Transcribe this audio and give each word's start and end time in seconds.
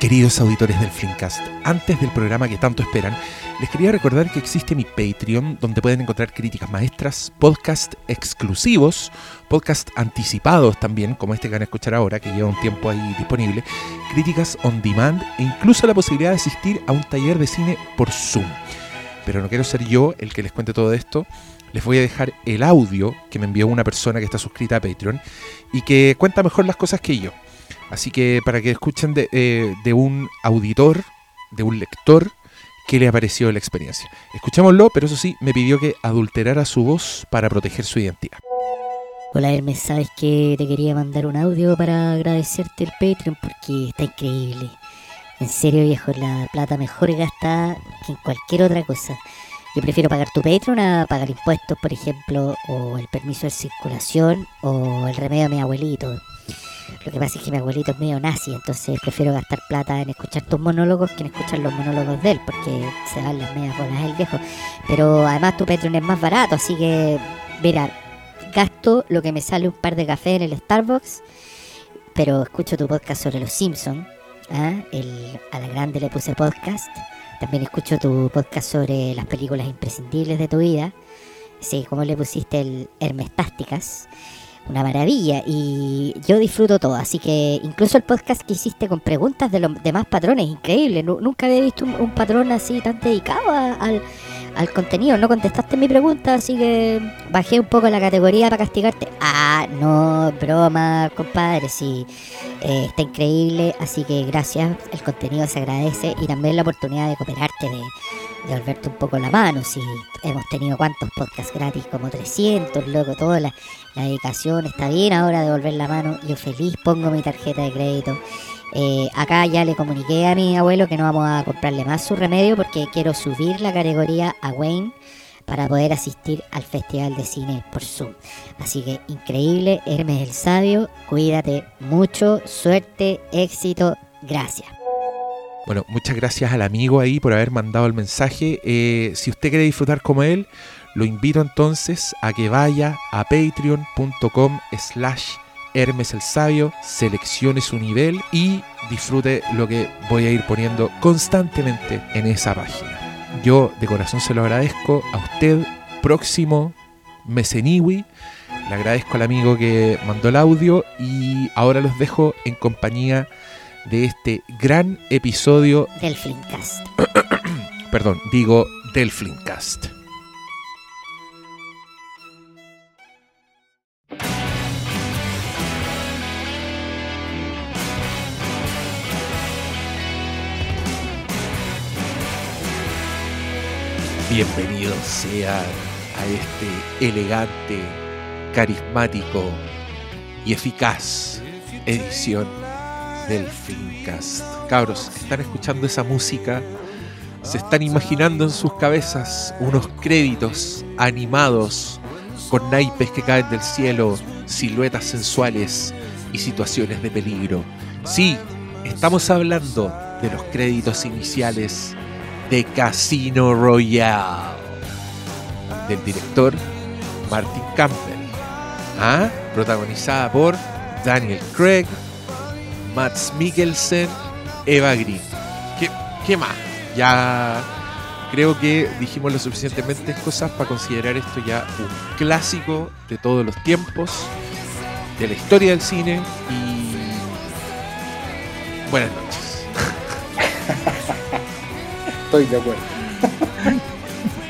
Queridos 0.00 0.40
auditores 0.40 0.80
del 0.80 0.88
Flimcast, 0.88 1.42
antes 1.62 2.00
del 2.00 2.08
programa 2.08 2.48
que 2.48 2.56
tanto 2.56 2.82
esperan, 2.82 3.14
les 3.60 3.68
quería 3.68 3.92
recordar 3.92 4.32
que 4.32 4.38
existe 4.38 4.74
mi 4.74 4.84
Patreon, 4.84 5.58
donde 5.60 5.82
pueden 5.82 6.00
encontrar 6.00 6.32
críticas 6.32 6.70
maestras, 6.70 7.30
podcast 7.38 7.92
exclusivos, 8.08 9.12
podcast 9.48 9.90
anticipados 9.96 10.80
también, 10.80 11.14
como 11.14 11.34
este 11.34 11.48
que 11.48 11.52
van 11.52 11.60
a 11.60 11.64
escuchar 11.64 11.92
ahora, 11.92 12.18
que 12.18 12.32
lleva 12.32 12.48
un 12.48 12.58
tiempo 12.60 12.88
ahí 12.88 13.14
disponible, 13.18 13.62
críticas 14.14 14.56
on 14.62 14.80
demand 14.80 15.22
e 15.38 15.42
incluso 15.42 15.86
la 15.86 15.92
posibilidad 15.92 16.30
de 16.30 16.36
asistir 16.36 16.80
a 16.86 16.92
un 16.92 17.04
taller 17.04 17.38
de 17.38 17.46
cine 17.46 17.76
por 17.98 18.10
Zoom. 18.10 18.46
Pero 19.26 19.42
no 19.42 19.50
quiero 19.50 19.64
ser 19.64 19.84
yo 19.84 20.14
el 20.16 20.32
que 20.32 20.42
les 20.42 20.52
cuente 20.52 20.72
todo 20.72 20.94
esto. 20.94 21.26
Les 21.74 21.84
voy 21.84 21.98
a 21.98 22.00
dejar 22.00 22.32
el 22.46 22.62
audio 22.62 23.14
que 23.28 23.38
me 23.38 23.44
envió 23.44 23.66
una 23.66 23.84
persona 23.84 24.18
que 24.18 24.24
está 24.24 24.38
suscrita 24.38 24.76
a 24.76 24.80
Patreon 24.80 25.20
y 25.74 25.82
que 25.82 26.16
cuenta 26.16 26.42
mejor 26.42 26.64
las 26.64 26.76
cosas 26.76 27.02
que 27.02 27.18
yo. 27.18 27.32
Así 27.90 28.10
que 28.10 28.40
para 28.44 28.62
que 28.62 28.70
escuchen 28.70 29.14
eh, 29.16 29.74
de, 29.84 29.92
un 29.92 30.28
auditor, 30.44 31.02
de 31.50 31.62
un 31.62 31.78
lector, 31.78 32.30
qué 32.86 32.98
le 32.98 33.08
ha 33.08 33.12
parecido 33.12 33.50
la 33.50 33.58
experiencia. 33.58 34.08
Escuchémoslo, 34.34 34.90
pero 34.90 35.06
eso 35.06 35.16
sí, 35.16 35.34
me 35.40 35.52
pidió 35.52 35.78
que 35.78 35.94
adulterara 36.02 36.64
su 36.64 36.84
voz 36.84 37.26
para 37.30 37.48
proteger 37.48 37.84
su 37.84 37.98
identidad. 37.98 38.38
Hola 39.32 39.52
Hermes, 39.52 39.78
sabes 39.78 40.08
que 40.16 40.56
te 40.58 40.66
quería 40.66 40.94
mandar 40.94 41.24
un 41.26 41.36
audio 41.36 41.76
para 41.76 42.14
agradecerte 42.14 42.84
el 42.84 42.90
Patreon 42.98 43.36
porque 43.40 43.88
está 43.88 44.04
increíble. 44.04 44.70
En 45.38 45.48
serio 45.48 45.84
viejo, 45.84 46.12
la 46.16 46.48
plata 46.52 46.76
mejor 46.76 47.12
gastada 47.16 47.76
que 48.04 48.12
en 48.12 48.18
cualquier 48.24 48.62
otra 48.64 48.82
cosa. 48.84 49.16
Yo 49.76 49.82
prefiero 49.82 50.08
pagar 50.08 50.28
tu 50.34 50.42
Patreon 50.42 50.80
a 50.80 51.06
pagar 51.08 51.30
impuestos, 51.30 51.78
por 51.80 51.92
ejemplo, 51.92 52.56
o 52.68 52.98
el 52.98 53.06
permiso 53.06 53.42
de 53.42 53.50
circulación, 53.50 54.48
o 54.62 55.06
el 55.06 55.14
remedio 55.14 55.44
de 55.44 55.48
mi 55.54 55.60
abuelito. 55.60 56.20
Lo 57.04 57.12
que 57.12 57.18
pasa 57.18 57.38
es 57.38 57.44
que 57.44 57.50
mi 57.50 57.56
abuelito 57.56 57.92
es 57.92 57.98
medio 57.98 58.20
nazi, 58.20 58.52
entonces 58.52 58.98
prefiero 59.00 59.32
gastar 59.32 59.60
plata 59.68 60.00
en 60.00 60.10
escuchar 60.10 60.42
tus 60.42 60.60
monólogos 60.60 61.10
que 61.12 61.22
en 61.24 61.26
escuchar 61.26 61.58
los 61.60 61.72
monólogos 61.72 62.22
de 62.22 62.32
él, 62.32 62.40
porque 62.44 62.88
se 63.12 63.22
dan 63.22 63.38
las 63.38 63.54
medias 63.56 63.76
bolas 63.78 64.04
el 64.04 64.14
viejo. 64.14 64.38
Pero 64.86 65.26
además 65.26 65.56
tu 65.56 65.66
Patreon 65.66 65.94
es 65.94 66.02
más 66.02 66.20
barato, 66.20 66.56
así 66.56 66.76
que, 66.76 67.18
mira, 67.62 67.90
gasto 68.54 69.04
lo 69.08 69.22
que 69.22 69.32
me 69.32 69.40
sale 69.40 69.68
un 69.68 69.74
par 69.74 69.96
de 69.96 70.06
café 70.06 70.36
en 70.36 70.42
el 70.42 70.56
Starbucks, 70.56 71.22
pero 72.14 72.42
escucho 72.42 72.76
tu 72.76 72.86
podcast 72.86 73.22
sobre 73.22 73.40
los 73.40 73.52
Simpsons. 73.52 74.06
¿ah? 74.50 74.74
a 75.52 75.58
la 75.58 75.68
grande 75.68 76.00
le 76.00 76.10
puse 76.10 76.34
podcast. 76.34 76.88
También 77.40 77.62
escucho 77.62 77.98
tu 77.98 78.30
podcast 78.32 78.70
sobre 78.70 79.14
las 79.14 79.26
películas 79.26 79.66
imprescindibles 79.66 80.38
de 80.38 80.48
tu 80.48 80.58
vida. 80.58 80.92
Sí, 81.60 81.86
como 81.88 82.04
le 82.04 82.16
pusiste 82.16 82.60
el 82.60 82.90
Hermestásticas 83.00 84.08
una 84.68 84.82
maravilla 84.82 85.42
y 85.46 86.14
yo 86.26 86.38
disfruto 86.38 86.78
todo, 86.78 86.94
así 86.94 87.18
que 87.18 87.60
incluso 87.62 87.96
el 87.96 88.04
podcast 88.04 88.42
que 88.42 88.52
hiciste 88.54 88.88
con 88.88 89.00
preguntas 89.00 89.50
de 89.50 89.60
los 89.60 89.82
demás 89.82 90.06
patrones, 90.06 90.46
increíble, 90.46 91.02
nunca 91.02 91.46
había 91.46 91.60
visto 91.60 91.84
un, 91.84 92.10
patrón 92.14 92.52
así 92.52 92.80
tan 92.80 93.00
dedicado 93.00 93.50
al, 93.50 94.02
contenido, 94.74 95.16
no 95.16 95.28
contestaste 95.28 95.76
mi 95.76 95.88
pregunta, 95.88 96.34
así 96.34 96.56
que 96.56 97.00
bajé 97.30 97.60
un 97.60 97.66
poco 97.66 97.88
la 97.88 97.98
categoría 97.98 98.50
para 98.50 98.58
castigarte. 98.58 99.08
Ah, 99.20 99.66
no, 99.80 100.32
broma, 100.40 101.10
compadre, 101.16 101.68
sí, 101.68 102.06
eh, 102.60 102.86
está 102.88 103.02
increíble, 103.02 103.74
así 103.80 104.04
que 104.04 104.24
gracias, 104.24 104.76
el 104.92 105.02
contenido 105.02 105.46
se 105.46 105.60
agradece 105.60 106.14
y 106.20 106.26
también 106.26 106.56
la 106.56 106.62
oportunidad 106.62 107.08
de 107.08 107.16
cooperarte, 107.16 107.70
de 107.70 107.80
de 108.46 108.54
volverte 108.54 108.88
un 108.88 108.96
poco 108.96 109.18
la 109.18 109.30
mano. 109.30 109.62
Si 109.62 109.80
hemos 110.22 110.46
tenido 110.48 110.76
cuántos 110.76 111.08
podcasts 111.16 111.52
gratis, 111.52 111.86
como 111.90 112.08
300, 112.08 112.86
loco, 112.88 113.14
toda 113.16 113.40
la, 113.40 113.54
dedicación 113.94 114.66
está 114.66 114.88
bien 114.88 115.12
ahora 115.12 115.42
de 115.42 115.50
volver 115.50 115.74
la 115.74 115.88
mano. 115.88 116.18
Yo 116.26 116.36
feliz 116.36 116.74
pongo 116.84 117.10
mi 117.10 117.22
tarjeta 117.22 117.62
de 117.62 117.72
crédito. 117.72 118.18
Eh, 118.72 119.08
acá 119.14 119.46
ya 119.46 119.64
le 119.64 119.74
comuniqué 119.74 120.26
a 120.26 120.34
mi 120.34 120.56
abuelo 120.56 120.86
que 120.86 120.96
no 120.96 121.04
vamos 121.04 121.28
a 121.28 121.44
comprarle 121.44 121.84
más 121.84 122.04
su 122.04 122.14
remedio 122.14 122.56
porque 122.56 122.86
quiero 122.92 123.14
subir 123.14 123.60
la 123.60 123.72
categoría 123.72 124.36
a 124.40 124.50
Wayne 124.50 124.92
para 125.44 125.66
poder 125.66 125.92
asistir 125.92 126.44
al 126.52 126.62
Festival 126.62 127.16
de 127.16 127.24
Cine 127.24 127.64
por 127.72 127.82
Zoom. 127.82 128.14
Así 128.60 128.82
que 128.82 129.00
increíble, 129.08 129.80
Hermes 129.86 130.22
el 130.28 130.32
Sabio, 130.32 130.88
cuídate 131.08 131.64
mucho, 131.80 132.40
suerte, 132.46 133.20
éxito, 133.32 133.96
gracias. 134.22 134.79
Bueno, 135.70 135.86
muchas 135.86 136.16
gracias 136.16 136.52
al 136.52 136.62
amigo 136.62 136.98
ahí 136.98 137.20
por 137.20 137.32
haber 137.32 137.52
mandado 137.52 137.86
el 137.86 137.94
mensaje. 137.94 138.58
Eh, 138.64 139.12
si 139.14 139.30
usted 139.30 139.50
quiere 139.50 139.62
disfrutar 139.62 140.02
como 140.02 140.24
él, 140.24 140.48
lo 140.96 141.04
invito 141.04 141.40
entonces 141.40 142.12
a 142.22 142.32
que 142.32 142.48
vaya 142.48 142.98
a 143.12 143.22
patreon.com 143.22 144.58
slash 144.76 145.34
Hermes 145.72 146.12
el 146.12 146.22
Sabio, 146.22 146.72
seleccione 146.82 147.60
su 147.60 147.78
nivel 147.78 148.20
y 148.32 148.64
disfrute 148.90 149.44
lo 149.54 149.68
que 149.68 149.88
voy 150.10 150.26
a 150.26 150.32
ir 150.32 150.44
poniendo 150.48 150.90
constantemente 150.98 152.02
en 152.14 152.26
esa 152.26 152.52
página. 152.52 153.38
Yo 153.44 153.72
de 153.80 153.86
corazón 153.86 154.20
se 154.20 154.34
lo 154.34 154.42
agradezco 154.42 155.04
a 155.12 155.18
usted, 155.18 155.64
próximo 156.02 156.74
Meseniwi. 157.26 158.04
Le 158.68 158.74
agradezco 158.74 159.14
al 159.14 159.22
amigo 159.22 159.56
que 159.56 160.00
mandó 160.04 160.30
el 160.30 160.36
audio 160.36 160.84
y 160.98 161.48
ahora 161.54 161.80
los 161.80 161.96
dejo 161.96 162.34
en 162.44 162.56
compañía 162.56 163.28
este 163.92 164.42
gran 164.60 164.98
episodio 165.10 165.88
del 166.00 166.14
Flimcast. 166.14 166.86
Perdón, 167.90 168.20
digo 168.32 168.66
del 168.94 169.10
Flimcast. 169.10 169.86
Bienvenidos 184.30 184.96
sean 185.04 185.64
a 186.16 186.26
este 186.26 187.08
elegante, 187.08 187.80
carismático 188.54 189.50
y 190.46 190.52
eficaz 190.52 191.42
edición 191.86 192.59
del 193.30 193.46
Filmcast. 193.46 194.44
Cabros, 194.68 195.08
están 195.14 195.40
escuchando 195.40 195.86
esa 195.86 196.02
música, 196.02 196.60
se 197.42 197.58
están 197.58 197.80
imaginando 197.80 198.42
en 198.42 198.50
sus 198.50 198.74
cabezas 198.74 199.54
unos 199.60 199.86
créditos 200.00 200.84
animados 200.98 202.00
con 202.50 202.68
naipes 202.70 203.08
que 203.12 203.22
caen 203.22 203.48
del 203.48 203.62
cielo, 203.62 204.18
siluetas 204.46 205.04
sensuales 205.04 205.94
y 206.32 206.38
situaciones 206.38 207.00
de 207.02 207.10
peligro. 207.10 207.64
Sí, 208.04 208.36
estamos 208.84 209.30
hablando 209.30 209.94
de 210.20 210.30
los 210.32 210.42
créditos 210.50 211.04
iniciales 211.04 211.94
de 212.50 212.64
Casino 212.64 213.54
Royale 213.54 214.56
del 215.88 216.04
director 216.04 216.52
Martin 217.30 217.62
Campbell, 217.76 218.26
¿ah? 218.98 219.30
protagonizada 219.54 220.32
por 220.32 220.56
Daniel 221.04 221.40
Craig, 221.56 221.86
Mats 223.00 223.32
Mikkelsen, 223.38 224.10
Eva 224.66 224.94
Green. 224.94 225.22
¿Qué, 226.26 226.36
más? 226.36 226.54
Ya 226.94 227.62
creo 228.30 228.60
que 228.60 228.90
dijimos 229.00 229.32
lo 229.32 229.38
suficientemente 229.38 230.14
cosas 230.22 230.50
para 230.50 230.68
considerar 230.68 231.16
esto 231.16 231.42
ya 231.46 231.66
un 231.78 231.88
clásico 232.18 232.90
de 233.08 233.16
todos 233.16 233.46
los 233.46 233.56
tiempos, 233.64 234.26
de 235.18 235.28
la 235.28 235.32
historia 235.32 235.70
del 235.70 235.80
cine 235.80 236.20
y 236.50 236.92
buenas 238.90 239.10
noches. 239.12 239.64
Estoy 242.26 242.44
de 242.44 242.56
acuerdo. 242.58 242.82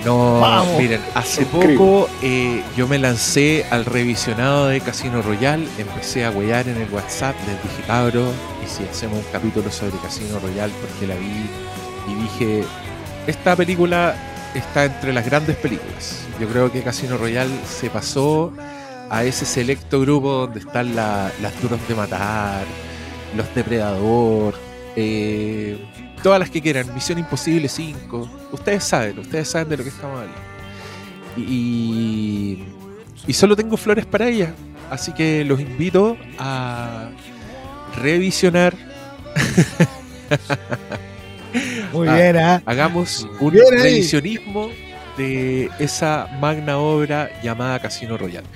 No, 0.04 0.64
miren, 0.78 1.00
hace 1.14 1.44
poco 1.44 2.08
eh, 2.22 2.62
yo 2.76 2.88
me 2.88 2.98
lancé 2.98 3.66
al 3.70 3.84
revisionado 3.84 4.68
de 4.68 4.80
Casino 4.80 5.20
Royale, 5.20 5.66
empecé 5.78 6.24
a 6.24 6.30
huellar 6.30 6.68
en 6.68 6.80
el 6.80 6.90
WhatsApp, 6.90 7.36
les 7.46 7.62
dije, 7.62 7.82
cabro, 7.86 8.32
y 8.64 8.68
si 8.68 8.84
hacemos 8.84 9.18
un 9.18 9.32
capítulo 9.32 9.70
sobre 9.70 9.98
Casino 9.98 10.38
Royale, 10.38 10.72
porque 10.80 11.06
la 11.06 11.16
vi 11.16 11.46
y 12.08 12.14
dije, 12.22 12.64
esta 13.26 13.54
película 13.56 14.14
está 14.54 14.86
entre 14.86 15.12
las 15.12 15.26
grandes 15.26 15.56
películas. 15.56 16.24
Yo 16.40 16.48
creo 16.48 16.72
que 16.72 16.82
Casino 16.82 17.18
Royale 17.18 17.52
se 17.66 17.90
pasó 17.90 18.52
a 19.10 19.24
ese 19.24 19.44
selecto 19.44 20.00
grupo 20.00 20.32
donde 20.32 20.60
están 20.60 20.96
las 20.96 21.60
duros 21.60 21.78
de 21.86 21.94
matar, 21.94 22.64
los 23.36 23.54
depredador, 23.54 24.54
eh, 24.96 25.78
todas 26.22 26.38
las 26.38 26.50
que 26.50 26.60
quieran, 26.60 26.92
Misión 26.94 27.18
Imposible 27.18 27.68
5, 27.68 28.30
ustedes 28.52 28.84
saben, 28.84 29.18
ustedes 29.18 29.48
saben 29.48 29.68
de 29.68 29.76
lo 29.76 29.82
que 29.82 29.90
estamos 29.90 30.20
hablando. 30.20 30.40
Y, 31.36 32.64
y 33.26 33.32
solo 33.32 33.56
tengo 33.56 33.76
flores 33.76 34.06
para 34.06 34.28
ella, 34.28 34.54
así 34.90 35.12
que 35.12 35.44
los 35.44 35.60
invito 35.60 36.16
a 36.38 37.10
revisionar. 38.00 38.74
Muy 41.92 42.08
bien, 42.08 42.36
¿eh? 42.36 42.60
Hagamos 42.64 43.28
un 43.40 43.52
revisionismo 43.52 44.70
de 45.16 45.68
esa 45.78 46.28
magna 46.40 46.78
obra 46.78 47.30
llamada 47.42 47.78
Casino 47.80 48.16
Royale. 48.16 48.46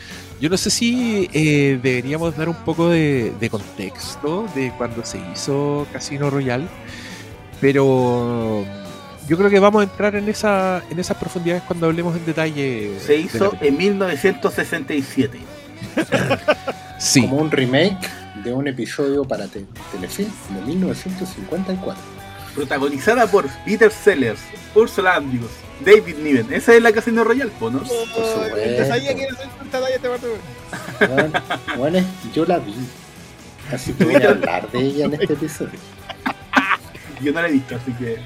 Yo 0.40 0.49
no 0.49 0.56
sé 0.56 0.70
si 0.70 1.28
eh, 1.32 1.78
deberíamos 1.82 2.37
dar 2.37 2.49
un 2.49 2.56
poco 2.56 2.88
de, 2.88 3.32
contexto 3.50 4.46
de 4.55 4.72
cuando 4.76 5.05
se 5.05 5.19
hizo 5.32 5.87
Casino 5.93 6.31
Royale, 6.31 6.66
pero 7.64 8.62
yo 9.26 9.38
creo 9.38 9.49
que 9.49 9.58
vamos 9.58 9.81
a 9.81 9.84
entrar 9.84 10.14
en, 10.16 10.28
esa, 10.28 10.82
en 10.90 10.99
esas 10.99 11.16
profundidades 11.16 11.62
cuando 11.62 11.87
hablemos 11.87 12.14
en 12.14 12.26
detalle. 12.26 13.00
Se 13.00 13.16
hizo 13.16 13.56
en 13.58 13.78
1967. 13.78 15.38
sí. 16.99 17.22
Como 17.22 17.38
un 17.38 17.50
remake 17.50 18.06
de 18.44 18.52
un 18.52 18.69
episodio 18.69 19.25
para 19.25 19.46
Telefilm 19.46 20.31
de 20.50 20.61
1954. 20.66 22.02
Protagonizada 22.55 23.26
por 23.28 23.49
Peter 23.64 23.90
Sellers, 23.90 24.40
Ursula 24.75 25.14
Andrews, 25.14 25.52
David 25.82 26.16
Niven. 26.19 26.52
Esa 26.52 26.75
es 26.75 26.82
la 26.82 26.93
Casino 26.93 27.25
Royale, 27.25 27.50
¿no? 27.50 27.58
Por 27.58 27.88
supuesto. 27.88 28.87
sabía 28.87 29.14
que 29.14 29.22
este 29.25 30.08
bueno, 31.08 31.43
bueno, 31.78 31.99
yo 32.34 32.44
la 32.44 32.58
vi. 32.58 32.75
Así 33.72 33.94
que 33.94 34.05
voy 34.05 34.22
a 34.22 34.28
hablar 34.28 34.70
de 34.70 34.81
ella 34.81 35.06
en 35.06 35.14
este 35.14 35.32
episodio. 35.32 35.81
yo 37.22 37.32
no 37.32 37.43
la 37.43 37.49
he 37.49 37.52
visto, 37.52 37.76
así 37.76 37.93
que. 37.93 38.19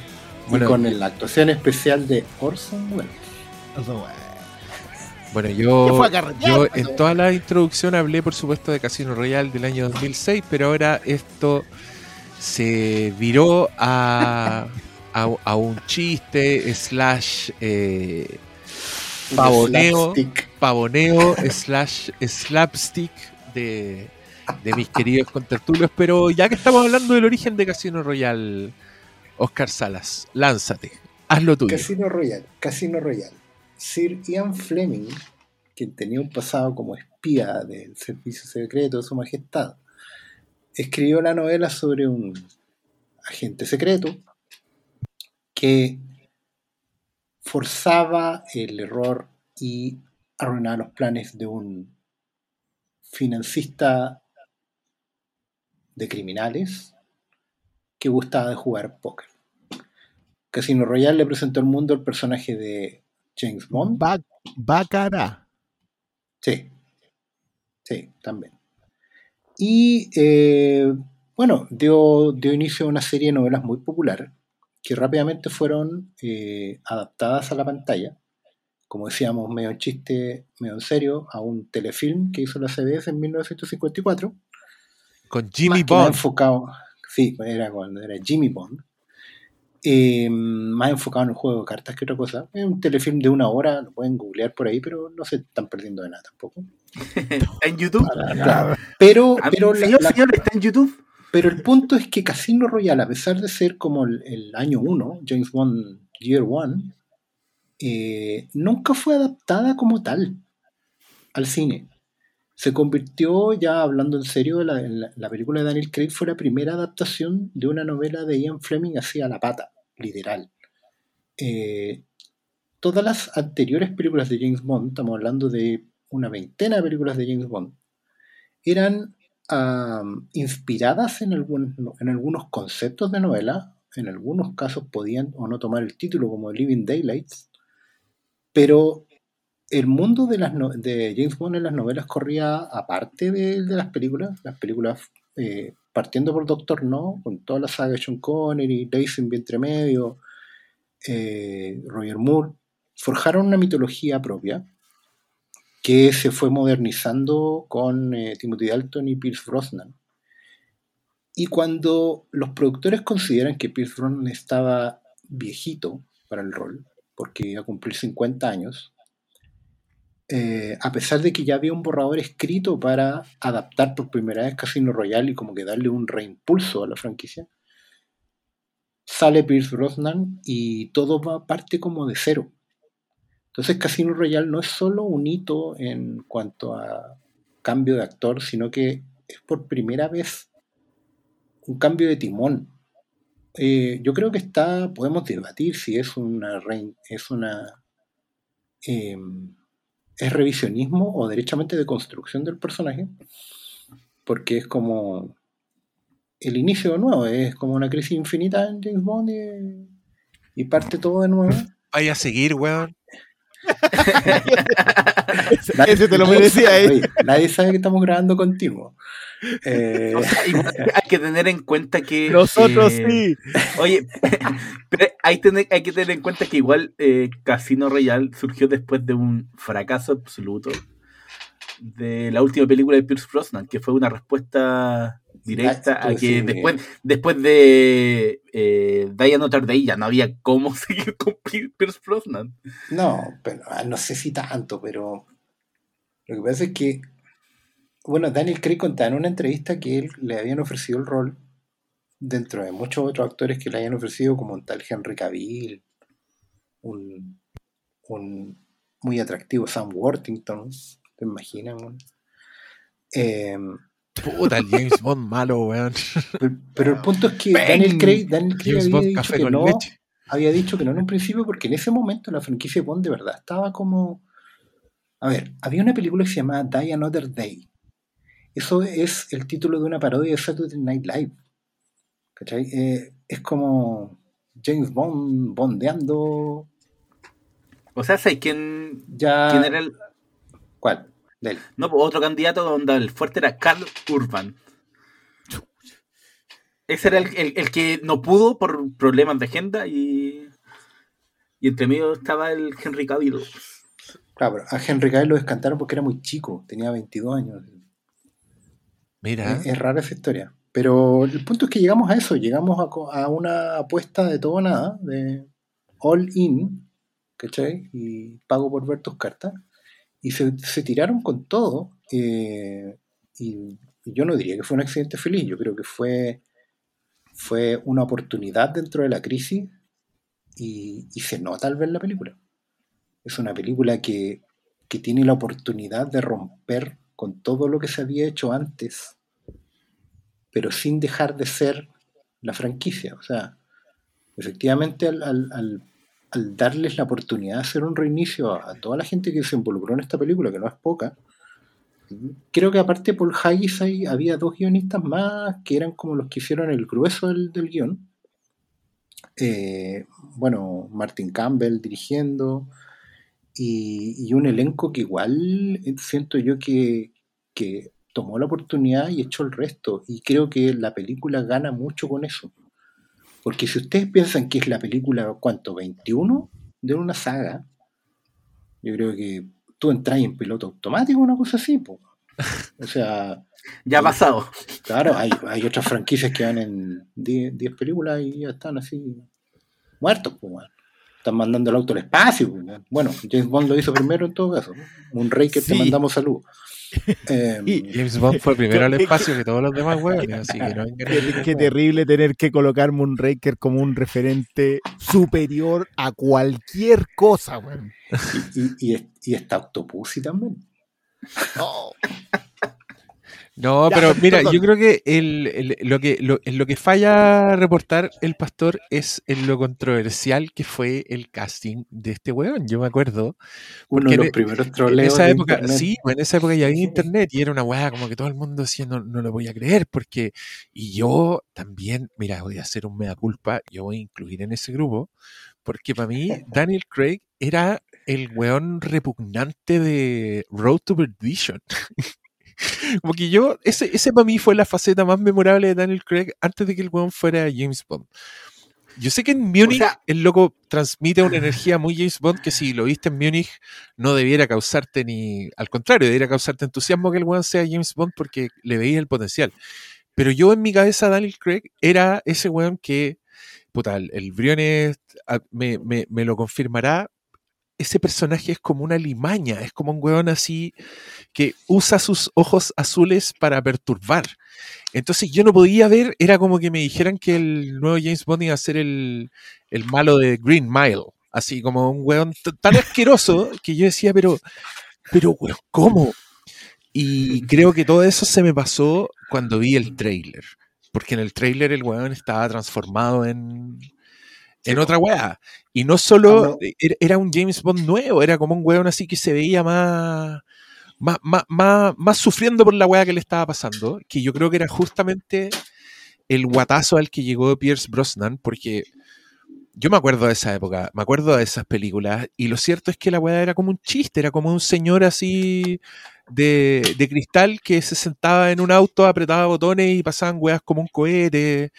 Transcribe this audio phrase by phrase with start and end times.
[0.49, 3.29] Bueno, y con la actuación especial de Orson Welles.
[5.33, 6.09] Bueno, yo,
[6.41, 10.67] yo en toda la introducción hablé, por supuesto, de Casino Royale del año 2006, pero
[10.67, 11.65] ahora esto
[12.39, 14.67] se viró a,
[15.13, 18.39] a, un chiste, slash eh,
[19.37, 20.15] pavoneo,
[20.59, 23.13] pavoneo, slash slapstick
[23.55, 24.09] de,
[24.63, 25.91] de mis queridos contertulios.
[25.97, 28.73] Pero ya que estamos hablando del origen de Casino Royale,
[29.37, 30.93] Oscar Salas, lánzate,
[31.29, 31.77] hazlo tuyo.
[31.77, 33.37] Casino Royale, Casino Royale.
[33.77, 35.09] Sir Ian Fleming,
[35.75, 39.77] quien tenía un pasado como espía del servicio secreto de su majestad,
[40.75, 42.35] escribió la novela sobre un
[43.25, 44.17] agente secreto
[45.55, 45.99] que
[47.41, 49.29] forzaba el error
[49.59, 49.99] y
[50.39, 51.97] arruinaba los planes de un
[53.03, 54.23] financista
[55.99, 56.95] de criminales
[57.99, 59.27] que gustaba de jugar póker.
[60.51, 63.05] Casino Royale le presentó al mundo el personaje de
[63.37, 64.01] James Bond.
[64.57, 65.47] Baccarat.
[66.41, 66.71] Sí,
[67.83, 68.53] sí, también.
[69.59, 70.95] Y eh,
[71.37, 74.33] bueno, dio, dio, inicio a una serie de novelas muy popular
[74.83, 78.17] que rápidamente fueron eh, adaptadas a la pantalla.
[78.87, 83.11] Como decíamos, medio en chiste, medio en serio, a un telefilm que hizo la CBS
[83.11, 84.35] en 1954.
[85.29, 86.09] Con Jimmy Bond.
[86.09, 86.67] Enfocado,
[87.09, 88.81] sí, era cuando era Jimmy Bond.
[89.85, 92.49] Eh, más enfocado en el juego de cartas que otra cosa.
[92.53, 95.69] Es un telefilm de una hora, lo pueden googlear por ahí, pero no se están
[95.69, 96.65] perdiendo de nada tampoco.
[97.63, 98.09] en YouTube.
[98.99, 101.05] Pero, pero señor, señor, está en YouTube.
[101.31, 105.21] Pero el punto es que Casino Royale, a pesar de ser como el, año 1,
[105.27, 106.95] James Bond Year One,
[107.79, 110.37] eh, nunca fue adaptada como tal
[111.35, 111.89] al cine.
[112.59, 114.83] Se convirtió, ya hablando en serio, la,
[115.15, 118.97] la, película de Daniel Craig fue la primera adaptación de una novela de Ian Fleming
[118.97, 120.51] hacia la pata, literal.
[121.37, 122.03] Eh,
[122.81, 127.29] todas las anteriores películas de James Bond, estamos hablando de una veintena de películas de
[127.29, 127.75] James Bond,
[128.65, 129.15] eran
[130.33, 135.97] inspiradas en, en algunos conceptos de novela, en algunos casos podían o no tomar el
[135.97, 137.53] título como Living Daylights,
[138.53, 139.07] pero
[139.71, 144.41] el mundo de, las de James Bond en las novelas corría aparte de, las películas,
[144.43, 145.01] las películas
[145.37, 149.59] eh, partiendo por Doctor No, con toda la saga de Sean Connery, Daisy en vientre
[149.59, 150.19] medio,
[151.07, 152.53] eh, Roger Moore,
[152.97, 154.67] forjaron una mitología propia
[155.83, 159.95] que se fue modernizando con eh, Timothy Dalton y Pierce Brosnan.
[161.35, 167.61] Y cuando los productores consideran que Pierce Brosnan estaba viejito para el rol, porque iba
[167.61, 168.93] a cumplir 50 años,
[170.29, 174.55] eh, a pesar de que ya había un borrador escrito para adaptar por primera vez
[174.57, 177.49] Casino Royale y como que darle un reimpulso a la franquicia,
[179.07, 182.53] sale Pierce Brosnan y todo va parte como de cero.
[183.47, 187.19] Entonces Casino Royale no es solo un hito en cuanto a
[187.63, 190.51] cambio de actor, sino que es por primera vez
[191.67, 192.69] un cambio de timón.
[193.55, 196.61] Eh, yo creo que está, podemos debatir si es una,
[197.09, 197.83] es una
[198.83, 199.58] em,
[200.19, 203.09] es revisionismo o derechamente de construcción del personaje,
[204.25, 205.35] porque es como
[206.41, 209.31] el inicio de nuevo, es como una crisis infinita en James Bond
[210.55, 211.55] y, parte todo de nuevo.
[211.93, 212.97] Vaya a seguir, weón.
[215.87, 217.03] Ese te lo merecía, ¿eh?
[217.25, 218.95] nadie sabe que estamos grabando contigo.
[219.65, 220.15] Eh,
[220.95, 222.31] hay que tener en cuenta que.
[222.31, 223.37] Nosotros sí.
[223.79, 224.07] Oye,
[224.89, 229.15] pero hay, hay, que tener en cuenta que igual eh, Casino Royale surgió después de
[229.15, 230.71] un fracaso absoluto
[231.81, 236.77] de la última película de Pierce Brosnan, que fue una respuesta directa a que después,
[237.03, 241.37] después de eh, Diana Day ya no había cómo seguir con
[241.77, 242.55] Pierce Brosnan.
[242.91, 245.27] No, pero ah, no sé si tanto, pero
[246.27, 247.01] lo que pasa es que
[248.09, 251.37] bueno, Daniel Craig contaba en una entrevista que él le habían ofrecido el rol
[252.19, 255.85] dentro de muchos otros actores que le habían ofrecido, como un tal Henry Cavill,
[256.81, 257.39] un,
[258.09, 258.67] un
[259.03, 260.71] muy atractivo Sam Worthington,
[261.19, 261.75] ¿te imaginas?
[261.83, 261.99] weón?
[263.13, 263.77] Em,
[264.23, 265.93] Puta, el James Bond malo, weón.
[266.39, 267.53] pero, pero el punto es que.
[267.53, 270.01] Daniel Craig, Daniel Craig James había Bond dicho que no, leche.
[270.29, 273.11] había dicho que no en un principio porque en ese momento la franquicia Bond de
[273.11, 274.23] verdad estaba como...
[275.21, 277.69] A ver, había una película que se llamaba Die Another Day.
[278.55, 281.33] Eso es el título de una parodia de Saturday Night Live.
[282.35, 282.63] ¿Cachai?
[282.73, 284.19] Eh, es como
[284.65, 286.69] James Bond bondeando
[287.95, 289.49] O sea, ¿sabes quién, ya...
[289.51, 289.93] quién era el.
[290.97, 291.13] ¿Cuál?
[291.41, 291.61] Dale.
[291.77, 294.57] No, pues, otro candidato donde el fuerte era Carl Urban.
[296.87, 300.49] Ese era el, el- el que no pudo por problemas de agenda y.
[301.61, 303.37] Y entre medio estaba el Henry Cavill.
[304.35, 307.63] Claro, pero a Henry Cavill lo descantaron porque era muy chico, tenía 22 años.
[309.21, 310.55] Mira, Es, es rara esa historia.
[310.71, 314.53] Pero el punto es que llegamos a eso, llegamos a, a una apuesta de todo
[314.55, 315.47] o nada, de
[315.99, 316.89] all in,
[317.37, 317.91] ¿cachai?
[317.93, 319.53] Y pago por ver tus cartas.
[320.21, 321.93] Y se, se tiraron con todo.
[322.13, 322.99] eh,
[323.39, 326.43] y, y yo no diría que fue un accidente feliz, yo creo que fue,
[327.35, 329.69] fue una oportunidad dentro de la crisis
[330.57, 332.37] y, y se nota al ver la película.
[333.25, 334.43] Es una película que,
[334.89, 339.17] que tiene la oportunidad de romper con todo lo que se había hecho antes
[340.51, 341.89] pero sin dejar de ser
[342.41, 343.15] la franquicia.
[343.15, 343.59] O sea,
[344.37, 345.83] efectivamente al, al- al-
[346.31, 349.95] al darles la oportunidad de hacer un reinicio a, toda la gente que se involucró
[349.95, 351.17] en esta película, que no es poca,
[352.53, 356.41] creo que aparte Paul Haggis ahí había dos guionistas más que eran como los que
[356.41, 358.09] hicieron el grueso del, del guion.
[359.37, 360.07] Eh,
[360.37, 362.69] bueno, Martin Campbell dirigiendo
[363.55, 367.13] y, y un elenco que igual eh, siento yo que,
[367.55, 370.03] que tomó la oportunidad y echó el resto.
[370.09, 372.53] Y creo que la película gana mucho con eso.
[373.43, 375.75] Porque si ustedes piensan que es la película, ¿cuánto?
[375.75, 376.49] ¿21?
[376.81, 377.65] De una saga,
[378.83, 379.47] yo creo que
[379.79, 381.79] tú entras en piloto automático, una cosa así.
[381.79, 382.01] po.
[382.79, 383.43] O sea,
[383.85, 384.49] Ya ha pasado.
[384.83, 389.17] claro, hay, hay otras franquicias que van en 10 10 películas y ya están así
[390.01, 390.35] muertos.
[390.41, 390.69] weón.
[391.19, 392.49] Están mandando el auto al espacio.
[392.49, 392.85] weón.
[392.91, 394.73] Bueno, James Bond lo hizo primero en todo caso.
[395.13, 396.43] Un rey que te mandamos salud.
[397.67, 400.33] Y- James Bond fue primero al espacio que todos los demás, weón.
[400.33, 400.87] Así que no
[401.45, 407.93] Qué, terrible tener que colocar Moonraker como un referente superior a cualquier cosa, weón.
[408.55, 410.57] y, y, y está Octopussy también.
[413.61, 414.53] No, Ya, pero mira, perdón.
[414.55, 418.81] yo creo que, el, el- lo que lo, en lo que falla reportar el pastor
[418.91, 422.69] es en lo controversial que fue el casting de este weón.
[422.69, 423.37] Yo me acuerdo.
[423.89, 425.15] Uno de los en- primeros En troleos.
[425.15, 425.79] esa de época, internet.
[425.79, 428.29] sí, pues, en esa época ya había internet y era una weá como que todo
[428.29, 430.33] el mundo decía, no, no lo voy a creer, porque,
[430.73, 434.53] y yo también, mira, voy a hacer un mea culpa, yo voy a incluir en
[434.53, 435.11] ese grupo,
[435.65, 441.61] porque para mí Daniel Craig era el weón repugnante de Road to Perdition.
[443.03, 446.29] Como que yo, ese, ese para mí fue la faceta más memorable de Daniel Craig
[446.41, 448.07] antes de que el weón fuera James Bond.
[449.01, 452.51] Yo sé que en Múnich sea- el loco transmite una energía muy James Bond que
[452.51, 453.49] si lo viste en Múnich
[453.97, 458.13] no debiera causarte ni, al contrario, debiera causarte entusiasmo que el weón sea James Bond
[458.17, 459.53] porque le veía el potencial.
[460.17, 463.19] Pero yo en mi cabeza Daniel Craig era ese weón que,
[463.71, 467.09] puta, el, el Briones ah, me, me- me lo confirmará,
[467.79, 470.75] ese personaje es como una limaña, es como un weón así
[471.33, 474.27] que usa sus ojos azules para perturbar.
[474.93, 478.43] Entonces yo no podía ver, era como que me dijeran que el nuevo James Bond
[478.43, 479.31] iba a ser el,
[479.71, 481.05] el malo de Green Mile.
[481.31, 484.39] Así como un weón tan asqueroso que yo decía, pero,
[485.13, 486.13] pero weón, ¿cómo?
[486.93, 490.45] Y creo que todo eso se me pasó cuando vi el trailer.
[490.91, 493.79] Porque en el trailer el weón estaba transformado en,
[494.69, 495.41] en otra weá.
[495.73, 496.59] Y no solo no.
[496.79, 500.41] era, era un James Bond nuevo, era como un weón así que se veía más,
[500.99, 503.99] más, más, más, más sufriendo por la weá que le estaba pasando.
[504.09, 505.49] Que yo creo que era justamente
[506.29, 508.85] el guatazo al que llegó Pierce Brosnan, porque
[509.73, 512.97] yo me acuerdo de esa época, me acuerdo de esas películas, y lo cierto es
[512.99, 515.81] que la weá era como un chiste, era como un señor así
[516.29, 520.83] de, de cristal que se sentaba en un auto, apretaba botones y pasaban weas como
[520.83, 521.71] un cohete,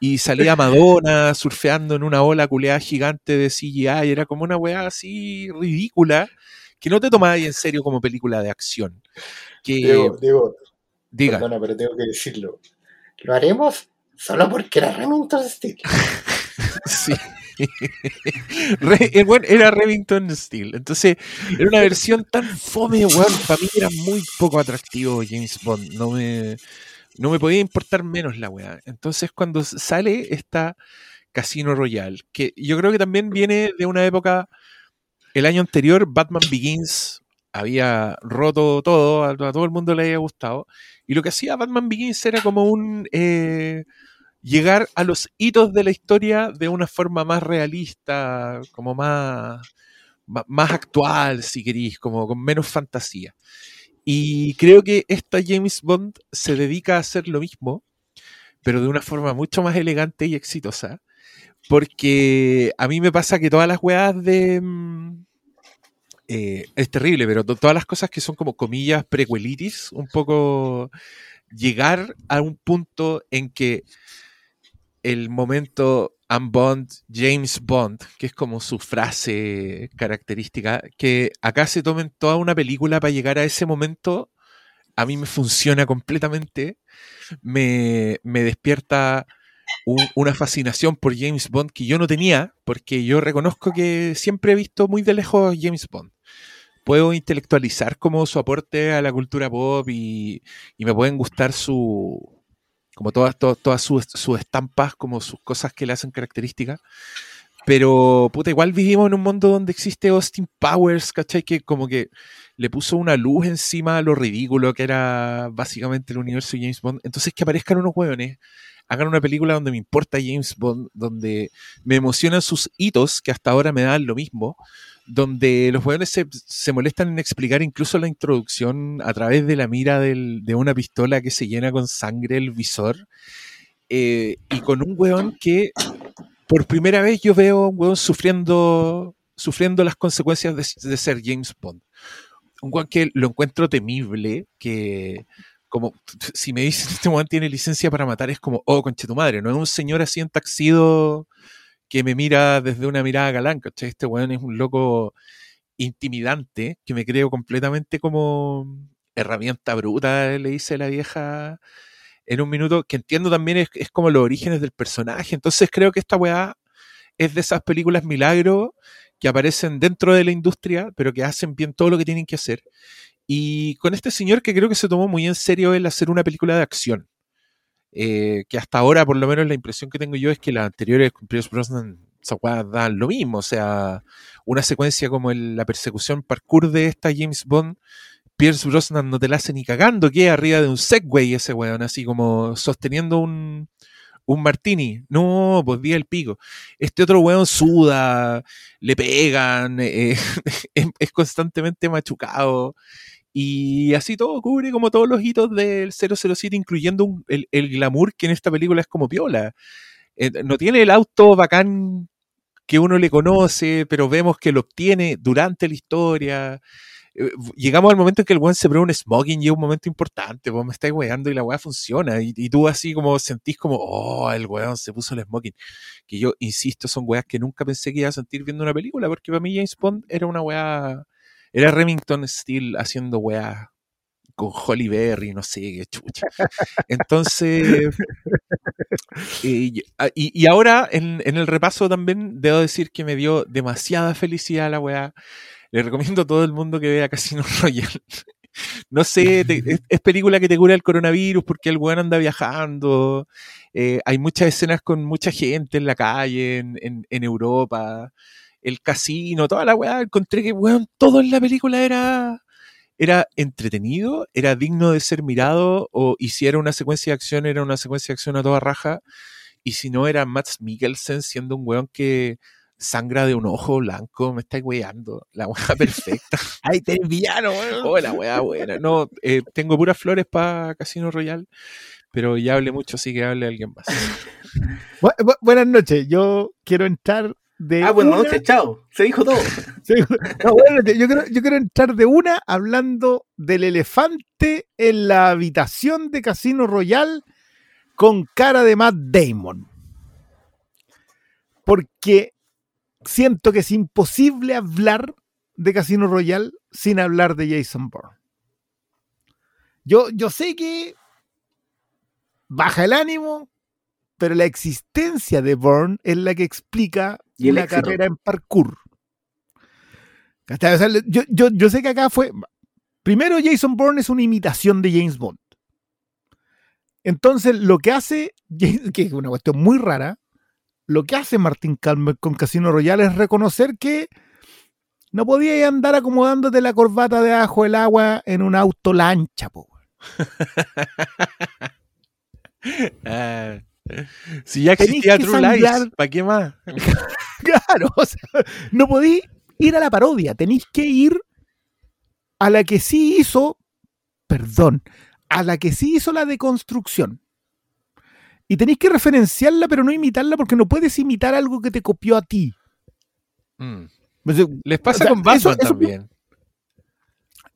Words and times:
y 0.00 0.18
salía 0.18 0.56
Madonna 0.56 1.34
surfeando 1.34 1.94
en 1.94 2.02
una 2.02 2.22
ola 2.22 2.46
culeada 2.46 2.80
gigante 2.80 3.36
de 3.36 3.50
CGI, 3.50 4.06
y 4.06 4.10
era 4.10 4.26
como 4.26 4.44
una 4.44 4.56
weá 4.56 4.86
así 4.86 5.48
ridícula, 5.50 6.28
que 6.78 6.90
no 6.90 7.00
te 7.00 7.10
tomabas 7.10 7.40
en 7.40 7.52
serio 7.52 7.82
como 7.82 8.00
película 8.00 8.42
de 8.42 8.50
acción. 8.50 9.02
Que, 9.62 9.74
Diego, 9.76 10.16
Diego, 10.20 10.56
diga, 11.10 11.38
perdona, 11.38 11.60
pero 11.60 11.76
tengo 11.76 11.96
que 11.96 12.04
decirlo. 12.04 12.60
Lo 13.18 13.34
haremos 13.34 13.88
solo 14.16 14.48
porque 14.48 14.78
era 14.78 14.92
Remington 14.92 15.48
Steele. 15.48 15.82
Sí. 16.86 17.12
Re- 18.80 19.24
weón 19.24 19.44
era 19.46 19.70
Remington 19.70 20.34
Steel. 20.34 20.74
Entonces, 20.74 21.16
era 21.58 21.68
una 21.68 21.80
versión 21.80 22.24
tan 22.30 22.44
fome, 22.44 23.04
weón. 23.06 23.32
Para 23.46 23.60
mí 23.60 23.68
era 23.76 23.88
muy 24.04 24.22
poco 24.38 24.58
atractivo 24.58 25.22
James 25.28 25.58
Bond. 25.62 25.92
No 25.94 26.10
me, 26.10 26.56
no 27.18 27.30
me 27.30 27.38
podía 27.38 27.60
importar 27.60 28.04
menos 28.04 28.38
la 28.38 28.48
weá. 28.48 28.80
Entonces, 28.84 29.32
cuando 29.32 29.62
sale 29.64 30.28
esta 30.34 30.76
Casino 31.32 31.74
Royale, 31.74 32.20
que 32.32 32.52
yo 32.56 32.78
creo 32.78 32.92
que 32.92 32.98
también 32.98 33.30
viene 33.30 33.72
de 33.78 33.86
una 33.86 34.04
época 34.06 34.48
el 35.34 35.46
año 35.46 35.60
anterior 35.60 36.06
Batman 36.08 36.42
Begins 36.50 37.22
había 37.52 38.16
roto 38.22 38.82
todo, 38.82 39.24
a, 39.24 39.36
todo 39.36 39.64
el 39.64 39.70
mundo 39.70 39.94
le 39.94 40.04
había 40.04 40.18
gustado. 40.18 40.66
Y 41.06 41.14
lo 41.14 41.22
que 41.22 41.30
hacía 41.30 41.56
Batman 41.56 41.88
Begins 41.88 42.24
era 42.26 42.42
como 42.42 42.64
un 42.64 43.06
eh, 43.12 43.84
llegar 44.42 44.88
a 44.94 45.04
los 45.04 45.28
hitos 45.38 45.72
de 45.72 45.84
la 45.84 45.90
historia 45.90 46.50
de 46.50 46.68
una 46.68 46.86
forma 46.86 47.24
más 47.24 47.42
realista, 47.42 48.60
como 48.72 48.94
más, 48.94 49.74
más 50.26 50.70
actual, 50.72 51.42
si 51.42 51.64
queréis, 51.64 51.98
como 51.98 52.26
con 52.26 52.42
menos 52.42 52.66
fantasía. 52.68 53.34
Y 54.10 54.54
creo 54.54 54.82
que 54.82 55.04
esta 55.08 55.40
James 55.46 55.82
Bond 55.82 56.14
se 56.32 56.56
dedica 56.56 56.96
a 56.96 57.00
hacer 57.00 57.28
lo 57.28 57.40
mismo, 57.40 57.84
pero 58.64 58.80
de 58.82 58.88
una 58.88 59.02
forma 59.02 59.34
mucho 59.34 59.62
más 59.62 59.76
elegante 59.76 60.26
y 60.26 60.34
exitosa. 60.36 61.02
Porque 61.68 62.72
a 62.78 62.88
mí 62.88 63.00
me 63.00 63.12
pasa 63.12 63.38
que 63.40 63.50
todas 63.50 63.68
las 63.68 63.80
weas 63.82 64.22
de. 64.22 64.60
mm, 64.62 65.24
eh, 66.28 66.64
es 66.76 66.90
terrible, 66.90 67.26
pero 67.26 67.44
to- 67.44 67.56
todas 67.56 67.74
las 67.74 67.86
cosas 67.86 68.10
que 68.10 68.20
son 68.20 68.34
como 68.34 68.54
comillas 68.54 69.04
prequelitis, 69.04 69.92
un 69.92 70.06
poco 70.08 70.90
llegar 71.50 72.16
a 72.28 72.40
un 72.42 72.56
punto 72.56 73.22
en 73.30 73.50
que 73.50 73.84
el 75.02 75.30
momento 75.30 76.14
I'm 76.30 76.50
Bond, 76.52 76.90
James 77.10 77.60
Bond, 77.62 78.00
que 78.18 78.26
es 78.26 78.32
como 78.34 78.60
su 78.60 78.78
frase 78.78 79.90
característica, 79.96 80.82
que 80.98 81.32
acá 81.40 81.66
se 81.66 81.82
tomen 81.82 82.12
toda 82.18 82.36
una 82.36 82.54
película 82.54 83.00
para 83.00 83.10
llegar 83.10 83.38
a 83.38 83.44
ese 83.44 83.64
momento, 83.64 84.30
a 84.96 85.06
mí 85.06 85.16
me 85.16 85.26
funciona 85.26 85.86
completamente, 85.86 86.78
me, 87.42 88.18
me 88.24 88.42
despierta 88.44 89.26
un- 89.86 90.08
una 90.16 90.34
fascinación 90.34 90.96
por 90.96 91.16
James 91.18 91.50
Bond 91.50 91.70
que 91.72 91.86
yo 91.86 91.98
no 91.98 92.06
tenía, 92.08 92.54
porque 92.64 93.04
yo 93.04 93.20
reconozco 93.20 93.72
que 93.72 94.14
siempre 94.16 94.52
he 94.52 94.56
visto 94.56 94.88
muy 94.88 95.02
de 95.02 95.14
lejos 95.14 95.56
James 95.60 95.88
Bond. 95.90 96.12
Puedo 96.84 97.12
intelectualizar 97.12 97.98
como 97.98 98.24
su 98.26 98.38
aporte 98.38 98.92
a 98.92 99.02
la 99.02 99.12
cultura 99.12 99.50
pop 99.50 99.88
y, 99.90 100.42
y 100.78 100.84
me 100.86 100.94
pueden 100.94 101.18
gustar 101.18 101.52
su, 101.52 102.37
como 102.98 103.12
todas, 103.12 103.38
to- 103.38 103.54
todas 103.54 103.80
sus, 103.80 104.06
sus 104.12 104.40
estampas, 104.40 104.96
como 104.96 105.20
sus 105.20 105.38
cosas 105.44 105.72
que 105.72 105.86
le 105.86 105.92
hacen 105.92 106.10
características. 106.10 106.80
Pero, 107.64 108.28
puta, 108.32 108.50
igual 108.50 108.72
vivimos 108.72 109.06
en 109.06 109.14
un 109.14 109.20
mundo 109.20 109.50
donde 109.50 109.70
existe 109.70 110.08
Austin 110.08 110.48
Powers, 110.58 111.12
¿cachai? 111.12 111.44
Que 111.44 111.60
como 111.60 111.86
que 111.86 112.08
le 112.56 112.68
puso 112.70 112.96
una 112.96 113.16
luz 113.16 113.46
encima 113.46 113.98
a 113.98 114.02
lo 114.02 114.16
ridículo 114.16 114.74
que 114.74 114.82
era 114.82 115.48
básicamente 115.52 116.12
el 116.12 116.18
universo 116.18 116.56
de 116.56 116.62
James 116.62 116.80
Bond. 116.80 117.00
Entonces, 117.04 117.32
que 117.32 117.44
aparezcan 117.44 117.78
unos 117.78 117.92
hueones, 117.94 118.38
hagan 118.88 119.06
una 119.06 119.20
película 119.20 119.54
donde 119.54 119.70
me 119.70 119.76
importa 119.76 120.18
James 120.18 120.56
Bond, 120.56 120.88
donde 120.92 121.52
me 121.84 121.94
emocionan 121.94 122.42
sus 122.42 122.68
hitos, 122.78 123.22
que 123.22 123.30
hasta 123.30 123.52
ahora 123.52 123.70
me 123.70 123.82
dan 123.82 124.06
lo 124.06 124.16
mismo, 124.16 124.56
donde 125.08 125.70
los 125.72 125.84
hueones 125.84 126.10
se, 126.10 126.72
molestan 126.72 127.08
en 127.08 127.18
explicar 127.18 127.62
incluso 127.62 127.98
la 127.98 128.08
introducción 128.08 129.00
a 129.02 129.12
través 129.14 129.46
de 129.46 129.56
la 129.56 129.66
mira 129.66 130.00
de 130.00 130.54
una 130.54 130.74
pistola 130.74 131.22
que 131.22 131.30
se 131.30 131.48
llena 131.48 131.72
con 131.72 131.88
sangre 131.88 132.36
el 132.36 132.50
visor, 132.50 133.08
eh, 133.88 134.36
y 134.50 134.60
con 134.60 134.82
un 134.82 134.94
hueón 134.98 135.36
que 135.40 135.70
por 136.46 136.66
primera 136.66 137.00
vez 137.00 137.22
yo 137.22 137.34
veo 137.34 137.64
a 137.64 137.68
un 137.68 137.74
hueón 137.78 137.96
sufriendo, 137.96 139.14
sufriendo 139.34 139.82
las 139.82 139.96
consecuencias 139.96 140.54
de, 140.54 140.88
de 140.90 140.96
ser 140.96 141.22
James 141.24 141.54
Bond. 141.58 141.80
Un 142.60 142.70
hueón 142.72 142.88
que 142.88 143.10
lo 143.14 143.28
encuentro 143.28 143.68
temible, 143.68 144.46
que 144.58 145.26
como 145.68 145.94
si 146.34 146.52
me 146.52 146.62
dicen 146.62 146.88
este 146.92 147.08
hueón 147.08 147.26
tiene 147.26 147.48
licencia 147.48 147.90
para 147.90 148.06
matar, 148.06 148.30
es 148.30 148.40
como, 148.40 148.62
oh, 148.66 148.82
conche 148.82 149.06
tu 149.06 149.14
madre, 149.14 149.40
no 149.40 149.50
es 149.50 149.56
un 149.56 149.66
señor 149.66 150.02
así 150.02 150.20
en 150.20 150.28
taxido 150.28 151.26
que 151.88 152.04
me 152.04 152.14
mira 152.14 152.60
desde 152.60 152.86
una 152.86 153.02
mirada 153.02 153.32
galán, 153.32 153.60
¿cachai? 153.60 153.90
Este 153.90 154.06
weón 154.06 154.32
es 154.32 154.42
un 154.42 154.58
loco 154.58 155.14
intimidante 155.78 156.78
que 156.84 156.94
me 156.94 157.04
creo 157.06 157.30
completamente 157.30 158.00
como 158.00 158.66
herramienta 159.16 159.74
bruta, 159.74 160.38
le 160.38 160.50
dice 160.50 160.78
la 160.78 160.88
vieja 160.88 161.60
en 162.26 162.40
un 162.42 162.50
minuto, 162.50 162.84
que 162.84 162.96
entiendo 162.96 163.30
también 163.30 163.58
es, 163.58 163.68
es 163.74 163.90
como 163.90 164.10
los 164.10 164.22
orígenes 164.22 164.60
del 164.60 164.72
personaje. 164.72 165.34
Entonces 165.34 165.70
creo 165.72 165.92
que 165.92 166.00
esta 166.00 166.16
weá 166.16 166.56
es 167.18 167.34
de 167.34 167.40
esas 167.42 167.62
películas 167.62 168.04
milagro 168.04 168.74
que 169.20 169.28
aparecen 169.28 169.80
dentro 169.80 170.14
de 170.14 170.24
la 170.24 170.32
industria, 170.32 170.90
pero 170.96 171.12
que 171.12 171.24
hacen 171.24 171.54
bien 171.56 171.74
todo 171.74 171.90
lo 171.90 171.98
que 171.98 172.04
tienen 172.04 172.26
que 172.26 172.36
hacer. 172.36 172.62
Y 173.26 173.76
con 173.76 173.94
este 173.94 174.10
señor 174.10 174.42
que 174.42 174.54
creo 174.54 174.68
que 174.68 174.74
se 174.74 174.88
tomó 174.88 175.08
muy 175.08 175.26
en 175.26 175.34
serio 175.34 175.74
el 175.74 175.86
hacer 175.86 176.10
una 176.10 176.24
película 176.24 176.56
de 176.56 176.62
acción. 176.62 177.08
Eh, 177.92 178.44
que 178.48 178.58
hasta 178.58 178.78
ahora, 178.78 179.04
por 179.06 179.16
lo 179.16 179.26
menos, 179.26 179.46
la 179.46 179.54
impresión 179.54 179.90
que 179.90 179.98
tengo 179.98 180.16
yo 180.16 180.30
es 180.30 180.38
que 180.38 180.52
las 180.52 180.66
anteriores 180.66 181.12
con 181.12 181.26
Pierce 181.28 181.48
Brosnan 181.50 181.98
dan 182.72 182.98
lo 182.98 183.08
mismo. 183.08 183.38
O 183.38 183.42
sea, 183.42 184.04
una 184.44 184.62
secuencia 184.62 185.08
como 185.08 185.30
el- 185.30 185.56
la 185.56 185.64
persecución 185.64 186.22
parkour 186.22 186.70
de 186.70 186.86
esta 186.86 187.10
James 187.16 187.44
Bond, 187.46 187.76
Pierce 188.36 188.68
Brosnan 188.68 189.10
no 189.10 189.18
te 189.18 189.28
la 189.28 189.36
hace 189.36 189.52
ni 189.52 189.64
cagando, 189.64 190.10
que 190.10 190.30
arriba 190.30 190.60
de 190.62 190.68
un 190.68 190.78
Segway 190.78 191.34
ese 191.34 191.52
weón, 191.54 191.82
así 191.82 192.04
como 192.04 192.56
sosteniendo 192.56 193.18
un, 193.18 193.68
un 194.26 194.42
martini. 194.42 195.04
No, 195.08 195.62
pues 195.64 195.82
día 195.82 195.96
el 195.96 196.04
pico. 196.06 196.38
Este 196.78 197.02
otro 197.04 197.20
weón 197.20 197.46
suda, 197.46 198.42
le 198.80 198.96
pegan, 198.96 199.80
eh, 199.80 200.12
es, 200.74 200.86
es 200.98 201.12
constantemente 201.12 201.88
machucado. 201.88 202.76
Y 203.32 203.94
así 203.94 204.16
todo 204.16 204.40
cubre 204.42 204.70
como 204.72 204.90
todos 204.90 205.08
los 205.08 205.22
hitos 205.22 205.50
del 205.54 205.92
007, 205.92 206.56
incluyendo 206.56 207.04
un- 207.04 207.24
el, 207.28 207.48
el 207.52 207.68
glamour 207.70 208.14
que 208.14 208.26
en 208.26 208.32
esta 208.32 208.50
película 208.50 208.80
es 208.80 208.86
como 208.88 209.08
piola. 209.08 209.52
Eh, 210.16 210.30
no 210.44 210.58
tiene 210.58 210.82
el 210.82 210.90
auto 210.90 211.36
bacán 211.36 212.08
que 212.66 212.78
uno 212.78 212.98
le 212.98 213.10
conoce, 213.10 213.86
pero 213.88 214.08
vemos 214.08 214.38
que 214.38 214.52
lo 214.52 214.60
obtiene 214.60 215.16
durante 215.18 215.68
la 215.68 215.74
historia. 215.74 216.60
Eh, 217.14 217.30
Llegamos 217.56 217.90
al 217.92 217.96
momento 217.98 218.22
en 218.22 218.26
que 218.26 218.32
el 218.34 218.38
weón 218.38 218.54
se 218.54 218.68
prueba 218.68 218.84
un 218.84 218.94
smoking 218.94 219.42
y 219.42 219.46
es 219.46 219.52
un 219.52 219.60
momento 219.60 219.88
importante, 219.88 220.52
pues 220.52 220.64
me 220.66 220.72
estáis 220.72 220.92
weando 220.92 221.30
y 221.30 221.34
la 221.34 221.42
weá 221.42 221.58
funciona. 221.58 222.22
Y, 222.22 222.32
y 222.36 222.50
tú 222.50 222.68
así 222.68 222.92
como 222.94 223.18
sentís 223.18 223.56
como, 223.58 223.76
oh, 223.76 224.30
el 224.32 224.46
weón 224.46 224.76
se 224.76 224.92
puso 224.92 225.14
el 225.14 225.22
smoking. 225.24 225.52
Que 226.06 226.18
yo, 226.18 226.34
insisto, 226.40 226.88
son 226.88 227.04
weas 227.06 227.24
que 227.26 227.38
nunca 227.38 227.64
pensé 227.64 227.92
que 227.92 228.00
iba 228.00 228.08
a 228.08 228.12
sentir 228.12 228.44
viendo 228.44 228.62
una 228.64 228.74
película, 228.74 229.08
porque 229.08 229.32
para 229.32 229.40
mí 229.40 229.54
James 229.54 229.76
Bond 229.78 230.04
era 230.08 230.26
una 230.26 230.42
weá, 230.42 231.04
era 231.52 231.70
Remington 231.70 232.26
Steel 232.28 232.76
haciendo 232.78 233.18
weá 233.18 233.70
con 234.36 234.50
Holly 234.54 234.88
Berry, 234.88 235.34
no 235.34 235.42
sé 235.42 235.60
qué 235.62 235.84
chucha. 235.90 236.26
Entonces, 236.88 237.96
y, 239.42 239.78
y- 239.78 239.82
y 240.14 240.46
ahora 240.46 240.88
en, 240.90 241.22
en 241.24 241.36
el 241.36 241.46
repaso 241.46 241.88
también 241.88 242.40
debo 242.40 242.58
decir 242.58 242.90
que 242.90 243.04
me 243.04 243.16
dio 243.16 243.44
demasiada 243.44 244.14
felicidad 244.14 244.70
la 244.70 244.80
weá. 244.80 245.12
Le 245.72 245.82
recomiendo 245.82 246.22
a 246.22 246.26
todo 246.26 246.44
el 246.44 246.52
mundo 246.52 246.80
que 246.80 246.88
vea 246.90 247.08
Casino 247.08 247.42
Royale. 247.62 247.90
No 248.90 249.04
sé, 249.04 249.44
te- 249.44 249.62
es, 249.66 249.80
es 249.88 250.00
película 250.00 250.40
que 250.40 250.48
te 250.48 250.56
cura 250.58 250.74
el 250.74 250.82
coronavirus 250.82 251.44
porque 251.44 251.70
el 251.70 251.78
weón 251.78 252.00
anda 252.00 252.18
viajando. 252.18 253.28
eh, 253.74 254.00
hay 254.04 254.18
muchas 254.18 254.48
escenas 254.48 254.80
con 254.82 255.04
mucha 255.04 255.30
gente 255.32 255.78
en 255.78 255.86
la 255.86 255.94
calle, 255.94 256.58
en, 256.58 256.76
en- 256.82 257.06
en 257.10 257.24
Europa. 257.24 258.12
El 258.62 258.80
casino, 258.80 259.48
toda 259.48 259.64
la 259.64 259.74
weá. 259.74 260.00
Encontré 260.00 260.42
que, 260.42 260.52
weón, 260.52 260.86
todo 260.98 261.20
en 261.20 261.30
la 261.30 261.40
película 261.40 261.82
era, 261.84 262.42
era 262.98 263.26
entretenido, 263.36 264.26
era 264.34 264.56
digno 264.56 264.92
de 264.92 265.00
ser 265.00 265.22
mirado, 265.22 265.88
o 265.92 266.16
y 266.18 266.30
si 266.30 266.46
era 266.46 266.58
una 266.58 266.72
secuencia 266.72 267.12
de 267.12 267.14
acción, 267.14 267.46
era 267.46 267.62
una 267.62 267.76
secuencia 267.76 268.12
de 268.12 268.14
acción 268.14 268.36
a 268.36 268.42
toda 268.42 268.60
raja, 268.60 269.00
y 269.64 269.72
si 269.72 269.90
no 269.90 270.06
era 270.08 270.24
Max 270.26 270.56
Mikkelsen 270.60 271.22
siendo 271.22 271.56
un 271.56 271.62
weón 271.66 271.88
que 271.92 272.38
sangra 272.80 273.26
de 273.26 273.34
un 273.34 273.44
ojo 273.46 273.78
blanco, 273.78 274.32
me 274.32 274.40
estáis 274.42 274.62
weando, 274.64 275.26
la 275.32 275.46
weá 275.48 275.66
perfecta, 275.78 276.38
Ahí 276.62 276.80
tenés 276.80 277.08
villano, 277.08 277.50
weón. 277.50 277.80
oh, 277.84 277.98
la 277.98 278.12
weá 278.12 278.40
buena, 278.40 278.78
no, 278.78 279.08
eh, 279.22 279.42
tengo 279.54 279.76
puras 279.76 279.98
flores 279.98 280.26
para 280.30 280.74
Casino 280.76 281.10
Royal, 281.10 281.46
pero 282.12 282.36
ya 282.38 282.54
hablé 282.54 282.72
mucho, 282.72 282.96
así 282.96 283.12
que 283.12 283.24
hable 283.24 283.46
alguien 283.46 283.72
más. 283.74 283.86
Bu- 285.00 285.14
bu- 285.18 285.36
buenas 285.40 285.66
noches, 285.66 286.06
yo 286.08 286.50
quiero 286.64 286.86
entrar 286.86 287.34
de. 287.58 287.82
Ah, 287.82 287.90
buenas 287.90 288.18
noches, 288.18 288.42
chao. 288.42 288.84
Se 288.90 289.04
dijo 289.04 289.24
todo. 289.24 289.36
No, 290.44 290.82
yo, 290.84 291.06
quiero, 291.06 291.26
yo 291.28 291.40
quiero 291.40 291.56
entrar 291.56 291.94
de 291.94 292.04
una 292.04 292.42
hablando 292.46 293.24
del 293.38 293.64
elefante 293.64 294.68
en 294.76 295.08
la 295.08 295.30
habitación 295.30 296.10
de 296.10 296.20
Casino 296.20 296.66
Royal 296.66 297.24
con 297.96 298.28
cara 298.34 298.64
de 298.64 298.76
Matt 298.76 298.94
Damon. 298.96 299.66
Porque 301.64 302.34
siento 303.04 303.50
que 303.50 303.60
es 303.60 303.70
imposible 303.70 304.54
hablar 304.54 305.14
de 305.56 305.74
Casino 305.74 306.06
Royale 306.06 306.52
sin 306.70 307.00
hablar 307.00 307.34
de 307.34 307.48
Jason 307.48 307.88
Bourne. 307.88 308.18
Yo, 309.84 310.10
yo 310.10 310.28
sé 310.28 310.54
que 310.54 310.94
baja 312.46 312.84
el 312.84 312.92
ánimo, 312.92 313.48
pero 314.18 314.34
la 314.34 314.44
existencia 314.44 315.40
de 315.40 315.54
Bourne 315.54 315.96
es 316.02 316.16
la 316.18 316.34
que 316.34 316.44
explica 316.44 317.18
Y 317.38 317.50
una 317.50 317.62
éxito. 317.62 317.82
carrera 317.82 318.04
en 318.06 318.16
parkour. 318.16 318.76
Yo, 321.06 321.22
yo- 321.28 321.50
yo 321.52 321.70
sé 321.70 321.82
que 321.82 321.88
acá 321.88 322.10
fue. 322.10 322.30
Primero, 323.02 323.36
Jason 323.42 323.76
Bourne 323.76 324.00
es 324.00 324.08
una 324.10 324.22
imitación 324.22 324.82
de 324.82 324.92
James 324.92 325.18
Bond. 325.18 325.38
Entonces, 327.04 327.54
lo 327.56 327.78
que 327.78 327.92
hace, 327.92 328.34
que 328.92 329.02
es 329.02 329.12
una 329.12 329.28
cuestión 329.30 329.62
muy 329.62 329.78
rara, 329.78 330.18
lo 330.86 331.04
que 331.04 331.16
hace 331.16 331.38
Martin 331.38 331.76
Calmer 331.76 332.18
con 332.18 332.34
Casino 332.34 332.70
Royale 332.72 333.04
es 333.04 333.14
reconocer 333.14 333.78
que 333.78 334.08
no 335.12 335.24
podías 335.24 335.66
andar 335.68 335.94
acomodándote 335.94 336.60
la 336.60 336.72
corbata 336.74 337.22
debajo 337.22 337.62
del 337.64 337.76
agua 337.76 338.20
en 338.26 338.42
un 338.42 338.54
auto 338.54 338.92
lancha, 338.92 339.48
po. 339.48 339.68
Ah, 343.04 343.58
si 344.44 344.64
ya 344.64 344.72
existía 344.72 345.18
True 345.18 345.40
Lies. 345.40 345.88
¿para 345.96 346.08
qué 346.10 346.22
más? 346.22 346.54
Claro, 347.66 347.88
o 347.96 348.04
sea, 348.06 348.20
no 348.72 348.86
podí 348.88 349.22
ir 349.58 349.76
a 349.76 349.80
la 349.80 349.90
parodia, 349.90 350.34
tenéis 350.34 350.64
que 350.72 350.84
ir 350.86 351.18
a 352.38 352.50
la 352.50 352.64
que 352.64 352.78
sí 352.80 353.16
hizo, 353.18 353.58
perdón, 354.26 354.82
a 355.28 355.42
la 355.42 355.58
que 355.58 355.72
sí 355.72 355.96
hizo 355.96 356.12
la 356.12 356.24
deconstrucción. 356.24 357.20
Y 358.46 358.56
tenéis 358.56 358.78
que 358.78 358.88
referenciarla, 358.88 359.68
pero 359.68 359.84
no 359.84 359.92
imitarla, 359.92 360.36
porque 360.36 360.56
no 360.56 360.66
puedes 360.66 360.98
imitar 360.98 361.34
algo 361.34 361.60
que 361.60 361.70
te 361.70 361.82
copió 361.82 362.16
a 362.16 362.22
ti. 362.22 362.52
Mm. 363.58 363.84
Les 364.64 364.78
pasa 364.78 365.04
O 365.04 365.06
sea, 365.06 365.08
con 365.10 365.22
Batman 365.22 365.36
eso- 365.36 365.50
eso- 365.52 365.68
también. 365.68 366.08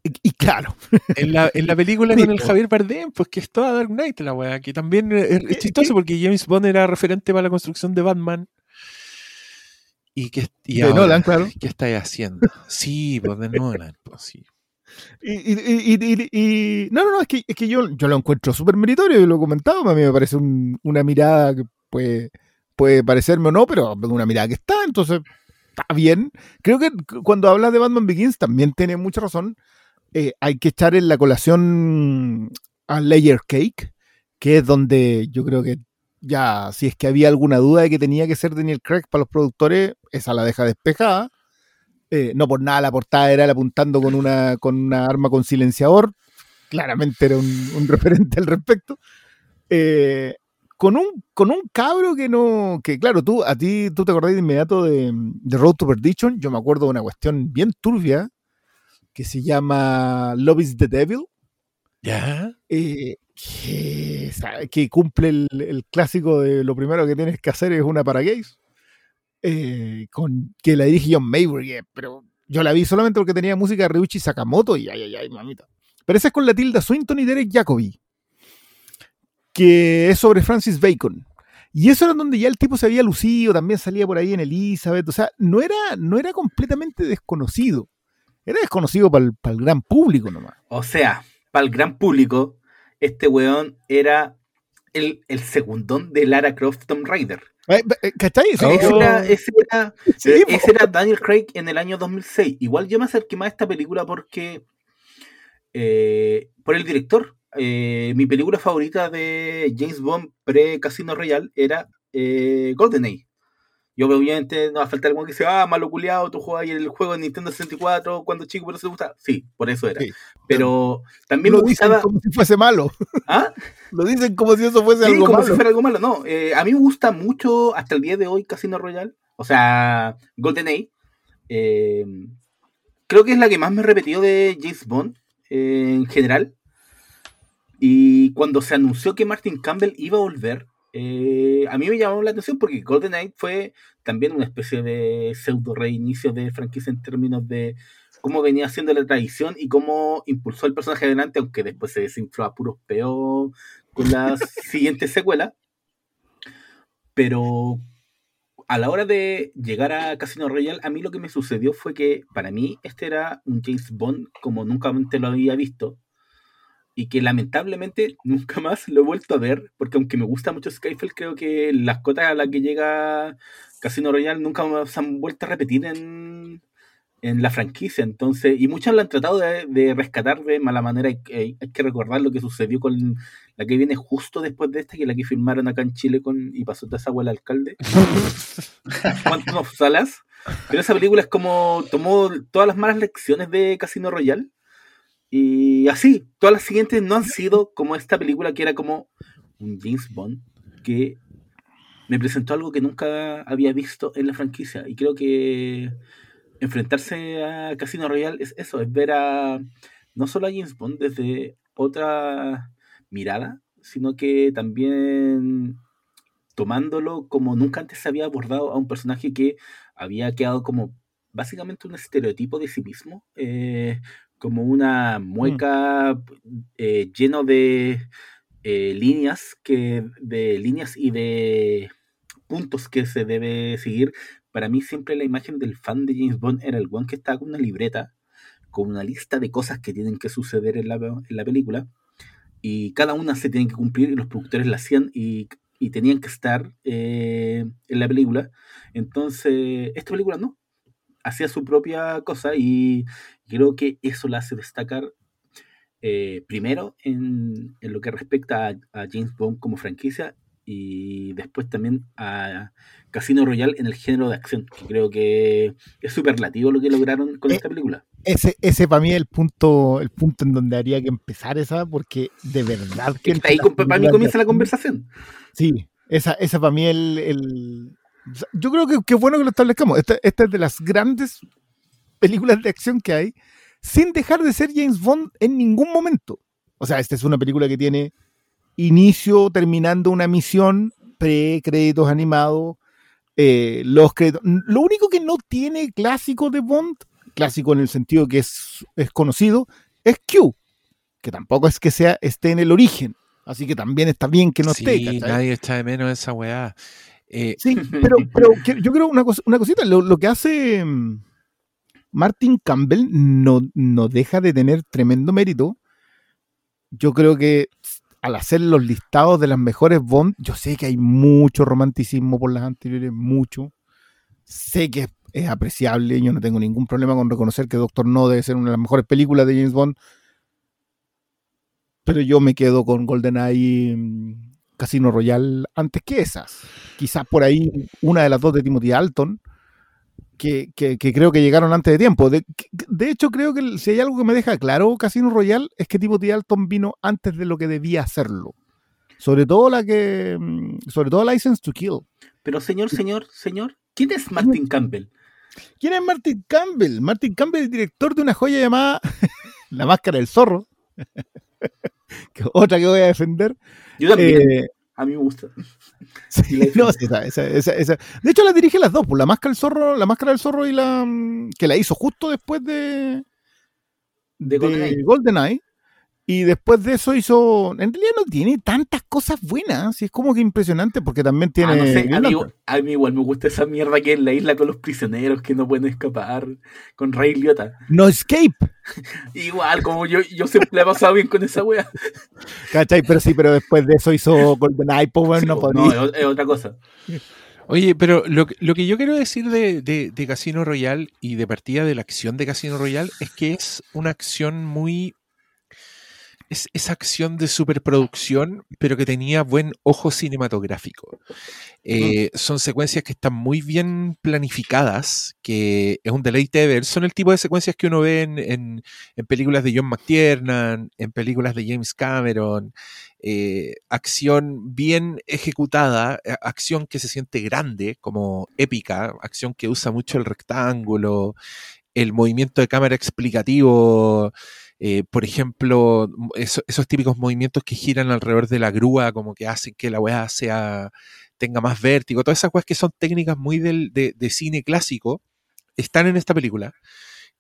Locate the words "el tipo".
82.49-82.77, 417.05-417.31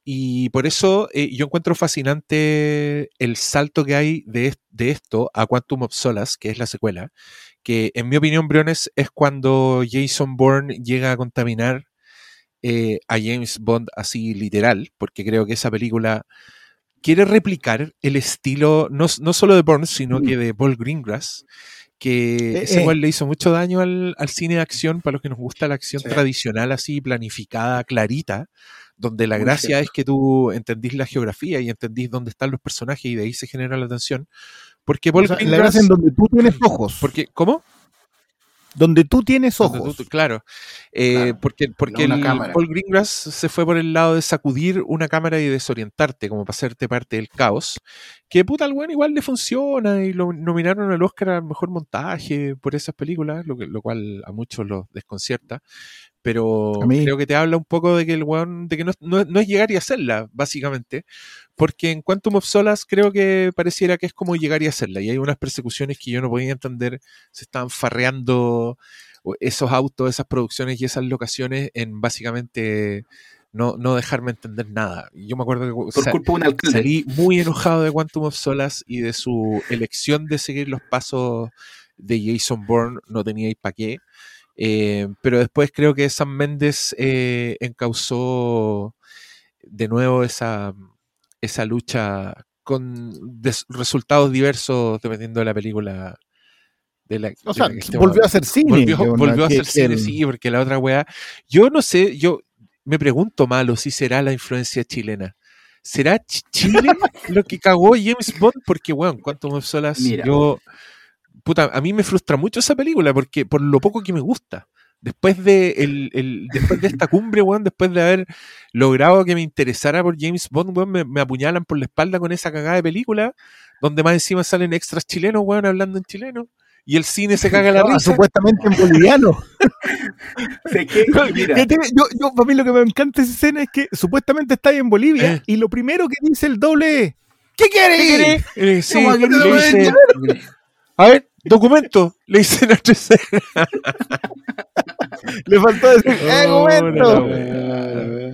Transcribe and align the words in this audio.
Y 0.04 0.50
por 0.50 0.66
eso 0.66 1.08
eh, 1.14 1.34
yo 1.34 1.46
encuentro 1.46 1.74
fascinante 1.76 3.10
el 3.18 3.36
salto 3.36 3.84
que 3.84 3.94
hay 3.94 4.24
de, 4.26 4.54
de 4.70 4.90
esto 4.90 5.30
a 5.34 5.46
Quantum 5.46 5.82
of 5.82 5.94
Solace, 5.94 6.36
que 6.40 6.50
es 6.50 6.58
la 6.58 6.66
secuela, 6.66 7.12
que 7.62 7.92
en 7.94 8.08
mi 8.08 8.16
opinión, 8.16 8.48
Briones, 8.48 8.90
es 8.96 9.10
cuando 9.10 9.84
Jason 9.88 10.36
Bourne 10.36 10.78
llega 10.82 11.12
a 11.12 11.16
contaminar 11.16 11.86
eh, 12.62 13.00
a 13.08 13.18
James 13.18 13.58
Bond 13.60 13.88
así 13.96 14.34
literal, 14.34 14.90
porque 14.98 15.24
creo 15.24 15.46
que 15.46 15.54
esa 15.54 15.70
película 15.70 16.26
quiere 17.02 17.24
replicar 17.24 17.92
el 18.00 18.16
estilo, 18.16 18.88
no, 18.90 19.06
no 19.20 19.32
solo 19.32 19.54
de 19.54 19.62
Bourne, 19.62 19.86
sino 19.86 20.20
Mm. 20.20 20.22
que 20.26 20.36
de 20.36 20.54
Paul 20.54 20.76
Greengrass, 20.76 21.44
que 21.98 22.36
Eh, 22.58 22.62
ese 22.62 22.78
eh. 22.78 22.80
igual 22.82 23.00
le 23.00 23.08
hizo 23.08 23.26
mucho 23.26 23.50
daño 23.50 23.80
al, 23.80 24.14
al 24.18 24.28
cine 24.28 24.54
de 24.56 24.60
acción, 24.60 25.00
para 25.02 25.12
los 25.12 25.22
que 25.22 25.28
nos 25.28 25.38
gusta 25.38 25.68
la 25.68 25.74
acción 25.74 26.02
Sí. 26.02 26.08
tradicional, 26.08 26.72
así 26.72 27.00
planificada, 27.00 27.84
clarita, 27.84 28.46
donde 28.96 29.26
la 29.26 29.36
Muy 29.36 29.44
gracia 29.44 29.68
cierto. 29.68 29.84
es 29.84 29.90
que 29.90 30.04
tú 30.04 30.52
entendís 30.52 30.94
la 30.94 31.06
geografía 31.06 31.60
y 31.60 31.68
entendís 31.70 32.10
dónde 32.10 32.30
están 32.30 32.50
los 32.50 32.60
personajes 32.60 33.04
y 33.06 33.14
de 33.16 33.22
ahí 33.24 33.32
se 33.32 33.46
genera 33.46 33.76
la 33.76 33.88
tensión. 33.88 34.28
Porque 34.84 35.12
Paul 35.12 35.24
O 35.24 35.28
sea, 35.28 35.36
la 35.36 35.42
Greengrass- 35.42 35.56
gracia 35.58 35.80
en 35.80 35.88
donde 35.88 36.10
tú 36.12 36.28
tienes 36.32 36.54
ojos. 36.62 36.98
porque, 37.00 37.26
¿Cómo? 37.32 37.62
Donde 38.74 39.04
tú 39.04 39.22
tienes 39.22 39.60
ojos. 39.60 39.96
tú- 39.96 40.04
claro. 40.06 40.44
Eh, 40.92 41.14
Claro, 41.14 41.38
porque 41.40 41.68
porque 41.76 42.06
no 42.08 42.14
el. 42.14 42.52
Paul 42.52 42.68
Greengrass 42.68 43.08
se 43.08 43.48
fue 43.48 43.64
por 43.64 43.76
el 43.76 43.92
lado 43.92 44.14
de 44.14 44.22
sacudir 44.22 44.82
una 44.86 45.08
cámara 45.08 45.40
y 45.40 45.48
desorientarte, 45.48 46.28
como 46.28 46.44
para 46.44 46.52
hacerte 46.56 46.88
parte 46.88 47.16
del 47.16 47.28
caos. 47.28 47.78
Que 48.28 48.44
puta, 48.44 48.64
al 48.64 48.72
weón 48.72 48.90
igual 48.90 49.12
le 49.12 49.20
funciona 49.22 50.02
y 50.04 50.12
lo 50.14 50.32
nominaron 50.32 50.90
al 50.90 51.02
Oscar 51.02 51.28
al 51.30 51.44
mejor 51.44 51.68
montaje 51.70 52.56
por 52.56 52.74
esas 52.74 52.94
películas, 52.94 53.46
lo, 53.46 53.56
que, 53.56 53.66
lo 53.66 53.82
cual 53.82 54.22
a 54.26 54.32
muchos 54.32 54.66
los 54.66 54.86
desconcierta. 54.90 55.60
Pero 56.22 56.72
creo 57.04 57.16
que 57.18 57.26
te 57.26 57.34
habla 57.34 57.56
un 57.56 57.64
poco 57.64 57.96
de 57.96 58.06
que 58.06 58.12
el 58.14 58.22
weón, 58.22 58.68
de 58.68 58.76
que 58.76 58.84
no, 58.84 58.92
no- 59.00 59.24
no 59.24 59.40
es 59.40 59.46
llegar 59.48 59.70
y 59.72 59.76
hacerla, 59.76 60.28
básicamente. 60.32 61.04
Porque 61.56 61.90
en 61.90 62.00
Quantum 62.02 62.36
of 62.36 62.44
Solace 62.44 62.84
creo 62.88 63.12
que 63.12 63.50
pareciera 63.54 63.98
que 63.98 64.06
es 64.06 64.12
como 64.14 64.36
llegar 64.36 64.62
y 64.62 64.68
hacerla. 64.68 65.00
Y 65.00 65.10
hay 65.10 65.18
unas 65.18 65.36
persecuciones 65.36 65.98
que 65.98 66.10
yo 66.12 66.20
no 66.22 66.30
podía 66.30 66.50
entender. 66.52 67.00
Se 67.32 67.44
estaban 67.44 67.68
farreando 67.70 68.78
esos 69.40 69.70
autos, 69.70 70.10
esas 70.10 70.26
producciones 70.26 70.80
y 70.80 70.84
esas 70.84 71.04
locaciones 71.04 71.70
en 71.74 72.00
básicamente 72.00 73.04
no, 73.52 73.76
no 73.76 73.94
dejarme 73.94 74.30
entender 74.30 74.68
nada. 74.70 75.10
Y 75.12 75.28
yo 75.28 75.36
me 75.36 75.42
acuerdo 75.42 75.66
que 75.66 75.72
Por 75.72 76.04
culpa 76.12 76.32
de 76.48 76.56
salí 76.72 77.04
muy 77.16 77.38
enojado 77.40 77.82
de 77.82 77.90
Quantum 77.92 78.24
of 78.24 78.34
Solace 78.34 78.82
y 78.86 79.00
de 79.00 79.12
su 79.12 79.62
elección 79.68 80.26
de 80.26 80.38
seguir 80.38 80.68
los 80.68 80.80
pasos 80.90 81.50
de 81.98 82.20
Jason 82.24 82.66
Bourne. 82.66 82.98
No 83.08 83.22
teníais 83.22 83.54
para 83.60 83.74
qué. 83.74 83.98
Eh, 84.56 85.08
pero 85.22 85.38
después 85.38 85.70
creo 85.74 85.94
que 85.94 86.08
Sam 86.10 86.36
Mendes 86.36 86.94
eh, 86.98 87.56
encausó 87.60 88.94
de 89.62 89.88
nuevo 89.88 90.22
esa, 90.24 90.74
esa 91.40 91.64
lucha 91.64 92.34
con 92.62 93.12
resultados 93.68 94.30
diversos 94.30 95.00
dependiendo 95.02 95.40
de 95.40 95.44
la 95.46 95.54
película. 95.54 96.18
De 97.04 97.18
la, 97.18 97.28
O 97.44 97.52
de 97.52 97.54
sea, 97.54 97.68
la 97.68 97.74
que 97.74 97.80
estemos 97.80 98.06
volvió 98.06 98.22
a 98.22 98.26
hacer 98.26 98.44
cine. 98.44 98.70
volvió, 98.94 99.44
a 99.44 99.46
hacer 99.48 99.64
cine, 99.66 99.98
sí, 99.98 100.24
porque 100.24 100.50
la 100.50 100.60
otra 100.60 100.78
weá. 100.78 101.06
Yo 101.48 101.68
no 101.68 101.82
sé, 101.82 102.16
yo 102.16 102.40
me 102.84 102.98
pregunto 102.98 103.46
malo 103.46 103.76
si 103.76 103.90
será 103.90 104.22
la 104.22 104.32
influencia 104.32 104.84
chilena. 104.84 105.36
¿Será 105.82 106.16
Ch- 106.18 106.42
Chile 106.52 106.90
lo 107.28 107.42
que 107.42 107.58
cagó 107.58 107.90
James 107.94 108.38
Bond? 108.38 108.62
Porque, 108.64 108.92
weón, 108.92 109.18
Quantum 109.18 109.54
of 109.54 109.64
Solace, 109.64 110.02
Mira. 110.02 110.24
yo 110.24 110.60
puta, 111.44 111.70
a 111.72 111.80
mí 111.80 111.92
me 111.92 112.02
frustra 112.02 112.36
mucho 112.36 112.60
esa 112.60 112.74
película 112.74 113.12
porque 113.14 113.44
por 113.46 113.60
lo 113.60 113.80
poco 113.80 114.02
que 114.02 114.12
me 114.12 114.20
gusta. 114.20 114.68
Después 115.00 115.42
de, 115.42 115.70
el, 115.78 116.10
el- 116.12 116.46
después 116.52 116.80
de 116.80 116.86
esta 116.86 117.08
cumbre, 117.08 117.42
weón, 117.42 117.64
después 117.64 117.92
de 117.92 118.00
haber 118.02 118.26
logrado 118.72 119.24
que 119.24 119.34
me 119.34 119.40
interesara 119.42 120.00
por 120.02 120.14
James 120.18 120.46
Bond, 120.48 120.76
weón, 120.78 120.90
me, 120.92 121.04
me 121.04 121.20
apuñalan 121.20 121.64
por 121.64 121.76
la 121.78 121.86
espalda 121.86 122.20
con 122.20 122.30
esa 122.30 122.52
cagada 122.52 122.76
de 122.76 122.84
película, 122.84 123.34
donde 123.80 124.04
más 124.04 124.12
encima 124.14 124.44
salen 124.44 124.72
extras 124.72 125.04
chilenos, 125.04 125.42
weón, 125.44 125.66
hablando 125.66 125.98
en 125.98 126.04
chileno, 126.04 126.46
y 126.84 126.96
el 126.96 127.02
cine 127.04 127.36
se 127.36 127.50
caga 127.50 127.72
la 127.72 127.82
risa. 127.82 127.98
supuestamente 127.98 128.66
en 128.68 128.76
boliviano. 128.76 129.38
Sé 130.70 130.86
que, 130.86 131.06
mira, 131.34 131.56
yo, 131.66 132.04
yo, 132.20 132.32
para 132.34 132.46
mí 132.46 132.54
lo 132.54 132.64
que 132.64 132.72
me 132.72 132.80
encanta 132.80 133.22
de 133.22 133.26
esa 133.26 133.34
escena 133.34 133.62
es 133.62 133.68
que 133.72 133.88
supuestamente 133.92 134.54
está 134.54 134.70
ahí 134.70 134.76
en 134.78 134.88
Bolivia 134.90 135.34
Eh. 135.34 135.42
y 135.46 135.56
lo 135.56 135.68
primero 135.68 136.06
que 136.08 136.14
dice 136.22 136.46
el 136.46 136.58
doble 136.60 137.02
es 137.02 137.14
¿Qué 137.56 137.68
quiere? 137.68 137.96
¿Qué 137.96 138.06
querés? 138.08 138.44
Eh, 138.56 138.82
sí, 138.82 138.94
Toma, 138.94 139.16
a 141.02 141.08
ver, 141.08 141.30
documento, 141.42 142.14
le 142.26 142.38
dice 142.38 142.66
la 142.66 142.76
tercera. 142.76 143.20
Le 145.46 145.60
faltó 145.60 145.88
decir 145.88 146.12
¡Eh, 146.12 146.48
momento! 146.48 147.28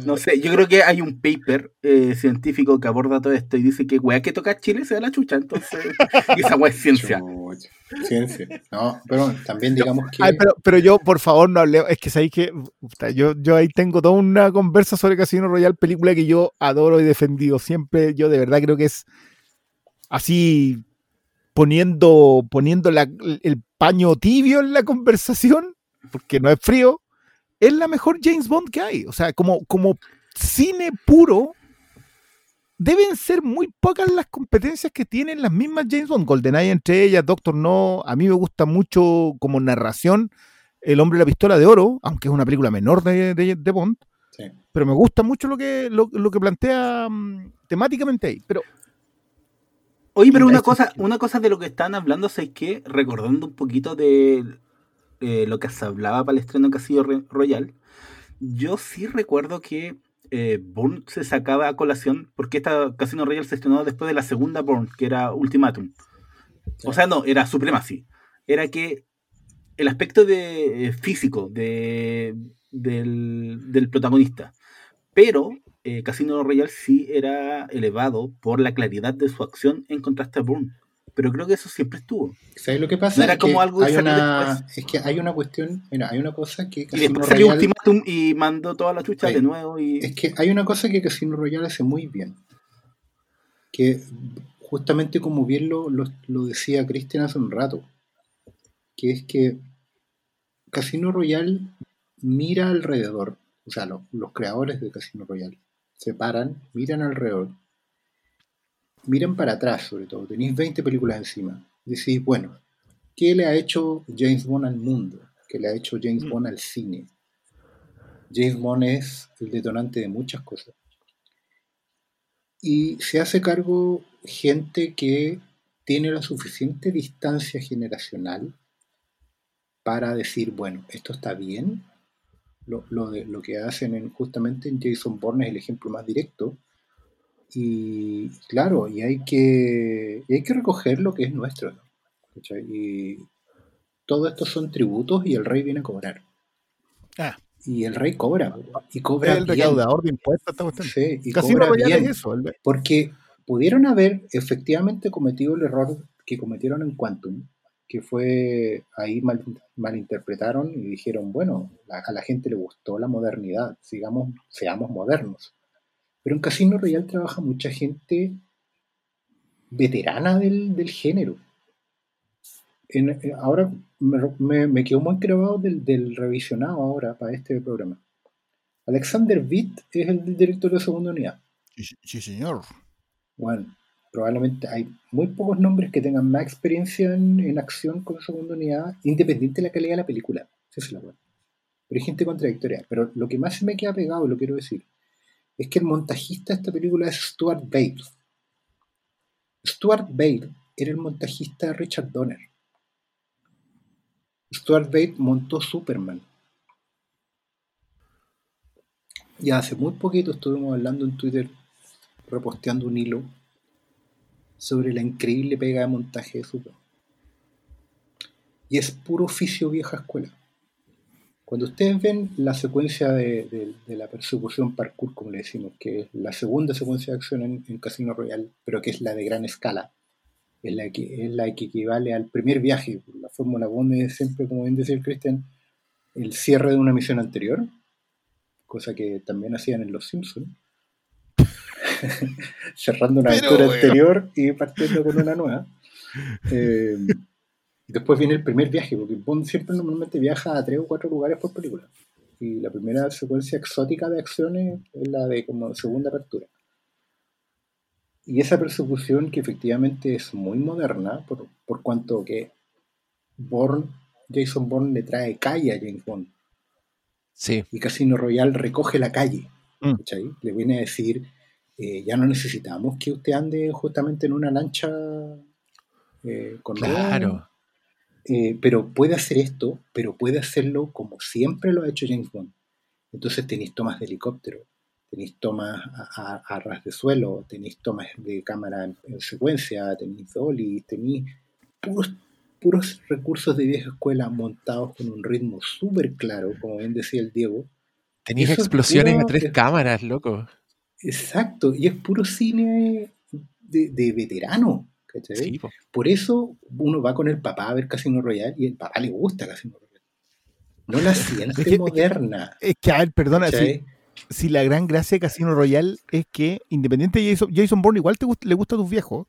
no, 0.06 0.16
sé, 0.16 0.40
yo 0.40 0.52
creo 0.54 0.68
que 0.68 0.82
hay 0.82 1.00
un 1.00 1.20
paper 1.20 1.72
eh, 1.82 2.14
científico 2.14 2.78
que 2.78 2.88
aborda 2.88 3.20
todo 3.20 3.32
esto 3.32 3.56
y 3.56 3.62
dice 3.62 3.86
que 3.86 3.98
weá 3.98 4.22
que 4.22 4.32
toca 4.32 4.58
Chile 4.58 4.84
se 4.84 4.94
da 4.94 5.00
la 5.00 5.10
chucha, 5.10 5.36
entonces 5.36 5.80
esa 6.36 6.56
weá 6.56 6.70
es 6.70 6.80
ciencia. 6.80 7.18
Chucha, 7.18 7.68
Ciencia. 8.06 8.46
No, 8.70 9.00
pero 9.08 9.34
también 9.46 9.74
digamos 9.74 10.04
que. 10.10 10.22
Ay, 10.22 10.34
pero, 10.38 10.54
pero 10.62 10.78
yo, 10.78 10.98
por 10.98 11.20
favor, 11.20 11.48
no 11.48 11.60
hable. 11.60 11.82
Es 11.88 11.98
que 11.98 12.10
sabéis 12.10 12.32
que 12.32 12.52
yo, 13.14 13.34
yo 13.38 13.56
ahí 13.56 13.68
tengo 13.68 14.02
toda 14.02 14.14
una 14.14 14.52
conversa 14.52 14.96
sobre 14.96 15.16
Casino 15.16 15.48
Royale, 15.48 15.74
película 15.74 16.14
que 16.14 16.26
yo 16.26 16.52
adoro 16.58 17.00
y 17.00 17.04
defendido. 17.04 17.58
Siempre, 17.58 18.14
yo 18.14 18.28
de 18.28 18.38
verdad 18.38 18.60
creo 18.60 18.76
que 18.76 18.84
es 18.84 19.04
así 20.10 20.84
poniendo, 21.62 22.46
poniendo 22.48 22.92
la- 22.92 23.08
el 23.42 23.60
paño 23.78 24.14
tibio 24.14 24.60
en 24.60 24.72
la 24.72 24.84
conversación, 24.84 25.74
porque 26.12 26.38
no 26.38 26.48
es 26.50 26.58
frío, 26.62 27.00
es 27.58 27.72
la 27.72 27.88
mejor 27.88 28.18
James 28.22 28.46
Bond 28.46 28.70
que 28.70 28.80
hay. 28.80 29.04
O 29.06 29.12
sea, 29.12 29.32
como, 29.32 29.64
como 29.66 29.96
cine 30.36 30.90
puro, 31.04 31.54
deben 32.78 33.16
ser 33.16 33.42
muy 33.42 33.68
pocas 33.80 34.08
las 34.12 34.26
competencias 34.28 34.92
que 34.92 35.04
tienen 35.04 35.42
las 35.42 35.50
mismas 35.50 35.86
James 35.90 36.06
Bond. 36.08 36.26
GoldenEye 36.26 36.70
entre 36.70 37.02
ellas, 37.02 37.26
Doctor 37.26 37.56
No. 37.56 38.04
A 38.06 38.14
mí 38.14 38.28
me 38.28 38.34
gusta 38.34 38.64
mucho 38.64 39.32
como 39.40 39.58
narración 39.58 40.30
El 40.80 41.00
hombre 41.00 41.18
y 41.18 41.20
la 41.20 41.26
pistola 41.26 41.58
de 41.58 41.66
oro, 41.66 41.98
aunque 42.04 42.28
es 42.28 42.32
una 42.32 42.44
película 42.44 42.70
menor 42.70 43.02
de, 43.02 43.34
de- 43.34 43.56
de 43.56 43.70
Bond. 43.72 43.96
Sí. 44.30 44.44
Pero 44.70 44.86
me 44.86 44.92
gusta 44.92 45.24
mucho 45.24 45.48
lo 45.48 45.56
que, 45.56 45.88
lo, 45.90 46.08
lo 46.12 46.30
que 46.30 46.38
plantea 46.38 47.08
mm, 47.10 47.52
temáticamente 47.66 48.28
ahí. 48.28 48.40
Pero 48.46 48.62
Oye, 50.20 50.32
pero 50.32 50.48
una 50.48 50.62
cosa, 50.62 50.92
una 50.96 51.16
cosa 51.16 51.38
de 51.38 51.48
lo 51.48 51.60
que 51.60 51.66
están 51.66 51.94
hablando 51.94 52.26
es 52.26 52.50
que, 52.50 52.82
recordando 52.84 53.46
un 53.46 53.54
poquito 53.54 53.94
de 53.94 54.44
eh, 55.20 55.46
lo 55.46 55.60
que 55.60 55.68
se 55.68 55.84
hablaba 55.84 56.24
para 56.24 56.36
el 56.36 56.40
estreno 56.44 56.70
Re- 56.72 57.22
Royal, 57.30 57.72
yo 58.40 58.78
sí 58.78 59.06
recuerdo 59.06 59.60
que 59.60 59.96
eh, 60.32 60.58
Bourne 60.60 61.04
se 61.06 61.22
sacaba 61.22 61.68
a 61.68 61.76
colación 61.76 62.32
porque 62.34 62.56
esta 62.56 62.96
Casino 62.96 63.26
Royal 63.26 63.44
se 63.44 63.54
estrenó 63.54 63.84
después 63.84 64.08
de 64.08 64.14
la 64.14 64.24
segunda 64.24 64.60
Bourne, 64.60 64.88
que 64.98 65.06
era 65.06 65.32
Ultimatum. 65.32 65.92
O 66.84 66.92
sea, 66.92 67.06
no, 67.06 67.24
era 67.24 67.46
Supremacy. 67.46 68.04
Era 68.48 68.66
que 68.66 69.04
el 69.76 69.86
aspecto 69.86 70.24
de, 70.24 70.86
eh, 70.86 70.92
físico 70.94 71.48
de, 71.48 72.34
del, 72.72 73.70
del 73.70 73.88
protagonista. 73.88 74.52
Pero 75.14 75.50
eh, 75.84 76.02
Casino 76.02 76.42
Royale 76.42 76.70
sí 76.70 77.06
era 77.10 77.66
elevado 77.66 78.32
por 78.40 78.60
la 78.60 78.74
claridad 78.74 79.14
de 79.14 79.28
su 79.28 79.42
acción 79.42 79.84
en 79.88 80.00
contraste 80.00 80.38
a 80.40 80.42
Bourne. 80.42 80.72
Pero 81.14 81.32
creo 81.32 81.46
que 81.48 81.54
eso 81.54 81.68
siempre 81.68 81.98
estuvo. 81.98 82.36
¿Sabes 82.54 82.80
lo 82.80 82.86
que 82.86 82.96
pasa? 82.96 83.18
No 83.18 83.24
era 83.24 83.32
Es 83.32 83.38
como 83.40 83.54
que 83.54 83.58
algo 83.60 83.82
hay 83.82 83.96
una. 83.96 84.66
Es 84.76 84.84
que 84.86 84.98
hay 84.98 85.18
una 85.18 85.32
cuestión. 85.32 85.82
Mira, 85.90 86.10
hay 86.10 86.18
una 86.20 86.32
cosa 86.32 86.70
que 86.70 86.82
Y 86.82 86.86
Casino 86.86 87.02
después 87.08 87.26
salió 87.26 87.46
Royale- 87.48 87.54
Ultimatum 87.56 88.02
y 88.06 88.34
mandó 88.34 88.74
toda 88.76 88.92
la 88.92 89.02
chucha 89.02 89.26
Sí. 89.28 89.34
de 89.34 89.42
nuevo. 89.42 89.78
Y... 89.80 89.98
Es 89.98 90.14
que 90.14 90.32
hay 90.36 90.50
una 90.50 90.64
cosa 90.64 90.88
que 90.88 91.02
Casino 91.02 91.34
Royale 91.36 91.66
hace 91.66 91.82
muy 91.82 92.06
bien. 92.06 92.36
Que 93.72 94.00
justamente 94.60 95.18
como 95.20 95.44
bien 95.44 95.68
lo, 95.68 95.90
lo- 95.90 96.12
lo 96.28 96.44
decía 96.46 96.86
Cristian 96.86 97.24
hace 97.24 97.38
un 97.38 97.50
rato. 97.50 97.82
Que 98.96 99.10
es 99.10 99.24
que 99.24 99.58
Casino 100.70 101.10
Royale 101.10 101.60
mira 102.20 102.68
alrededor. 102.68 103.38
O 103.66 103.70
sea, 103.70 103.86
lo- 103.86 104.06
los 104.12 104.32
creadores 104.32 104.80
de 104.80 104.90
Casino 104.92 105.24
Royale 105.24 105.58
se 105.98 106.14
paran, 106.14 106.62
miran 106.72 107.02
alrededor. 107.02 107.50
Miran 109.06 109.36
para 109.36 109.52
atrás, 109.54 109.82
sobre 109.82 110.06
todo. 110.06 110.26
Tenéis 110.26 110.54
20 110.54 110.82
películas 110.82 111.18
encima. 111.18 111.68
Decís, 111.84 112.24
bueno, 112.24 112.60
¿qué 113.16 113.34
le 113.34 113.44
ha 113.44 113.54
hecho 113.54 114.04
James 114.16 114.46
Bond 114.46 114.66
al 114.66 114.76
mundo? 114.76 115.20
¿Qué 115.48 115.58
le 115.58 115.68
ha 115.68 115.74
hecho 115.74 115.98
James 116.00 116.24
Mm. 116.24 116.30
Bond 116.30 116.46
al 116.46 116.58
cine? 116.58 117.06
James 118.32 118.58
Bond 118.58 118.84
es 118.84 119.28
el 119.40 119.50
detonante 119.50 120.00
de 120.00 120.08
muchas 120.08 120.42
cosas. 120.42 120.74
Y 122.62 122.96
se 123.00 123.20
hace 123.20 123.40
cargo 123.40 124.04
gente 124.24 124.94
que 124.94 125.40
tiene 125.84 126.10
la 126.10 126.22
suficiente 126.22 126.92
distancia 126.92 127.60
generacional 127.60 128.54
para 129.82 130.14
decir, 130.14 130.52
bueno, 130.52 130.84
esto 130.90 131.12
está 131.12 131.34
bien. 131.34 131.82
Lo, 132.68 132.84
lo 132.90 133.10
de- 133.10 133.24
lo 133.24 133.40
que 133.42 133.58
hacen 133.58 133.94
en- 133.94 134.10
justamente 134.10 134.68
en 134.68 134.80
Jason 134.80 135.18
Bourne 135.18 135.44
es 135.46 135.50
el 135.50 135.56
ejemplo 135.56 135.90
más 135.90 136.06
directo. 136.06 136.56
Y 137.54 138.28
claro, 138.48 138.88
y 138.88 139.00
hay 139.02 139.24
que, 139.24 140.22
y 140.28 140.34
hay 140.34 140.42
que 140.42 140.54
recoger 140.54 141.00
lo 141.00 141.14
que 141.14 141.24
es 141.24 141.32
nuestro. 141.34 141.72
Y 142.68 143.18
todo 144.06 144.28
esto 144.28 144.44
son 144.44 144.70
tributos 144.70 145.24
y 145.26 145.34
el 145.34 145.44
rey 145.44 145.62
viene 145.62 145.80
a 145.80 145.82
cobrar. 145.82 146.22
Ah. 147.18 147.36
Y 147.64 147.84
el 147.84 147.94
rey 147.94 148.14
cobra, 148.14 148.54
y 148.92 149.00
cobra 149.00 149.32
el 149.32 149.44
bien. 149.44 149.56
recaudador 149.58 150.02
de 150.02 150.10
impuestos. 150.10 150.54
cuestión. 150.56 150.86
Sí, 150.88 151.20
y 151.24 151.32
cobra 151.32 151.70
bien. 151.72 152.04
es 152.04 152.10
eso. 152.18 152.34
el- 152.34 152.54
Porque 152.62 153.12
pudieron 153.46 153.86
haber 153.86 154.26
efectivamente 154.32 155.10
cometido 155.10 155.56
el 155.56 155.62
error 155.62 155.96
que 156.24 156.38
cometieron 156.38 156.82
en 156.82 156.92
Quantum, 156.94 157.44
que 157.88 158.02
fue 158.02 158.84
ahí 158.96 159.20
mal, 159.22 159.42
malinterpretaron 159.76 160.72
y 160.74 160.82
dijeron, 160.90 161.32
bueno, 161.32 161.70
la- 161.86 162.02
a 162.06 162.12
la 162.12 162.22
gente 162.22 162.50
le 162.50 162.56
gustó 162.56 162.98
la 162.98 163.08
modernidad, 163.08 163.76
sigamos, 163.80 164.34
seamos 164.48 164.90
modernos. 164.90 165.54
Pero 166.22 166.36
en 166.36 166.42
Casino 166.42 166.76
Royale 166.78 167.06
trabaja 167.06 167.40
mucha 167.40 167.70
gente 167.70 168.32
veterana 169.70 170.38
del, 170.38 170.74
del 170.76 170.90
género. 170.90 171.36
En- 172.88 173.10
eh, 173.10 173.32
ahora 173.38 173.70
me, 173.98 174.18
me, 174.38 174.66
me 174.66 174.84
quedó 174.84 175.00
muy 175.00 175.16
grabado 175.18 175.58
del, 175.58 175.84
del 175.84 176.16
revisionado 176.16 176.80
ahora 176.82 177.16
para 177.16 177.32
este 177.34 177.60
programa. 177.60 177.98
Alexander 178.86 179.44
Witt 179.46 179.80
es 179.92 180.08
el 180.08 180.36
director 180.36 180.70
de 180.72 180.80
segunda 180.80 181.10
unidad. 181.10 181.38
Sí, 181.76 181.84
sí, 182.02 182.20
señor. 182.22 182.62
Bueno, 183.36 183.66
probablemente 184.12 184.68
hay 184.68 184.88
muy 185.12 185.28
pocos 185.28 185.58
nombres 185.58 185.90
que 185.90 186.00
tengan 186.00 186.30
más 186.30 186.42
experiencia 186.42 187.14
en, 187.14 187.40
en 187.40 187.58
acción 187.58 188.02
con 188.02 188.20
segunda 188.20 188.54
unidad, 188.54 188.94
independiente 189.04 189.60
de 189.60 189.68
la 189.68 189.72
calidad 189.72 189.92
de 189.92 189.96
la 189.96 190.06
película. 190.06 190.48
Esa 190.70 190.86
es 190.86 190.92
la 190.92 191.00
buena. 191.00 191.18
Pero 191.88 192.00
hay 192.00 192.04
gente 192.04 192.24
contradictoria. 192.24 192.84
Pero 192.88 193.10
lo 193.14 193.28
que 193.28 193.38
más 193.38 193.56
se 193.56 193.64
me 193.64 193.76
queda 193.76 193.94
pegado, 193.94 194.26
lo 194.26 194.36
quiero 194.36 194.56
decir, 194.56 194.84
es 195.56 195.68
que 195.68 195.78
el 195.78 195.86
montajista 195.86 196.54
de 196.54 196.60
esta 196.60 196.72
película 196.72 197.08
es 197.08 197.16
Stuart 197.16 197.64
Bale. 197.64 197.96
Stuart 199.66 200.08
Bale 200.10 200.50
era 200.76 200.90
el 200.90 200.96
montajista 200.96 201.68
de 201.68 201.72
Richard 201.72 202.10
Donner. 202.12 202.38
Stuart 204.54 204.90
Bale 204.90 205.14
montó 205.18 205.60
Superman. 205.60 206.20
Y 209.40 209.50
hace 209.50 209.74
muy 209.74 209.92
poquito 209.92 210.32
estuvimos 210.32 210.74
hablando 210.74 211.04
en 211.04 211.16
Twitter, 211.16 211.48
reposteando 212.28 212.86
un 212.86 212.98
hilo 212.98 213.22
sobre 214.58 214.92
la 214.92 215.00
increíble 215.00 215.56
pega 215.56 215.80
de 215.80 215.86
montaje 215.86 216.38
de 216.38 216.44
Superman. 216.44 216.82
Y 218.68 218.76
es 218.76 218.90
puro 218.90 219.24
oficio 219.24 219.70
vieja 219.70 219.96
escuela. 219.96 220.34
Cuando 221.44 221.64
ustedes 221.64 222.02
ven 222.02 222.28
la 222.36 222.52
secuencia 222.52 223.10
de, 223.10 223.72
la 223.86 224.08
persecución 224.08 224.76
parkour, 224.76 225.14
como 225.14 225.30
le 225.30 225.38
decimos, 225.38 225.72
que 225.80 226.00
es 226.00 226.08
la 226.12 226.32
segunda 226.32 226.74
secuencia 226.74 227.14
de 227.14 227.16
acción 227.16 227.42
en, 227.42 227.64
en 227.68 227.78
Casino 227.78 228.12
Royale, 228.12 228.50
pero 228.66 228.82
que 228.82 228.90
es 228.90 229.00
la 229.00 229.14
de 229.14 229.24
gran 229.24 229.46
escala, 229.46 229.90
es 230.62 230.74
la 230.74 230.90
que, 230.90 231.24
es 231.24 231.30
la 231.30 231.54
que 231.54 231.66
equivale 231.66 232.12
al 232.12 232.26
primer 232.26 232.60
viaje. 232.60 233.00
La 233.20 233.28
Fórmula 233.28 233.68
1 233.68 233.94
es 233.94 234.16
siempre, 234.16 234.46
como 234.46 234.64
bien 234.64 234.76
decía 234.76 234.96
el 234.96 235.02
Christian, 235.02 235.44
el 236.14 236.32
cierre 236.34 236.72
de 236.72 236.76
una 236.76 236.92
misión 236.92 237.18
anterior, 237.18 237.66
cosa 238.66 238.94
que 238.94 239.20
también 239.20 239.54
hacían 239.54 239.82
en 239.82 239.92
Los 239.92 240.08
Simpsons. 240.08 240.48
Cerrando 242.74 243.20
una 243.20 243.30
Pero, 243.30 243.46
aventura 243.46 243.74
anterior 243.74 244.30
y 244.34 244.52
partiendo 244.52 245.04
con 245.04 245.16
una 245.18 245.34
nueva. 245.34 245.66
Eh, 246.50 246.96
después 247.86 248.18
viene 248.18 248.34
el 248.34 248.42
primer 248.42 248.70
viaje, 248.70 248.96
porque 248.96 249.14
Bond 249.14 249.46
siempre 249.46 249.76
normalmente 249.76 250.18
viaja 250.18 250.56
a 250.56 250.64
tres 250.64 250.78
o 250.78 250.86
cuatro 250.86 251.10
lugares 251.10 251.38
por 251.38 251.52
película. 251.52 251.88
Y 252.40 252.60
la 252.60 252.70
primera 252.70 253.10
secuencia 253.10 253.58
exótica 253.58 254.08
de 254.08 254.20
acciones 254.20 254.80
es 254.92 255.08
la 255.08 255.26
de 255.26 255.44
como 255.44 255.74
segunda 255.74 256.08
apertura. 256.10 256.46
Y 258.26 258.40
esa 258.40 258.58
persecución 258.58 259.30
que 259.30 259.40
efectivamente 259.40 260.14
es 260.14 260.34
muy 260.34 260.58
moderna, 260.58 261.24
por, 261.26 261.46
por 261.66 261.82
cuanto 261.82 262.24
que 262.24 262.52
Bourne, 263.38 263.86
Jason 264.32 264.68
Bourne 264.68 264.92
le 264.92 265.02
trae 265.02 265.38
calle 265.38 265.72
a 265.72 265.78
James 265.78 266.04
Bond. 266.04 266.26
Sí, 267.32 267.64
Y 267.70 267.78
Casino 267.78 268.16
Royale 268.16 268.52
recoge 268.52 268.98
la 268.98 269.12
calle. 269.12 269.48
Mm. 269.80 269.94
Le 270.42 270.52
viene 270.52 270.78
a 270.78 270.80
decir, 270.80 271.22
eh, 271.78 272.02
ya 272.04 272.16
no 272.16 272.26
necesitamos 272.26 272.96
que 272.98 273.12
usted 273.12 273.32
ande 273.32 273.70
justamente 273.72 274.26
en 274.26 274.32
una 274.32 274.50
lancha 274.50 274.88
eh, 276.24 276.58
con 276.62 276.76
claro. 276.76 277.48
eh, 278.24 278.58
pero 278.60 278.88
puede 278.88 279.14
hacer 279.14 279.38
esto, 279.38 279.78
pero 279.92 280.16
puede 280.16 280.38
hacerlo 280.38 280.92
como 280.92 281.18
siempre 281.20 281.72
lo 281.72 281.82
ha 281.82 281.88
hecho 281.88 282.06
James 282.08 282.30
Bond. 282.32 282.50
Entonces 283.12 283.46
tenéis 283.46 283.74
tomas 283.74 283.98
de 284.00 284.06
helicóptero, 284.06 284.58
tenéis 285.10 285.36
tomas 285.38 285.80
a, 285.94 286.08
a- 286.34 286.42
a 286.56 286.60
ras 286.60 286.84
de 286.84 286.92
suelo, 286.92 287.44
tenéis 287.48 287.78
tomas 287.78 288.08
de 288.18 288.42
cámara 288.42 288.84
en, 288.84 288.96
en 289.04 289.20
secuencia, 289.20 289.96
tenéis 289.96 290.34
dolly, 290.34 290.82
tenéis 290.82 291.24
puros, 291.80 292.12
puros 292.60 293.00
recursos 293.08 293.56
de 293.56 293.64
vieja 293.64 293.90
escuela 293.90 294.28
montados 294.28 294.94
con 294.96 295.08
un 295.10 295.22
ritmo 295.24 295.60
súper 295.62 296.12
claro, 296.14 296.52
como 296.60 296.76
bien 296.78 296.92
decía 296.92 297.20
el 297.22 297.32
Diego. 297.32 297.64
Tenéis 298.24 298.50
explosiones 298.50 299.14
a 299.18 299.24
tres 299.26 299.44
es- 299.44 299.52
cámaras, 299.52 300.02
loco. 300.02 300.46
Exacto, 301.02 301.74
y 301.74 301.86
es 301.86 301.94
puro 301.94 302.24
cine 302.24 303.12
de, 303.60 303.90
de 303.90 304.12
veterano. 304.12 304.88
¿cachai? 305.06 305.36
Sí. 305.36 305.60
Por 305.90 306.06
eso 306.08 306.56
uno 306.70 307.00
va 307.00 307.14
con 307.14 307.28
el 307.28 307.40
papá 307.40 307.68
a 307.68 307.74
ver 307.74 307.88
Casino 307.88 308.20
Royale 308.20 308.54
y 308.58 308.66
el 308.66 308.76
papá 308.76 309.00
le 309.00 309.10
gusta 309.10 309.46
Casino 309.48 309.78
Royale. 309.78 310.04
No 310.86 311.00
la 311.00 311.12
que- 311.14 311.18
siente 311.18 311.62
es 311.62 311.68
que- 311.68 311.78
moderna. 311.78 312.56
Es 312.60 312.74
que, 312.80 312.92
a 312.92 312.98
ver, 312.98 313.12
perdona, 313.12 313.48
si, 314.30 314.48
la 314.48 314.64
gran 314.64 314.86
gracia 314.86 315.16
de 315.16 315.20
Casino 315.20 315.54
Royale 315.54 315.96
es 316.10 316.26
que, 316.30 316.60
independiente 316.68 317.20
de 317.20 317.30
Jason, 317.30 317.50
Jason 317.54 317.80
Bourne, 317.82 317.98
igual 318.00 318.18
te 318.18 318.26
gust- 318.26 318.44
le 318.44 318.54
gusta 318.54 318.74
a 318.74 318.78
tus 318.78 318.90
viejos, 318.90 319.26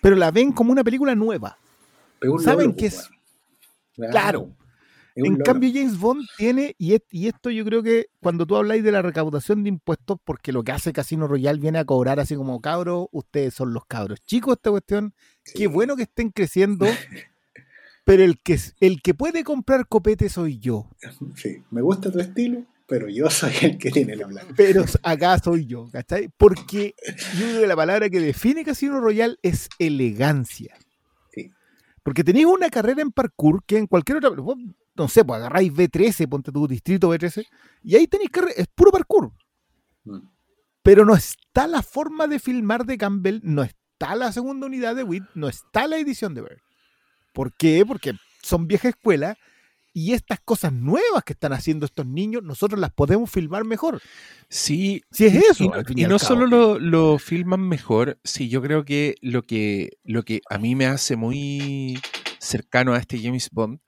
pero 0.00 0.16
la 0.16 0.30
ven 0.30 0.52
como 0.52 0.70
una 0.72 0.84
película 0.84 1.14
nueva. 1.14 1.58
Un 2.22 2.40
¿Saben 2.42 2.66
lolo, 2.68 2.76
qué 2.76 2.90
pues, 2.90 2.94
es? 2.94 4.10
Claro. 4.10 4.54
En 5.26 5.36
cambio, 5.38 5.70
James 5.72 5.98
Bond 5.98 6.26
tiene, 6.36 6.74
y, 6.78 6.94
es- 6.94 7.02
y 7.10 7.26
esto 7.28 7.50
yo 7.50 7.64
creo 7.64 7.82
que 7.82 8.06
cuando 8.20 8.46
tú 8.46 8.56
habláis 8.56 8.82
de 8.84 8.92
la 8.92 9.02
recaudación 9.02 9.62
de 9.62 9.68
impuestos, 9.70 10.18
porque 10.24 10.52
lo 10.52 10.62
que 10.62 10.72
hace 10.72 10.92
Casino 10.92 11.26
Royale 11.26 11.60
viene 11.60 11.78
a 11.78 11.84
cobrar 11.84 12.20
así 12.20 12.34
como 12.36 12.60
cabros, 12.60 13.08
ustedes 13.12 13.54
son 13.54 13.72
los 13.72 13.84
cabros 13.86 14.20
chicos, 14.24 14.56
esta 14.56 14.70
cuestión, 14.70 15.14
Sí. 15.44 15.54
qué 15.58 15.66
bueno 15.66 15.96
que 15.96 16.02
estén 16.02 16.30
creciendo, 16.30 16.86
pero 18.04 18.22
el 18.24 18.38
que, 18.40 18.58
el 18.80 19.02
que 19.02 19.14
puede 19.14 19.44
comprar 19.44 19.86
copete 19.88 20.28
soy 20.28 20.58
yo, 20.58 20.88
Sí, 21.36 21.62
me 21.70 21.82
gusta 21.82 22.10
tu 22.10 22.20
estilo, 22.20 22.64
pero 22.86 23.08
yo 23.08 23.28
soy 23.30 23.52
el 23.62 23.78
que 23.78 23.90
tiene 23.90 24.16
la 24.16 24.26
blanca. 24.26 24.54
pero 24.56 24.84
acá 25.02 25.38
soy 25.38 25.66
yo, 25.66 25.90
¿cachai? 25.90 26.30
Porque 26.36 26.94
yo 27.38 27.46
creo 27.46 27.60
que 27.60 27.66
la 27.66 27.76
palabra 27.76 28.08
que 28.08 28.20
define 28.20 28.64
Casino 28.64 29.00
Royale 29.00 29.36
es 29.42 29.68
elegancia. 29.78 30.74
Sí. 31.34 31.50
Porque 32.02 32.24
tenéis 32.24 32.46
una 32.46 32.70
carrera 32.70 33.02
en 33.02 33.10
parkour 33.12 33.62
que 33.66 33.76
en 33.76 33.86
cualquier 33.86 34.18
otra. 34.18 34.30
vos, 34.30 34.56
no 34.98 35.08
sé, 35.08 35.24
pues 35.24 35.38
agarráis 35.38 35.72
B13, 35.72 36.28
ponte 36.28 36.52
tu 36.52 36.66
distrito 36.66 37.14
B13, 37.14 37.46
y 37.84 37.96
ahí 37.96 38.06
tenéis 38.06 38.30
carrera, 38.30 38.54
es 38.56 38.66
puro 38.66 38.90
parkour. 38.90 39.32
Mm. 40.04 40.18
Pero 40.82 41.04
no 41.04 41.14
está 41.14 41.66
la 41.66 41.82
forma 41.82 42.26
de 42.26 42.38
filmar 42.38 42.84
de 42.84 42.98
Campbell, 42.98 43.40
no 43.42 43.62
está 43.62 44.14
la 44.16 44.32
segunda 44.32 44.66
unidad 44.66 44.96
de 44.96 45.04
WIT, 45.04 45.24
no 45.34 45.48
está 45.48 45.86
la 45.86 45.98
edición 45.98 46.34
de 46.34 46.42
Bird. 46.42 46.60
¿Por 47.32 47.52
qué? 47.56 47.84
Porque 47.86 48.14
son 48.42 48.66
vieja 48.66 48.88
escuela 48.88 49.36
y 49.92 50.12
estas 50.12 50.40
cosas 50.40 50.72
nuevas 50.72 51.24
que 51.24 51.32
están 51.32 51.52
haciendo 51.52 51.84
estos 51.86 52.06
niños, 52.06 52.42
nosotros 52.42 52.80
las 52.80 52.92
podemos 52.92 53.30
filmar 53.30 53.64
mejor. 53.64 54.00
Sí, 54.48 55.02
Si 55.10 55.26
es 55.26 55.34
eso, 55.34 55.64
Y, 55.64 55.68
al 55.72 55.84
fin 55.84 55.98
y 55.98 56.02
y 56.02 56.04
al 56.04 56.10
no 56.10 56.18
cabo. 56.18 56.28
solo 56.28 56.46
lo, 56.46 56.78
lo 56.78 57.18
filman 57.18 57.60
mejor, 57.68 58.18
sí, 58.24 58.48
yo 58.48 58.62
creo 58.62 58.84
que 58.84 59.16
lo 59.20 59.42
que 59.42 59.98
lo 60.04 60.22
que 60.24 60.40
a 60.48 60.58
mí 60.58 60.74
me 60.74 60.86
hace 60.86 61.16
muy 61.16 62.00
cercano 62.38 62.94
a 62.94 62.98
este 62.98 63.20
James 63.20 63.50
Bond 63.50 63.80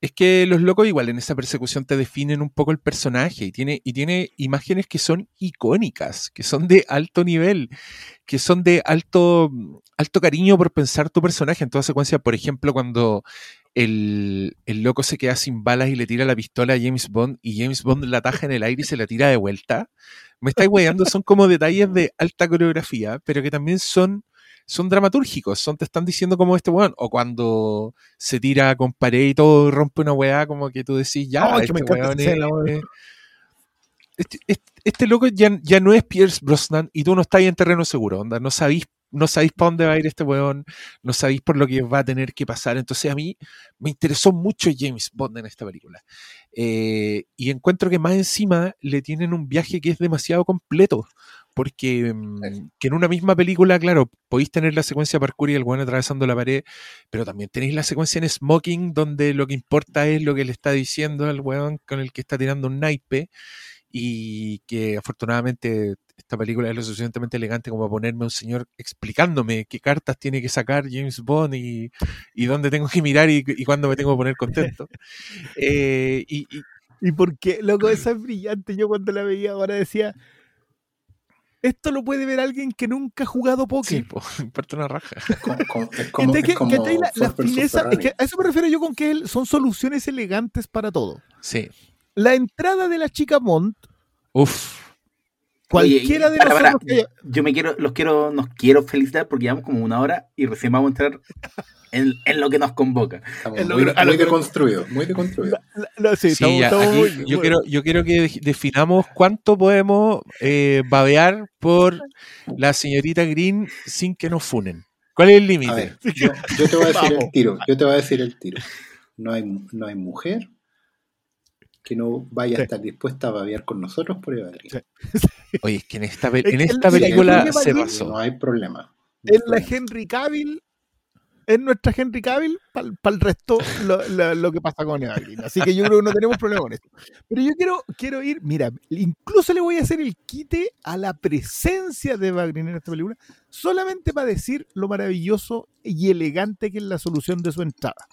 es 0.00 0.12
que 0.12 0.46
los 0.46 0.62
locos 0.62 0.86
igual 0.86 1.10
en 1.10 1.18
esa 1.18 1.34
persecución 1.34 1.84
te 1.84 1.96
definen 1.96 2.40
un 2.40 2.48
poco 2.48 2.70
el 2.70 2.78
personaje 2.78 3.44
y 3.44 3.52
tiene, 3.52 3.82
y 3.84 3.92
tiene 3.92 4.30
imágenes 4.38 4.86
que 4.86 4.98
son 4.98 5.28
icónicas, 5.38 6.30
que 6.30 6.42
son 6.42 6.68
de 6.68 6.86
alto 6.88 7.22
nivel, 7.22 7.68
que 8.24 8.38
son 8.38 8.62
de 8.62 8.82
alto, 8.86 9.50
alto 9.98 10.20
cariño 10.20 10.56
por 10.56 10.72
pensar 10.72 11.10
tu 11.10 11.20
personaje 11.20 11.64
en 11.64 11.70
toda 11.70 11.82
secuencia. 11.82 12.18
Por 12.18 12.34
ejemplo, 12.34 12.72
cuando 12.72 13.24
el, 13.74 14.56
el 14.64 14.82
loco 14.82 15.02
se 15.02 15.18
queda 15.18 15.36
sin 15.36 15.64
balas 15.64 15.90
y 15.90 15.96
le 15.96 16.06
tira 16.06 16.24
la 16.24 16.34
pistola 16.34 16.74
a 16.74 16.80
James 16.80 17.08
Bond 17.10 17.38
y 17.42 17.58
James 17.58 17.82
Bond 17.82 18.04
la 18.04 18.18
ataja 18.18 18.46
en 18.46 18.52
el 18.52 18.62
aire 18.62 18.80
y 18.80 18.84
se 18.84 18.96
la 18.96 19.06
tira 19.06 19.28
de 19.28 19.36
vuelta. 19.36 19.90
Me 20.40 20.50
estáis 20.50 20.70
weyando, 20.70 21.04
son 21.04 21.22
como 21.22 21.46
detalles 21.46 21.92
de 21.92 22.14
alta 22.16 22.48
coreografía, 22.48 23.18
pero 23.24 23.42
que 23.42 23.50
también 23.50 23.78
son, 23.78 24.24
son 24.70 24.88
dramatúrgicos, 24.88 25.58
son, 25.58 25.76
te 25.76 25.84
están 25.84 26.04
diciendo 26.04 26.36
como 26.36 26.54
este 26.56 26.70
weón, 26.70 26.94
o 26.96 27.10
cuando 27.10 27.94
se 28.18 28.38
tira 28.40 28.74
con 28.76 28.92
pared 28.92 29.26
y 29.28 29.34
todo 29.34 29.70
rompe 29.70 30.02
una 30.02 30.12
weá, 30.12 30.46
como 30.46 30.70
que 30.70 30.84
tú 30.84 30.94
decís, 30.96 31.28
ya, 31.28 31.44
este 31.62 31.72
me 31.72 31.80
weón 32.02 32.20
es- 32.20 32.26
este, 34.16 34.38
este- 34.46 34.72
este 34.84 35.06
loco 35.06 35.26
ya, 35.28 35.58
ya 35.62 35.80
no 35.80 35.92
es 35.92 36.04
Pierce 36.04 36.40
Brosnan 36.42 36.90
y 36.92 37.04
tú 37.04 37.14
no 37.14 37.22
estás 37.22 37.40
ahí 37.40 37.46
en 37.46 37.54
terreno 37.54 37.84
seguro, 37.84 38.20
onda, 38.20 38.38
no 38.40 38.50
sabéis 38.50 38.84
no 39.12 39.26
sabéis 39.26 39.50
para 39.50 39.66
dónde 39.72 39.86
va 39.86 39.92
a 39.94 39.98
ir 39.98 40.06
este 40.06 40.22
weón, 40.22 40.64
no 41.02 41.12
sabéis 41.12 41.40
por 41.40 41.56
lo 41.56 41.66
que 41.66 41.82
va 41.82 41.98
a 41.98 42.04
tener 42.04 42.32
que 42.32 42.46
pasar. 42.46 42.76
Entonces 42.76 43.10
a 43.10 43.16
mí 43.16 43.36
me 43.80 43.90
interesó 43.90 44.30
mucho 44.30 44.70
James 44.78 45.10
Bond 45.12 45.36
en 45.38 45.46
esta 45.46 45.66
película. 45.66 46.00
Eh, 46.52 47.24
y 47.36 47.50
encuentro 47.50 47.90
que 47.90 47.98
más 47.98 48.12
encima 48.12 48.72
le 48.80 49.02
tienen 49.02 49.32
un 49.32 49.48
viaje 49.48 49.80
que 49.80 49.90
es 49.90 49.98
demasiado 49.98 50.44
completo. 50.44 51.08
Porque 51.54 52.12
mm, 52.14 52.70
que 52.78 52.88
en 52.88 52.94
una 52.94 53.08
misma 53.08 53.36
película, 53.36 53.78
claro, 53.78 54.10
podéis 54.28 54.50
tener 54.50 54.74
la 54.74 54.82
secuencia 54.82 55.20
parkour 55.20 55.50
y 55.50 55.54
el 55.54 55.62
weón 55.64 55.80
atravesando 55.80 56.26
la 56.26 56.36
pared, 56.36 56.62
pero 57.10 57.24
también 57.24 57.50
tenéis 57.52 57.74
la 57.74 57.82
secuencia 57.82 58.18
en 58.20 58.28
smoking 58.28 58.92
donde 58.94 59.34
lo 59.34 59.46
que 59.46 59.54
importa 59.54 60.06
es 60.08 60.22
lo 60.22 60.34
que 60.34 60.44
le 60.44 60.52
está 60.52 60.70
diciendo 60.72 61.26
al 61.28 61.40
weón 61.40 61.78
con 61.86 62.00
el 62.00 62.12
que 62.12 62.20
está 62.22 62.38
tirando 62.38 62.68
un 62.68 62.80
naipe 62.80 63.28
y 63.92 64.60
que 64.66 64.96
afortunadamente 64.98 65.94
esta 66.16 66.36
película 66.36 66.68
es 66.70 66.76
lo 66.76 66.82
suficientemente 66.82 67.36
elegante 67.38 67.70
como 67.70 67.82
para 67.84 67.90
ponerme 67.90 68.24
un 68.24 68.30
señor 68.30 68.66
explicándome 68.78 69.64
qué 69.66 69.80
cartas 69.80 70.18
tiene 70.18 70.40
que 70.42 70.48
sacar 70.48 70.84
James 70.90 71.20
Bond 71.20 71.54
y, 71.54 71.90
y 72.34 72.46
dónde 72.46 72.70
tengo 72.70 72.88
que 72.88 73.02
mirar 73.02 73.30
y, 73.30 73.42
y 73.46 73.64
cuándo 73.64 73.88
me 73.88 73.96
tengo 73.96 74.12
que 74.12 74.18
poner 74.18 74.36
contento. 74.36 74.88
Eh, 75.56 76.24
y, 76.28 76.40
y- 76.50 76.62
Y 77.02 77.12
porque, 77.12 77.60
loco, 77.62 77.88
esa 77.88 78.10
es 78.12 78.20
brillante. 78.20 78.76
Yo 78.76 78.86
cuando 78.88 79.10
la 79.12 79.22
veía 79.24 79.52
ahora 79.52 79.74
decía, 79.74 80.14
esto 81.62 81.90
lo 81.90 82.02
puede 82.04 82.26
ver 82.26 82.40
alguien 82.40 82.72
que 82.72 82.88
nunca 82.88 83.24
ha 83.24 83.26
jugado 83.26 83.66
póker. 83.68 83.98
sí, 83.98 84.02
po, 84.02 84.20
una 84.74 84.88
raja. 84.88 85.16
Como- 85.42 85.56
como- 85.68 85.90
es 85.92 86.10
como, 86.10 86.32
¿Cachai 86.32 86.40
es 86.40 86.46
que- 86.46 86.54
como 86.54 86.70
la, 86.76 86.92
la 87.14 87.30
Ford 87.30 87.36
versus 87.36 87.54
fineza? 87.54 87.64
Es 87.64 87.72
Ferrari. 87.84 87.96
que 87.98 88.14
a 88.18 88.24
eso 88.24 88.36
me 88.38 88.44
refiero 88.44 88.68
yo 88.68 88.80
con 88.80 88.94
que 88.94 89.26
son 89.28 89.46
soluciones 89.46 90.06
elegantes 90.08 90.66
para 90.68 90.90
todo. 90.90 91.20
Sí. 91.40 91.68
La 92.14 92.34
entrada 92.34 92.88
de 92.88 92.98
la 92.98 93.08
chica 93.08 93.38
Bond, 93.38 93.74
Uf. 94.32 94.79
Cualquiera 95.70 96.26
Oye, 96.26 96.32
de 96.32 96.38
para, 96.38 96.50
para, 96.54 96.74
que 96.84 96.94
haya- 96.94 97.06
Yo 97.22 97.42
me 97.42 97.52
quiero, 97.52 97.74
los 97.78 97.92
quiero, 97.92 98.32
nos 98.32 98.48
quiero 98.48 98.82
felicitar 98.82 99.28
porque 99.28 99.44
llevamos 99.44 99.64
como 99.64 99.84
una 99.84 100.00
hora 100.00 100.26
y 100.36 100.46
recién 100.46 100.72
vamos 100.72 100.88
a 100.88 100.90
entrar 100.90 101.20
en, 101.92 102.12
en 102.26 102.40
lo 102.40 102.50
que 102.50 102.58
nos 102.58 102.72
convoca. 102.72 103.22
Estamos 103.36 103.58
Es 103.60 103.66
lo 103.68 103.78
muy, 103.78 103.92
a 103.94 104.04
lo 104.04 104.10
muy 104.12 104.16
deconstruido, 104.16 104.86
muy 104.90 105.06
deconstruido. 105.06 105.58
sí, 106.18 106.34
Sí, 106.34 106.44
estamos- 106.44 106.58
ya, 106.60 106.66
estamos 106.66 106.86
aquí 106.88 106.96
muy- 107.18 107.30
yo, 107.30 107.40
quiero, 107.40 107.62
yo 107.64 107.82
quiero 107.82 108.04
que 108.04 108.20
de- 108.22 108.40
definamos 108.42 109.06
cuánto 109.14 109.56
podemos 109.56 110.20
eh, 110.40 110.82
babear 110.88 111.46
por 111.58 112.00
la 112.56 112.72
señorita 112.72 113.24
Green 113.24 113.68
sin 113.86 114.14
que 114.16 114.28
nos 114.28 114.42
funen. 114.44 114.84
¿Cuál 115.14 115.30
es 115.30 115.36
el 115.38 115.46
límite? 115.46 115.94
yo, 116.14 116.28
yo 116.58 116.68
te 116.68 116.76
voy 116.76 116.84
a 116.84 116.88
decir 116.88 117.02
Vamos. 117.10 117.24
el 117.24 117.30
tiro, 117.32 117.58
yo 117.68 117.76
te 117.76 117.84
voy 117.84 117.92
a 117.92 117.96
decir 117.96 118.20
el 118.20 118.38
tiro. 118.38 118.62
No 119.16 119.32
hay, 119.32 119.44
no 119.72 119.86
hay 119.86 119.94
mujer 119.94 120.48
que 121.82 121.96
no 121.96 122.26
vaya 122.30 122.56
Sí. 122.56 122.60
a 122.60 122.64
estar 122.64 122.80
dispuesta 122.80 123.28
a 123.28 123.30
babear 123.32 123.64
con 123.64 123.80
nosotros 123.80 124.18
por 124.22 124.38
Eva 124.38 124.50
Green. 124.50 124.84
Sí. 125.50 125.58
Oye, 125.62 125.76
es 125.76 125.84
que 125.84 125.96
en 125.96 126.04
esta, 126.04 126.28
en 126.32 126.60
esta 126.60 126.90
película 126.90 127.44
que 127.44 127.52
se 127.52 127.74
pasó. 127.74 128.08
No 128.08 128.18
hay 128.18 128.32
problema. 128.38 128.94
No 129.22 129.34
es 129.34 129.42
la. 129.46 129.58
Henry 129.58 130.06
Cavill, 130.06 130.62
es 131.46 131.58
nuestra 131.58 131.92
Henry 131.96 132.22
Cavill, 132.22 132.58
para 132.72 132.86
el 133.12 133.20
resto 133.20 133.58
lo, 133.84 134.06
lo- 134.10 134.34
lo 134.36 134.52
que 134.52 134.60
pasa 134.60 134.84
con 134.84 135.02
Eva 135.02 135.16
Green. 135.16 135.40
Así 135.40 135.60
que 135.60 135.74
yo 135.74 135.84
creo 135.84 135.98
que 135.98 136.04
no 136.04 136.12
tenemos 136.12 136.38
problema 136.38 136.60
con 136.60 136.72
esto. 136.72 136.88
Pero 137.28 137.42
yo 137.42 137.50
quiero, 137.56 137.84
quiero 137.98 138.22
ir, 138.22 138.40
mira, 138.42 138.70
incluso 138.90 139.52
le 139.52 139.60
voy 139.60 139.78
a 139.78 139.82
hacer 139.82 140.00
el 140.00 140.14
quite 140.16 140.70
a 140.84 140.96
la 140.96 141.14
presencia 141.14 142.16
de 142.16 142.28
Eva 142.28 142.46
Green 142.46 142.68
en 142.68 142.76
esta 142.76 142.92
película, 142.92 143.16
solamente 143.48 144.12
para 144.12 144.26
decir 144.28 144.68
lo 144.74 144.86
maravilloso 144.86 145.68
y 145.82 146.10
elegante 146.10 146.70
que 146.70 146.78
es 146.78 146.84
la 146.84 146.98
solución 146.98 147.38
de 147.42 147.50
su 147.50 147.62
entrada. 147.62 148.06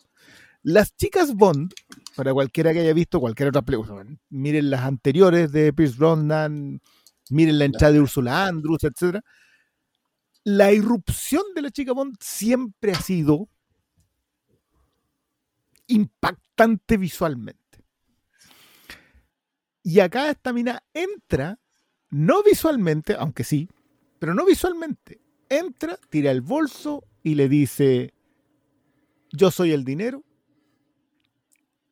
Las 0.64 0.96
chicas 0.96 1.36
Bond, 1.36 1.72
para 2.18 2.34
cualquiera 2.34 2.74
que 2.74 2.80
haya 2.80 2.94
visto 2.94 3.20
cualquier 3.20 3.50
otra 3.50 3.62
película, 3.62 4.04
miren 4.30 4.72
las 4.72 4.82
anteriores 4.82 5.52
de 5.52 5.72
Pierce 5.72 5.96
Brosnan, 5.98 6.82
miren 7.30 7.60
la 7.60 7.66
entrada 7.66 7.94
de 7.94 8.02
Ursula 8.02 8.48
Andrews, 8.48 8.84
etcétera. 8.84 9.24
La 10.44 10.72
irrupción 10.72 11.44
de 11.54 11.62
la 11.62 11.70
chica 11.70 11.94
Bond 11.94 12.16
siempre 12.20 12.92
ha 12.92 13.00
sido 13.00 13.48
impactante 15.86 16.98
visualmente. 16.98 17.86
Y 19.84 20.00
acá 20.00 20.32
esta 20.32 20.52
mina 20.54 20.82
entra, 20.96 21.60
no 22.10 22.42
visualmente, 22.42 23.14
aunque 23.14 23.44
sí, 23.44 23.70
pero 24.18 24.34
no 24.34 24.44
visualmente. 24.44 25.22
Entra, 25.50 26.00
tira 26.10 26.32
el 26.32 26.42
bolso 26.42 27.04
y 27.22 27.36
le 27.36 27.48
dice, 27.48 28.16
yo 29.32 29.52
soy 29.52 29.72
el 29.72 29.86
dinero, 29.86 30.24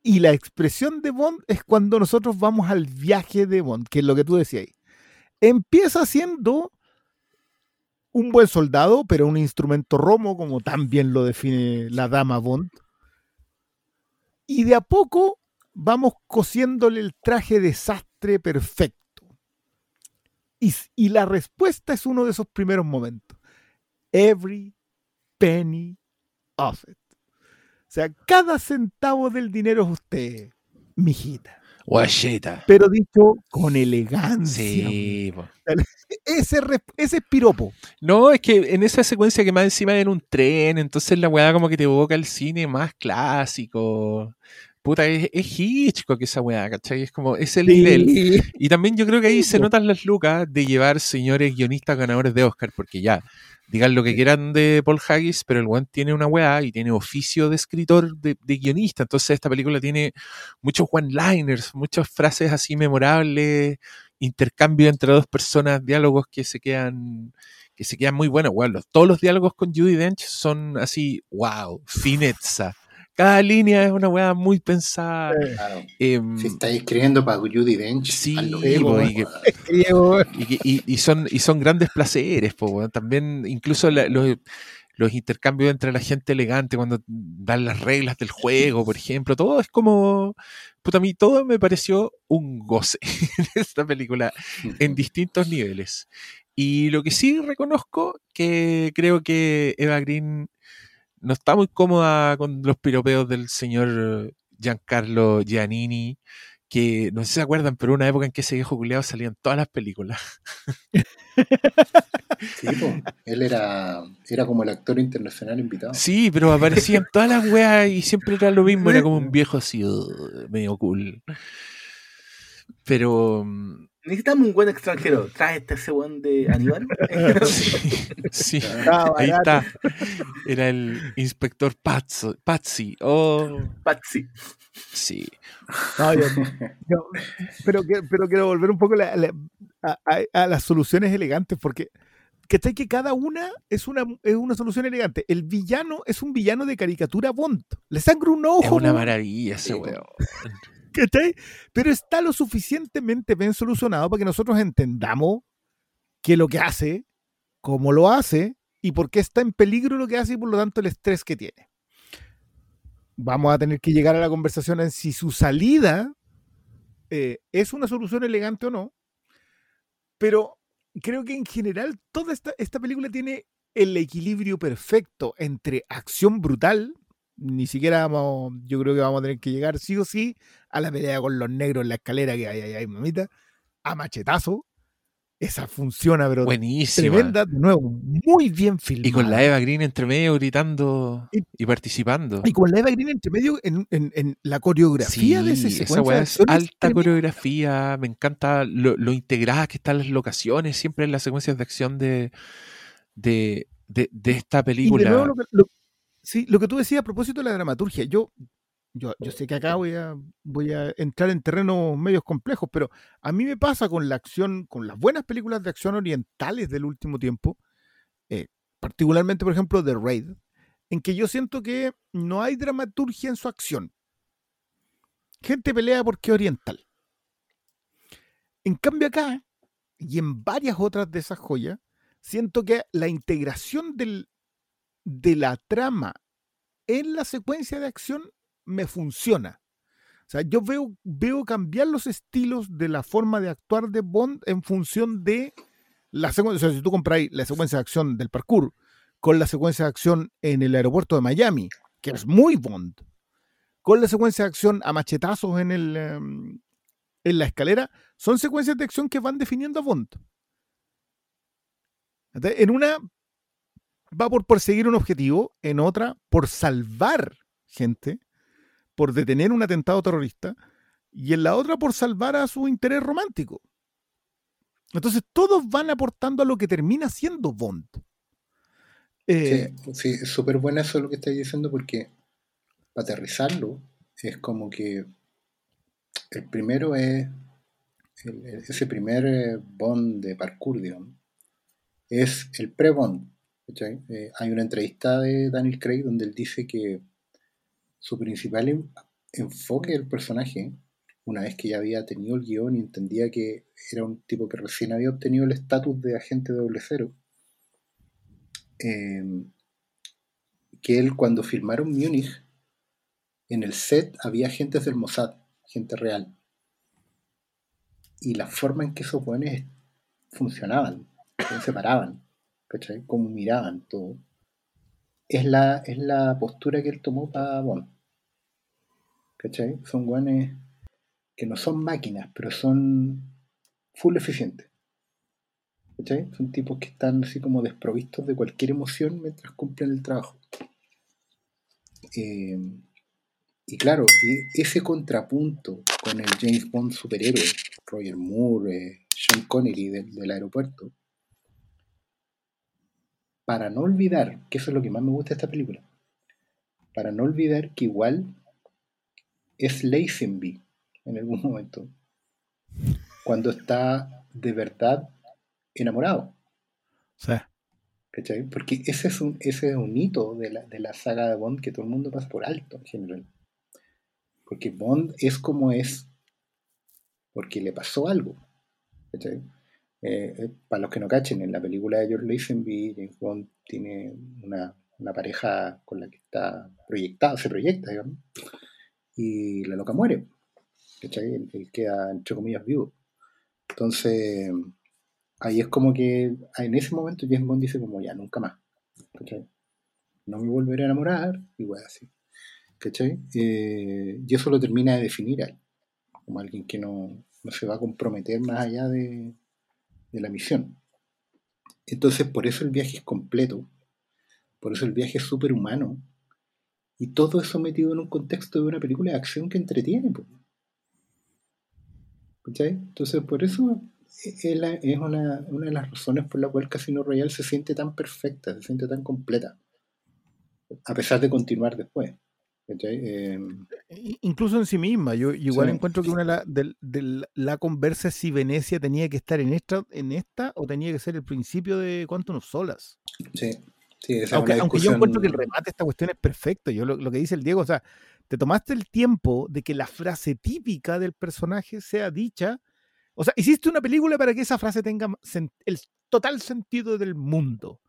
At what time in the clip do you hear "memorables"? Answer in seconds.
62.76-63.78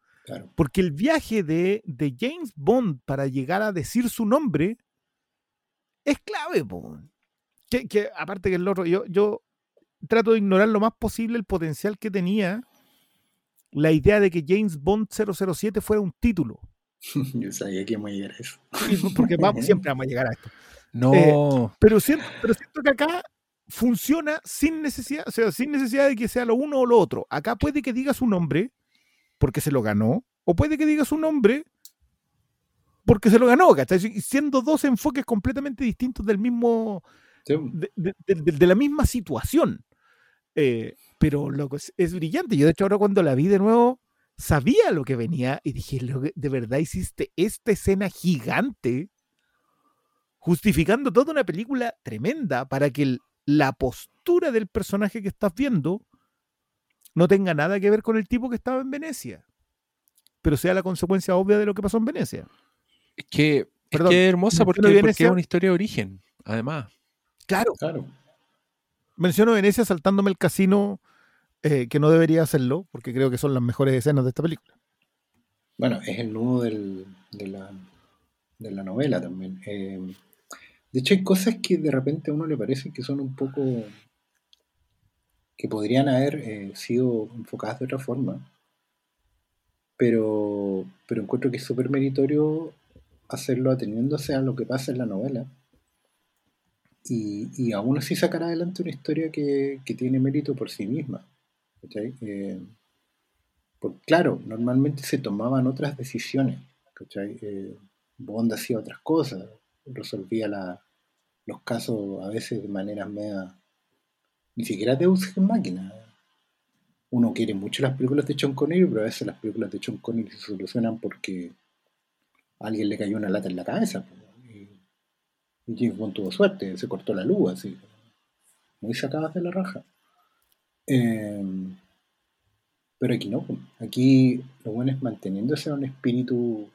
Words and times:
Porque 0.55 0.81
el 0.81 0.93
viaje 0.93 1.43
de, 1.43 1.83
James 2.19 2.53
Bond 2.57 3.01
para 3.05 3.27
llegar 3.27 3.63
a 3.63 3.73
decir 3.73 4.11
su 4.11 4.27
nombre 4.27 4.79
es 6.05 6.19
clave, 6.21 6.65
Que, 7.69 8.11
aparte 8.17 8.51
que 8.51 8.57
el 8.57 8.69
otro, 8.69 8.87
yo, 8.87 9.05
yo 9.07 9.43
trato 10.09 10.33
de 10.33 10.39
ignorar 10.39 10.69
lo 10.69 10.81
más 10.81 10.93
posible 10.99 11.37
el 11.37 11.45
potencial 11.45 11.99
que 11.99 12.11
tenía 12.11 12.63
la 13.73 13.93
idea 13.93 14.21
de 14.21 14.31
que 14.31 14.45
James 14.47 14.79
Bond 14.79 15.09
007 15.11 15.81
fuera 15.81 16.01
un 16.01 16.13
título. 16.19 16.61
Yo 17.35 17.53
sabía 17.53 17.85
que 17.85 17.93
íbamos 17.93 18.11
a 18.11 18.15
llegar 18.15 18.33
a 18.33 18.37
eso. 18.37 18.59
Porque 19.15 19.37
vamos, 19.37 19.65
siempre 19.67 19.91
vamos 19.91 20.07
a 20.07 20.09
llegar 20.09 20.27
a 20.27 20.33
esto. 20.33 20.51
No. 20.93 21.15
Eh, 21.15 21.71
pero, 21.79 22.01
siento, 22.01 22.25
pero 22.41 22.55
siento 22.55 22.81
que 22.83 22.91
acá 22.91 23.23
funciona 23.69 24.41
sin 24.45 24.81
necesidad, 24.81 25.25
o 25.27 25.31
sea, 25.31 25.53
sin 25.53 25.73
necesidad 25.73 26.09
de 26.09 26.17
que 26.17 26.29
sea 26.29 26.45
lo 26.45 26.55
uno 26.55 26.81
o 26.81 26.87
lo 26.87 26.99
otro. 26.99 27.27
Acá 27.29 27.57
puede 27.57 27.83
que 27.83 27.93
diga 27.93 28.15
su 28.15 28.27
nombre, 28.27 28.73
porque 29.39 29.61
se 29.61 29.71
lo 29.71 29.83
ganó, 29.83 30.25
o 30.45 30.55
puede 30.55 30.79
que 30.79 30.87
diga 30.87 31.05
su 31.05 31.19
nombre 31.19 31.65
porque 33.07 33.31
se 33.31 33.39
lo 33.39 33.47
ganó, 33.47 33.75
¿cachai? 33.75 34.01
Siendo 34.21 34.61
dos 34.61 34.85
enfoques 34.85 35.25
completamente 35.25 35.85
distintos 35.85 36.27
del 36.27 36.39
mismo, 36.39 37.05
de, 37.47 38.67
la 38.67 38.75
misma 38.75 39.07
situación. 39.07 39.85
Eh, 40.57 40.97
pero 41.17 41.49
es, 41.97 42.15
brillante. 42.15 42.57
Yo, 42.57 42.67
de 42.67 42.73
hecho, 42.73 42.85
ahora 42.85 42.99
cuando 42.99 43.23
la 43.23 43.37
vi 43.37 43.47
de 43.47 43.61
nuevo, 43.61 44.01
sabía 44.37 44.91
lo 44.91 45.05
que 45.05 45.15
venía 45.15 45.61
y 45.63 45.73
dije, 45.73 46.01
de 46.35 46.49
verdad 46.49 46.79
hiciste 46.79 47.31
esta 47.37 47.71
escena 47.71 48.09
gigante, 48.09 49.09
justificando 50.39 51.13
toda 51.13 51.31
una 51.31 51.45
película 51.45 51.95
tremenda 52.03 52.69
para 52.69 52.91
que 52.91 53.19
la 53.45 53.73
postura 53.73 54.51
del 54.51 54.67
personaje 54.67 55.23
que 55.23 55.29
estás 55.29 55.55
viendo 55.55 56.03
no 57.17 57.29
tenga 57.29 57.55
nada 57.55 57.81
que 57.81 57.91
ver 57.91 58.03
con 58.03 58.19
el 58.19 58.29
tipo 58.29 58.51
que 58.51 58.57
estaba 58.57 58.83
en 58.83 58.91
Venecia, 58.91 59.43
pero 60.43 60.59
sea 60.59 60.75
la 60.75 60.83
consecuencia 60.83 61.35
obvia 61.35 61.59
de 61.59 61.65
lo 61.65 61.73
que 61.73 61.81
pasó 61.81 61.97
en 61.97 62.05
Venecia. 62.05 62.47
Es 63.17 63.25
que, 63.31 63.69
es, 63.91 64.01
hermosa 64.13 64.67
porque, 64.67 64.83
es 64.83 65.21
una 65.21 65.41
historia 65.41 65.71
de 65.71 65.75
origen, 65.75 66.21
además. 66.45 66.93
Claro. 67.47 67.73
claro. 67.79 68.07
Menciono 69.17 69.53
Venecia 69.53 69.87
saltándome 69.87 70.29
el 70.29 70.37
casino, 70.37 71.01
eh, 71.63 71.89
que 71.89 71.99
no 71.99 72.11
debería 72.11 72.43
hacerlo, 72.43 72.87
porque 72.93 73.15
creo 73.15 73.31
que 73.31 73.39
son 73.39 73.55
las 73.55 73.63
mejores 73.63 73.95
escenas 73.95 74.25
de 74.25 74.29
esta 74.29 74.43
película. 74.43 74.79
Bueno, 75.79 76.01
es 76.07 76.19
el 76.19 76.35
nudo 76.35 76.65
de, 76.65 77.07
la, 77.47 77.71
de, 78.59 78.71
la, 78.71 78.83
novela 78.83 79.23
también. 79.23 79.63
Eh, 79.65 79.99
de 80.93 81.01
hecho, 81.01 81.15
hay 81.15 81.23
cosas 81.23 81.57
que 81.63 81.79
de 81.79 81.91
repente 81.91 82.31
a 82.31 82.35
uno 82.35 82.47
le 82.47 82.59
parece 82.59 82.93
que 82.93 83.03
son 83.03 83.21
un 83.21 83.35
poco 83.35 83.85
que 85.57 85.69
podrían 85.69 86.09
haber 86.09 86.37
eh, 86.37 86.73
sido 86.75 87.29
enfocadas 87.35 87.79
de 87.79 87.87
otra 87.87 87.99
forma, 87.99 88.51
pero, 89.97 90.85
pero 91.09 91.23
encuentro 91.23 91.51
que 91.51 91.57
es 91.57 91.65
súper 91.65 91.89
meritorio 91.89 92.73
hacerlo 93.29 93.71
ateniéndose 93.71 94.35
a 94.35 94.41
lo 94.41 94.55
que 94.55 94.67
pasa 94.67 94.93
en 94.93 94.99
la 94.99 95.07
novela 95.07 95.47
y, 97.09 97.49
y 97.57 97.73
aún 97.73 97.99
así 97.99 98.17
sacar 98.17 98.43
adelante 98.43 98.83
una 98.83 98.91
historia 98.91 99.31
que, 99.31 99.81
tiene 99.97 100.19
mérito 100.19 100.55
por 100.55 100.71
sí 100.71 100.87
misma. 100.87 101.25
Eh, 101.95 102.61
claro, 104.05 104.41
normalmente 104.45 105.03
se 105.03 105.19
tomaban 105.19 105.67
otras 105.67 105.97
decisiones. 105.97 106.61
Eh, 107.15 107.77
Bond 108.19 108.53
hacía 108.53 108.79
otras 108.79 108.99
cosas, 109.01 109.49
resolvía 109.85 110.49
los 111.45 111.63
casos 111.63 112.25
a 112.25 112.29
veces 112.29 112.63
de 112.63 112.69
manera 112.69 113.07
media 113.07 113.55
ni 114.57 114.65
siquiera 114.65 114.97
de 114.97 115.05
en 115.05 115.47
máquina. 115.47 115.93
Uno 117.11 117.33
quiere 117.33 117.55
mucho 117.55 117.83
las 117.83 117.97
películas 117.97 118.27
de 118.27 118.37
Sean 118.37 118.55
Connery, 118.55 118.87
pero 118.87 119.03
a 119.03 119.05
veces 119.05 119.27
las 119.27 119.39
películas 119.39 119.71
de 119.71 119.79
Sean 119.79 119.99
Connery 119.99 120.31
se 120.31 120.39
solucionan 120.39 120.99
porque 120.99 121.53
alguien 122.59 122.89
le 122.89 122.99
cayó 122.99 123.17
una 123.17 123.29
lata 123.29 123.49
en 123.49 123.57
la 123.57 123.65
cabeza. 123.65 124.05
Y, 124.45 124.69
James 125.77 125.97
Bond 125.97 126.15
tuvo 126.15 126.33
suerte, 126.33 126.77
se 126.77 126.89
cortó 126.89 127.15
la 127.15 127.25
luz, 127.25 127.53
así. 127.53 127.77
Muy 128.81 128.95
sacadas 128.95 129.35
de 129.35 129.43
la 129.43 129.51
raja. 129.51 129.85
Em, 130.87 131.77
pero 132.99 133.15
aquí 133.15 133.29
no. 133.29 133.45
Aquí 133.79 134.43
lo 134.65 134.73
bueno 134.73 134.93
es 134.93 135.03
manteniéndose 135.03 135.71
un 135.73 135.85
espíritu 135.85 136.69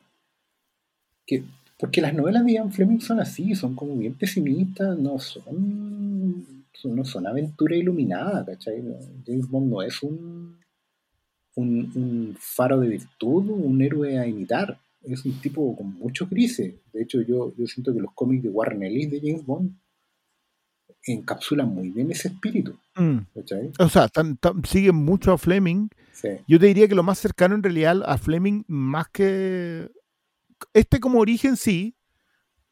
que, 1.26 1.44
Porque 1.80 2.02
las 2.02 2.14
novelas 2.14 2.46
de 2.46 2.54
Ian 2.54 2.72
Fleming 2.72 3.00
son 3.00 3.20
así, 3.20 3.56
son 3.56 3.74
como 3.76 3.96
bien 3.98 4.14
pesimistas, 4.14 4.98
no 5.00 5.18
son- 5.18 6.61
no 6.86 7.04
son 7.06 7.28
aventura 7.28 7.76
iluminada, 7.76 8.46
¿cachai? 8.46 8.82
James 9.26 9.48
Bond 9.48 9.70
no 9.72 9.82
es 9.82 10.02
un, 10.04 10.58
un, 11.56 11.92
un 11.96 12.36
faro 12.40 12.80
de 12.80 12.88
virtud, 12.90 13.50
un 13.50 13.82
héroe 13.82 14.18
a 14.18 14.26
imitar. 14.28 14.80
Es 15.04 15.26
un 15.26 15.34
tipo 15.42 15.76
con 15.76 15.94
muchos 15.96 16.30
grises. 16.30 16.76
De 16.94 17.02
hecho, 17.02 17.22
yo, 17.22 17.54
yo 17.58 17.66
siento 17.68 17.94
que 17.94 18.00
los 18.02 18.14
cómics 18.14 18.44
de 18.44 18.50
Warren 18.50 18.84
Ellis 18.84 19.10
de 19.10 19.20
James 19.20 19.46
Bond 19.46 19.72
encapsulan 21.06 21.68
muy 21.70 21.90
bien 21.90 22.12
ese 22.12 22.28
espíritu, 22.30 22.78
Mm. 22.96 23.20
O 23.80 23.88
sea, 23.90 24.10
tan- 24.10 24.36
tan- 24.38 24.64
siguen 24.66 24.96
mucho 24.96 25.32
a 25.32 25.38
Fleming. 25.38 25.88
Sí, 26.12 26.28
Yo 26.46 26.60
te 26.60 26.66
diría 26.68 26.88
que 26.90 26.94
lo 26.96 27.04
más 27.04 27.18
cercano 27.20 27.56
en 27.56 27.64
realidad 27.64 28.04
a 28.06 28.18
Fleming, 28.18 28.64
más 28.68 29.08
que. 29.10 29.90
Este 30.74 31.00
como 31.00 31.20
origen 31.20 31.56
sí, 31.56 31.96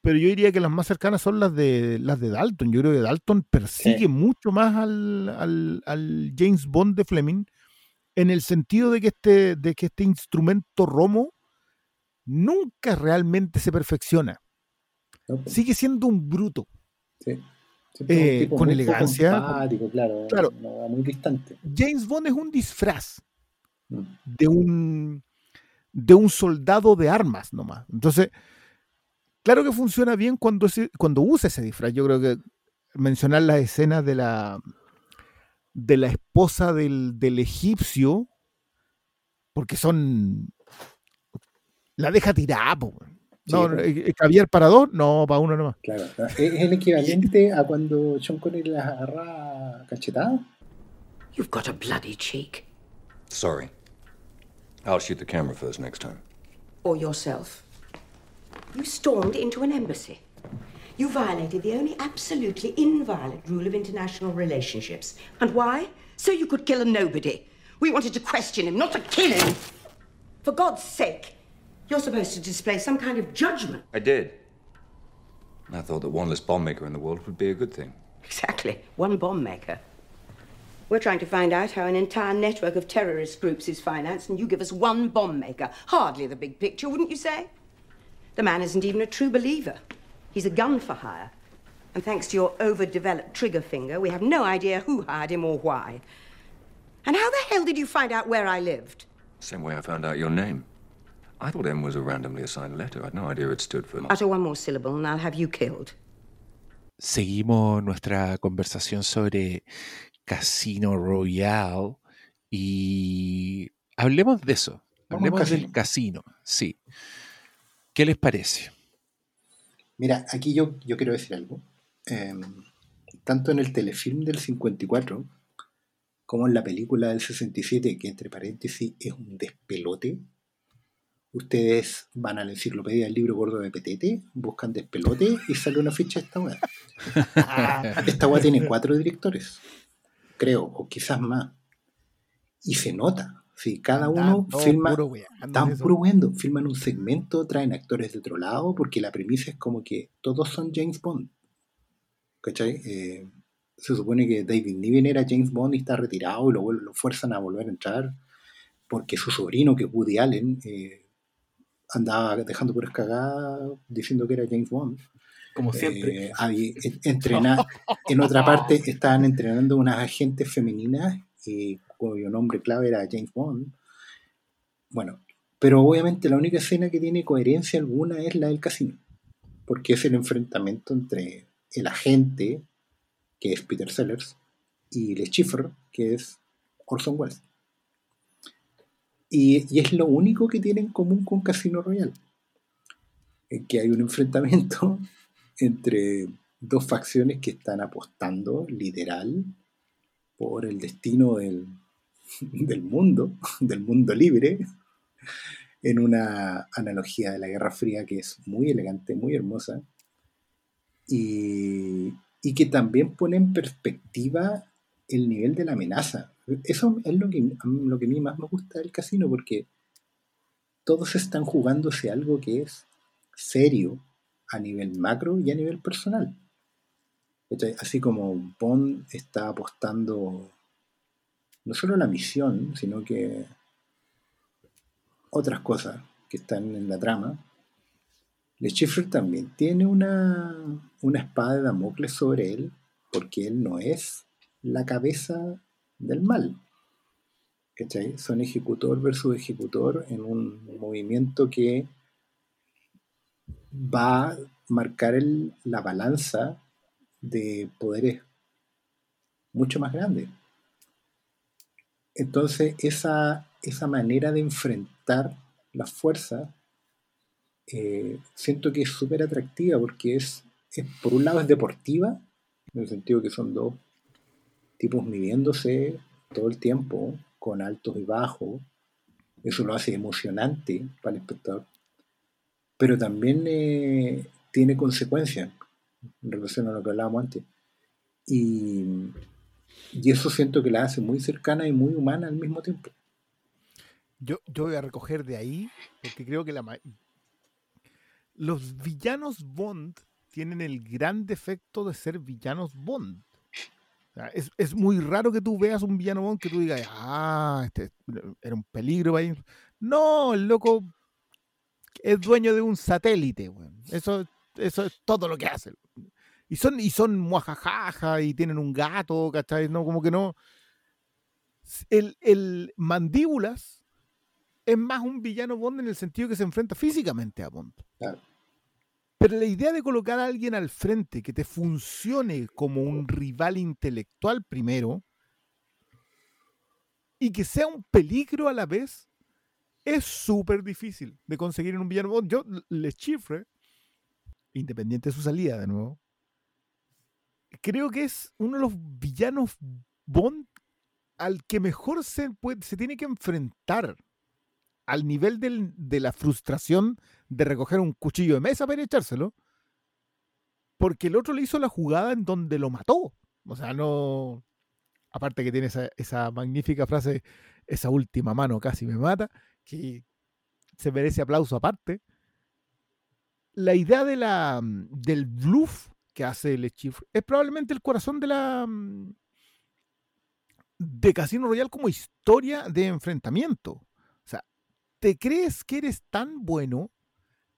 pero 0.01 0.17
yo 0.17 0.27
diría 0.29 0.51
que 0.51 0.59
las 0.59 0.71
más 0.71 0.87
cercanas 0.87 1.21
son 1.21 1.39
las 1.39 1.53
de 1.53 1.99
las 1.99 2.19
de 2.19 2.29
Dalton. 2.29 2.71
Yo 2.71 2.81
creo 2.81 2.93
que 2.93 2.99
Dalton 3.01 3.43
persigue 3.49 3.99
Sí. 3.99 4.07
mucho 4.07 4.51
más 4.51 4.75
al, 4.75 5.29
al- 5.29 5.81
al 5.85 6.33
James 6.37 6.65
Bond 6.65 6.95
de 6.95 7.05
Fleming 7.05 7.43
en 8.15 8.29
el 8.29 8.41
sentido 8.41 8.91
de 8.91 9.01
que 9.01 9.07
este, 9.07 9.55
de 9.55 9.73
que 9.75 9.87
este 9.87 10.03
instrumento 10.03 10.85
romo 10.85 11.33
nunca 12.25 12.95
realmente 12.95 13.59
se 13.59 13.71
perfecciona. 13.71 14.37
Sigue 15.45 15.73
siendo 15.73 16.07
un 16.07 16.29
bruto. 16.29 16.67
sí. 17.19 17.39
Un 18.01 18.05
Eh, 18.07 18.47
con 18.55 18.69
elegancia, 18.69 19.31
claro, 19.91 20.27
Claro. 20.29 20.53
no, 20.61 20.87
muy 20.87 21.01
distante. 21.01 21.57
James 21.75 22.07
Bond 22.07 22.27
es 22.27 22.33
un 22.33 22.49
disfraz. 22.51 23.19
Mm. 23.89 24.01
de 24.25 24.47
un 24.47 25.23
de 25.91 26.13
un 26.13 26.29
soldado 26.29 26.95
de 26.95 27.09
armas 27.09 27.51
nomás. 27.51 27.85
Entonces, 27.91 28.29
claro 29.53 29.63
que 29.63 29.75
funciona 29.75 30.15
bien 30.15 30.37
cuando, 30.37 30.65
ese- 30.67 30.89
cuando 30.97 31.21
usa 31.21 31.47
ese 31.47 31.61
disfraz. 31.61 31.93
Yo 31.93 32.05
creo 32.05 32.19
que 32.21 32.37
mencionar 32.93 33.41
las 33.43 33.57
escenas 33.59 34.05
de 34.05 34.15
la 34.15 34.59
de 35.73 35.97
la 35.97 36.07
esposa 36.07 36.73
del, 36.73 37.19
del 37.19 37.39
egipcio, 37.39 38.27
porque 39.53 39.75
son 39.77 40.49
la 41.95 42.11
deja 42.11 42.33
tirada. 42.33 42.75
No, 42.75 43.67
po. 43.69 43.75
eh, 43.79 44.03
eh, 44.07 44.13
caviar 44.13 44.47
para 44.49 44.67
dos, 44.67 44.89
no, 44.91 45.25
para 45.27 45.39
uno 45.39 45.55
nomás. 45.57 45.75
Claro, 45.81 46.03
es 46.03 46.39
es 46.39 46.53
el 46.61 46.73
equivalente 46.73 47.51
a 47.53 47.63
cuando 47.63 48.19
Sean 48.21 48.39
Connery 48.39 48.69
las 48.69 48.85
agarra 48.85 49.85
cachetada. 49.87 50.39
You've 51.35 51.49
got 51.51 51.67
a 51.67 51.73
bloody 51.73 52.15
cheek. 52.15 52.65
Sorry. 53.29 53.69
I'll 54.85 54.99
shoot 54.99 55.17
the 55.19 55.25
camera 55.25 55.55
first 55.55 55.79
next 55.79 55.99
time. 56.01 56.17
Or 56.83 56.97
yourself. 56.97 57.63
You 58.75 58.83
stormed 58.83 59.35
into 59.35 59.63
an 59.63 59.71
embassy. 59.71 60.19
You 60.97 61.09
violated 61.09 61.63
the 61.63 61.73
only 61.73 61.95
absolutely 61.99 62.73
inviolate 62.77 63.47
rule 63.47 63.65
of 63.65 63.73
international 63.73 64.31
relationships. 64.31 65.15
And 65.39 65.53
why? 65.53 65.87
So 66.17 66.31
you 66.31 66.45
could 66.45 66.65
kill 66.65 66.81
a 66.81 66.85
nobody. 66.85 67.47
We 67.79 67.91
wanted 67.91 68.13
to 68.13 68.19
question 68.19 68.67
him, 68.67 68.77
not 68.77 68.91
to 68.91 68.99
kill 68.99 69.31
him. 69.31 69.55
For 70.43 70.51
God's 70.51 70.83
sake, 70.83 71.35
you're 71.87 71.99
supposed 71.99 72.33
to 72.33 72.39
display 72.39 72.77
some 72.77 72.97
kind 72.97 73.17
of 73.17 73.33
judgment. 73.33 73.83
I 73.93 73.99
did. 73.99 74.33
I 75.71 75.81
thought 75.81 76.01
that 76.01 76.09
one 76.09 76.29
less 76.29 76.39
bomb 76.39 76.63
maker 76.63 76.85
in 76.85 76.93
the 76.93 76.99
world 76.99 77.25
would 77.25 77.37
be 77.37 77.49
a 77.49 77.53
good 77.53 77.73
thing. 77.73 77.93
Exactly. 78.23 78.81
One 78.95 79.17
bomb 79.17 79.41
maker. 79.43 79.79
We're 80.89 80.99
trying 80.99 81.19
to 81.19 81.25
find 81.25 81.53
out 81.53 81.71
how 81.71 81.85
an 81.85 81.95
entire 81.95 82.33
network 82.33 82.75
of 82.75 82.87
terrorist 82.87 83.39
groups 83.39 83.69
is 83.69 83.79
financed, 83.79 84.29
and 84.29 84.39
you 84.39 84.47
give 84.47 84.61
us 84.61 84.71
one 84.71 85.09
bomb 85.09 85.39
maker. 85.39 85.69
Hardly 85.85 86.27
the 86.27 86.35
big 86.35 86.59
picture, 86.59 86.89
wouldn't 86.89 87.11
you 87.11 87.15
say? 87.15 87.47
The 88.35 88.43
man 88.43 88.61
isn't 88.61 88.85
even 88.85 89.01
a 89.01 89.05
true 89.05 89.29
believer. 89.29 89.75
He's 90.31 90.45
a 90.45 90.49
gun 90.49 90.79
for 90.79 90.93
hire. 90.93 91.31
And 91.95 92.03
thanks 92.03 92.27
to 92.27 92.37
your 92.37 92.53
overdeveloped 92.59 93.33
trigger 93.33 93.61
finger, 93.61 93.99
we 93.99 94.09
have 94.09 94.21
no 94.21 94.43
idea 94.43 94.81
who 94.81 95.01
hired 95.01 95.31
him 95.31 95.43
or 95.43 95.57
why. 95.57 96.01
And 97.05 97.15
how 97.15 97.29
the 97.29 97.37
hell 97.49 97.65
did 97.65 97.77
you 97.77 97.87
find 97.87 98.11
out 98.11 98.27
where 98.27 98.45
I 98.47 98.59
lived? 98.59 99.05
Same 99.39 99.63
way 99.63 99.75
I 99.75 99.81
found 99.81 100.05
out 100.05 100.17
your 100.17 100.29
name. 100.29 100.65
I 101.41 101.51
thought 101.51 101.65
M 101.65 101.81
was 101.81 101.95
a 101.95 102.01
randomly 102.01 102.43
assigned 102.43 102.77
letter. 102.77 103.01
I 103.01 103.05
had 103.05 103.13
no 103.13 103.27
idea 103.29 103.49
it 103.49 103.61
stood 103.61 103.87
for. 103.87 104.01
Utter 104.09 104.27
one 104.27 104.41
more 104.41 104.55
syllable, 104.55 104.95
and 104.95 105.07
I'll 105.07 105.17
have 105.17 105.35
you 105.35 105.47
killed. 105.47 105.93
Seguimos 106.99 107.81
nuestra 107.81 108.37
conversación 108.37 109.03
sobre 109.03 109.63
Casino 110.25 110.97
Royale 110.97 111.95
y 112.51 113.69
hablemos 113.97 114.41
de 114.41 114.53
eso. 114.53 114.83
Vamos 115.09 115.09
al 115.09 115.17
Hablemos 115.17 115.49
del 115.49 115.71
casino. 115.71 116.21
casino, 116.21 116.23
sí. 116.43 116.77
¿Qué 117.93 118.05
les 118.05 118.17
parece? 118.17 118.71
Mira, 119.97 120.25
aquí 120.31 120.53
yo, 120.53 120.79
yo 120.85 120.95
quiero 120.95 121.13
decir 121.13 121.35
algo. 121.35 121.61
Eh, 122.05 122.33
tanto 123.23 123.51
en 123.51 123.59
el 123.59 123.73
telefilm 123.73 124.23
del 124.23 124.39
54 124.39 125.25
como 126.29 126.47
en 126.47 126.53
la 126.53 126.63
película 126.63 127.07
del 127.07 127.21
67, 127.21 127.97
que 127.97 128.07
entre 128.07 128.29
paréntesis 128.29 128.93
es 128.99 129.13
un 129.13 129.35
despelote. 129.35 130.19
Ustedes 131.31 132.07
van 132.13 132.37
a 132.37 132.45
la 132.45 132.51
enciclopedia 132.51 133.05
del 133.05 133.15
libro 133.15 133.35
gordo 133.35 133.57
de 133.57 133.71
Petete, 133.71 134.21
buscan 134.35 134.71
despelote 134.71 135.37
y 135.47 135.55
sale 135.55 135.79
una 135.79 135.89
ficha 135.89 136.19
de 136.19 136.27
esta 136.27 136.39
weá. 136.39 136.59
Esta 138.05 138.27
weá 138.27 138.39
tiene 138.39 138.63
cuatro 138.67 138.95
directores, 138.95 139.57
creo, 140.37 140.65
o 140.65 140.87
quizás 140.87 141.19
más. 141.19 141.51
Y 142.63 142.75
se 142.75 142.93
nota. 142.93 143.38
Si 143.61 143.81
cada 143.81 144.07
uno 144.07 144.47
filma, 144.63 144.91
puro 144.91 145.07
están 145.43 145.77
puro 145.77 145.95
weando, 145.95 146.31
filman 146.33 146.65
un 146.65 146.75
segmento, 146.75 147.45
traen 147.45 147.73
actores 147.73 148.13
de 148.13 148.19
otro 148.19 148.37
lado, 148.37 148.73
porque 148.73 149.01
la 149.01 149.11
premisa 149.11 149.51
es 149.51 149.57
como 149.57 149.83
que 149.83 150.11
todos 150.21 150.47
son 150.49 150.71
James 150.73 151.01
Bond. 151.01 151.29
¿Cachai? 152.39 152.81
Eh, 152.85 153.27
se 153.75 153.95
supone 153.95 154.27
que 154.29 154.45
David 154.45 154.77
Niven 154.77 155.05
era 155.07 155.25
James 155.27 155.51
Bond 155.51 155.75
y 155.75 155.79
está 155.79 155.97
retirado 155.97 156.49
y 156.49 156.53
lo, 156.53 156.71
lo 156.71 156.93
fuerzan 156.93 157.33
a 157.33 157.39
volver 157.39 157.67
a 157.67 157.69
entrar 157.69 158.13
porque 158.87 159.17
su 159.17 159.29
sobrino, 159.29 159.75
que 159.75 159.83
es 159.83 159.89
Woody 159.91 160.17
Allen, 160.17 160.59
eh, 160.63 161.05
andaba 161.93 162.37
dejando 162.37 162.73
por 162.73 162.85
escagada 162.85 163.59
diciendo 163.89 164.25
que 164.25 164.35
era 164.35 164.45
James 164.49 164.69
Bond. 164.69 164.99
Como 165.53 165.73
siempre. 165.73 166.27
Eh, 166.27 166.31
hay- 166.37 166.73
en- 167.03 168.21
otra 168.21 168.45
parte 168.45 168.81
estaban 168.85 169.25
entrenando 169.25 169.75
unas 169.75 169.97
agentes 169.99 170.49
femeninas 170.49 171.17
eh, 171.45 171.77
cuyo 171.99 172.29
nombre 172.29 172.61
clave 172.61 172.87
era 172.87 173.07
James 173.11 173.31
Bond. 173.33 173.67
Bueno, 174.89 175.19
pero 175.59 175.83
obviamente 175.83 176.29
la 176.29 176.37
única 176.37 176.57
escena 176.57 176.89
que 176.89 176.99
tiene 176.99 177.25
coherencia 177.25 177.79
alguna 177.79 178.19
es 178.23 178.33
la 178.35 178.47
del 178.47 178.61
casino, 178.61 178.97
porque 179.65 179.93
es 179.93 180.05
el 180.05 180.15
enfrentamiento 180.15 180.93
entre 180.93 181.45
el 181.73 181.87
agente, 181.87 182.61
que 183.39 183.51
es 183.51 183.61
Peter 183.61 183.91
Sellers, 183.91 184.37
y 184.89 185.13
Le 185.13 185.27
Chiffre, 185.27 185.69
que 185.91 186.13
es 186.13 186.39
Orson 186.85 187.15
Welles. 187.17 187.41
Y, 189.29 189.67
y 189.69 189.79
es 189.79 189.91
lo 189.93 190.05
único 190.07 190.47
que 190.47 190.59
tiene 190.59 190.81
en 190.81 190.87
común 190.87 191.23
con 191.25 191.41
Casino 191.41 191.81
Royale, 191.81 192.13
en 193.49 193.65
que 193.65 193.81
hay 193.81 193.89
un 193.89 194.01
enfrentamiento 194.01 194.97
entre 195.59 196.29
dos 196.61 196.87
facciones 196.87 197.39
que 197.39 197.51
están 197.51 197.81
apostando 197.81 198.65
literal 198.69 199.43
por 200.37 200.65
el 200.65 200.79
destino 200.79 201.35
del, 201.35 201.67
del 202.41 202.81
mundo, 202.81 203.37
del 203.59 203.81
mundo 203.81 204.13
libre, 204.15 204.59
en 205.81 205.99
una 205.99 206.67
analogía 206.75 207.31
de 207.31 207.39
la 207.39 207.47
Guerra 207.47 207.71
Fría 207.71 208.05
que 208.05 208.19
es 208.19 208.37
muy 208.45 208.69
elegante, 208.69 209.15
muy 209.15 209.35
hermosa, 209.35 209.81
y, 211.07 212.13
y 212.41 212.53
que 212.53 212.65
también 212.65 213.15
pone 213.15 213.37
en 213.37 213.53
perspectiva 213.53 214.65
el 215.07 215.27
nivel 215.27 215.55
de 215.55 215.65
la 215.65 215.73
amenaza. 215.73 216.33
Eso 216.63 217.01
es 217.03 217.13
lo 217.15 217.29
que, 217.29 217.43
lo 217.63 217.99
que 217.99 218.05
a 218.05 218.09
mí 218.09 218.19
más 218.19 218.37
me 218.37 218.47
gusta 218.47 218.79
del 218.79 218.91
casino, 218.91 219.27
porque 219.29 219.67
todos 220.83 221.15
están 221.15 221.45
jugándose 221.45 222.09
algo 222.09 222.39
que 222.39 222.61
es 222.61 222.87
serio 223.35 224.03
a 224.49 224.59
nivel 224.59 224.97
macro 224.97 225.39
y 225.39 225.51
a 225.51 225.55
nivel 225.55 225.79
personal. 225.79 226.35
Así 227.79 227.99
como 227.99 228.55
Bond 228.59 229.05
está 229.11 229.49
apostando 229.49 230.51
no 231.65 231.73
solo 231.73 231.95
la 231.97 232.07
misión, 232.07 232.75
sino 232.75 233.03
que 233.03 233.45
otras 235.29 235.59
cosas 235.61 236.01
que 236.29 236.37
están 236.37 236.75
en 236.75 236.89
la 236.89 236.97
trama. 236.99 237.37
Le 238.59 238.71
Chiffre 238.71 239.03
también 239.03 239.55
tiene 239.55 239.85
una, 239.85 240.55
una 241.01 241.19
espada 241.19 241.55
de 241.55 241.61
Damocles 241.63 242.11
sobre 242.13 242.51
él, 242.53 242.71
porque 243.11 243.47
él 243.47 243.63
no 243.63 243.79
es 243.79 244.25
la 244.61 244.85
cabeza 244.85 245.61
del 245.97 246.21
mal. 246.21 246.55
Son 248.17 248.41
ejecutor 248.41 249.01
versus 249.01 249.35
ejecutor 249.37 250.05
en 250.09 250.21
un 250.21 250.77
movimiento 250.79 251.49
que 251.49 251.87
va 253.73 254.31
a 254.31 254.37
marcar 254.67 255.15
el- 255.15 255.53
la 255.63 255.79
balanza 255.81 256.61
de 257.21 257.69
poderes 257.79 258.21
mucho 259.53 259.79
más 259.79 259.93
grandes. 259.93 260.27
Entonces, 262.19 262.75
esa, 262.79 263.47
esa 263.61 263.87
manera 263.87 264.33
de 264.33 264.41
enfrentar 264.41 265.37
las 265.71 265.93
fuerzas 265.93 266.49
eh, 267.67 268.19
siento 268.33 268.73
que 268.73 268.81
es 268.81 268.89
súper 268.89 269.23
atractiva 269.23 269.79
porque 269.79 270.17
es, 270.17 270.43
por 271.01 271.13
un 271.13 271.23
lado 271.23 271.39
es 271.39 271.47
deportiva, 271.47 272.19
en 272.73 272.81
el 272.81 272.89
sentido 272.89 273.21
que 273.21 273.29
son 273.29 273.53
dos 273.53 273.73
tipos 274.77 275.05
midiéndose 275.05 275.97
todo 276.33 276.49
el 276.49 276.57
tiempo, 276.57 277.17
con 277.39 277.61
altos 277.61 277.95
y 277.95 278.03
bajos. 278.03 278.59
Eso 279.41 279.63
lo 279.63 279.73
hace 279.73 279.93
emocionante 279.93 280.85
para 281.01 281.15
el 281.15 281.21
espectador. 281.21 281.65
Pero 282.77 282.97
también 282.97 283.45
eh, 283.47 284.25
tiene 284.51 284.75
consecuencias 284.75 285.49
en 286.21 286.31
relación 286.31 286.67
a 286.67 286.73
lo 286.73 286.83
que 286.83 286.89
hablábamos 286.89 287.23
antes. 287.23 287.43
Y, 288.27 289.09
y 289.91 290.11
eso 290.11 290.29
siento 290.29 290.61
que 290.63 290.71
la 290.71 290.83
hace 290.83 291.01
muy 291.01 291.19
cercana 291.19 291.67
y 291.67 291.71
muy 291.71 291.93
humana 291.93 292.27
al 292.27 292.35
mismo 292.35 292.61
tiempo. 292.61 292.91
Yo, 294.19 294.39
yo 294.47 294.65
voy 294.65 294.75
a 294.75 294.81
recoger 294.81 295.23
de 295.23 295.37
ahí, 295.37 295.69
porque 296.01 296.25
creo 296.25 296.43
que 296.43 296.51
la 296.51 296.79
los 298.35 298.77
villanos 298.77 299.43
Bond 299.43 299.99
tienen 300.29 300.61
el 300.61 300.81
gran 300.81 301.25
defecto 301.25 301.83
de 301.83 301.93
ser 301.93 302.19
villanos 302.19 302.73
Bond. 302.73 303.21
Es, 304.33 304.49
es 304.57 304.73
muy 304.73 304.99
raro 304.99 305.31
que 305.31 305.41
tú 305.41 305.57
veas 305.57 305.81
un 305.81 305.97
villano 305.97 306.21
Bond 306.21 306.39
que 306.39 306.49
tú 306.49 306.59
digas, 306.59 306.87
ah, 306.89 307.63
este 307.65 307.91
era 308.41 308.55
un 308.55 308.63
peligro. 308.63 309.13
para 309.13 309.23
ir". 309.23 309.43
No, 309.79 310.33
el 310.33 310.47
loco 310.47 310.83
es 312.01 312.19
dueño 312.19 312.53
de 312.53 312.61
un 312.61 312.75
satélite. 312.75 313.51
Eso, 313.91 314.25
eso 314.55 314.85
es 314.85 315.01
todo 315.05 315.27
lo 315.27 315.37
que 315.37 315.45
hace. 315.45 315.73
Y 316.49 316.55
son, 316.55 316.79
y 316.79 316.89
son 316.89 317.17
muajajaja 317.17 318.21
y 318.21 318.33
tienen 318.33 318.57
un 318.57 318.73
gato, 318.73 319.29
¿cachai? 319.31 319.69
No, 319.69 319.85
como 319.85 320.01
que 320.01 320.09
no. 320.09 320.35
El, 321.91 322.17
el 322.21 322.73
mandíbulas 322.75 323.83
es 324.65 324.77
más 324.77 325.01
un 325.01 325.21
villano 325.21 325.57
Bond 325.57 325.81
en 325.81 325.87
el 325.87 325.95
sentido 325.95 326.27
que 326.27 326.35
se 326.35 326.43
enfrenta 326.43 326.73
físicamente 326.73 327.43
a 327.43 327.49
Bond. 327.49 327.73
Claro. 327.99 328.21
Pero 329.19 329.37
la 329.37 329.45
idea 329.45 329.71
de 329.71 329.83
colocar 329.83 330.19
a 330.19 330.25
alguien 330.25 330.55
al 330.55 330.69
frente 330.69 331.21
que 331.21 331.33
te 331.33 331.43
funcione 331.43 332.47
como 332.47 332.81
un 332.81 333.07
rival 333.07 333.57
intelectual 333.57 334.43
primero 334.43 335.03
y 337.19 337.31
que 337.31 337.43
sea 337.43 337.67
un 337.67 337.83
peligro 337.83 338.47
a 338.47 338.53
la 338.53 338.65
vez 338.65 339.07
es 339.85 340.05
súper 340.05 340.63
difícil 340.63 341.19
de 341.27 341.37
conseguir 341.37 341.75
en 341.75 341.81
un 341.81 341.89
villano 341.89 342.09
Bond. 342.09 342.29
Yo 342.29 342.43
le 342.69 342.93
chifre, 342.93 343.45
independiente 344.53 345.09
de 345.09 345.15
su 345.15 345.21
salida 345.21 345.59
de 345.59 345.67
nuevo, 345.67 345.99
creo 347.61 347.89
que 347.89 348.03
es 348.03 348.31
uno 348.37 348.57
de 348.57 348.61
los 348.61 348.73
villanos 348.75 349.57
Bond 350.05 350.45
al 351.17 351.43
que 351.45 351.59
mejor 351.59 352.03
se, 352.03 352.29
se 352.61 352.77
tiene 352.77 352.95
que 352.97 353.05
enfrentar 353.05 353.95
al 354.85 355.05
nivel 355.07 355.39
del- 355.39 355.73
de 355.75 355.99
la 355.99 356.11
frustración 356.13 356.97
de 357.27 357.45
recoger 357.45 357.79
un 357.79 357.93
cuchillo 357.93 358.35
de 358.35 358.39
mesa 358.41 358.65
para 358.65 358.81
echárselo, 358.81 359.33
porque 360.77 361.07
el 361.07 361.15
otro 361.15 361.33
le 361.33 361.41
hizo 361.41 361.59
la 361.59 361.67
jugada 361.69 362.13
en 362.13 362.23
donde 362.25 362.57
lo 362.57 362.69
mató. 362.69 363.13
O 363.45 363.55
sea, 363.55 363.73
no. 363.73 364.43
Aparte 365.11 365.43
que 365.43 365.51
tiene 365.51 365.67
esa, 365.67 365.89
esa 365.97 366.31
magnífica 366.31 366.87
frase, 366.87 367.23
esa 367.67 367.89
última 367.89 368.33
mano 368.33 368.59
casi 368.59 368.85
me 368.87 368.95
mata, 368.95 369.29
que 369.65 370.03
se 370.77 370.91
merece 370.91 371.21
aplauso 371.21 371.55
aparte. 371.57 372.01
La 373.53 373.75
idea 373.75 374.05
de 374.05 374.15
la, 374.15 374.59
mm, 374.61 374.87
del 375.01 375.25
bluff 375.25 375.89
que 376.13 376.23
hace 376.23 376.53
el 376.53 376.71
Chief 376.71 376.99
es 377.13 377.23
probablemente 377.23 377.73
el 377.73 377.81
corazón 377.81 378.19
de 378.19 378.27
la 378.27 378.65
mm, 378.67 379.13
de 380.79 381.13
Casino 381.13 381.47
Royale 381.47 381.69
como 381.69 381.89
historia 381.89 382.63
de 382.69 382.87
enfrentamiento. 382.87 383.71
O 383.71 383.87
sea, 384.25 384.43
te 384.99 385.17
crees 385.17 385.63
que 385.63 385.77
eres 385.79 386.03
tan 386.09 386.45
bueno, 386.45 386.91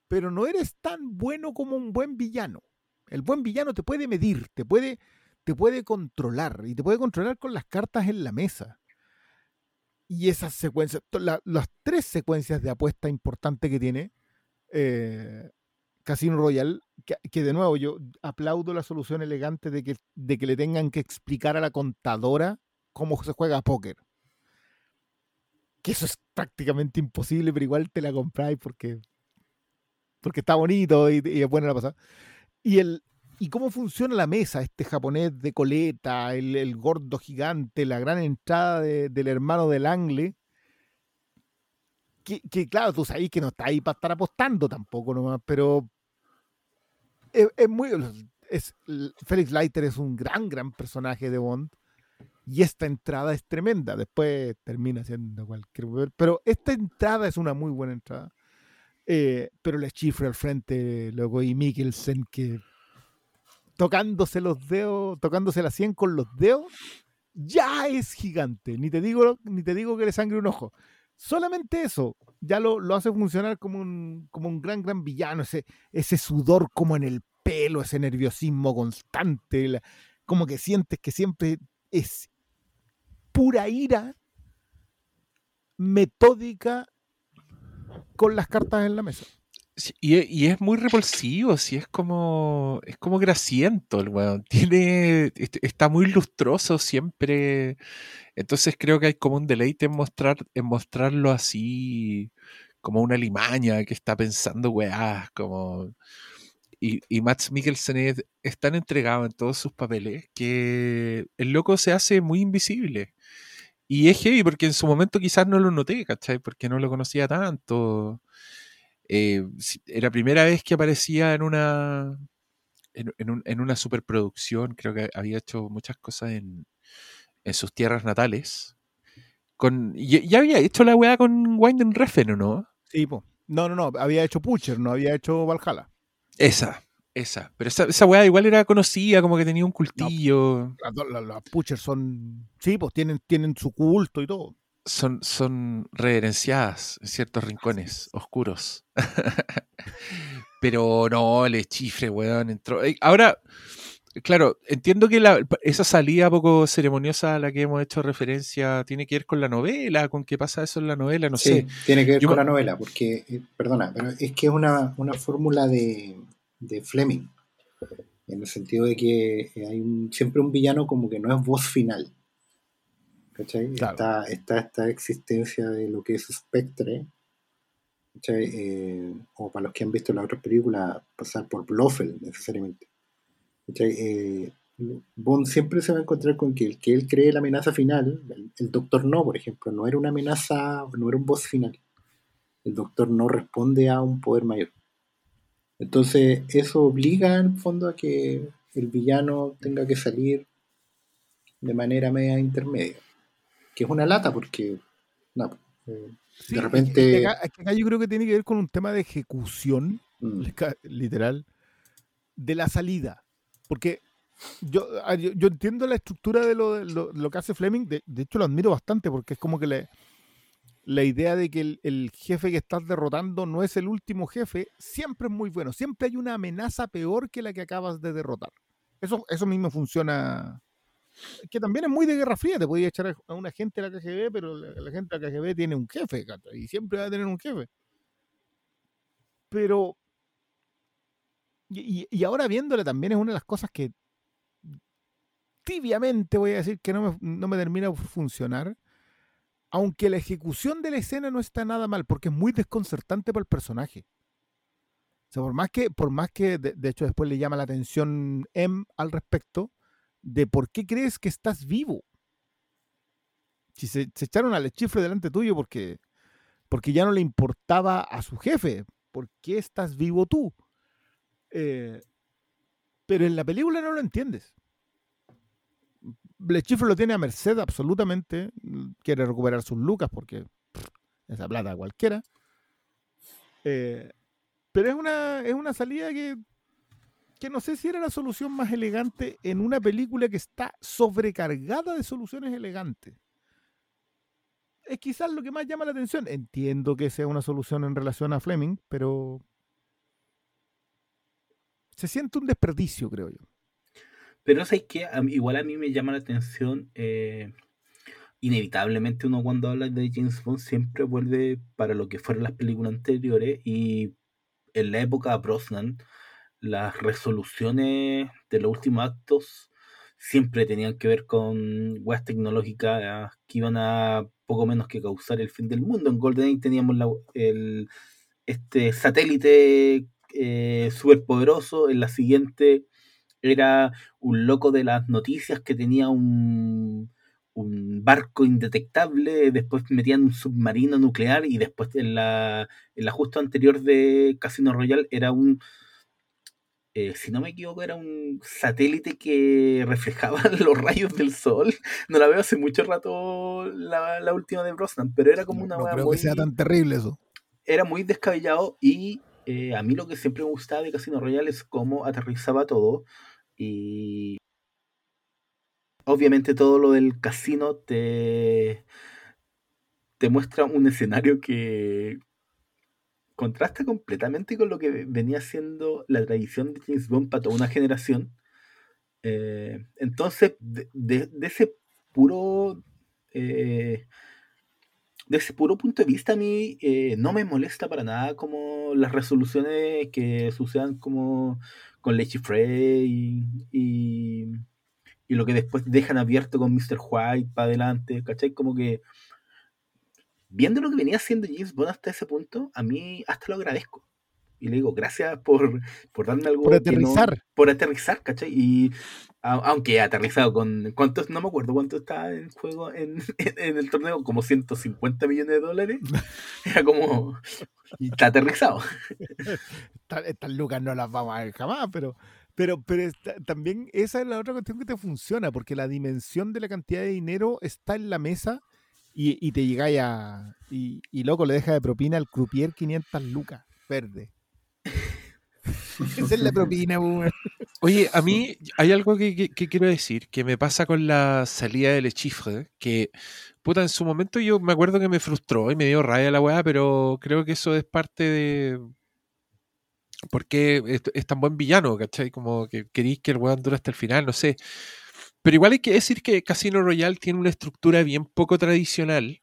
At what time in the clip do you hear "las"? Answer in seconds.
7.53-7.65, 11.45-11.67, 88.35-88.47, 141.11-141.43, 243.35-243.45, 312.43-312.53, 316.61-316.97, 334.83-335.09, 388.93-389.11, 420.93-421.09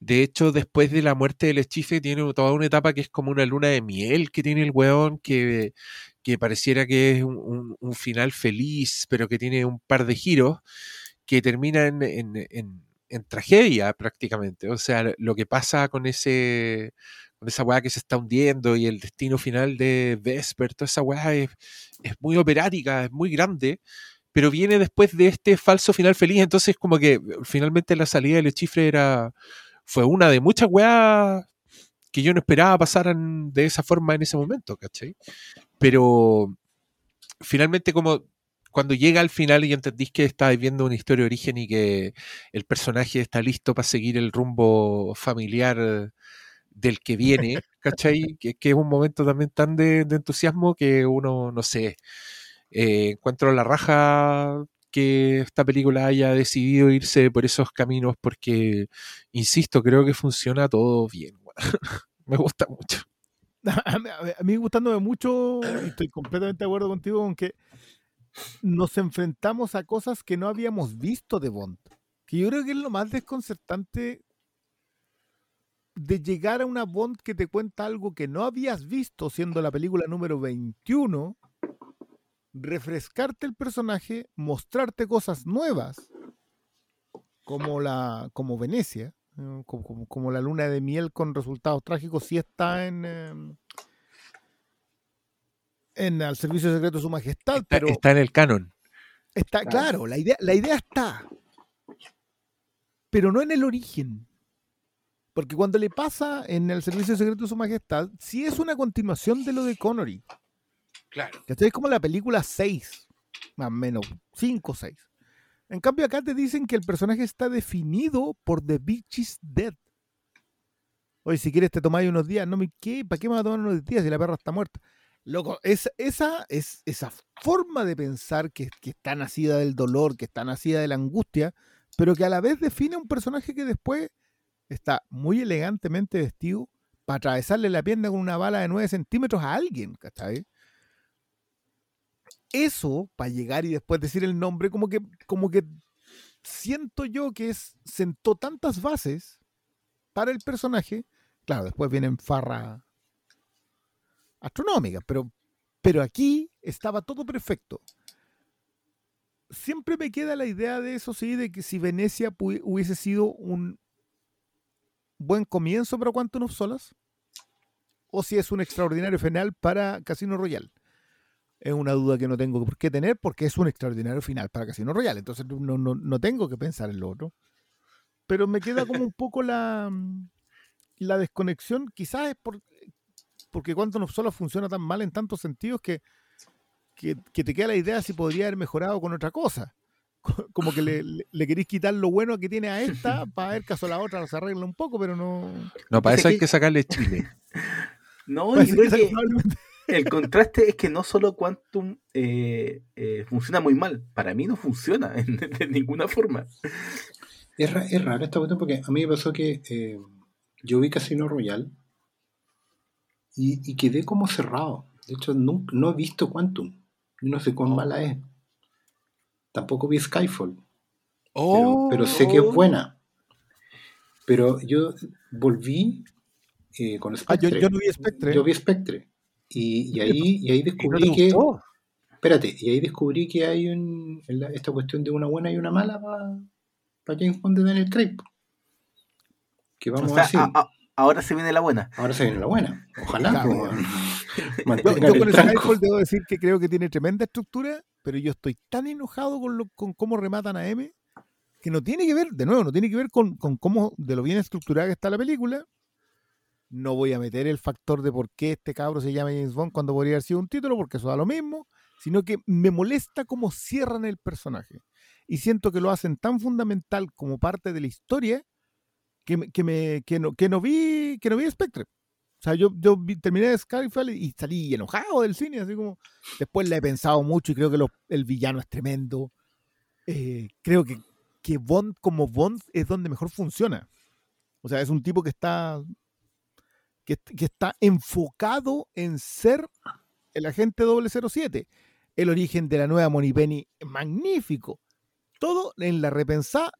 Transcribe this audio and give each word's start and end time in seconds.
De 0.00 0.22
hecho, 0.22 0.52
después 0.52 0.90
de 0.90 1.02
la 1.02 1.14
muerte 1.14 1.46
del 1.46 1.66
Chifre 1.66 2.00
tiene 2.00 2.22
toda 2.34 2.52
una 2.52 2.66
etapa 2.66 2.92
que 2.92 3.00
es 3.02 3.08
como 3.08 3.30
una 3.30 3.46
luna 3.46 3.68
de 3.68 3.80
miel 3.82 4.30
que 4.30 4.42
tiene 4.42 4.62
el 4.62 4.70
weón, 4.72 5.18
que, 5.18 5.72
que 6.22 6.38
pareciera 6.38 6.86
que 6.86 7.18
es 7.18 7.24
un, 7.24 7.76
final 7.94 8.32
feliz, 8.32 9.06
pero 9.08 9.28
que 9.28 9.38
tiene 9.38 9.64
un 9.64 9.80
par 9.80 10.06
de 10.06 10.14
giros 10.16 10.58
que 11.26 11.42
termina 11.42 11.86
en, 11.86 12.02
en, 12.02 12.36
en, 12.50 12.82
en, 13.08 13.24
tragedia 13.24 13.92
prácticamente. 13.94 14.68
O 14.70 14.78
sea, 14.78 15.14
lo 15.18 15.34
que 15.34 15.46
pasa 15.46 15.88
con 15.88 16.06
ese, 16.06 16.92
con 17.38 17.48
esa 17.48 17.62
weá 17.64 17.80
que 17.80 17.90
se 17.90 18.00
está 18.00 18.16
hundiendo 18.16 18.76
y 18.76 18.86
el 18.86 19.00
destino 19.00 19.38
final 19.38 19.76
de 19.76 20.18
Vesper, 20.20 20.74
toda 20.74 20.86
esa 20.86 21.02
weá 21.02 21.34
es, 21.34 21.50
es 22.02 22.14
muy 22.20 22.36
operática, 22.36 23.04
es 23.04 23.12
muy 23.12 23.30
grande, 23.30 23.80
pero 24.36 24.50
viene 24.50 24.78
después 24.78 25.16
de 25.16 25.28
este 25.28 25.56
falso 25.56 25.94
final 25.94 26.14
feliz, 26.14 26.42
entonces 26.42 26.76
como 26.76 26.98
que 26.98 27.18
finalmente 27.42 27.96
la 27.96 28.04
salida 28.04 28.36
del 28.36 28.52
chifre 28.52 28.86
era, 28.86 29.32
fue 29.86 30.04
una 30.04 30.28
de 30.28 30.40
muchas 30.40 30.68
weas 30.70 31.46
que 32.12 32.20
yo 32.20 32.34
no 32.34 32.40
esperaba 32.40 32.76
pasaran 32.76 33.50
de 33.54 33.64
esa 33.64 33.82
forma 33.82 34.14
en 34.14 34.20
ese 34.20 34.36
momento, 34.36 34.76
¿cachai? 34.76 35.16
Pero 35.78 36.54
finalmente 37.40 37.94
como 37.94 38.24
cuando 38.72 38.92
llega 38.92 39.22
al 39.22 39.30
final 39.30 39.64
y 39.64 39.72
entendís 39.72 40.10
que 40.10 40.24
estás 40.26 40.54
viendo 40.58 40.84
una 40.84 40.96
historia 40.96 41.22
de 41.22 41.28
origen 41.28 41.56
y 41.56 41.66
que 41.66 42.12
el 42.52 42.64
personaje 42.64 43.22
está 43.22 43.40
listo 43.40 43.74
para 43.74 43.88
seguir 43.88 44.18
el 44.18 44.32
rumbo 44.32 45.14
familiar 45.14 46.12
del 46.70 47.00
que 47.00 47.16
viene, 47.16 47.56
¿cachai? 47.80 48.36
Que, 48.38 48.52
que 48.52 48.68
es 48.68 48.74
un 48.74 48.90
momento 48.90 49.24
también 49.24 49.48
tan 49.48 49.76
de, 49.76 50.04
de 50.04 50.16
entusiasmo 50.16 50.74
que 50.74 51.06
uno, 51.06 51.52
no 51.52 51.62
sé, 51.62 51.96
eh, 52.70 53.10
encuentro 53.10 53.52
la 53.52 53.64
raja 53.64 54.64
que 54.90 55.40
esta 55.40 55.64
película 55.64 56.06
haya 56.06 56.32
decidido 56.32 56.90
irse 56.90 57.30
por 57.30 57.44
esos 57.44 57.70
caminos 57.70 58.14
porque, 58.20 58.86
insisto, 59.32 59.82
creo 59.82 60.04
que 60.04 60.14
funciona 60.14 60.68
todo 60.68 61.06
bien. 61.08 61.36
me 62.26 62.36
gusta 62.36 62.66
mucho. 62.68 63.02
A 63.84 63.98
mí, 63.98 64.08
a 64.10 64.42
mí 64.44 64.54
gustándome 64.54 65.00
mucho, 65.00 65.60
estoy 65.62 66.08
completamente 66.08 66.58
de 66.60 66.66
acuerdo 66.66 66.88
contigo 66.88 67.18
con 67.18 67.34
que 67.34 67.56
nos 68.62 68.96
enfrentamos 68.98 69.74
a 69.74 69.84
cosas 69.84 70.22
que 70.22 70.36
no 70.36 70.48
habíamos 70.48 70.98
visto 70.98 71.40
de 71.40 71.48
Bond. 71.48 71.78
Que 72.26 72.38
yo 72.38 72.48
creo 72.48 72.64
que 72.64 72.72
es 72.72 72.76
lo 72.76 72.90
más 72.90 73.10
desconcertante 73.10 74.22
de 75.96 76.20
llegar 76.20 76.60
a 76.60 76.66
una 76.66 76.84
Bond 76.84 77.16
que 77.22 77.34
te 77.34 77.46
cuenta 77.46 77.86
algo 77.86 78.14
que 78.14 78.28
no 78.28 78.44
habías 78.44 78.86
visto 78.86 79.30
siendo 79.30 79.62
la 79.62 79.70
película 79.70 80.04
número 80.06 80.38
21, 80.38 81.36
refrescarte 82.60 83.46
el 83.46 83.54
personaje, 83.54 84.28
mostrarte 84.36 85.06
cosas 85.06 85.46
nuevas, 85.46 85.96
como 87.44 87.80
la 87.80 88.28
como 88.32 88.58
Venecia, 88.58 89.14
como, 89.36 89.64
como- 89.84 90.06
como 90.06 90.30
la 90.32 90.40
luna 90.40 90.68
de 90.68 90.80
miel 90.80 91.12
con 91.12 91.34
resultados 91.34 91.82
trágicos, 91.84 92.24
si 92.24 92.38
está 92.38 92.86
en 92.86 93.04
em, 93.04 93.56
en 95.94 96.20
al 96.22 96.36
servicio 96.36 96.72
secreto 96.74 96.98
de 96.98 97.02
su 97.02 97.10
majestad, 97.10 97.56
Está, 97.56 97.66
pero 97.68 97.88
está 97.88 98.10
en 98.10 98.18
el 98.18 98.32
canon. 98.32 98.72
Está 99.34 99.60
Claro. 99.60 99.70
claro, 99.70 100.06
la 100.06 100.18
idea, 100.18 100.36
la 100.40 100.54
idea 100.54 100.76
está, 100.76 101.26
pero 103.10 103.32
no 103.32 103.40
en 103.42 103.50
el 103.50 103.64
origen. 103.64 104.26
Porque 105.32 105.54
cuando 105.54 105.78
le 105.78 105.90
pasa 105.90 106.44
en 106.46 106.70
el 106.70 106.82
servicio 106.82 107.14
secreto 107.16 107.42
de 107.44 107.48
su 107.48 107.56
majestad, 107.56 108.08
sí 108.18 108.46
es 108.46 108.58
una 108.58 108.74
continuación 108.74 109.44
de 109.44 109.52
lo 109.52 109.64
de 109.64 109.76
Connery. 109.76 110.22
Claro. 111.16 111.42
Es 111.46 111.72
como 111.72 111.88
la 111.88 111.98
película 111.98 112.42
6, 112.42 113.08
más 113.56 113.68
o 113.68 113.70
menos, 113.70 114.06
5 114.34 114.70
o 114.70 114.74
6. 114.74 114.94
En 115.70 115.80
cambio, 115.80 116.04
acá 116.04 116.20
te 116.20 116.34
dicen 116.34 116.66
que 116.66 116.76
el 116.76 116.82
personaje 116.82 117.22
está 117.22 117.48
definido 117.48 118.36
por 118.44 118.60
The 118.60 118.76
Bitch 118.76 119.20
is 119.20 119.38
Dead. 119.40 119.72
Oye, 121.22 121.38
si 121.38 121.50
quieres 121.50 121.70
te 121.70 121.80
tomáis 121.80 122.10
unos 122.10 122.28
días. 122.28 122.46
No 122.46 122.58
me 122.58 122.70
¿qué? 122.80 123.02
¿Para 123.02 123.18
qué 123.18 123.30
me 123.30 123.34
va 123.34 123.40
a 123.40 123.44
tomar 123.44 123.60
unos 123.60 123.82
días 123.82 124.04
si 124.04 124.10
la 124.10 124.18
perra 124.18 124.34
está 124.34 124.52
muerta? 124.52 124.78
Loco, 125.24 125.58
es, 125.62 125.90
esa, 125.96 126.44
es, 126.50 126.82
esa 126.84 127.10
forma 127.40 127.86
de 127.86 127.96
pensar 127.96 128.52
que, 128.52 128.68
que 128.82 128.90
está 128.90 129.14
nacida 129.14 129.56
del 129.56 129.74
dolor, 129.74 130.18
que 130.18 130.26
está 130.26 130.44
nacida 130.44 130.82
de 130.82 130.88
la 130.88 130.96
angustia, 130.96 131.54
pero 131.96 132.14
que 132.14 132.26
a 132.26 132.28
la 132.28 132.42
vez 132.42 132.60
define 132.60 132.98
un 132.98 133.08
personaje 133.08 133.54
que 133.54 133.64
después 133.64 134.10
está 134.68 135.02
muy 135.08 135.40
elegantemente 135.40 136.18
vestido 136.18 136.68
para 137.06 137.16
atravesarle 137.16 137.70
la 137.70 137.82
pierna 137.82 138.10
con 138.10 138.20
una 138.20 138.36
bala 138.36 138.60
de 138.60 138.68
9 138.68 138.86
centímetros 138.86 139.42
a 139.42 139.54
alguien, 139.54 139.94
¿cachai? 139.94 140.44
Eso, 142.52 143.10
para 143.16 143.30
llegar 143.30 143.64
y 143.64 143.72
después 143.72 144.00
decir 144.00 144.24
el 144.24 144.38
nombre, 144.38 144.70
como 144.70 144.88
que, 144.88 145.00
como 145.26 145.50
que 145.50 145.64
siento 146.42 147.04
yo 147.04 147.32
que 147.32 147.52
sentó 147.84 148.36
tantas 148.36 148.80
bases 148.80 149.38
para 150.12 150.30
el 150.30 150.38
personaje. 150.38 151.04
Claro, 151.44 151.64
después 151.64 151.90
vienen 151.90 152.18
farra 152.18 152.84
astronómicas, 154.40 155.02
pero, 155.06 155.30
pero 155.82 156.02
aquí 156.02 156.50
estaba 156.62 157.02
todo 157.02 157.24
perfecto. 157.26 157.80
Siempre 159.50 159.96
me 159.96 160.10
queda 160.10 160.36
la 160.36 160.46
idea 160.46 160.80
de 160.80 160.94
eso, 160.94 161.14
sí, 161.14 161.36
de 161.36 161.52
que 161.52 161.62
si 161.62 161.78
Venecia 161.78 162.34
hubiese 162.38 162.96
sido 162.96 163.26
un 163.26 163.78
buen 165.18 165.44
comienzo 165.44 165.98
para 165.98 166.12
Quantum 166.12 166.44
of 166.44 166.52
Solas, 166.52 166.94
o 168.08 168.22
si 168.22 168.38
es 168.38 168.50
un 168.50 168.60
extraordinario 168.60 169.18
final 169.18 169.52
para 169.52 170.00
Casino 170.02 170.36
Royale. 170.36 170.70
Es 171.60 171.72
una 171.72 171.92
duda 171.92 172.18
que 172.18 172.28
no 172.28 172.36
tengo 172.36 172.64
por 172.64 172.76
qué 172.76 172.90
tener, 172.90 173.16
porque 173.18 173.46
es 173.46 173.56
un 173.56 173.66
extraordinario 173.66 174.20
final 174.20 174.48
para 174.50 174.66
Casino 174.66 174.92
Royale. 174.92 175.18
Entonces 175.20 175.46
no, 175.46 175.78
no, 175.78 175.94
no 175.94 176.20
tengo 176.20 176.48
que 176.48 176.56
pensar 176.58 176.90
en 176.90 177.00
lo 177.00 177.08
otro. 177.10 177.32
Pero 178.26 178.46
me 178.46 178.60
queda 178.60 178.84
como 178.86 179.02
un 179.04 179.12
poco 179.12 179.42
la, 179.42 179.90
la 180.98 181.18
desconexión. 181.18 181.86
Quizás 181.94 182.28
es 182.30 182.34
por, 182.42 182.60
porque 183.50 183.74
Quantum 183.74 184.02
of 184.02 184.10
Solace 184.12 184.36
funciona 184.36 184.68
tan 184.68 184.80
mal 184.82 185.00
en 185.00 185.10
tantos 185.10 185.40
sentidos 185.40 185.80
que, 185.80 186.02
que, 186.94 187.16
que 187.32 187.44
te 187.44 187.54
queda 187.54 187.68
la 187.68 187.76
idea 187.76 188.02
si 188.02 188.12
podría 188.12 188.46
haber 188.46 188.56
mejorado 188.56 189.00
con 189.00 189.12
otra 189.14 189.30
cosa. 189.30 189.74
Co- 190.20 190.48
Como 190.52 190.74
que 190.74 190.82
le, 190.82 191.02
le, 191.04 191.26
le 191.30 191.46
queréis 191.46 191.66
quitar 191.68 191.94
lo 191.94 192.10
bueno 192.10 192.36
que 192.38 192.48
tiene 192.48 192.68
a 192.68 192.82
esta 192.82 193.24
para 193.26 193.50
ver 193.52 193.64
caso 193.64 193.86
la 193.88 193.98
otra 193.98 194.26
se 194.26 194.36
arregla 194.36 194.64
un 194.64 194.74
poco, 194.74 194.98
pero 194.98 195.16
no. 195.16 195.50
No, 195.88 196.02
para 196.02 196.16
eso 196.16 196.28
hay 196.28 196.38
que- 196.38 196.46
sacarle 196.46 196.84
Chile. 196.84 197.28
No, 198.28 198.54
Parece 198.54 198.72
yo 198.72 198.76
creo 198.76 198.90
que 198.90 198.96
que 198.98 199.06
probablemente- 199.06 199.56
el 199.88 200.04
contraste 200.08 200.68
es 200.68 200.74
que 200.76 200.88
no 200.88 201.02
solo 201.02 201.34
Quantum 201.36 201.98
eh, 202.14 202.82
eh, 202.96 203.24
funciona 203.28 203.60
muy 203.60 203.74
mal, 203.74 204.04
para 204.14 204.34
mí 204.34 204.46
no 204.46 204.56
funciona 204.56 205.12
en- 205.16 205.36
de 205.36 205.66
ninguna 205.68 206.08
forma. 206.08 206.46
Es, 207.58 207.72
ra- 207.72 207.86
es 207.86 208.04
raro 208.04 208.24
esta 208.24 208.38
cuestión 208.38 208.58
porque 208.58 208.80
a 208.86 208.90
mí 208.90 209.02
me 209.02 209.08
pasó 209.08 209.32
que 209.32 209.62
eh, 209.70 209.98
yo 210.62 210.80
vi 210.80 210.90
Casino 210.90 211.28
Royale 211.28 211.66
y, 213.36 213.60
y 213.70 213.76
quedé 213.76 214.04
como 214.04 214.26
cerrado. 214.26 214.86
De 215.06 215.14
hecho, 215.14 215.34
no, 215.34 215.64
no 215.72 215.90
he 215.90 215.94
visto 215.94 216.30
Quantum. 216.30 216.74
y 217.22 217.28
No 217.30 217.38
sé 217.40 217.54
cuán 217.54 217.74
mala 217.74 218.02
es. 218.02 218.16
Tampoco 219.52 219.88
vi 219.88 219.98
Skyfall. 219.98 220.56
Pero, 221.34 221.86
pero 221.90 222.06
sé 222.06 222.26
que 222.28 222.38
es 222.38 222.54
buena. 222.54 222.98
Pero 224.26 224.58
yo 224.60 224.94
volví 225.30 226.02
eh, 226.78 226.98
con 226.98 227.14
Ah, 227.14 227.16
yo, 227.16 227.48
Spectre. 227.48 227.60
yo 227.60 227.70
no 227.70 227.78
vi 227.78 227.92
Spectre. 227.92 228.34
Yo 228.34 228.42
vi 228.42 228.54
Spectre. 228.54 229.08
Y, 229.48 229.96
y 229.96 230.00
ahí, 230.00 230.38
y 230.42 230.50
ahí 230.50 230.58
¿Y 230.58 230.62
no 230.62 230.64
descubrí 230.72 231.14
que. 231.14 231.32
gustó? 231.32 231.62
Espérate, 232.12 232.54
y 232.58 232.70
ahí 232.70 232.80
descubrí 232.80 233.28
que 233.28 233.46
hay 233.46 233.68
un, 233.68 234.22
esta 234.52 234.72
cuestión 234.72 235.04
de 235.04 235.10
una 235.10 235.26
buena 235.26 235.50
y 235.52 235.56
una 235.56 235.70
mala 235.70 236.00
para 236.00 237.18
James 237.18 237.40
Bond 237.40 237.58
de 237.58 237.64
Daniel 237.64 237.90
Craig. 237.90 238.16
Que 239.78 239.90
vamos 239.90 240.10
O 240.10 240.14
sea, 240.14 240.24
a- 240.44 240.50
a- 240.60 240.70
ahora 240.96 241.22
se 241.22 241.34
viene 241.34 241.52
la 241.52 241.60
buena. 241.60 241.90
Ahora 241.96 242.14
se 242.14 242.24
viene 242.24 242.40
la 242.40 242.46
buena. 242.46 242.88
Ojalá. 243.02 243.30
Claro. 243.30 243.70
Yo, 244.66 245.18
con 245.18 245.28
el. 245.28 245.34
Skyfall 245.34 245.78
debo 245.80 245.96
decir 245.98 246.22
que 246.26 246.38
creo 246.38 246.58
que 246.58 246.68
tiene 246.68 246.88
tremenda 246.88 247.24
estructura, 247.24 247.82
pero 248.02 248.18
yo 248.18 248.32
estoy 248.32 248.58
tan 248.68 248.86
enojado 248.86 249.40
con, 249.40 249.56
lo, 249.56 249.66
con 249.74 249.92
cómo 249.94 250.16
rematan 250.16 250.56
a 250.56 250.68
M 250.68 250.92
que 251.60 251.70
no 251.70 251.82
tiene 251.82 252.06
que 252.06 252.14
ver, 252.14 252.28
de 252.32 252.44
nuevo, 252.46 252.64
no 252.64 252.70
tiene 252.72 252.90
que 252.90 252.96
ver 252.96 253.08
con, 253.10 253.36
con 253.36 253.56
cómo, 253.56 253.94
de 253.96 254.14
lo 254.14 254.22
bien 254.22 254.36
estructurada 254.38 254.88
que 254.88 254.92
está 254.92 255.08
la 255.10 255.16
película. 255.18 255.64
No 256.68 256.94
voy 256.94 257.12
a 257.12 257.18
meter 257.18 257.46
el 257.46 257.58
factor 257.58 258.02
de 258.02 258.10
por 258.10 258.28
qué 258.30 258.52
este 258.52 258.74
cabro 258.74 259.00
se 259.00 259.12
llama 259.12 259.30
James 259.30 259.54
Bond 259.54 259.72
cuando 259.72 259.92
podría 259.92 260.14
haber 260.14 260.22
sido 260.22 260.40
un 260.40 260.48
título, 260.48 260.76
porque 260.76 260.96
eso 260.96 261.08
da 261.08 261.16
lo 261.16 261.26
mismo, 261.26 261.68
sino 262.02 262.22
que 262.24 262.38
me 262.46 262.70
molesta 262.70 263.24
cómo 263.24 263.50
cierran 263.50 264.04
el 264.04 264.18
personaje. 264.18 264.80
Y 265.28 265.38
siento 265.38 265.70
que 265.72 265.80
lo 265.80 265.90
hacen 265.90 266.16
tan 266.16 266.40
fundamental 266.40 267.12
como 267.14 267.38
parte 267.38 267.72
de 267.72 267.80
la 267.80 267.86
historia 267.86 268.42
que, 269.24 269.50
que, 269.52 269.64
me, 269.64 270.02
que, 270.04 270.18
no, 270.20 270.34
que 270.34 270.48
no 270.48 270.60
vi 270.60 271.18
que 271.20 271.30
no 271.30 271.36
vi 271.36 271.50
Spectre. 271.50 271.84
O 271.84 272.42
sea, 272.42 272.54
yo, 272.54 272.70
yo 272.78 272.96
vi- 272.96 273.16
terminé 273.16 273.56
Skyfall 273.56 274.10
y 274.10 274.32
salí 274.38 274.74
enojado 274.74 275.22
del 275.22 275.34
cine, 275.34 275.60
así 275.60 275.74
como. 275.74 275.98
Después 276.38 276.68
la 276.68 276.76
he 276.76 276.82
pensado 276.82 277.22
mucho 277.22 277.52
y 277.52 277.54
creo 277.54 277.70
que 277.70 277.78
el 278.08 278.24
villano 278.24 278.58
es 278.60 278.68
tremendo. 278.68 279.32
Eh, 280.06 280.48
creo 280.62 280.84
que, 280.84 280.98
que 281.42 281.58
Bond 281.58 281.94
como 282.00 282.28
Bond 282.28 282.60
es 282.72 282.86
donde 282.86 283.08
mejor 283.08 283.30
funciona. 283.30 283.88
O 284.60 284.68
sea, 284.68 284.80
es 284.80 284.90
un 284.90 285.02
tipo 285.02 285.22
que 285.22 285.30
está. 285.30 285.82
Que, 287.06 287.16
que 287.16 287.46
está 287.46 287.74
enfocado 287.80 288.88
en 288.94 289.18
ser 289.18 289.66
el 290.34 290.44
agente 290.44 290.84
007. 290.84 291.66
El 292.16 292.28
origen 292.28 292.68
de 292.68 292.78
la 292.78 292.86
nueva 292.86 293.08
Moneypenny, 293.08 293.66
magnífico. 293.86 294.80
Todo 295.38 295.72
en 295.78 296.02
la 296.02 296.10
repensada. 296.10 296.72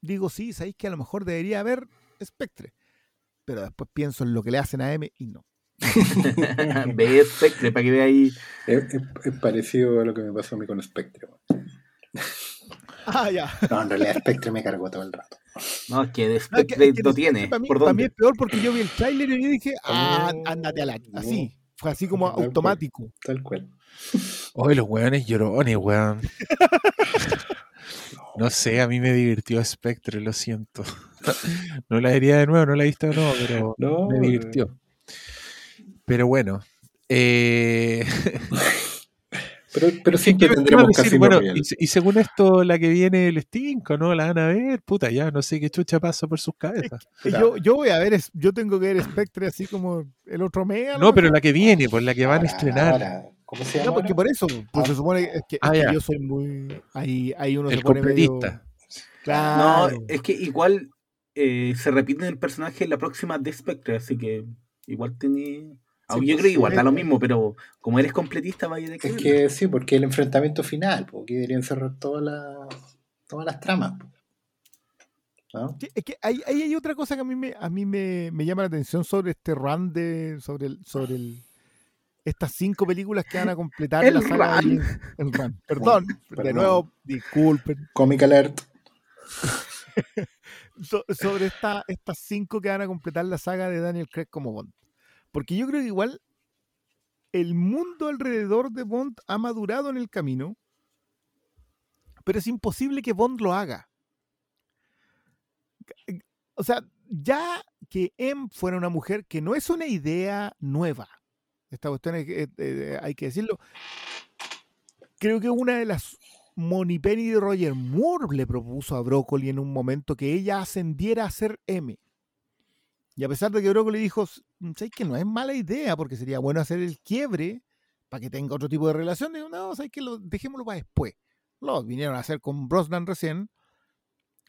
Digo, 0.00 0.30
sí, 0.30 0.52
sabéis 0.52 0.74
que 0.76 0.86
a 0.86 0.90
lo 0.90 0.96
mejor 0.96 1.24
debería 1.24 1.60
haber 1.60 1.86
Spectre. 2.24 2.72
Pero 3.44 3.62
después 3.62 3.90
pienso 3.92 4.24
en 4.24 4.32
lo 4.34 4.42
que 4.42 4.50
le 4.50 4.58
hacen 4.58 4.80
a 4.80 4.92
M 4.92 5.12
y 5.18 5.26
no. 5.26 5.44
Ve 6.94 7.24
Spectre 7.24 7.72
para 7.72 7.82
que 7.84 7.90
vea 7.90 8.04
ahí. 8.04 8.30
Es, 8.66 8.84
es- 8.94 9.02
es 9.24 9.40
parecido 9.40 10.00
a 10.00 10.04
lo 10.04 10.14
que 10.14 10.22
me 10.22 10.32
pasó 10.32 10.56
a 10.56 10.58
mí 10.58 10.66
con 10.66 10.80
Spectre. 10.82 11.28
Ah, 13.06 13.30
ya. 13.30 13.50
No, 13.70 13.82
en 13.82 13.88
realidad 13.90 14.18
Spectre 14.18 14.50
me 14.52 14.62
cargó 14.62 14.90
todo 14.90 15.02
el 15.02 15.12
rato. 15.12 15.38
No, 15.88 16.02
es 16.04 16.10
que 16.12 16.28
de 16.28 16.34
No, 16.34 16.36
es 16.38 16.42
que- 16.42 16.56
Spectre 16.56 16.86
es 16.88 16.94
que 16.94 17.02
no 17.02 17.14
tiene. 17.14 17.48
Para 17.48 17.60
mí, 17.60 17.68
¿Por 17.68 17.78
para 17.80 17.92
mí 17.92 18.02
es 18.04 18.10
peor 18.12 18.34
porque 18.36 18.60
yo 18.60 18.72
vi 18.72 18.80
el 18.80 18.88
tráiler 18.88 19.30
y 19.30 19.42
yo 19.42 19.48
dije, 19.48 19.74
ah, 19.84 20.32
Oh, 20.34 20.42
ándate 20.46 20.82
a 20.82 20.86
la. 20.86 20.98
Así. 21.14 21.56
Fue 21.76 21.90
así 21.90 22.06
como 22.06 22.26
Tal 22.26 22.34
cual. 22.34 22.46
automático. 22.46 23.12
Tal 23.24 23.42
cual. 23.42 23.68
Oye, 24.54 24.74
los 24.76 24.86
weones 24.88 25.26
llorones, 25.26 25.76
weón. 25.76 26.20
No 28.36 28.48
sé, 28.48 28.80
a 28.80 28.88
mí 28.88 29.00
me 29.00 29.12
divirtió 29.12 29.62
Spectre, 29.64 30.20
lo 30.20 30.32
siento. 30.32 30.82
No 31.88 32.00
la 32.00 32.10
vería 32.10 32.38
de 32.38 32.46
nuevo, 32.46 32.64
no 32.66 32.74
la 32.74 32.84
he 32.84 32.86
visto 32.86 33.08
de 33.08 33.14
nuevo, 33.14 33.32
pero 33.46 33.74
No, 33.78 34.08
me 34.08 34.20
divirtió. 34.20 34.78
Pero 36.06 36.26
bueno. 36.26 36.60
Eh, 37.08 38.06
Pero, 39.72 39.86
pero 40.04 40.18
siempre 40.18 40.48
¿qué 40.48 40.50
me- 40.50 40.54
qué 40.56 40.56
tendremos 40.56 40.88
decir? 40.88 41.04
Casino 41.04 41.18
Bueno, 41.40 41.40
y, 41.54 41.62
y 41.78 41.86
según 41.86 42.18
esto, 42.18 42.64
la 42.64 42.78
que 42.78 42.88
viene 42.88 43.28
el 43.28 43.40
Stinko, 43.40 43.96
¿no? 43.96 44.14
La 44.14 44.26
van 44.32 44.38
a 44.38 44.46
ver, 44.48 44.82
puta, 44.82 45.10
ya 45.10 45.30
no 45.30 45.42
sé 45.42 45.60
qué 45.60 45.70
chucha 45.70 46.00
pasa 46.00 46.26
por 46.26 46.40
sus 46.40 46.54
cabezas. 46.56 47.06
Yo, 47.24 47.56
yo 47.56 47.76
voy 47.76 47.90
a 47.90 47.98
ver, 47.98 48.14
es- 48.14 48.30
yo 48.34 48.52
tengo 48.52 48.80
que 48.80 48.92
ver 48.94 49.04
Spectre 49.04 49.46
así 49.46 49.66
como 49.66 50.04
el 50.26 50.42
otro 50.42 50.64
mega. 50.66 50.98
No, 50.98 51.14
pero 51.14 51.28
la 51.30 51.40
que 51.40 51.52
viene, 51.52 51.88
pues 51.88 52.02
la 52.02 52.14
que 52.14 52.26
van 52.26 52.42
a 52.42 52.46
estrenar. 52.46 52.92
ahora, 52.94 53.24
¿Cómo 53.44 53.64
se 53.64 53.78
llama? 53.78 53.86
No, 53.90 53.94
porque 53.94 54.14
por 54.14 54.28
eso, 54.28 54.46
pues 54.72 54.86
se 54.86 54.92
Ah. 54.92 54.94
supone 54.94 55.22
que, 55.22 55.36
es 55.38 55.42
que, 55.48 55.58
Ah, 55.60 55.72
que 55.72 55.84
yo 55.92 56.00
soy 56.00 56.18
muy. 56.20 56.80
Ahí, 56.94 57.32
ahí 57.36 57.56
uno 57.56 57.68
El 57.70 57.78
se 57.78 57.82
pone 57.84 58.00
medio. 58.02 58.28
completista. 58.30 58.62
No, 58.64 59.22
Claro. 59.24 60.04
es 60.08 60.22
que 60.22 60.32
igual 60.32 60.88
eh, 61.34 61.74
se 61.76 61.90
repite 61.90 62.26
el 62.26 62.38
personaje 62.38 62.84
en 62.84 62.90
la 62.90 62.98
próxima 62.98 63.38
de 63.38 63.52
Spectre, 63.52 63.96
así 63.96 64.16
que 64.18 64.44
igual 64.86 65.16
tiene. 65.18 65.76
Aunque 66.10 66.26
yo 66.26 66.36
creo 66.36 66.44
que 66.48 66.52
igual 66.52 66.74
da 66.74 66.82
lo 66.82 66.92
mismo, 66.92 67.18
pero 67.18 67.56
como 67.80 67.98
eres 67.98 68.12
completista, 68.12 68.68
vaya 68.68 68.88
de 68.88 68.96
Es 68.96 69.16
que 69.16 69.48
sí, 69.50 69.66
porque 69.66 69.96
el 69.96 70.04
enfrentamiento 70.04 70.62
final, 70.62 71.06
porque 71.06 71.34
deberían 71.34 71.62
cerrar 71.62 71.98
todas 71.98 72.22
las 72.22 72.68
todas 73.26 73.46
las 73.46 73.60
tramas. 73.60 73.94
Sí, 75.80 75.88
Es 75.94 76.04
que 76.04 76.16
ahí, 76.22 76.40
hay 76.46 76.74
otra 76.76 76.94
cosa 76.94 77.16
que 77.16 77.22
a 77.22 77.24
mí 77.24 77.34
me, 77.34 77.54
a 77.58 77.68
mí 77.68 77.84
me, 77.84 78.30
me 78.32 78.44
llama 78.44 78.62
la 78.62 78.68
atención 78.68 79.04
sobre 79.04 79.32
este 79.32 79.54
run 79.54 79.92
de. 79.92 80.38
sobre 80.40 80.66
el, 80.66 80.84
sobre 80.84 81.16
el, 81.16 81.42
estas 82.24 82.52
cinco 82.52 82.86
películas 82.86 83.24
que 83.24 83.38
van 83.38 83.48
a 83.48 83.56
completar 83.56 84.04
El 84.04 84.14
la 84.14 84.20
saga 84.22 84.56
de 84.56 84.62
run. 84.62 84.78
James- 84.78 85.00
el 85.18 85.32
run. 85.32 85.60
Perdón, 85.66 86.06
de 86.28 86.52
nuevo, 86.52 86.92
disculpen. 87.02 87.88
Comic 87.92 88.22
Alert. 88.22 88.60
So- 90.82 91.04
sobre 91.08 91.46
esta, 91.46 91.84
estas 91.88 92.18
cinco 92.18 92.60
que 92.60 92.68
van 92.68 92.80
a 92.80 92.86
completar 92.86 93.24
la 93.26 93.36
saga 93.38 93.68
de 93.68 93.80
Daniel 93.80 94.08
Craig 94.08 94.26
como 94.30 94.52
Bond. 94.52 94.72
Porque 95.32 95.56
yo 95.56 95.66
creo 95.66 95.80
que 95.80 95.86
igual 95.86 96.20
el 97.32 97.54
mundo 97.54 98.08
alrededor 98.08 98.72
de 98.72 98.82
Bond 98.82 99.18
ha 99.26 99.38
madurado 99.38 99.90
en 99.90 99.96
el 99.96 100.08
camino, 100.08 100.56
pero 102.24 102.38
es 102.38 102.46
imposible 102.46 103.02
que 103.02 103.12
Bond 103.12 103.40
lo 103.40 103.54
haga. 103.54 103.88
O 106.54 106.64
sea, 106.64 106.84
ya 107.08 107.62
que 107.88 108.12
M 108.18 108.48
fuera 108.52 108.76
una 108.76 108.88
mujer 108.88 109.24
que 109.26 109.40
no 109.40 109.54
es 109.54 109.70
una 109.70 109.86
idea 109.86 110.54
nueva, 110.60 111.08
esta 111.70 111.88
cuestión 111.88 112.16
es 112.16 112.28
eh, 112.28 112.48
eh, 112.58 112.98
hay 113.00 113.14
que 113.14 113.26
decirlo, 113.26 113.58
creo 115.18 115.40
que 115.40 115.50
una 115.50 115.78
de 115.78 115.86
las 115.86 116.18
Moni 116.56 116.98
Penny 116.98 117.28
de 117.28 117.40
Roger 117.40 117.74
Moore 117.74 118.36
le 118.36 118.46
propuso 118.46 118.96
a 118.96 119.02
Broccoli 119.02 119.48
en 119.48 119.58
un 119.58 119.72
momento 119.72 120.16
que 120.16 120.32
ella 120.32 120.60
ascendiera 120.60 121.24
a 121.24 121.30
ser 121.30 121.60
M. 121.66 121.98
Y 123.20 123.24
a 123.24 123.28
pesar 123.28 123.50
de 123.50 123.60
que 123.60 123.68
Broccoli 123.68 123.98
dijo, 123.98 124.26
¿sabes 124.26 124.90
que 124.96 125.04
no 125.04 125.14
es 125.14 125.26
mala 125.26 125.52
idea? 125.52 125.94
Porque 125.94 126.16
sería 126.16 126.38
bueno 126.38 126.58
hacer 126.58 126.78
el 126.78 126.98
quiebre 127.00 127.62
para 128.08 128.18
que 128.22 128.30
tenga 128.30 128.54
otro 128.54 128.66
tipo 128.66 128.86
de 128.86 128.94
relación. 128.94 129.34
Digo, 129.34 129.50
no, 129.50 129.76
¿sabes 129.76 129.92
que 129.92 130.00
Lo, 130.00 130.16
dejémoslo 130.16 130.64
para 130.64 130.76
después. 130.76 131.12
Lo 131.60 131.84
vinieron 131.84 132.16
a 132.16 132.20
hacer 132.20 132.40
con 132.40 132.66
Brosnan 132.66 133.06
recién. 133.06 133.50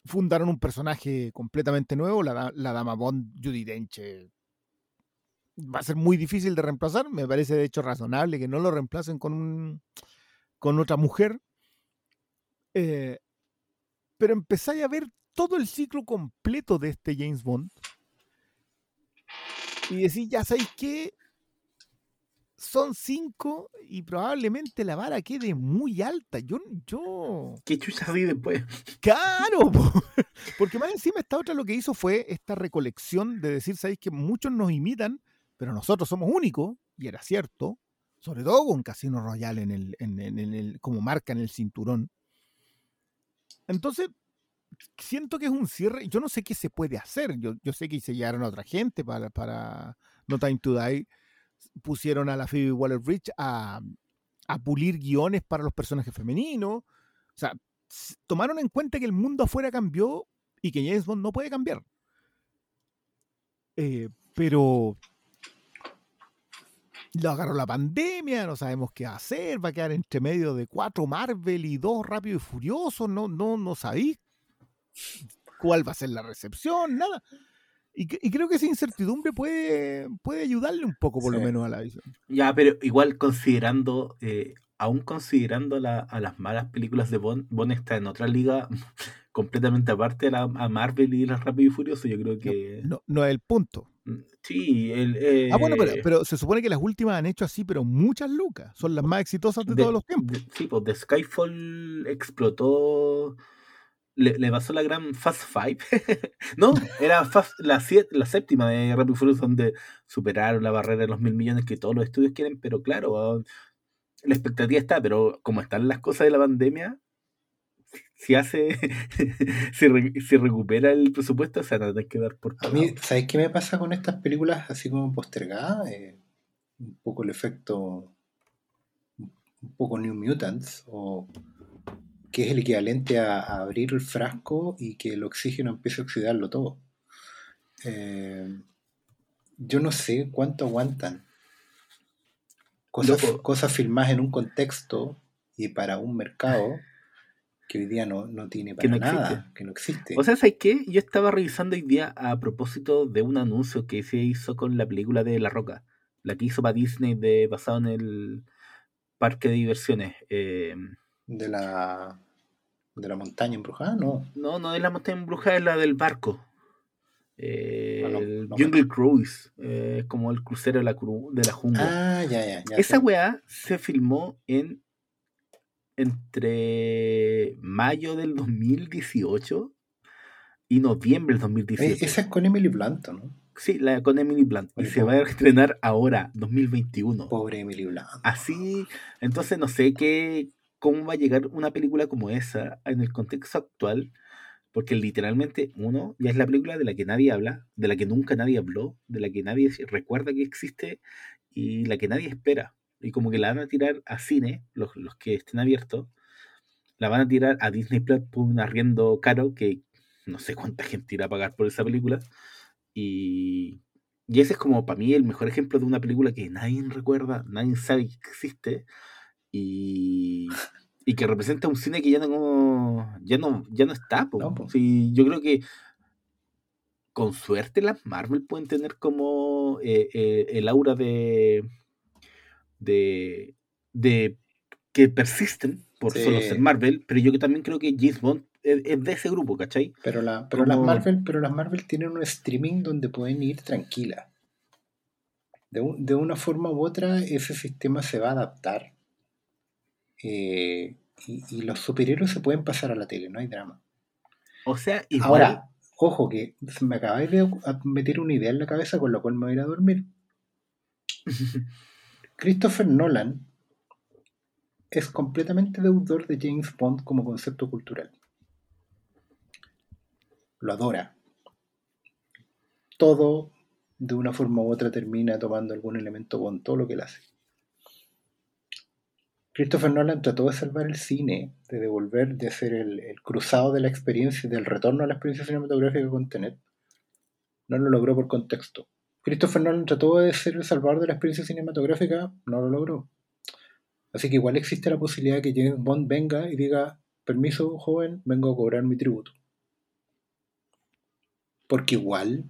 Fundaron 0.06 0.48
un 0.48 0.58
personaje 0.58 1.34
completamente 1.34 1.98
nuevo, 1.98 2.24
la, 2.24 2.50
la 2.56 2.72
dama 2.72 2.94
Bond, 2.94 3.34
Judy 3.44 3.66
Dench. 3.66 4.00
eh, 4.00 4.32
Va 5.58 5.80
a 5.80 5.84
ser 5.84 5.98
muy 5.98 6.16
difícil 6.16 6.56
de 6.56 6.62
reemplazar. 6.62 7.10
Me 7.12 7.28
parece 7.28 7.56
de 7.56 7.66
hecho 7.66 7.82
razonable 7.82 8.40
que 8.40 8.48
no 8.48 8.62
lo 8.62 8.72
reemplacen 8.72 9.20
con, 9.20 9.34
un, 9.34 9.82
con 10.60 10.80
otra 10.80 10.96
mujer. 10.96 11.42
Eh, 12.74 13.20
pero 14.16 14.32
empezáis 14.32 14.82
a 14.82 14.88
ver 14.88 15.10
todo 15.34 15.58
el 15.58 15.68
ciclo 15.68 16.06
completo 16.06 16.80
de 16.80 16.88
este 16.92 17.18
James 17.18 17.44
Bond 17.44 17.70
y 19.92 20.04
decís, 20.04 20.30
ya 20.30 20.44
sabéis 20.44 20.68
que 20.76 21.14
son 22.58 22.94
cinco 22.94 23.72
y 23.90 24.04
probablemente 24.04 24.84
la 24.86 24.96
vara 24.96 25.22
quede 25.22 25.56
muy 25.56 26.02
alta. 26.02 26.40
Yo, 26.40 26.60
yo, 26.86 27.56
¿Qué 27.66 27.80
chucha 27.80 28.12
vi 28.12 28.22
después? 28.24 28.64
claro, 29.02 29.72
po. 29.72 29.92
porque 30.60 30.78
más 30.78 30.92
encima 30.92 31.20
esta 31.22 31.38
otra 31.40 31.54
lo 31.56 31.66
que 31.66 31.74
hizo 31.74 31.94
fue 31.94 32.26
esta 32.30 32.54
recolección 32.56 33.42
de 33.42 33.50
decir, 33.54 33.76
sabéis 33.78 34.00
que 34.00 34.12
muchos 34.12 34.52
nos 34.52 34.72
imitan, 34.72 35.22
pero 35.58 35.74
nosotros 35.74 36.08
somos 36.08 36.30
únicos, 36.32 36.78
y 36.98 37.08
era 37.08 37.22
cierto, 37.24 37.80
sobre 38.20 38.44
todo 38.44 38.66
con 38.68 38.84
Casino 38.84 39.22
Royale 39.22 39.64
en 39.64 39.72
el, 39.72 39.96
en, 39.98 40.20
en- 40.20 40.38
en 40.40 40.54
el, 40.54 40.80
como 40.80 41.02
marca 41.02 41.34
en 41.34 41.40
el 41.40 41.50
cinturón. 41.50 42.10
Entonces, 43.68 44.10
siento 44.98 45.40
que 45.40 45.46
es 45.46 45.52
un 45.52 45.68
cierre. 45.68 46.08
Yo 46.08 46.20
no 46.20 46.30
sé 46.30 46.44
qué 46.44 46.56
se 46.56 46.70
puede 46.70 46.98
hacer. 46.98 47.38
Yo, 47.40 47.54
yo 47.64 47.74
sé 47.74 47.90
que 47.90 48.00
se 48.00 48.16
llegaron 48.16 48.44
a 48.44 48.48
otra 48.48 48.64
gente 48.64 49.04
para, 49.04 49.30
para 49.30 49.98
No 50.28 50.40
Time 50.40 50.60
to 50.60 50.80
Die. 50.80 51.08
Pusieron 51.82 52.30
a 52.30 52.36
la 52.36 52.48
Phoebe 52.48 52.72
Waller 52.72 53.00
Bridge 53.00 53.32
a, 53.38 53.80
a 54.48 54.60
pulir 54.60 54.98
guiones 54.98 55.42
para 55.48 55.64
los 55.64 55.74
personajes 55.74 56.14
femeninos. 56.14 56.84
O 56.84 57.36
sea, 57.36 57.54
tomaron 58.28 58.60
en 58.60 58.70
cuenta 58.70 59.00
que 59.00 59.06
el 59.06 59.12
mundo 59.12 59.44
afuera 59.44 59.72
cambió 59.72 60.28
y 60.62 60.72
que 60.72 60.86
James 60.86 61.06
Bond 61.06 61.24
no 61.24 61.32
puede 61.32 61.50
cambiar. 61.50 61.84
Eh, 63.76 64.10
pero 64.34 64.98
lo 67.14 67.30
agarró 67.30 67.54
la 67.54 67.66
pandemia, 67.66 68.46
no 68.46 68.56
sabemos 68.56 68.92
qué 68.94 69.06
hacer, 69.06 69.64
va 69.64 69.70
a 69.70 69.74
quedar 69.74 69.92
entre 69.92 70.22
medio 70.22 70.54
de 70.54 70.68
cuatro 70.68 71.08
Marvel 71.08 71.66
y 71.66 71.78
dos 71.78 72.06
Rápido 72.06 72.38
y 72.38 72.40
Furioso, 72.40 73.08
no, 73.08 73.28
no, 73.28 73.58
no 73.58 73.76
sabéis 73.76 74.18
cuál 75.60 75.88
va 75.88 75.92
a 75.92 75.96
ser 75.96 76.10
la 76.10 76.22
recepción, 76.22 76.98
nada. 76.98 77.24
Y, 77.94 78.04
y 78.26 78.32
creo 78.32 78.48
que 78.48 78.56
esa 78.56 78.66
incertidumbre 78.66 79.34
puede, 79.34 80.08
puede 80.24 80.44
ayudarle 80.44 80.86
un 80.86 80.96
poco, 81.00 81.20
por 81.20 81.34
lo 81.34 81.40
Sí. 81.40 81.46
menos, 81.46 81.66
a 81.66 81.70
la 81.70 81.82
visión. 81.82 82.04
Ya, 82.30 82.54
pero 82.56 82.78
igual 82.82 83.18
considerando, 83.18 84.16
eh, 84.22 84.54
aún 84.78 85.00
considerando 85.02 85.78
la- 85.80 86.00
a 86.00 86.20
las 86.22 86.40
malas 86.40 86.68
películas 86.72 87.12
de 87.12 87.18
Bond, 87.18 87.48
Bond 87.50 87.74
está 87.74 87.98
en 87.98 88.08
otra 88.08 88.28
liga 88.28 88.70
completamente 89.34 89.92
aparte 89.92 90.28
a, 90.28 90.32
la- 90.32 90.42
a 90.56 90.70
Marvel 90.70 91.14
y 91.14 91.26
las 91.26 91.44
Rápido 91.44 91.70
y 91.70 91.74
Furioso. 91.74 92.08
Yo 92.08 92.18
creo 92.22 92.40
que 92.40 92.82
No, 92.86 93.04
no 93.08 93.26
es 93.26 93.32
el 93.32 93.40
punto. 93.42 93.88
mm, 94.06 94.16
sí, 94.42 94.92
el, 94.94 95.52
Ah, 95.52 95.58
bueno, 95.58 95.76
pero, 95.78 95.92
eh, 95.92 96.00
pero 96.02 96.24
se 96.24 96.38
supone 96.38 96.62
que 96.62 96.70
las 96.70 96.80
últimas 96.82 97.16
han 97.16 97.26
hecho 97.26 97.44
así, 97.44 97.66
pero 97.66 97.84
muchas 97.84 98.30
lucas. 98.30 98.72
Son 98.78 98.96
las 98.96 99.04
más 99.04 99.20
exitosas 99.20 99.66
de, 99.66 99.76
de- 99.76 99.82
todos 99.84 99.94
los 99.94 100.06
tiempos. 100.06 100.32
de- 100.46 100.52
sí, 100.56 100.66
pues 100.68 100.84
de 100.86 100.96
Skyfall 100.96 102.08
explotó. 102.08 103.36
Le, 104.16 104.38
le 104.38 104.52
pasó 104.52 104.74
la 104.74 104.84
gran 104.84 105.14
Fast 105.16 105.44
Five. 105.44 105.78
no, 106.58 106.74
era 107.00 107.24
Fast- 107.26 107.60
la, 107.60 107.80
siete- 107.80 108.18
la 108.18 108.26
séptima 108.26 108.70
de 108.70 108.94
Rápido 108.96 109.14
y 109.16 109.18
Furioso, 109.18 109.42
donde 109.42 109.74
superaron 110.06 110.64
la 110.64 110.72
barrera 110.72 111.02
de 111.02 111.08
los 111.08 111.20
mil 111.22 111.34
millones 111.34 111.66
que 111.66 111.78
todos 111.78 111.96
los 111.96 112.04
estudios 112.04 112.34
quieren, 112.34 112.60
pero 112.60 112.82
claro, 112.84 113.44
la 114.24 114.36
expectativa 114.36 114.80
está, 114.80 115.02
pero 115.02 115.40
como 115.44 115.62
están 115.62 115.88
las 115.88 116.00
cosas 116.00 116.26
de 116.26 116.32
la 116.32 116.38
pandemia, 116.40 117.00
si 118.16 118.36
hace, 118.36 118.78
si, 119.74 119.88
re- 119.88 120.14
si 120.22 120.38
recupera 120.38 120.92
el 120.92 121.12
presupuesto, 121.12 121.64
se 121.64 121.78
van 121.78 121.90
a 121.90 121.94
tener 121.94 122.08
que 122.08 122.20
dar 122.20 122.36
por 122.36 122.56
A 122.60 122.70
mí, 122.70 122.94
¿sabes 123.02 123.26
qué 123.28 123.38
me 123.38 123.50
pasa 123.50 123.80
con 123.80 123.94
estas 123.94 124.16
películas 124.22 124.70
así 124.70 124.90
como 124.90 125.12
postergadas? 125.14 125.90
Eh, 125.90 126.18
un 126.80 126.96
poco 127.02 127.24
el 127.24 127.30
efecto, 127.30 128.14
un 129.18 129.76
poco 129.78 129.98
New 129.98 130.14
Mutants, 130.14 130.84
o 130.88 131.28
que 132.32 132.46
es 132.46 132.52
el 132.52 132.60
equivalente 132.60 133.20
a, 133.20 133.40
a 133.40 133.62
abrir 133.62 133.94
el 133.94 134.02
frasco 134.02 134.76
y 134.80 134.96
que 134.96 135.14
el 135.14 135.24
oxígeno 135.24 135.72
empiece 135.72 136.02
a 136.02 136.04
oxidarlo 136.06 136.50
todo. 136.50 136.78
Eh, 137.84 138.62
yo 139.58 139.80
no 139.80 139.92
sé 139.92 140.30
cuánto 140.32 140.66
aguantan. 140.66 141.26
Cosas, 142.90 143.24
Loco. 143.24 143.42
cosas 143.42 143.72
filmadas 143.72 144.12
en 144.12 144.20
un 144.20 144.32
contexto 144.32 145.18
y 145.56 145.70
para 145.70 145.98
un 145.98 146.16
mercado 146.18 146.78
que 147.70 147.78
hoy 147.80 147.86
día 147.86 148.06
no, 148.06 148.28
no 148.28 148.50
tiene 148.50 148.76
para 148.76 148.82
Que 148.82 148.90
no 148.90 148.98
nada, 148.98 149.30
existe. 149.32 149.54
que 149.54 149.64
no 149.64 149.72
existe. 149.72 150.16
O 150.18 150.24
sea, 150.24 150.36
¿sabes 150.36 150.56
qué? 150.60 150.84
Yo 150.88 151.00
estaba 151.00 151.32
revisando 151.32 151.76
hoy 151.76 151.84
día 151.84 152.14
a 152.18 152.38
propósito 152.40 153.06
de 153.06 153.22
un 153.22 153.38
anuncio 153.38 153.88
que 153.88 154.04
se 154.04 154.18
hizo 154.18 154.56
con 154.58 154.78
la 154.78 154.86
película 154.86 155.24
de 155.24 155.40
La 155.40 155.50
Roca, 155.50 155.84
la 156.24 156.36
que 156.36 156.46
hizo 156.46 156.62
para 156.62 156.74
Disney 156.74 157.16
de, 157.16 157.48
basado 157.48 157.78
en 157.78 157.86
el 157.86 158.44
parque 159.18 159.48
de 159.48 159.54
diversiones. 159.56 160.16
Eh, 160.30 160.76
de 161.38 161.48
la 161.50 162.20
de 162.96 163.08
la 163.08 163.16
montaña 163.16 163.56
embrujada, 163.56 163.96
no. 163.96 164.30
no, 164.36 164.60
no 164.60 164.76
es 164.76 164.82
la 164.82 164.90
montaña 164.90 165.18
embrujada, 165.20 165.58
es 165.58 165.64
la 165.64 165.78
del 165.78 165.94
barco. 165.94 166.40
Eh, 167.38 168.02
no, 168.12 168.20
el 168.20 168.50
no 168.50 168.56
Jungle 168.58 168.88
Cruise, 168.88 169.52
eh, 169.58 169.98
es 170.02 170.06
como 170.06 170.30
el 170.32 170.44
crucero 170.44 170.80
de 170.80 170.84
la, 170.84 170.96
cru- 170.96 171.32
de 171.32 171.44
la 171.44 171.54
jungla. 171.54 172.20
Ah, 172.20 172.24
ya, 172.26 172.46
ya, 172.46 172.64
ya. 172.70 172.76
Esa 172.78 173.00
weá 173.00 173.42
se 173.48 173.78
filmó 173.80 174.38
en 174.46 174.84
entre 175.98 177.56
mayo 177.62 178.16
del 178.16 178.36
2018 178.36 179.74
y 180.70 180.80
noviembre 180.80 181.36
del 181.36 181.42
Eh, 181.42 181.48
2018. 181.48 182.06
esa 182.06 182.22
es 182.22 182.28
con 182.28 182.46
Emily 182.46 182.68
Blunt, 182.68 183.08
¿no? 183.10 183.32
Sí, 183.56 183.78
la 183.80 184.02
con 184.02 184.18
Emily 184.18 184.44
Blunt. 184.44 184.72
Y 184.78 184.86
se 184.86 185.04
va 185.04 185.14
a 185.14 185.22
estrenar 185.22 185.78
ahora, 185.82 186.32
2021. 186.34 187.28
Pobre 187.30 187.60
Emily 187.60 187.86
Blunt. 187.86 188.08
Así, 188.24 188.86
entonces 189.20 189.58
no 189.60 189.68
sé 189.68 189.94
qué, 189.94 190.50
cómo 190.82 191.06
va 191.06 191.14
a 191.14 191.18
llegar 191.18 191.48
una 191.48 191.72
película 191.72 192.08
como 192.08 192.32
esa 192.32 192.82
en 192.86 193.02
el 193.02 193.14
contexto 193.14 193.60
actual, 193.60 194.12
porque 194.72 194.96
literalmente, 194.96 195.72
uno, 195.76 196.16
ya 196.20 196.32
es 196.32 196.38
la 196.38 196.48
película 196.48 196.78
de 196.78 196.86
la 196.86 196.96
que 196.96 197.06
nadie 197.06 197.32
habla, 197.32 197.68
de 197.76 197.88
la 197.88 197.96
que 197.96 198.08
nunca 198.08 198.36
nadie 198.36 198.58
habló, 198.58 198.98
de 199.08 199.20
la 199.20 199.30
que 199.30 199.44
nadie 199.44 199.70
recuerda 199.88 200.34
que 200.34 200.42
existe 200.42 201.00
y 201.52 201.86
la 201.86 201.98
que 201.98 202.08
nadie 202.08 202.30
espera. 202.30 202.76
Y 203.00 203.12
como 203.12 203.30
que 203.30 203.38
la 203.38 203.50
van 203.50 203.60
a 203.60 203.68
tirar 203.68 204.02
a 204.08 204.18
cine, 204.18 204.66
los, 204.74 204.92
que 205.20 205.36
estén 205.36 205.60
abiertos, 205.60 206.08
la 206.98 207.10
van 207.10 207.22
a 207.22 207.28
tirar 207.28 207.58
a 207.62 207.70
Disney 207.70 208.00
Plus 208.00 208.22
por 208.32 208.46
un 208.46 208.60
arriendo 208.60 209.20
caro 209.22 209.54
que 209.54 209.82
no 210.26 210.40
sé 210.40 210.56
cuánta 210.56 210.84
gente 210.84 211.14
irá 211.16 211.26
a 211.26 211.30
pagar 211.30 211.56
por 211.56 211.68
esa 211.68 211.84
película. 211.84 212.20
Y 212.96 213.82
ese 214.28 214.54
es 214.54 214.58
como 214.58 214.86
para 214.88 214.98
mí 214.98 215.14
el 215.14 215.26
mejor 215.26 215.48
ejemplo 215.48 215.78
de 215.78 215.86
una 215.86 216.02
película 216.02 216.32
que 216.32 216.50
nadie 216.50 216.84
recuerda, 216.90 217.44
nadie 217.48 217.76
sabe 217.76 218.08
que 218.08 218.16
existe 218.16 218.86
y, 219.52 220.48
y 221.06 221.16
que 221.16 221.28
representa 221.28 221.68
un 221.68 221.76
cine 221.76 222.02
que 222.02 222.10
ya 222.12 222.20
no, 222.20 223.18
ya 223.24 223.38
no, 223.38 223.64
ya 223.72 223.86
no 223.86 223.94
está. 223.94 224.30
po. 224.30 224.40
No, 224.40 224.54
po. 224.54 224.70
Sí, 224.70 225.12
yo 225.14 225.26
creo 225.26 225.42
que 225.42 225.62
con 227.14 227.34
suerte 227.34 227.82
las 227.82 228.06
Marvel 228.06 228.44
pueden 228.44 228.68
tener 228.68 228.96
como 228.96 229.80
eh, 229.84 230.10
eh, 230.14 230.46
el 230.52 230.68
aura 230.70 230.96
de, 230.96 231.64
de, 232.80 233.56
de 233.94 234.38
que 234.94 235.10
persisten 235.10 235.84
por 236.00 236.14
Sí. 236.14 236.24
solo 236.24 236.42
ser 236.42 236.60
Marvel, 236.60 237.04
pero 237.08 237.20
yo 237.20 237.32
que 237.32 237.40
también 237.40 237.64
creo 237.64 237.80
que 237.80 237.96
James 237.98 238.22
Bond 238.22 238.44
es, 238.64 238.82
es 238.86 239.04
de 239.04 239.12
ese 239.12 239.30
grupo, 239.30 239.58
¿cachai? 239.58 239.94
Pero, 240.04 240.22
la, 240.22 240.48
pero, 240.50 240.66
las 240.66 240.80
Marvel, 240.80 241.22
pero 241.24 241.40
las 241.42 241.52
Marvel 241.52 241.86
tienen 241.86 242.12
un 242.12 242.24
streaming 242.24 242.82
donde 242.82 243.10
pueden 243.10 243.44
ir 243.44 243.62
tranquilas. 243.62 244.26
De, 245.70 245.82
un- 245.82 246.06
de 246.06 246.16
una 246.16 246.36
forma 246.36 246.70
u 246.72 246.86
otra, 246.86 247.20
ese 247.20 247.54
sistema 247.54 248.02
se 248.02 248.20
va 248.20 248.30
a 248.30 248.32
adaptar. 248.32 248.94
Eh, 250.24 250.96
y, 251.28 251.44
y 251.50 251.62
los 251.62 251.80
superhéroes 251.80 252.32
se 252.32 252.40
pueden 252.40 252.64
pasar 252.64 252.92
a 252.92 252.96
la 252.96 253.08
tele, 253.08 253.30
no 253.30 253.40
hay 253.40 253.48
drama. 253.48 253.82
O 254.66 254.78
sea, 254.78 255.06
igual, 255.10 255.30
Ahora, 255.30 255.70
ojo 255.98 256.30
que 256.30 256.56
me 256.82 256.96
acabáis 256.96 257.32
de 257.32 257.48
meter 257.84 258.20
una 258.20 258.34
idea 258.34 258.50
en 258.50 258.60
la 258.60 258.66
cabeza 258.66 259.00
con 259.00 259.12
la 259.12 259.20
cual 259.20 259.36
me 259.36 259.46
voy 259.46 259.52
a 259.52 259.54
ir 259.54 259.60
a 259.60 259.66
dormir. 259.66 260.06
Christopher 262.36 262.88
Nolan 262.88 263.46
es 264.90 265.10
completamente 265.10 265.82
deudor 265.82 266.28
de 266.28 266.38
James 266.42 266.76
Bond 266.76 267.04
como 267.04 267.24
concepto 267.24 267.70
cultural. 267.70 268.12
Lo 270.60 270.74
adora. 270.74 271.16
Todo, 272.98 273.52
de 273.98 274.16
una 274.16 274.34
forma 274.34 274.62
u 274.62 274.72
otra, 274.72 274.92
termina 274.92 275.40
tomando 275.40 275.74
algún 275.74 275.98
elemento 275.98 276.40
Bond, 276.40 276.64
todo 276.64 276.76
lo 276.76 276.88
que 276.88 276.94
él 276.94 277.02
hace. 277.02 277.22
Christopher 279.54 279.92
Nolan 279.92 280.22
trató 280.22 280.48
de 280.48 280.54
salvar 280.54 280.88
el 280.88 280.96
cine, 280.96 281.54
de 281.70 281.80
devolver, 281.80 282.36
de 282.36 282.48
hacer 282.48 282.74
el, 282.74 283.00
el 283.02 283.22
cruzado 283.22 283.74
de 283.74 283.82
la 283.82 283.90
experiencia, 283.90 284.50
del 284.50 284.66
retorno 284.66 285.04
a 285.04 285.08
la 285.08 285.14
experiencia 285.16 285.46
cinematográfica 285.46 286.10
con 286.10 286.30
Tenet. 286.30 286.58
No 287.68 287.78
lo 287.78 287.90
logró 287.90 288.16
por 288.16 288.28
contexto. 288.28 288.88
Christopher 289.24 289.62
Nolan 289.62 289.86
trató 289.86 290.18
de 290.18 290.34
ser 290.34 290.56
el 290.56 290.64
salvador 290.64 291.00
de 291.00 291.08
la 291.08 291.14
experiencia 291.14 291.46
cinematográfica, 291.46 292.34
no 292.46 292.62
lo 292.62 292.70
logró. 292.70 293.10
Así 294.14 294.30
que 294.30 294.36
igual 294.36 294.58
existe 294.58 294.90
la 294.90 294.98
posibilidad 294.98 295.36
de 295.36 295.42
que 295.42 295.54
James 295.54 295.78
Bond 295.78 296.08
venga 296.08 296.50
y 296.50 296.56
diga, 296.56 297.00
permiso, 297.24 297.78
joven, 297.78 298.22
vengo 298.26 298.52
a 298.52 298.56
cobrar 298.56 298.84
mi 298.84 298.98
tributo. 298.98 299.32
Porque 301.68 301.96
igual 301.96 302.46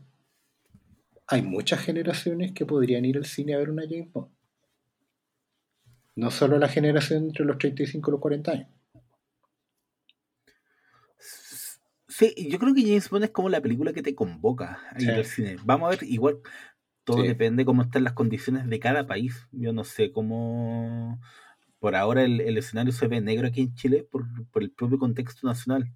hay 1.28 1.42
muchas 1.42 1.82
generaciones 1.82 2.52
que 2.54 2.66
podrían 2.66 3.06
ir 3.06 3.18
al 3.18 3.26
cine 3.26 3.54
a 3.54 3.58
ver 3.58 3.70
una 3.70 3.84
James 3.84 4.12
Bond. 4.12 4.32
No 6.22 6.30
solo 6.30 6.60
la 6.60 6.68
generación 6.68 7.24
entre 7.26 7.46
los 7.46 7.58
35 7.58 8.10
y 8.10 8.12
los 8.12 8.20
40 8.22 8.52
años. 8.52 8.68
Sí, 12.08 12.34
yo 12.50 12.60
creo 12.60 12.76
que 12.76 12.84
James 12.84 13.10
Bond 13.10 13.24
es 13.26 13.32
como 13.32 13.50
la 13.50 13.62
película 13.62 13.92
que 13.94 14.04
te 14.04 14.14
convoca 14.14 14.80
a 14.92 15.02
ir 15.02 15.08
Sí. 15.10 15.12
al 15.16 15.26
cine. 15.26 15.56
Vamos 15.64 15.88
a 15.88 15.90
ver, 15.92 16.04
igual 16.04 16.38
todo 17.04 17.22
Sí. 17.24 17.28
depende 17.28 17.66
cómo 17.66 17.82
están 17.82 18.04
las 18.04 18.14
condiciones 18.14 18.68
de 18.70 18.80
cada 18.80 19.08
país. 19.08 19.48
Yo 19.52 19.74
no 19.74 19.84
sé 19.84 20.12
cómo. 20.12 21.20
Por 21.80 21.96
ahora 21.96 22.24
el, 22.24 22.40
el 22.42 22.58
escenario 22.60 22.92
se 22.94 23.08
ve 23.08 23.20
negro 23.22 23.48
aquí 23.48 23.62
en 23.62 23.74
Chile 23.74 24.06
por, 24.12 24.26
por 24.52 24.62
el 24.62 24.70
propio 24.72 25.00
contexto 25.00 25.48
nacional. 25.48 25.92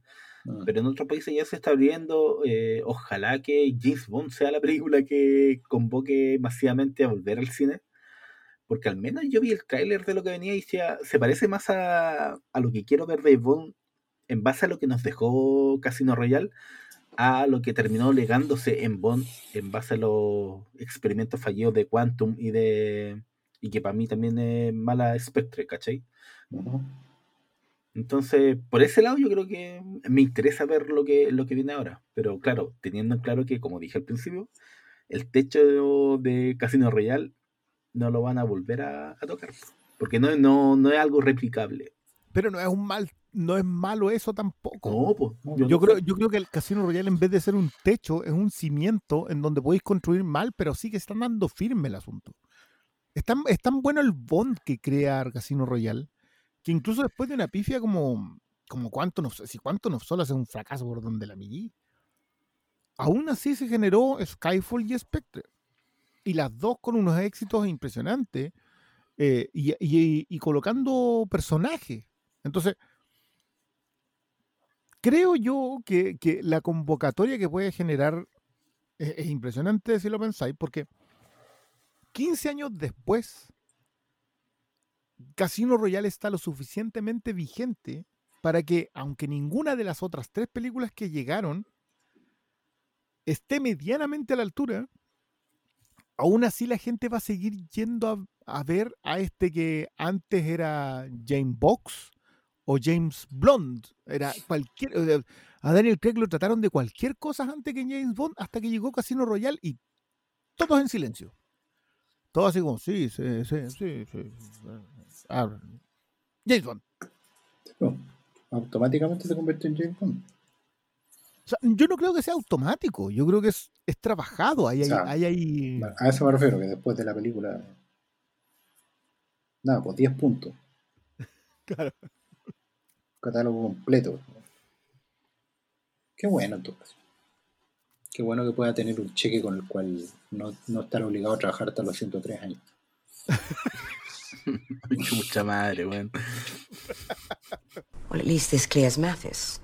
Mm. 0.45 0.63
Pero 0.65 0.79
en 0.79 0.87
otros 0.87 1.07
países 1.07 1.35
ya 1.35 1.45
se 1.45 1.57
está 1.57 1.69
abriendo. 1.69 2.39
eh, 2.45 2.81
ojalá 2.85 3.43
que 3.43 3.75
James 3.79 4.07
Bond 4.07 4.31
sea 4.31 4.49
la 4.49 4.59
película 4.61 5.03
que 5.03 5.61
convoque 5.67 6.37
masivamente 6.39 7.03
a 7.03 7.09
volver 7.09 7.37
al 7.37 7.49
cine. 7.49 7.81
Porque 8.67 8.89
al 8.89 8.97
menos 8.97 9.23
yo 9.29 9.41
vi 9.41 9.51
el 9.51 9.65
tráiler 9.65 10.05
de 10.05 10.13
lo 10.13 10.23
que 10.23 10.31
venía 10.31 10.53
y 10.53 10.61
decía, 10.61 10.97
se 11.03 11.19
parece 11.19 11.47
más 11.47 11.69
a, 11.69 12.33
a 12.33 12.59
lo 12.59 12.71
que 12.71 12.85
quiero 12.85 13.05
ver 13.05 13.21
de 13.21 13.37
Bond 13.37 13.73
en 14.27 14.43
base 14.43 14.65
a 14.65 14.69
lo 14.69 14.79
que 14.79 14.87
nos 14.87 15.03
dejó 15.03 15.79
Casino 15.81 16.15
Royale, 16.15 16.49
a 17.17 17.47
lo 17.47 17.61
que 17.61 17.73
terminó 17.73 18.13
legándose 18.13 18.83
en 18.83 19.01
Bond 19.01 19.25
en 19.53 19.71
base 19.71 19.95
a 19.95 19.97
los 19.97 20.61
experimentos 20.79 21.39
fallidos 21.39 21.73
de 21.73 21.87
Quantum 21.87 22.35
y 22.37 22.51
de 22.51 23.21
y 23.61 23.69
que 23.69 23.81
para 23.81 23.93
mí 23.93 24.07
también 24.07 24.37
es 24.37 24.73
mala 24.73 25.17
Spectre, 25.17 25.65
¿cachai? 25.65 26.03
Entonces, 27.95 28.57
por 28.69 28.83
ese 28.83 29.01
lado 29.01 29.17
yo 29.17 29.29
creo 29.29 29.47
que 29.47 29.81
me 30.09 30.21
interesa 30.21 30.65
ver 30.65 30.89
lo 30.89 31.05
que, 31.05 31.31
lo 31.31 31.45
que 31.45 31.55
viene 31.55 31.73
ahora. 31.73 32.03
Pero 32.13 32.39
claro, 32.39 32.75
teniendo 32.81 33.15
en 33.15 33.21
claro 33.21 33.45
que, 33.45 33.59
como 33.59 33.79
dije 33.79 33.97
al 33.97 34.03
principio, 34.03 34.49
el 35.09 35.31
techo 35.31 36.17
de 36.19 36.57
Casino 36.59 36.91
Royale 36.91 37.31
no 37.95 38.11
lo 38.11 38.21
van 38.21 38.37
a 38.37 38.43
volver 38.43 38.81
a, 38.81 39.11
a 39.11 39.27
tocar. 39.27 39.49
Porque 39.97 40.19
no, 40.19 40.35
no, 40.35 40.75
no 40.75 40.91
es 40.91 40.99
algo 40.99 41.21
replicable. 41.21 41.93
Pero 42.31 42.51
no 42.51 42.59
es 42.59 42.67
un 42.67 42.85
mal, 42.85 43.09
no 43.31 43.57
es 43.57 43.63
malo 43.63 44.11
eso 44.11 44.33
tampoco. 44.33 44.89
No, 44.89 45.15
pues. 45.15 45.45
No, 45.45 45.67
Yo 45.67 45.79
creo, 45.79 45.97
yo 45.99 46.15
creo 46.15 46.29
que 46.29 46.37
el 46.37 46.49
Casino 46.49 46.83
Royale, 46.83 47.09
en 47.09 47.19
vez 47.19 47.31
de 47.31 47.41
ser 47.41 47.55
un 47.55 47.71
techo, 47.83 48.23
es 48.23 48.31
un 48.31 48.49
cimiento 48.49 49.29
en 49.29 49.41
donde 49.41 49.61
podéis 49.61 49.83
construir 49.83 50.23
mal, 50.23 50.51
pero 50.55 50.73
sí 50.73 50.89
que 50.89 50.97
están 50.97 51.19
dando 51.19 51.47
firme 51.49 51.87
el 51.87 51.95
asunto. 51.95 52.33
Es 53.13 53.23
tan, 53.23 53.43
es 53.47 53.59
tan 53.59 53.81
bueno 53.81 54.01
el 54.01 54.11
bond 54.11 54.57
que 54.65 54.79
crea 54.79 55.29
Casino 55.31 55.65
Royale, 55.65 56.09
que 56.63 56.71
incluso 56.71 57.03
después 57.03 57.29
de 57.29 57.35
una 57.35 57.47
pifia 57.47 57.79
como, 57.79 58.37
como 58.67 58.89
cuánto 58.89 59.21
no 59.21 59.29
si 59.29 59.57
cuánto 59.57 59.89
no 59.89 59.99
solo 59.99 60.23
es 60.23 60.29
un 60.31 60.45
fracaso 60.45 60.85
por 60.85 61.01
donde 61.01 61.25
la 61.25 61.35
millí, 61.35 61.73
aún 62.97 63.29
así 63.29 63.55
se 63.55 63.67
generó 63.67 64.17
Skyfall 64.21 64.91
y 64.91 64.99
Spectre. 64.99 65.43
Y 66.25 66.33
las 66.33 66.57
dos 66.57 66.77
con 66.81 66.95
unos 66.95 67.17
éxitos 67.19 67.65
impresionantes 67.67 68.51
eh, 69.15 69.49
y, 69.53 70.39
colocando 70.39 71.25
personajes. 71.29 72.03
Entonces, 72.43 72.75
creo 74.99 75.37
yo 75.37 75.77
que, 75.85 76.17
que 76.17 76.43
la 76.43 76.59
convocatoria 76.59 77.37
que 77.37 77.47
puede 77.47 77.71
generar 77.71 78.27
es, 78.97 79.13
es 79.17 79.27
impresionante 79.27 79.99
si 80.01 80.09
lo 80.09 80.19
pensáis, 80.19 80.53
porque 80.57 80.87
15 82.11 82.49
años 82.49 82.69
después, 82.73 83.53
Casino 85.35 85.77
Royale 85.77 86.07
está 86.07 86.29
lo 86.29 86.37
suficientemente 86.37 87.31
vigente 87.31 88.05
para 88.41 88.63
que, 88.63 88.89
aunque 88.93 89.27
ninguna 89.27 89.75
de 89.75 89.83
las 89.83 90.03
otras 90.03 90.29
tres 90.29 90.47
películas 90.47 90.91
que 90.91 91.09
llegaron 91.09 91.65
esté 93.25 93.59
medianamente 93.59 94.33
a 94.33 94.37
la 94.37 94.43
altura, 94.43 94.87
aún 96.17 96.43
así 96.43 96.67
la 96.67 96.77
gente 96.77 97.09
va 97.09 97.17
a 97.17 97.21
seguir 97.21 97.67
yendo 97.69 98.27
a, 98.45 98.59
a 98.59 98.63
ver 98.63 98.93
a 99.03 99.19
este 99.19 99.51
que 99.51 99.87
antes 99.97 100.45
era 100.45 101.07
James 101.27 101.57
Box 101.57 102.11
o 102.65 102.77
James 102.81 103.27
Blonde. 103.29 103.87
Era 104.05 104.33
cualquier. 104.47 105.23
A 105.61 105.73
Daniel 105.73 105.99
Craig 105.99 106.17
lo 106.17 106.27
trataron 106.27 106.61
de 106.61 106.69
cualquier 106.69 107.17
cosa 107.17 107.43
antes 107.43 107.73
que 107.73 107.81
James 107.81 108.13
Bond 108.13 108.35
hasta 108.37 108.61
que 108.61 108.69
llegó 108.69 108.91
Casino 108.91 109.25
Royale 109.25 109.57
y 109.61 109.77
todos 110.55 110.79
en 110.79 110.89
silencio. 110.89 111.33
Todos 112.31 112.49
así 112.49 112.59
como, 112.59 112.77
sí, 112.77 113.09
sí, 113.09 113.45
sí, 113.45 113.69
sí. 113.69 114.05
sí. 114.11 114.33
Ah, 115.29 115.49
James 116.45 116.65
Bond. 116.65 116.81
No, 117.79 117.97
automáticamente 118.51 119.27
se 119.27 119.35
convierte 119.35 119.67
en 119.67 119.77
James 119.77 119.99
Bond. 119.99 120.23
O 121.45 121.49
sea, 121.49 121.59
yo 121.61 121.85
no 121.87 121.95
creo 121.97 122.13
que 122.13 122.23
sea 122.23 122.33
automático, 122.33 123.11
yo 123.11 123.25
creo 123.27 123.41
que 123.41 123.49
es, 123.49 123.69
es 123.85 123.97
trabajado. 123.99 124.67
Ahí 124.67 124.79
hay, 124.81 124.83
O 124.83 124.95
sea, 124.95 125.03
ahí 125.07 125.25
hay- 125.25 125.81
A 125.99 126.09
eso 126.09 126.25
me 126.25 126.31
refiero, 126.31 126.57
que 126.59 126.65
después 126.65 126.97
de 126.97 127.05
la 127.05 127.13
película. 127.13 127.61
Nada, 129.63 129.83
pues 129.83 129.95
10 129.97 130.13
puntos. 130.15 130.53
Claro. 131.65 131.91
Catálogo 133.19 133.63
completo. 133.63 134.19
Qué 136.15 136.27
bueno 136.27 136.57
entonces. 136.57 136.95
Qué 138.11 138.21
bueno 138.21 138.45
que 138.45 138.51
pueda 138.51 138.71
tener 138.73 138.99
un 139.01 139.11
cheque 139.15 139.41
con 139.41 139.55
el 139.55 139.67
cual 139.67 139.99
no, 140.31 140.55
no 140.67 140.81
estar 140.81 141.01
obligado 141.01 141.33
a 141.33 141.39
trabajar 141.39 141.69
hasta 141.69 141.81
los 141.81 141.97
103 141.97 142.41
años. 142.41 142.61
Mucha 145.15 145.43
madre, 145.43 145.85
weón. 145.87 146.11
Well, 148.11 148.21
at 148.21 148.27
least 148.27 148.51
this 148.51 148.67
clears 148.67 148.97
Mathis. 148.99 149.59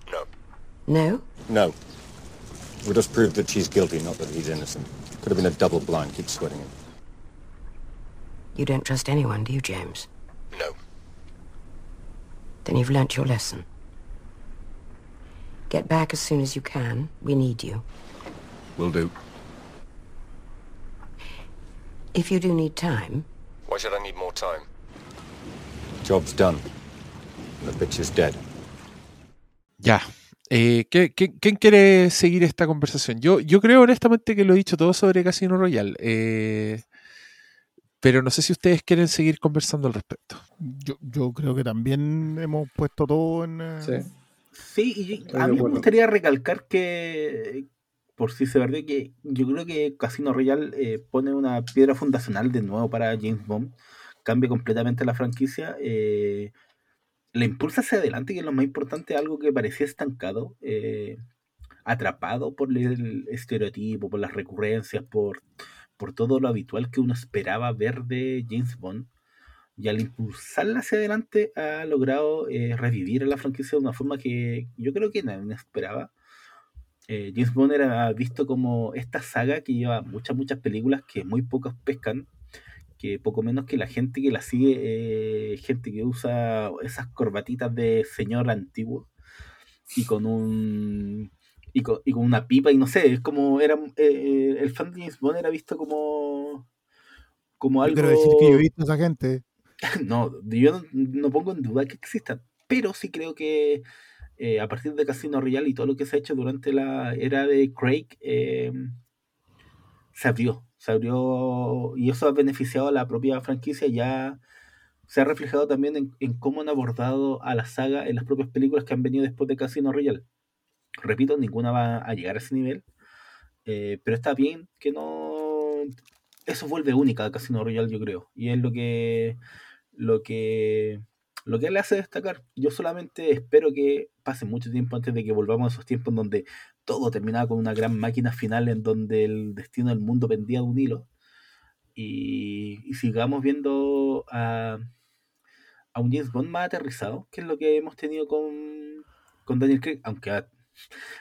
No. 0.91 1.07
No? 1.07 1.21
No. 1.47 1.73
We'll 2.83 2.93
just 2.93 3.13
proved 3.13 3.37
that 3.37 3.49
she's 3.49 3.69
guilty, 3.69 3.99
not 3.99 4.15
that 4.17 4.27
he's 4.27 4.49
innocent. 4.49 4.85
Could 5.21 5.29
have 5.29 5.37
been 5.37 5.45
a 5.45 5.55
double 5.55 5.79
blind. 5.79 6.13
Keep 6.13 6.27
sweating 6.27 6.59
it. 6.59 6.67
You 8.57 8.65
don't 8.65 8.83
trust 8.83 9.07
anyone, 9.07 9.45
do 9.45 9.53
you, 9.53 9.61
James? 9.61 10.09
No. 10.59 10.73
Then 12.65 12.75
you've 12.75 12.89
learnt 12.89 13.15
your 13.15 13.25
lesson. 13.25 13.63
Get 15.69 15.87
back 15.87 16.11
as 16.11 16.19
soon 16.19 16.41
as 16.41 16.57
you 16.57 16.61
can. 16.61 17.07
We 17.21 17.35
need 17.35 17.63
you. 17.63 17.83
Will 18.77 18.91
do. 18.91 19.09
If 22.13 22.29
you 22.29 22.41
do 22.41 22.53
need 22.53 22.75
time, 22.75 23.23
Why 23.67 23.77
should 23.77 23.93
I 23.93 24.03
need 24.03 24.17
more 24.17 24.33
time? 24.33 24.63
Job's 26.03 26.33
done. 26.33 26.59
The 27.63 27.71
bitch 27.71 27.97
is 27.99 28.09
dead. 28.09 28.35
Ya. 29.79 29.99
Eh, 30.53 30.85
¿qué- 30.91 31.13
qué- 31.13 31.31
quién 31.39 31.55
quiere 31.55 32.09
seguir 32.09 32.43
esta 32.43 32.67
conversación? 32.67 33.21
Yo, 33.21 33.39
yo 33.39 33.61
creo 33.61 33.81
honestamente 33.83 34.35
que 34.35 34.43
lo 34.43 34.53
he 34.53 34.57
dicho 34.57 34.75
todo 34.75 34.91
sobre 34.93 35.23
Casino 35.23 35.55
Royale. 35.57 35.93
eh, 35.99 36.81
pero 38.01 38.21
no 38.23 38.29
sé 38.31 38.41
si 38.41 38.51
ustedes 38.51 38.81
quieren 38.83 39.07
seguir 39.07 39.39
conversando 39.39 39.87
al 39.87 39.93
respecto. 39.93 40.35
Yo, 40.59 40.97
yo 41.01 41.31
creo 41.33 41.53
que 41.55 41.63
también 41.63 42.37
hemos 42.39 42.67
puesto 42.75 43.05
todo 43.07 43.43
en. 43.45 43.61
eh, 43.61 43.81
Sí. 43.81 43.93
Sí, 44.51 44.93
y 44.97 45.05
yo- 45.05 45.39
a 45.39 45.47
mí 45.47 45.55
me 45.55 45.61
gustaría 45.69 46.07
recalcar 46.07 46.65
que, 46.67 47.65
por 48.15 48.31
si 48.33 48.45
se 48.45 48.59
perdió, 48.59 48.85
que 48.85 49.11
yo 49.23 49.47
creo 49.47 49.65
que 49.65 49.95
Casino 49.97 50.33
Royale 50.33 50.71
eh, 50.75 50.99
pone 51.11 51.33
una 51.33 51.61
piedra 51.63 51.95
fundacional 51.95 52.51
de 52.51 52.61
nuevo 52.61 52.89
para 52.89 53.15
James 53.15 53.45
Bond, 53.47 53.71
cambia 54.23 54.49
completamente 54.49 55.05
la 55.05 55.13
franquicia, 55.13 55.77
eh, 55.79 56.51
la 57.33 57.45
impulsa 57.45 57.81
hacia 57.81 57.99
adelante, 57.99 58.33
que 58.33 58.39
es 58.39 58.45
lo 58.45 58.51
más 58.51 58.65
importante, 58.65 59.15
algo 59.15 59.39
que 59.39 59.53
parecía 59.53 59.85
estancado, 59.85 60.55
eh, 60.61 61.17
atrapado 61.85 62.55
por 62.55 62.75
el 62.75 63.27
estereotipo, 63.29 64.09
por 64.09 64.19
las 64.19 64.33
recurrencias, 64.33 65.03
por, 65.03 65.41
por 65.97 66.13
todo 66.13 66.39
lo 66.39 66.47
habitual 66.47 66.91
que 66.91 66.99
uno 66.99 67.13
esperaba 67.13 67.71
ver 67.71 68.03
de 68.03 68.45
James 68.49 68.77
Bond. 68.77 69.07
Y 69.77 69.87
al 69.87 70.01
impulsarla 70.01 70.79
hacia 70.79 70.97
adelante 70.97 71.53
ha 71.55 71.85
logrado 71.85 72.47
eh, 72.49 72.75
revivir 72.75 73.23
a 73.23 73.25
la 73.25 73.37
franquicia 73.37 73.77
de 73.77 73.83
una 73.83 73.93
forma 73.93 74.17
que 74.17 74.67
yo 74.77 74.93
creo 74.93 75.11
que 75.11 75.23
nadie 75.23 75.53
esperaba. 75.53 76.11
Eh, 77.07 77.31
James 77.35 77.53
Bond 77.53 77.73
era 77.73 78.11
visto 78.13 78.45
como 78.45 78.93
esta 78.93 79.21
saga 79.21 79.61
que 79.61 79.73
lleva 79.73 80.01
muchas, 80.01 80.35
muchas 80.35 80.59
películas 80.59 81.01
que 81.07 81.23
muy 81.23 81.41
pocos 81.41 81.73
pescan, 81.83 82.27
que 83.01 83.19
poco 83.19 83.41
menos 83.41 83.65
que 83.65 83.77
la 83.77 83.87
gente 83.87 84.21
que 84.21 84.31
la 84.31 84.41
sigue, 84.41 84.77
eh, 85.53 85.57
gente 85.57 85.91
que 85.91 86.03
usa 86.03 86.71
esas 86.83 87.07
corbatitas 87.07 87.73
de 87.73 88.05
señor 88.05 88.49
antiguo 88.49 89.09
y 89.95 90.05
con 90.05 90.25
un 90.25 91.31
y 91.73 91.81
con, 91.81 91.99
y 92.05 92.11
con 92.11 92.23
una 92.23 92.47
pipa 92.47 92.71
y 92.71 92.77
no 92.77 92.85
sé, 92.85 93.11
es 93.11 93.21
como 93.21 93.59
era 93.59 93.79
eh, 93.97 94.57
el 94.59 94.69
fan 94.71 94.91
de 94.91 95.01
James 95.01 95.19
Bond 95.19 95.37
era 95.37 95.49
visto 95.49 95.77
como 95.77 96.69
como 97.57 97.79
Yo 97.79 97.83
algo 97.83 97.95
quiero 97.95 98.09
decir 98.09 98.31
que 98.39 98.49
yo 98.49 98.55
he 98.55 98.61
visto 98.61 98.81
a 98.81 98.85
esa 98.85 98.97
gente. 98.97 99.43
no, 100.05 100.31
yo 100.43 100.71
no, 100.71 100.83
no 100.93 101.31
pongo 101.31 101.53
en 101.53 101.61
duda 101.61 101.85
que 101.85 101.95
existan, 101.95 102.43
pero 102.67 102.93
sí 102.93 103.09
creo 103.09 103.33
que 103.33 103.81
eh, 104.43 104.59
a 104.59 104.67
partir 104.67 104.95
de 104.95 105.05
Casino 105.05 105.39
Royale 105.39 105.69
y 105.69 105.73
todo 105.75 105.85
lo 105.85 105.95
que 105.95 106.07
se 106.07 106.15
ha 106.15 106.19
hecho 106.19 106.33
durante 106.33 106.73
la 106.73 107.13
era 107.13 107.45
de 107.45 107.71
Craig, 107.73 108.07
eh, 108.21 108.71
se 110.13 110.27
abrió, 110.27 110.65
se 110.81 110.91
abrió 110.91 111.93
y 111.95 112.09
eso 112.09 112.27
ha 112.27 112.31
beneficiado 112.31 112.87
a 112.87 112.91
la 112.91 113.07
propia 113.07 113.39
franquicia, 113.41 113.87
ya 113.87 114.39
se 115.05 115.21
ha 115.21 115.25
reflejado 115.25 115.67
también 115.67 116.11
en, 116.19 116.33
cómo 116.39 116.61
han 116.61 116.69
abordado 116.69 117.39
a 117.43 117.53
la 117.53 117.65
saga 117.65 118.07
en 118.07 118.15
las 118.15 118.25
propias 118.25 118.49
películas 118.49 118.83
que 118.83 118.95
han 118.95 119.03
venido 119.03 119.23
después 119.23 119.47
de 119.47 119.57
Casino 119.57 119.91
Royale. 119.91 120.23
Repito, 121.03 121.37
ninguna 121.37 121.71
va 121.71 121.97
a 121.99 122.15
llegar 122.15 122.35
a 122.35 122.39
ese 122.39 122.55
nivel, 122.55 122.83
eh, 123.65 123.99
pero 124.03 124.15
está 124.15 124.33
bien 124.33 124.69
que 124.79 124.91
no... 124.91 125.83
Eso 126.47 126.67
vuelve 126.67 126.95
única 126.95 127.25
a 127.25 127.31
Casino 127.31 127.63
Royale, 127.63 127.91
yo 127.91 127.99
creo, 127.99 128.31
y 128.33 128.49
es 128.49 128.57
lo 128.57 128.71
que 128.71 129.37
lo 129.91 130.23
que 130.23 130.99
lo 131.45 131.59
que 131.59 131.69
le 131.69 131.79
hace 131.79 131.95
destacar. 131.95 132.43
Yo 132.55 132.71
solamente 132.71 133.31
espero 133.31 133.71
que 133.71 134.09
pase 134.23 134.45
mucho 134.45 134.71
tiempo 134.71 134.95
antes 134.95 135.13
de 135.13 135.23
que 135.23 135.31
volvamos 135.31 135.71
a 135.71 135.75
esos 135.75 135.85
tiempos 135.85 136.15
donde 136.15 136.45
todo 136.91 137.09
terminaba 137.11 137.47
con 137.47 137.57
una 137.57 137.73
gran 137.73 137.97
máquina 137.97 138.31
final 138.33 138.67
en 138.67 138.83
donde 138.83 139.23
el 139.25 139.55
destino 139.55 139.89
del 139.89 139.99
mundo 140.01 140.27
pendía 140.27 140.59
de 140.59 140.65
un 140.65 140.77
hilo 140.77 141.07
y, 141.93 142.79
y 142.89 142.93
sigamos 142.95 143.41
viendo 143.41 144.25
a, 144.31 144.77
a 145.93 146.01
un 146.01 146.11
James 146.11 146.31
Bond 146.31 146.49
más 146.49 146.65
aterrizado, 146.65 147.27
que 147.31 147.41
es 147.41 147.47
lo 147.47 147.57
que 147.57 147.77
hemos 147.77 147.95
tenido 147.95 148.27
con, 148.27 148.51
con 149.45 149.59
Daniel 149.59 149.81
Craig, 149.81 149.99
aunque 150.03 150.45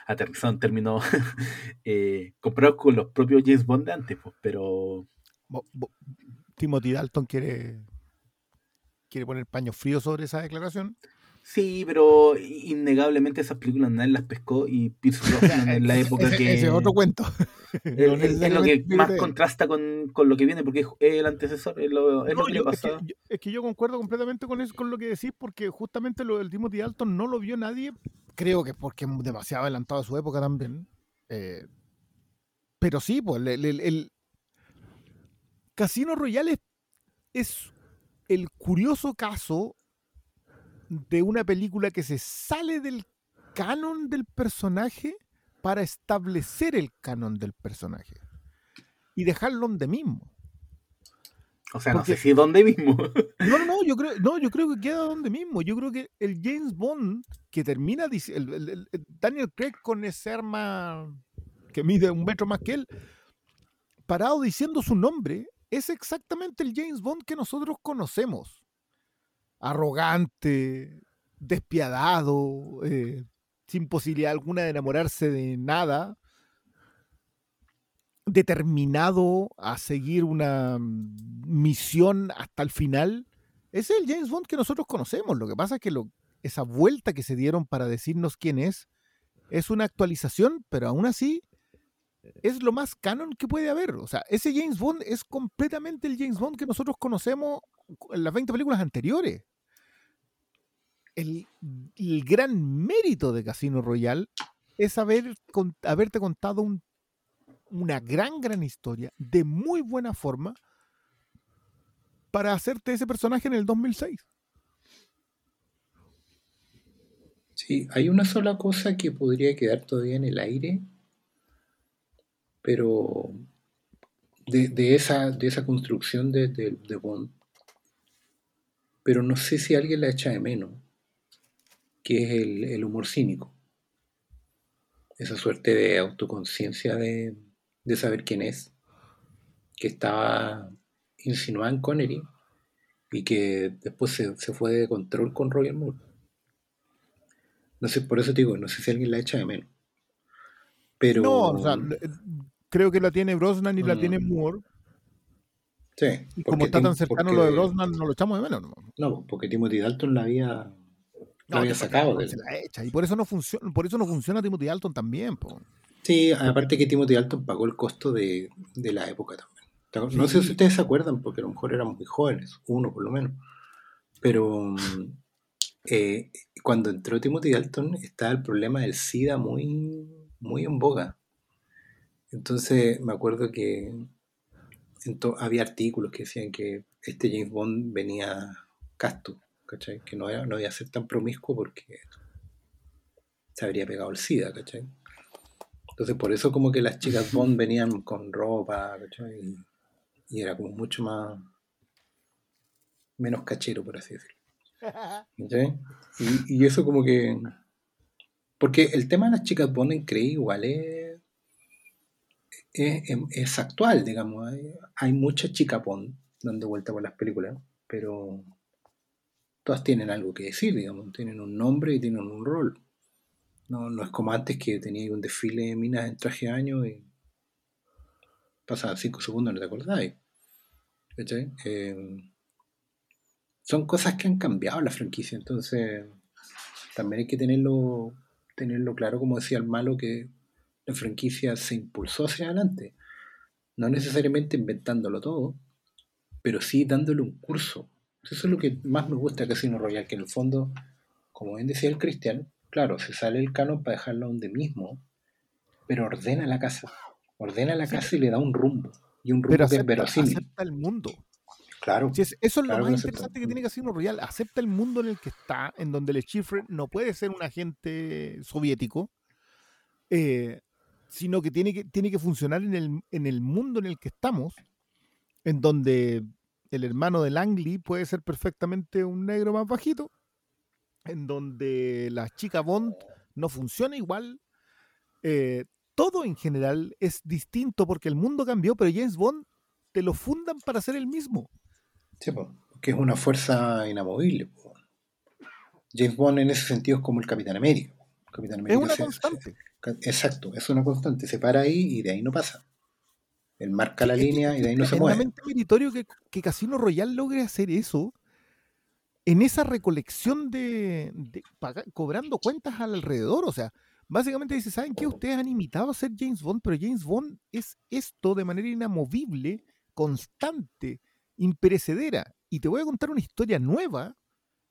aterrizado 0.07 0.53
en 0.53 0.59
términos 0.59 1.03
eh, 1.85 2.33
comparados 2.39 2.77
con 2.77 2.95
los 2.95 3.11
propios 3.11 3.43
James 3.45 3.65
Bond 3.65 3.85
de 3.85 3.93
antes, 3.93 4.17
pues, 4.21 4.35
pero 4.41 5.07
bo- 5.47 5.65
Timothy 6.55 6.93
Dalton 6.93 7.25
quiere, 7.25 7.81
quiere 9.09 9.25
poner 9.25 9.45
paño 9.45 9.73
frío 9.73 9.99
sobre 9.99 10.25
esa 10.25 10.41
declaración. 10.41 10.97
Sí, 11.43 11.83
pero 11.87 12.37
innegablemente 12.37 13.41
esas 13.41 13.57
películas 13.57 13.89
nadie 13.89 14.11
las 14.11 14.23
pescó 14.23 14.67
y 14.67 14.91
Pierce 14.91 15.21
Brosnan 15.41 15.69
en 15.69 15.87
la 15.87 15.97
época 15.97 16.27
Ese- 16.27 16.37
que 16.37 16.53
ese 16.53 16.67
es 16.67 16.71
otro 16.71 16.93
cuento. 16.93 17.23
es, 17.83 17.83
No 18.07 18.13
es- 18.13 18.41
es 18.41 18.53
lo 18.53 18.61
que 18.61 18.83
más 18.95 19.11
contrasta 19.17 19.67
con, 19.67 20.09
con 20.13 20.29
lo 20.29 20.37
que 20.37 20.45
viene 20.45 20.63
porque 20.63 20.81
es 20.81 20.87
el 20.99 21.25
antecesor, 21.25 21.81
es 21.81 21.89
lo, 21.91 22.27
es 22.27 22.35
No, 22.35 22.41
lo 22.41 22.45
que 22.45 22.53
le 22.53 22.59
yo- 22.59 22.69
es, 22.69 22.81
que, 22.81 22.87
yo- 23.01 23.15
es 23.29 23.39
que 23.39 23.51
yo 23.51 23.61
concuerdo 23.63 23.97
completamente 23.97 24.45
con 24.45 24.61
eso, 24.61 24.73
con 24.75 24.91
lo 24.91 24.97
que 24.99 25.07
decís, 25.07 25.31
porque 25.37 25.69
justamente 25.69 26.23
lo 26.23 26.37
del 26.37 26.49
Timothy 26.51 26.77
Dalton 26.77 27.17
no 27.17 27.25
lo 27.27 27.39
vio 27.39 27.57
nadie. 27.57 27.91
Creo 28.35 28.63
que 28.63 28.73
porque 28.75 29.05
es 29.05 29.11
demasiado 29.23 29.63
adelantado 29.63 30.01
a 30.01 30.03
su 30.03 30.15
época 30.17 30.39
también. 30.39 30.87
eh, 31.29 31.65
pero 32.79 32.99
sí, 32.99 33.21
pues 33.21 33.41
el, 33.41 33.65
el- 33.65 33.79
el- 33.79 34.11
Casino 35.75 36.15
Royale 36.15 36.51
es, 36.53 36.59
es 37.33 37.73
el 38.27 38.49
curioso 38.51 39.13
caso 39.13 39.75
de 40.91 41.21
una 41.21 41.45
película 41.45 41.89
que 41.89 42.03
se 42.03 42.19
sale 42.19 42.81
del 42.81 43.05
canon 43.55 44.09
del 44.09 44.25
personaje 44.25 45.15
para 45.61 45.81
establecer 45.81 46.75
el 46.75 46.91
canon 46.99 47.39
del 47.39 47.53
personaje 47.53 48.19
y 49.15 49.23
dejarlo 49.23 49.61
donde 49.61 49.87
mismo. 49.87 50.29
O 51.73 51.79
sea, 51.79 51.93
no 51.93 52.03
sé 52.03 52.17
si 52.17 52.33
dónde 52.33 52.63
mismo. 52.63 52.97
No, 53.39 53.65
no, 53.65 53.83
yo 53.83 53.95
creo, 53.95 54.19
no, 54.19 54.37
yo 54.37 54.51
creo 54.51 54.69
que 54.69 54.81
queda 54.81 54.97
donde 54.97 55.29
mismo. 55.29 55.61
Yo 55.61 55.75
creo 55.75 55.91
que 55.91 56.11
el 56.19 56.39
James 56.43 56.75
Bond 56.75 57.23
que 57.49 57.63
termina 57.63 58.05
el 58.05 58.87
Daniel 59.07 59.51
Craig 59.55 59.73
con 59.81 60.03
ese 60.03 60.31
arma 60.31 61.11
que 61.73 61.83
mide 61.83 62.11
un 62.11 62.23
metro 62.23 62.45
más 62.45 62.59
que 62.59 62.73
él, 62.73 62.87
parado 64.05 64.41
diciendo 64.41 64.81
su 64.81 64.95
nombre, 64.95 65.47
es 65.69 65.89
exactamente 65.89 66.63
el 66.63 66.73
James 66.75 67.01
Bond 67.01 67.23
que 67.23 67.35
nosotros 67.35 67.77
conocemos. 67.81 68.60
Arrogante, 69.61 71.01
despiadado, 71.39 72.81
eh, 72.83 73.23
sin 73.67 73.87
posibilidad 73.87 74.31
alguna 74.31 74.63
de 74.63 74.69
enamorarse 74.71 75.29
de 75.29 75.55
nada, 75.57 76.17
determinado 78.25 79.49
a 79.57 79.77
seguir 79.77 80.23
una 80.23 80.77
misión 80.79 82.31
hasta 82.35 82.63
el 82.63 82.71
final. 82.71 83.27
Es 83.71 83.89
el 83.89 84.07
James 84.07 84.29
Bond 84.29 84.47
que 84.47 84.57
nosotros 84.57 84.85
conocemos. 84.87 85.37
Lo 85.37 85.47
que 85.47 85.55
pasa 85.55 85.75
es 85.75 85.81
que 85.81 85.93
esa 86.43 86.63
vuelta 86.63 87.13
que 87.13 87.23
se 87.23 87.35
dieron 87.35 87.65
para 87.65 87.87
decirnos 87.87 88.37
quién 88.37 88.59
es 88.59 88.87
es 89.49 89.69
una 89.69 89.83
actualización, 89.83 90.65
pero 90.69 90.87
aún 90.87 91.05
así 91.05 91.43
es 92.41 92.61
lo 92.63 92.71
más 92.71 92.95
canon 92.95 93.31
que 93.33 93.47
puede 93.47 93.69
haber. 93.69 93.95
O 93.95 94.07
sea, 94.07 94.23
ese 94.29 94.53
James 94.53 94.79
Bond 94.79 95.03
es 95.05 95.23
completamente 95.23 96.07
el 96.07 96.17
James 96.17 96.39
Bond 96.39 96.57
que 96.57 96.65
nosotros 96.65 96.95
conocemos 96.97 97.59
en 98.11 98.23
las 98.23 98.33
20 98.33 98.51
películas 98.53 98.79
anteriores. 98.79 99.43
El, 101.15 101.47
gran 102.23 102.85
mérito 102.85 103.31
de 103.33 103.43
Casino 103.43 103.81
Royale 103.81 104.27
es 104.77 104.97
haber, 104.97 105.35
con- 105.51 105.75
haberte 105.83 106.19
contado 106.19 106.61
un- 106.61 106.81
una 107.69 107.99
gran, 107.99 108.41
gran 108.41 108.63
historia 108.63 109.11
de 109.17 109.43
muy 109.43 109.81
buena 109.81 110.13
forma 110.13 110.55
para 112.31 112.53
hacerte 112.53 112.93
ese 112.93 113.07
personaje 113.07 113.47
en 113.47 113.53
el 113.53 113.65
2006. 113.65 114.19
Sí, 117.53 117.87
hay 117.91 118.09
una 118.09 118.25
sola 118.25 118.57
cosa 118.57 118.97
que 118.97 119.13
podría 119.13 119.55
quedar 119.55 119.85
todavía 119.85 120.17
en 120.17 120.25
el 120.25 120.37
aire, 120.37 120.81
pero 122.61 123.33
de, 124.45 124.93
esa, 124.93 125.31
de 125.31 125.47
esa 125.47 125.65
construcción 125.65 126.31
de, 126.31 126.47
de- 126.49 126.77
de 126.87 126.95
Bond, 126.95 127.31
pero 129.03 129.21
no 129.21 129.35
sé 129.35 129.59
si 129.59 129.75
alguien 129.75 130.01
la 130.01 130.09
echa 130.09 130.31
de 130.31 130.39
menos, 130.39 130.71
que 132.03 132.23
es 132.23 132.29
el, 132.31 132.63
el 132.65 132.83
humor 132.83 133.05
cínico. 133.07 133.53
Esa 135.17 135.35
suerte 135.35 135.73
de 135.75 135.99
autoconciencia 135.99 136.95
de, 136.95 137.35
de 137.83 137.95
saber 137.95 138.23
quién 138.25 138.41
es, 138.41 138.73
que 139.75 139.87
estaba 139.87 140.71
insinuada 141.19 141.71
en 141.71 141.81
Connery 141.81 142.23
y 143.11 143.23
que 143.23 143.77
después 143.81 144.11
se, 144.13 144.35
se 144.37 144.53
fue 144.53 144.71
de 144.73 144.87
control 144.87 145.33
con 145.33 145.51
Roger 145.51 145.73
Moore. 145.73 145.97
No 147.79 147.87
sé, 147.87 148.01
por 148.01 148.19
eso 148.19 148.33
te 148.33 148.41
digo, 148.41 148.57
no 148.57 148.67
sé 148.67 148.81
si 148.81 148.91
alguien 148.91 149.11
la 149.11 149.19
echa 149.19 149.37
de 149.37 149.45
menos. 149.45 149.67
Pero. 150.97 151.21
No, 151.23 151.49
o 151.51 151.61
sea, 151.63 151.73
eh, 151.73 152.09
creo 152.69 152.91
que 152.91 152.99
la 153.01 153.11
tiene 153.11 153.35
Brosnan 153.35 153.77
y 153.77 153.83
la 153.83 153.99
tiene 153.99 154.19
Mm. 154.19 154.27
Moore. 154.27 154.59
sí, 155.97 156.05
Y 156.35 156.43
como 156.43 156.65
está 156.65 156.81
tan 156.81 156.95
cercano 156.95 157.29
porque- 157.29 157.35
lo 157.35 157.45
de 157.45 157.51
Brosnan, 157.51 157.91
no 157.91 158.05
lo 158.05 158.13
echamos 158.13 158.37
de 158.37 158.43
menos. 158.43 158.61
No, 158.61 158.75
No, 158.97 159.25
porque 159.27 159.47
Timothy 159.49 159.79
Dalton 159.79 160.13
la 160.13 160.23
había, 160.23 160.73
te- 161.59 161.75
sacado 161.75 162.19
echa, 162.21 162.83
Y 162.85 162.89
por 162.91 163.03
eso 163.03 163.15
no 163.15 163.25
funciona, 163.25 163.71
por 163.73 163.85
eso 163.85 163.97
no 163.97 164.05
funciona 164.07 164.41
Timothy 164.41 164.65
Dalton 164.65 164.93
también. 164.93 165.35
po. 165.37 165.61
Sí, 166.03 166.31
aparte 166.31 166.77
que 166.77 166.85
Timothy 166.87 167.13
Dalton 167.15 167.45
pagó 167.45 167.65
el 167.65 167.75
costo 167.75 168.11
de, 168.11 168.49
de 168.75 168.91
la 168.93 169.07
época 169.09 169.35
también. 169.37 169.67
¿Te 169.91 169.99
acuer- 169.99 170.13
No 170.13 170.27
sé 170.27 170.41
si 170.41 170.51
ustedes 170.51 170.73
se 170.75 170.81
acuerdan, 170.81 171.21
porque 171.21 171.41
a 171.41 171.43
lo 171.43 171.49
mejor 171.49 171.73
éramos 171.73 171.95
muy 171.97 172.05
jóvenes, 172.05 172.59
uno 172.67 172.93
por 172.93 173.03
lo 173.03 173.11
menos. 173.11 173.31
Pero 174.21 174.75
eh, 175.85 176.31
cuando 176.63 176.89
entró 176.89 177.19
Timothy 177.19 177.51
Dalton 177.51 177.95
estaba 178.01 178.31
el 178.31 178.41
problema 178.41 178.81
del 178.81 178.93
SIDA 178.93 179.37
muy, 179.37 180.07
muy 180.39 180.63
en 180.65 180.79
boga. 180.79 181.17
Entonces 182.31 183.01
me 183.01 183.13
acuerdo 183.13 183.51
que 183.51 183.91
había 185.39 185.61
artículos 185.63 186.11
que 186.11 186.23
decían 186.23 186.51
que 186.51 186.83
este 187.03 187.29
James 187.31 187.49
Bond 187.51 187.91
venía 187.93 188.51
casto, 188.97 189.37
¿cachai? 189.71 190.01
Que 190.01 190.17
no, 190.17 190.29
era, 190.29 190.45
no 190.45 190.59
iba 190.59 190.67
a 190.67 190.71
ser 190.71 190.89
tan 190.89 191.07
promiscuo 191.07 191.55
porque 191.55 192.01
se 193.53 193.65
habría 193.65 193.85
pegado 193.85 194.11
el 194.11 194.17
SIDA, 194.17 194.53
¿cachai? 194.53 194.85
Entonces 195.91 196.15
por 196.17 196.33
eso 196.33 196.51
como 196.51 196.71
que 196.71 196.81
las 196.81 196.99
chicas 196.99 197.31
Bond 197.33 197.57
venían 197.57 198.01
con 198.01 198.33
ropa, 198.33 198.97
¿cachai? 198.99 199.39
Y, 199.39 199.57
y 200.29 200.41
era 200.41 200.57
como 200.57 200.69
mucho 200.69 201.03
más 201.03 201.39
menos 203.17 203.43
cachero, 203.43 203.83
por 203.83 203.97
así 203.97 204.13
decirlo. 204.15 204.37
¿Cachai? 205.37 205.79
Y, 206.19 206.57
y 206.57 206.65
eso 206.65 206.83
como 206.83 207.03
que... 207.03 207.39
Porque 208.57 208.89
el 208.93 209.07
tema 209.07 209.27
de 209.27 209.37
las 209.37 209.43
chicas 209.43 209.71
Bond 209.71 209.93
en 209.93 210.05
Craig 210.05 210.33
igual 210.33 210.65
es, 210.65 211.19
es, 212.73 213.17
es 213.31 213.59
actual, 213.59 214.03
digamos. 214.03 214.47
Hay, 214.47 214.73
hay 214.95 215.13
muchas 215.13 215.53
chicas 215.53 215.83
Bond 215.83 216.13
dando 216.43 216.67
vuelta 216.67 216.91
por 216.91 217.01
las 217.01 217.13
películas, 217.13 217.57
pero 217.87 218.43
todas 219.63 219.83
tienen 219.83 220.09
algo 220.09 220.33
que 220.33 220.43
decir, 220.43 220.75
digamos. 220.75 221.11
Tienen 221.13 221.39
un 221.39 221.57
nombre 221.57 221.95
y 221.95 221.99
tienen 221.99 222.21
un 222.21 222.45
rol. 222.45 222.79
No, 223.67 223.89
no 223.89 224.03
es 224.03 224.09
como 224.09 224.31
antes 224.33 224.57
que 224.57 224.79
tenía 224.79 225.11
un 225.11 225.21
desfile 225.21 225.67
de 225.67 225.75
minas 225.75 226.07
en 226.07 226.17
traje 226.17 226.47
de 226.47 226.51
año 226.51 226.85
y 226.85 227.03
pasaban 228.65 228.97
cinco 228.97 229.21
segundos 229.21 229.53
no 229.53 229.59
te 229.59 229.65
acordáis. 229.65 230.13
Eh, 231.65 231.95
son 233.61 233.85
cosas 233.85 234.15
que 234.15 234.27
han 234.27 234.37
cambiado 234.37 234.81
la 234.81 234.91
franquicia, 234.91 235.37
entonces 235.37 236.05
también 236.95 237.21
hay 237.21 237.27
que 237.27 237.37
tenerlo, 237.37 238.13
tenerlo 238.55 238.95
claro, 238.95 239.19
como 239.19 239.37
decía 239.37 239.57
el 239.57 239.65
malo, 239.65 239.97
que 239.97 240.29
la 240.85 240.93
franquicia 240.93 241.55
se 241.55 241.75
impulsó 241.75 242.25
hacia 242.25 242.47
adelante. 242.47 242.95
No 243.77 243.89
necesariamente 243.89 244.57
inventándolo 244.57 245.21
todo, 245.21 245.55
pero 246.41 246.61
sí 246.61 246.85
dándole 246.85 247.21
un 247.21 247.37
curso. 247.39 247.89
Eso 248.23 248.35
es 248.35 248.43
lo 248.45 248.57
que 248.57 248.77
más 248.83 249.09
me 249.09 249.15
gusta 249.15 249.43
de 249.43 249.49
Casino 249.49 249.77
Royale, 249.77 250.07
que 250.07 250.15
en 250.15 250.21
el 250.21 250.27
fondo, 250.29 250.71
como 251.31 251.55
bien 251.55 251.67
decía 251.67 251.89
el 251.89 251.97
Cristian, 251.97 252.51
claro, 252.69 252.99
se 252.99 253.13
sale 253.13 253.39
el 253.39 253.51
canon 253.51 253.83
para 253.83 253.97
dejarlo 253.97 254.27
donde 254.27 254.49
mismo, 254.49 254.99
pero 255.87 256.05
ordena 256.05 256.45
la 256.45 256.59
casa. 256.59 256.91
Ordena 257.37 257.75
la 257.75 257.87
Sí. 257.87 257.95
casa 257.95 258.15
y 258.15 258.19
le 258.19 258.29
da 258.29 258.37
un 258.37 258.53
rumbo. 258.53 258.91
Y 259.23 259.31
un 259.31 259.41
rumbo 259.43 259.49
Pero 259.57 259.67
que 259.67 259.75
es 259.75 259.79
acepta, 259.79 259.87
verosímil. 259.87 260.37
acepta 260.37 260.63
el 260.63 260.71
mundo. 260.71 261.11
Claro. 261.81 262.11
Si 262.13 262.21
es- 262.21 262.37
eso 262.41 262.59
es 262.61 262.65
Claro 262.67 262.79
lo 262.79 262.85
que 262.85 262.91
más 262.91 262.99
acepta. 262.99 263.09
interesante 263.09 263.39
que 263.39 263.45
tiene 263.47 263.61
Casino 263.63 263.91
Royale. 263.91 264.21
Acepta 264.21 264.61
el 264.61 264.67
mundo 264.67 265.01
en 265.01 265.07
el 265.07 265.19
que 265.19 265.29
está, 265.29 265.73
en 265.77 265.91
donde 265.91 266.11
el 266.11 266.23
Chiffre 266.23 266.63
no 266.67 266.87
puede 266.87 267.13
ser 267.15 267.31
un 267.31 267.41
agente 267.41 268.37
soviético, 268.43 269.09
eh, 270.11 270.61
sino 271.09 271.41
que 271.41 271.49
tiene 271.49 271.73
que, 271.73 271.83
tiene 271.85 272.11
que 272.11 272.19
funcionar 272.19 272.61
en 272.61 272.75
el, 272.75 273.01
en 273.09 273.25
el 273.27 273.41
mundo 273.41 273.79
en 273.79 273.87
el 273.87 273.97
que 273.97 274.09
estamos, 274.09 274.53
en 275.43 275.59
donde 275.59 276.23
el 276.71 276.83
hermano 276.83 277.21
de 277.21 277.29
Langley 277.31 277.77
puede 277.77 278.05
ser 278.05 278.21
perfectamente 278.23 279.03
un 279.03 279.25
negro 279.25 279.53
más 279.53 279.67
bajito, 279.67 280.11
en 281.05 281.27
donde 281.27 282.09
la 282.11 282.29
chica 282.29 282.61
Bond 282.61 282.95
no 283.35 283.49
funciona 283.49 283.95
igual. 283.97 284.39
eh, 285.23 285.65
todo 285.93 286.23
en 286.25 286.35
general 286.35 286.95
es 286.99 287.21
distinto 287.23 287.85
porque 287.85 288.07
el 288.09 288.15
mundo 288.15 288.45
cambió, 288.45 288.75
pero 288.75 288.89
James 288.91 289.17
Bond 289.17 289.45
te 289.91 290.01
lo 290.01 290.13
fundan 290.13 290.57
para 290.65 290.81
ser 290.81 290.95
el 290.95 291.05
mismo. 291.05 291.47
Sí, 292.19 292.31
po, 292.31 292.55
que 292.81 292.91
es 292.91 292.97
una 292.97 293.15
fuerza 293.15 293.87
inamovible. 293.87 294.47
po. 294.47 294.73
James 295.93 296.15
Bond 296.15 296.39
en 296.39 296.49
ese 296.49 296.65
sentido 296.65 296.97
es 296.97 297.03
como 297.03 297.19
el 297.19 297.27
Capitán 297.27 297.57
América. 297.57 297.93
Capitán 298.31 298.59
Es 298.61 298.65
América 298.75 298.79
una 298.85 298.95
se- 298.95 299.03
constante. 299.03 299.55
se- 299.83 300.09
exacto, 300.09 300.53
es 300.55 300.69
una 300.69 300.83
constante. 300.83 301.27
Se 301.27 301.37
para 301.37 301.61
ahí 301.61 301.99
y 301.99 302.01
de 302.01 302.11
ahí 302.11 302.21
no 302.23 302.31
pasa. 302.31 302.65
Él 303.61 303.71
marca 303.71 304.05
la 304.05 304.15
Es 304.15 304.19
línea 304.21 304.53
es 304.53 304.59
y 304.59 304.63
de 304.63 304.69
ahí 304.69 304.75
no 304.75 304.85
se 304.85 304.95
mueve. 304.95 305.15
tremendamente 305.17 305.41
meritorio 305.45 305.91
que, 305.91 306.05
que 306.29 306.41
Casino 306.41 306.77
Royale 306.77 307.13
logre 307.13 307.41
hacer 307.41 307.69
eso 307.69 308.13
en 309.25 309.41
esa 309.41 309.63
recolección 309.63 310.49
de, 310.49 311.11
de 311.13 311.43
paga- 311.59 311.83
cobrando 311.93 312.39
cuentas 312.39 312.79
alrededor. 312.79 313.43
O 313.47 313.51
sea, 313.51 313.71
básicamente 314.07 314.55
dice, 314.55 314.71
¿saben 314.71 314.95
qué? 314.95 315.05
Ustedes 315.07 315.37
han 315.37 315.47
imitado 315.47 315.91
a 315.91 315.93
ser 315.93 316.11
James 316.17 316.41
Bond, 316.41 316.61
pero 316.63 316.77
James 316.79 317.03
Bond 317.03 317.37
es 317.51 317.77
esto 317.89 318.33
de 318.33 318.45
manera 318.45 318.67
inamovible, 318.67 319.63
constante, 319.93 321.01
imperecedera. 321.37 322.33
Y 322.49 322.59
te 322.59 322.67
voy 322.67 322.81
a 322.81 322.85
contar 322.85 323.11
una 323.11 323.19
historia 323.19 323.59
nueva, 323.59 324.17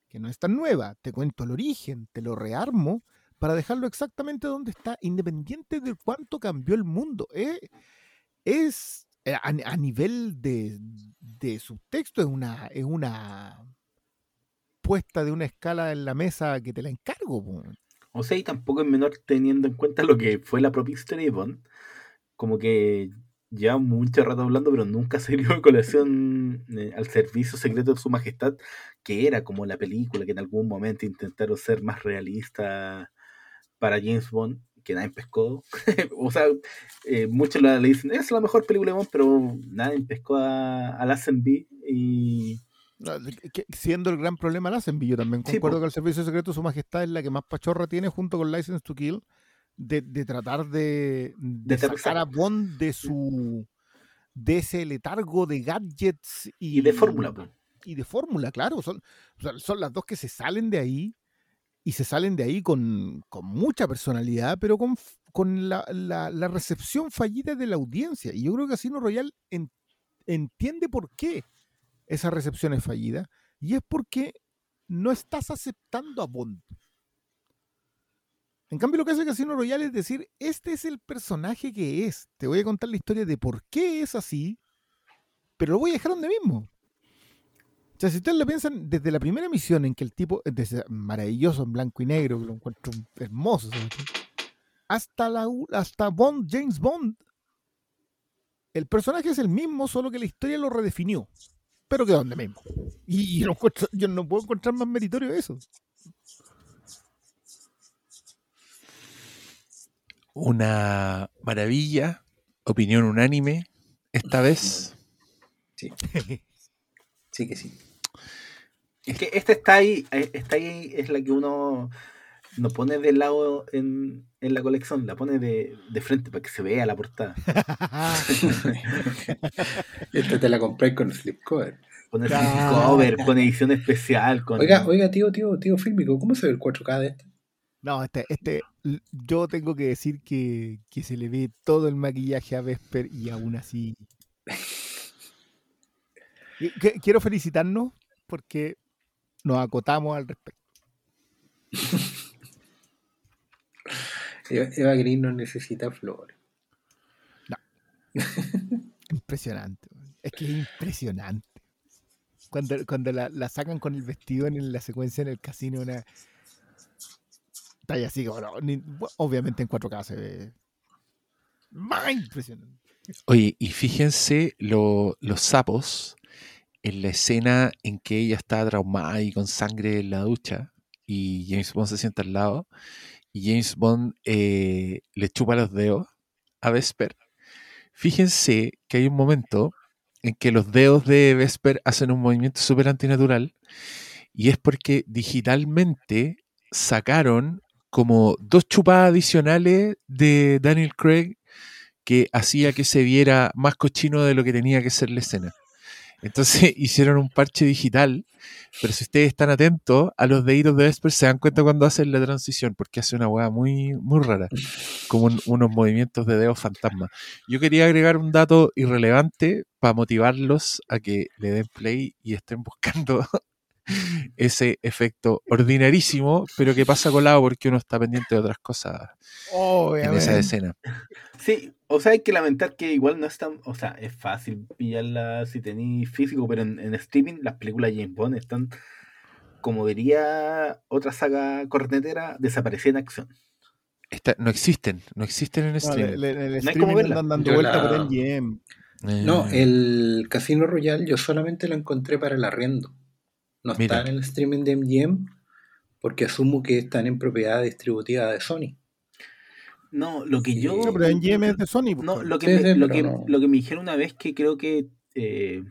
que 0.08 0.18
no 0.18 0.28
es 0.28 0.38
tan 0.38 0.54
nueva. 0.56 0.96
Te 1.00 1.12
cuento 1.12 1.44
el 1.44 1.52
origen, 1.52 2.08
te 2.12 2.22
lo 2.22 2.34
rearmo 2.34 3.04
para 3.38 3.54
dejarlo 3.54 3.86
exactamente 3.86 4.48
donde 4.48 4.72
está, 4.72 4.98
independiente 5.00 5.80
de 5.80 5.94
cuánto 5.94 6.40
cambió 6.40 6.74
el 6.74 6.84
mundo. 6.84 7.26
Eh, 7.32 7.58
es 8.44 9.06
eh, 9.24 9.34
a, 9.34 9.48
a 9.48 9.76
nivel 9.76 10.40
de, 10.40 10.78
de 11.20 11.58
subtexto, 11.58 12.20
es 12.20 12.26
una, 12.26 12.66
es 12.68 12.84
una 12.84 13.64
puesta 14.80 15.24
de 15.24 15.32
una 15.32 15.44
escala 15.44 15.92
en 15.92 16.04
la 16.04 16.14
mesa 16.14 16.60
que 16.60 16.72
te 16.72 16.82
la 16.82 16.90
encargo. 16.90 17.62
O 18.12 18.22
sea, 18.24 18.36
y 18.36 18.42
tampoco 18.42 18.82
es 18.82 18.88
menor 18.88 19.12
teniendo 19.24 19.68
en 19.68 19.74
cuenta 19.74 20.02
lo 20.02 20.18
que 20.18 20.38
fue 20.38 20.60
la 20.60 20.72
propia 20.72 20.94
historia 20.94 21.26
de 21.26 21.30
Bond. 21.30 21.68
Como 22.36 22.58
que 22.58 23.10
lleva 23.50 23.78
mucho 23.78 24.24
rato 24.24 24.42
hablando, 24.42 24.70
pero 24.70 24.84
nunca 24.84 25.20
se 25.20 25.36
dio 25.36 25.62
colación 25.62 26.64
eh, 26.76 26.92
al 26.96 27.06
servicio 27.08 27.58
secreto 27.58 27.94
de 27.94 28.00
su 28.00 28.10
majestad, 28.10 28.56
que 29.02 29.26
era 29.26 29.44
como 29.44 29.66
la 29.66 29.76
película 29.78 30.24
que 30.24 30.32
en 30.32 30.38
algún 30.40 30.68
momento 30.68 31.06
intentaron 31.06 31.56
ser 31.56 31.82
más 31.82 32.02
realista 32.02 33.12
para 33.78 33.98
James 33.98 34.30
Bond, 34.30 34.60
que 34.82 34.94
nadie 34.94 35.10
pescó. 35.10 35.64
o 36.16 36.30
sea, 36.30 36.44
eh, 37.04 37.26
muchos 37.26 37.62
le 37.62 37.78
dicen, 37.80 38.12
es 38.12 38.30
la 38.30 38.40
mejor 38.40 38.66
película 38.66 38.90
de 38.90 38.96
Bond, 38.96 39.08
pero 39.10 39.56
nadie 39.68 40.00
pescó 40.02 40.36
a, 40.36 40.96
a 40.96 41.06
Lazenby 41.06 41.68
y... 41.88 42.60
Siendo 43.74 44.10
el 44.10 44.18
gran 44.18 44.36
problema 44.36 44.70
la 44.70 44.76
hacen, 44.76 45.00
yo 45.00 45.16
también 45.16 45.42
Sí, 45.46 45.52
concuerdo 45.52 45.78
po. 45.78 45.80
que 45.80 45.86
el 45.86 45.92
servicio 45.92 46.22
secreto 46.22 46.50
de 46.50 46.54
su 46.54 46.62
majestad 46.62 47.02
es 47.02 47.08
la 47.08 47.22
que 47.22 47.30
más 47.30 47.44
pachorra 47.48 47.86
tiene 47.86 48.08
junto 48.08 48.36
con 48.36 48.52
License 48.52 48.82
to 48.82 48.94
Kill 48.94 49.22
de, 49.76 50.02
de 50.02 50.24
tratar 50.26 50.68
de, 50.68 51.34
sacar 51.78 52.18
a 52.18 52.24
Bond 52.24 52.76
de 52.76 52.92
su 52.92 53.66
de 54.34 54.58
ese 54.58 54.84
letargo 54.84 55.46
de 55.46 55.62
gadgets 55.62 56.50
y, 56.58 56.78
Y 56.78 56.80
de 56.82 56.92
fórmula, 56.92 57.32
y 57.84 57.94
de 57.94 58.04
fórmula, 58.04 58.52
claro. 58.52 58.82
Son, 58.82 59.02
son 59.56 59.80
las 59.80 59.92
dos 59.92 60.04
que 60.04 60.16
se 60.16 60.28
salen 60.28 60.68
de 60.68 60.78
ahí 60.78 61.14
y 61.90 61.92
se 61.92 62.04
salen 62.04 62.36
de 62.36 62.44
ahí 62.44 62.62
con, 62.62 63.20
con 63.28 63.44
mucha 63.44 63.88
personalidad, 63.88 64.58
pero 64.60 64.78
con, 64.78 64.94
con 65.32 65.68
la, 65.68 65.84
la- 65.90 66.46
recepción 66.46 67.10
fallida 67.10 67.56
de 67.56 67.66
la 67.66 67.74
audiencia. 67.74 68.32
Y 68.32 68.44
yo 68.44 68.54
creo 68.54 68.66
que 68.68 68.74
Casino 68.74 69.00
Royal 69.00 69.34
en- 69.50 69.72
entiende 70.24 70.88
por 70.88 71.10
qué 71.16 71.42
esa 72.06 72.30
recepción 72.30 72.74
es 72.74 72.84
fallida, 72.84 73.28
y 73.58 73.74
es 73.74 73.80
porque 73.88 74.34
no 74.86 75.10
estás 75.10 75.50
aceptando 75.50 76.22
a 76.22 76.28
Bond. 76.28 76.62
En 78.68 78.78
cambio, 78.78 78.98
lo 78.98 79.04
que 79.04 79.10
hace 79.10 79.26
Casino 79.26 79.56
Royale 79.56 79.86
es 79.86 79.92
decir, 79.92 80.28
este 80.38 80.74
es 80.74 80.84
el 80.84 81.00
personaje 81.00 81.72
que 81.72 82.06
es. 82.06 82.28
Te 82.36 82.46
voy 82.46 82.60
a 82.60 82.64
contar 82.64 82.88
la 82.88 82.96
historia 82.98 83.24
de 83.26 83.36
por 83.36 83.64
qué 83.64 84.00
es 84.02 84.14
así, 84.14 84.60
pero 85.56 85.72
lo 85.72 85.80
voy 85.80 85.90
a 85.90 85.94
dejar 85.94 86.12
donde 86.12 86.28
mismo. 86.28 86.70
O 88.00 88.02
sea, 88.02 88.08
si 88.08 88.16
ustedes 88.16 88.38
lo 88.38 88.46
piensan, 88.46 88.88
desde 88.88 89.10
la 89.10 89.20
primera 89.20 89.46
misión 89.50 89.84
en 89.84 89.94
que 89.94 90.04
el 90.04 90.14
tipo, 90.14 90.40
desde 90.46 90.82
maravilloso 90.88 91.64
en 91.64 91.72
blanco 91.74 92.02
y 92.02 92.06
negro, 92.06 92.38
que 92.40 92.46
lo 92.46 92.54
encuentro 92.54 92.90
hermoso, 93.16 93.68
¿sabes? 93.68 93.88
hasta, 94.88 95.28
la, 95.28 95.46
hasta 95.72 96.08
Bond, 96.08 96.48
James 96.50 96.78
Bond, 96.78 97.14
el 98.72 98.86
personaje 98.86 99.28
es 99.28 99.38
el 99.38 99.50
mismo, 99.50 99.86
solo 99.86 100.10
que 100.10 100.18
la 100.18 100.24
historia 100.24 100.56
lo 100.56 100.70
redefinió. 100.70 101.28
Pero 101.88 102.06
quedó 102.06 102.16
donde 102.18 102.36
mismo. 102.36 102.62
Y 103.04 103.40
yo 103.40 103.46
no, 103.48 103.52
encuentro- 103.52 103.88
yo 103.92 104.08
no 104.08 104.26
puedo 104.26 104.44
encontrar 104.44 104.74
más 104.74 104.88
meritorio 104.88 105.30
de 105.30 105.38
eso. 105.38 105.58
Una 110.32 111.30
maravilla, 111.42 112.24
opinión 112.64 113.04
unánime, 113.04 113.66
esta 114.12 114.40
vez. 114.40 114.96
Sí. 115.74 115.90
Sí 117.32 117.46
que 117.46 117.56
sí. 117.56 117.78
Es 119.10 119.18
que 119.18 119.30
esta 119.32 119.52
está 119.52 119.74
ahí, 119.74 120.06
eh, 120.10 120.30
está 120.32 120.56
ahí, 120.56 120.92
es 120.96 121.08
la 121.10 121.20
que 121.22 121.30
uno 121.32 121.90
no 122.56 122.68
pone 122.70 122.98
de 122.98 123.12
lado 123.12 123.64
en, 123.72 124.24
en 124.40 124.54
la 124.54 124.62
colección, 124.62 125.06
la 125.06 125.16
pone 125.16 125.38
de, 125.38 125.76
de 125.90 126.00
frente 126.00 126.30
para 126.30 126.42
que 126.42 126.50
se 126.50 126.62
vea 126.62 126.86
la 126.86 126.96
portada. 126.96 127.34
Esta 130.12 130.40
te 130.40 130.48
la 130.48 130.58
compré 130.58 130.94
con 130.94 131.12
slipcover. 131.12 131.78
Pone 132.10 132.26
Claro. 132.26 132.88
cover, 132.88 133.16
con 133.24 133.38
edición 133.38 133.70
especial, 133.70 134.44
con 134.44 134.60
Oiga, 134.60 134.84
oiga, 134.86 135.10
tío, 135.12 135.30
tío, 135.30 135.58
tío 135.60 135.76
fílmico, 135.78 136.18
¿cómo 136.18 136.34
se 136.34 136.46
ve 136.46 136.52
el 136.52 136.58
4K 136.58 136.98
de 137.00 137.06
este? 137.08 137.24
No, 137.82 138.02
este, 138.02 138.24
este, 138.28 138.62
yo 139.12 139.46
tengo 139.48 139.76
que 139.76 139.86
decir 139.86 140.20
que, 140.22 140.80
que 140.90 141.02
se 141.04 141.16
le 141.16 141.28
ve 141.28 141.50
todo 141.64 141.86
el 141.88 141.94
maquillaje 141.94 142.56
a 142.56 142.62
Vesper 142.62 143.06
y 143.12 143.30
aún 143.30 143.54
así. 143.56 143.94
Quiero 147.02 147.20
felicitarnos 147.20 147.92
porque 148.26 148.76
nos 149.44 149.58
acotamos 149.58 150.16
al 150.16 150.26
respecto. 150.28 150.60
Eva, 154.50 154.94
Green 154.94 155.20
no 155.22 155.32
necesita 155.32 155.90
flores. 155.90 156.36
Impresionante. 159.10 159.88
Es 160.22 160.32
que 160.32 160.44
es 160.44 160.50
impresionante. 160.50 161.46
Cuando, 162.50 162.84
cuando 162.84 163.12
la, 163.12 163.28
la 163.28 163.48
sacan 163.48 163.78
con 163.78 163.94
el 163.94 164.02
vestido 164.02 164.48
en 164.48 164.72
la 164.72 164.80
secuencia 164.80 165.22
en 165.22 165.28
el 165.28 165.38
casino, 165.40 165.80
una. 165.80 166.04
Ahí 167.86 168.04
así 168.04 168.24
no, 168.24 168.60
ni- 168.60 168.82
obviamente 169.16 169.62
en 169.62 169.68
4K 169.68 170.02
se 170.04 170.16
ve. 170.16 170.52
Más 171.70 172.10
impresionante. 172.10 172.78
Oye, 173.26 173.56
y 173.58 173.68
fíjense 173.68 174.54
lo- 174.58 175.16
los 175.20 175.40
sapos 175.40 176.16
en 176.82 177.02
la 177.02 177.08
escena 177.08 177.72
en 177.82 177.98
que 177.98 178.18
ella 178.18 178.36
está 178.36 178.64
traumada 178.68 179.20
y 179.22 179.32
con 179.32 179.46
sangre 179.46 180.00
en 180.00 180.10
la 180.10 180.20
ducha 180.20 180.72
y 181.06 181.46
James 181.48 181.72
Bond 181.72 181.88
se 181.88 181.98
sienta 181.98 182.22
al 182.22 182.32
lado 182.32 182.68
y 183.32 183.48
James 183.48 183.76
Bond 183.76 184.14
eh, 184.24 185.00
le 185.14 185.28
chupa 185.28 185.56
los 185.56 185.72
dedos 185.72 186.06
a 186.60 186.70
Vesper. 186.70 187.16
Fíjense 187.92 188.72
que 188.88 188.98
hay 188.98 189.06
un 189.06 189.16
momento 189.16 189.72
en 190.22 190.34
que 190.34 190.52
los 190.52 190.72
dedos 190.72 191.04
de 191.04 191.34
Vesper 191.34 191.80
hacen 191.84 192.10
un 192.10 192.20
movimiento 192.20 192.60
súper 192.60 192.88
antinatural 192.88 193.54
y 194.32 194.50
es 194.50 194.58
porque 194.58 195.04
digitalmente 195.06 196.36
sacaron 196.70 197.60
como 197.90 198.36
dos 198.40 198.66
chupadas 198.68 199.10
adicionales 199.10 199.96
de 200.06 200.60
Daniel 200.60 200.94
Craig 200.94 201.36
que 202.04 202.28
hacía 202.32 202.72
que 202.72 202.84
se 202.84 203.02
viera 203.02 203.50
más 203.54 203.74
cochino 203.74 204.22
de 204.22 204.34
lo 204.34 204.44
que 204.44 204.52
tenía 204.52 204.82
que 204.82 204.90
ser 204.90 205.10
la 205.10 205.20
escena. 205.20 205.52
Entonces 206.22 206.72
hicieron 206.76 207.16
un 207.18 207.28
parche 207.30 207.64
digital, 207.64 208.24
pero 208.80 208.92
si 208.92 209.04
ustedes 209.04 209.28
están 209.28 209.50
atentos 209.50 210.10
a 210.16 210.26
los 210.26 210.44
deditos 210.44 210.76
de 210.76 210.84
Vesper, 210.84 211.12
se 211.12 211.26
dan 211.26 211.38
cuenta 211.38 211.62
cuando 211.62 211.86
hacen 211.86 212.12
la 212.12 212.22
transición, 212.22 212.74
porque 212.74 213.00
hace 213.00 213.16
una 213.16 213.28
hueá 213.28 213.50
muy, 213.50 213.94
muy 213.94 214.22
rara, 214.22 214.48
como 215.08 215.24
un- 215.26 215.40
unos 215.46 215.70
movimientos 215.70 216.26
de 216.26 216.38
dedos 216.38 216.58
fantasma. 216.58 217.08
Yo 217.48 217.60
quería 217.60 217.84
agregar 217.86 218.16
un 218.16 218.32
dato 218.32 218.70
irrelevante 218.76 219.64
para 219.78 219.94
motivarlos 219.94 220.80
a 220.88 220.98
que 221.00 221.26
le 221.38 221.50
den 221.50 221.66
play 221.72 222.14
y 222.22 222.34
estén 222.34 222.62
buscando 222.62 223.26
ese 224.36 224.78
efecto 224.82 225.42
ordinarísimo, 225.50 226.46
pero 226.56 226.74
que 226.74 226.86
pasa 226.86 227.10
colado 227.10 227.40
porque 227.40 227.68
uno 227.68 227.78
está 227.78 227.98
pendiente 227.98 228.34
de 228.34 228.40
otras 228.40 228.58
cosas 228.58 229.10
en 230.04 230.14
esa 230.18 230.32
escena. 230.38 230.74
Sí, 231.38 231.72
o 231.92 232.00
sea, 232.00 232.12
hay 232.12 232.20
que 232.20 232.32
lamentar 232.32 232.76
que 232.76 232.92
igual 232.92 233.18
no 233.20 233.26
es 233.26 233.36
tan. 233.36 233.60
O 233.64 233.74
sea, 233.74 233.90
es 234.00 234.14
fácil 234.14 234.66
pillarla 234.78 235.44
si 235.46 235.60
tenéis 235.60 236.10
físico, 236.10 236.46
pero 236.48 236.62
en, 236.62 236.78
en 236.78 236.94
streaming 236.94 237.38
las 237.42 237.54
películas 237.56 237.90
de 237.90 237.96
James 238.02 238.14
Bond 238.14 238.36
están, 238.36 238.68
como 239.60 239.86
diría 239.86 240.80
otra 240.88 241.12
saga 241.12 241.68
cornetera, 241.68 242.36
desaparecida 242.38 242.90
en 242.90 242.96
acción. 242.98 243.28
Esta- 244.08 244.34
no 244.38 244.50
existen, 244.50 245.02
no 245.14 245.24
existen 245.24 245.64
en 245.66 245.72
No, 245.72 245.78
streaming. 245.78 246.12
le- 246.12 246.18
le- 246.18 246.30
en 246.30 246.38
el 246.54 246.64
No 246.64 246.70
streaming 246.70 246.94
verla. 246.96 247.14
andan 247.20 247.28
dando 247.28 247.50
Yo 247.50 247.54
vuelta 247.54 247.82
la- 247.82 247.88
por 247.88 248.00
MGM. 248.06 248.60
No, 249.24 249.48
Eh, 249.48 249.62
el 249.62 250.26
Casino 250.28 250.66
Royale 250.66 251.06
yo 251.06 251.16
solamente 251.16 251.68
lo 251.68 251.74
encontré 251.74 252.18
para 252.18 252.34
el 252.34 252.44
arriendo. 252.44 252.92
No 253.64 253.74
Mira. 253.78 253.96
está 253.98 254.08
en 254.10 254.16
el 254.16 254.20
streaming 254.22 254.64
de 254.64 254.72
MGM 254.76 255.26
porque 256.00 256.24
asumo 256.24 256.62
que 256.62 256.78
están 256.78 257.06
en 257.06 257.18
propiedad 257.18 257.62
distributiva 257.62 258.26
de 258.32 258.40
Sony. 258.40 258.76
No, 259.92 260.24
lo 260.24 260.42
que 260.42 260.52
Sí. 260.52 260.62
yo. 260.62 260.76
No, 260.84 260.92
pero 260.92 261.06
MGM 261.08 261.44
es 261.50 261.56
de 261.56 261.66
Sony. 261.66 261.94
pues, 261.94 262.04
No, 262.04 262.22
lo 262.22 262.38
que, 262.38 262.46
Sí, 262.46 262.62
me, 262.62 262.72
sí, 262.74 262.78
lo, 262.78 262.88
que, 262.88 263.02
no. 263.02 263.24
lo 263.26 263.40
que 263.40 263.48
me 263.48 263.56
dijeron 263.56 263.82
una 263.82 263.96
vez 263.96 264.14
que 264.14 264.34
creo 264.34 264.56
que 264.56 264.86
eh, 265.14 265.62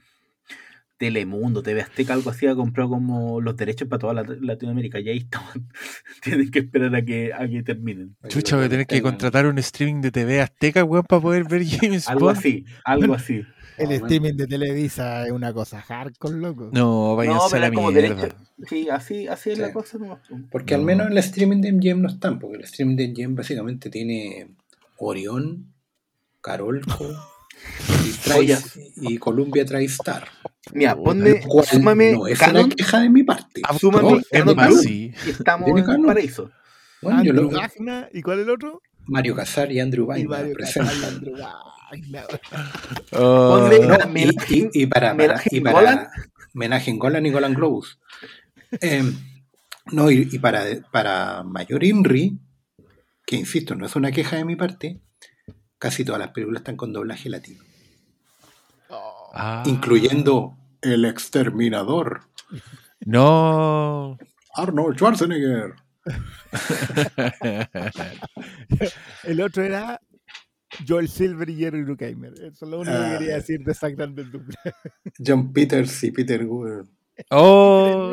Telemundo, 0.98 1.64
TV 1.64 1.80
Azteca, 1.82 2.14
algo 2.14 2.30
así, 2.30 2.46
ha 2.46 2.56
comprado 2.56 2.90
como 2.90 3.40
los 3.40 3.56
derechos 3.56 3.88
para 3.88 4.00
toda 4.00 4.14
la- 4.14 4.38
Latinoamérica. 4.41 5.00
Y 5.00 5.08
ahí 5.08 5.18
estaban. 5.20 5.70
Tienen 6.24 6.52
que 6.52 6.60
esperar 6.60 6.94
a 6.94 7.02
que, 7.06 7.32
a 7.34 7.48
que 7.48 7.64
terminen. 7.64 8.18
Chucha, 8.28 8.58
voy 8.58 8.66
a 8.66 8.70
tener 8.70 8.86
que 8.86 9.02
contratar 9.02 9.46
un 9.46 9.58
streaming 9.60 10.02
de 10.02 10.12
TV 10.12 10.41
Azteca, 10.41 10.84
weón, 10.84 11.06
para 11.08 11.22
poder 11.22 11.46
ver 11.48 11.64
James 11.66 12.10
Algo 12.10 12.26
Bond. 12.26 12.38
así, 12.38 12.66
algo 12.84 13.14
así. 13.14 13.44
El 13.80 13.91
streaming 13.93 14.34
de 14.34 14.47
Televisa 14.47 15.26
es 15.26 15.31
una 15.31 15.53
cosa 15.53 15.81
hardcore, 15.81 16.35
loco. 16.38 16.69
No, 16.73 17.15
váyanse 17.15 17.57
No, 17.60 17.64
a 17.64 17.68
es 17.68 17.73
como 17.73 17.91
mierda. 17.91 18.15
derecho. 18.15 18.35
Sí, 18.68 18.89
así, 18.89 19.27
así 19.27 19.51
es 19.51 19.60
la 19.60 19.72
cosa. 19.73 19.97
nomás. 19.97 20.19
Porque 20.51 20.73
al 20.76 20.81
No. 20.81 20.88
menos 20.88 21.06
en 21.07 21.11
el 21.14 21.18
streaming 21.19 21.61
de 21.61 21.72
MGM 21.73 22.01
no 22.01 22.10
están, 22.10 22.39
porque 22.39 22.57
el 22.57 22.64
streaming 22.64 22.95
de 22.97 23.07
MGM 23.10 23.35
básicamente 23.35 23.89
tiene 23.89 24.49
Orión, 24.97 25.73
Carolco 26.41 27.06
y, 28.06 28.30
Joyas. 28.30 28.77
y 28.97 29.18
Columbia 29.18 29.65
TriStar. 29.65 30.27
Mira, 30.73 30.95
ponme, 30.95 31.41
cual 31.41 31.65
súmame 31.65 32.14
no 32.14 32.27
es 32.27 32.38
Canon 32.39 32.65
una 32.65 32.76
queja 32.76 32.99
de 33.01 33.10
mi 33.10 33.23
parte. 33.23 33.61
Ah, 33.64 33.77
súmame 33.77 34.11
no, 34.11 34.19
Canon 34.31 34.56
Blue. 34.56 34.77
sí. 34.77 35.14
y 35.26 35.30
estamos 35.31 35.65
¿Tiene 35.65 35.80
en 35.81 35.85
Canon? 35.85 36.06
paraíso. 36.06 36.51
Bueno, 37.01 37.23
yo 37.23 37.31
Andrew 37.31 37.49
lo- 37.51 38.07
¿y 38.14 38.22
cuál 38.22 38.39
es 38.39 38.45
el 38.45 38.49
otro? 38.51 38.81
Mario 39.06 39.35
Casar 39.35 39.72
y 39.72 39.80
Andrew 39.80 40.06
Y 40.06 40.10
Weiner 40.10 40.30
Mario 40.30 40.56
Casal, 40.57 40.85
presentan. 40.85 41.15
Andrew 41.15 41.35
No, 43.11 44.07
Me- 44.07 44.24
y, 44.49 44.49
y- 44.49 44.70
y 44.74 44.86
para, 44.88 45.16
y 45.52 45.61
homenaje 46.53 46.91
en 46.91 46.99
Golan 46.99 47.26
y 47.26 47.32
Golan 47.32 47.53
Globus. 47.53 47.99
Em, 48.82 49.16
no, 49.91 50.11
y, 50.11 50.28
y 50.32 50.40
para, 50.40 50.64
para 50.91 51.44
Mayor 51.44 51.84
Inri, 51.84 52.38
que 53.26 53.36
insisto, 53.36 53.76
no 53.76 53.86
es 53.86 53.95
una 53.95 54.11
queja 54.11 54.38
de 54.38 54.45
mi 54.45 54.56
parte, 54.56 54.99
casi 55.78 56.03
todas 56.06 56.20
las 56.20 56.30
películas 56.32 56.61
están 56.61 56.78
con 56.78 56.94
doblaje 56.94 57.30
latino, 57.30 57.64
Ah. 59.34 59.64
incluyendo 59.66 60.57
El 60.82 61.06
Exterminador, 61.06 62.22
No. 63.02 64.18
Arnold 64.56 64.98
Schwarzenegger. 64.98 65.76
El 69.24 69.41
otro 69.41 69.64
era 69.64 70.02
Joel 70.88 71.08
Silver 71.10 71.50
y 71.50 71.56
Jerry 71.58 71.84
Bruckheimer. 71.84 72.34
Eso 72.34 72.66
es 72.66 72.72
lo 72.72 72.80
único 72.80 72.96
que 72.98 73.04
Ah. 73.04 73.18
quería 73.18 73.36
decir 73.36 73.64
de 73.64 73.74
Zack 73.74 73.96
del 73.96 74.32
Duple. 74.32 74.56
John 75.26 75.52
Peters 75.52 76.04
y 76.04 76.12
Peter 76.12 76.46
Weir. 76.46 76.84
Oh. 77.32 78.12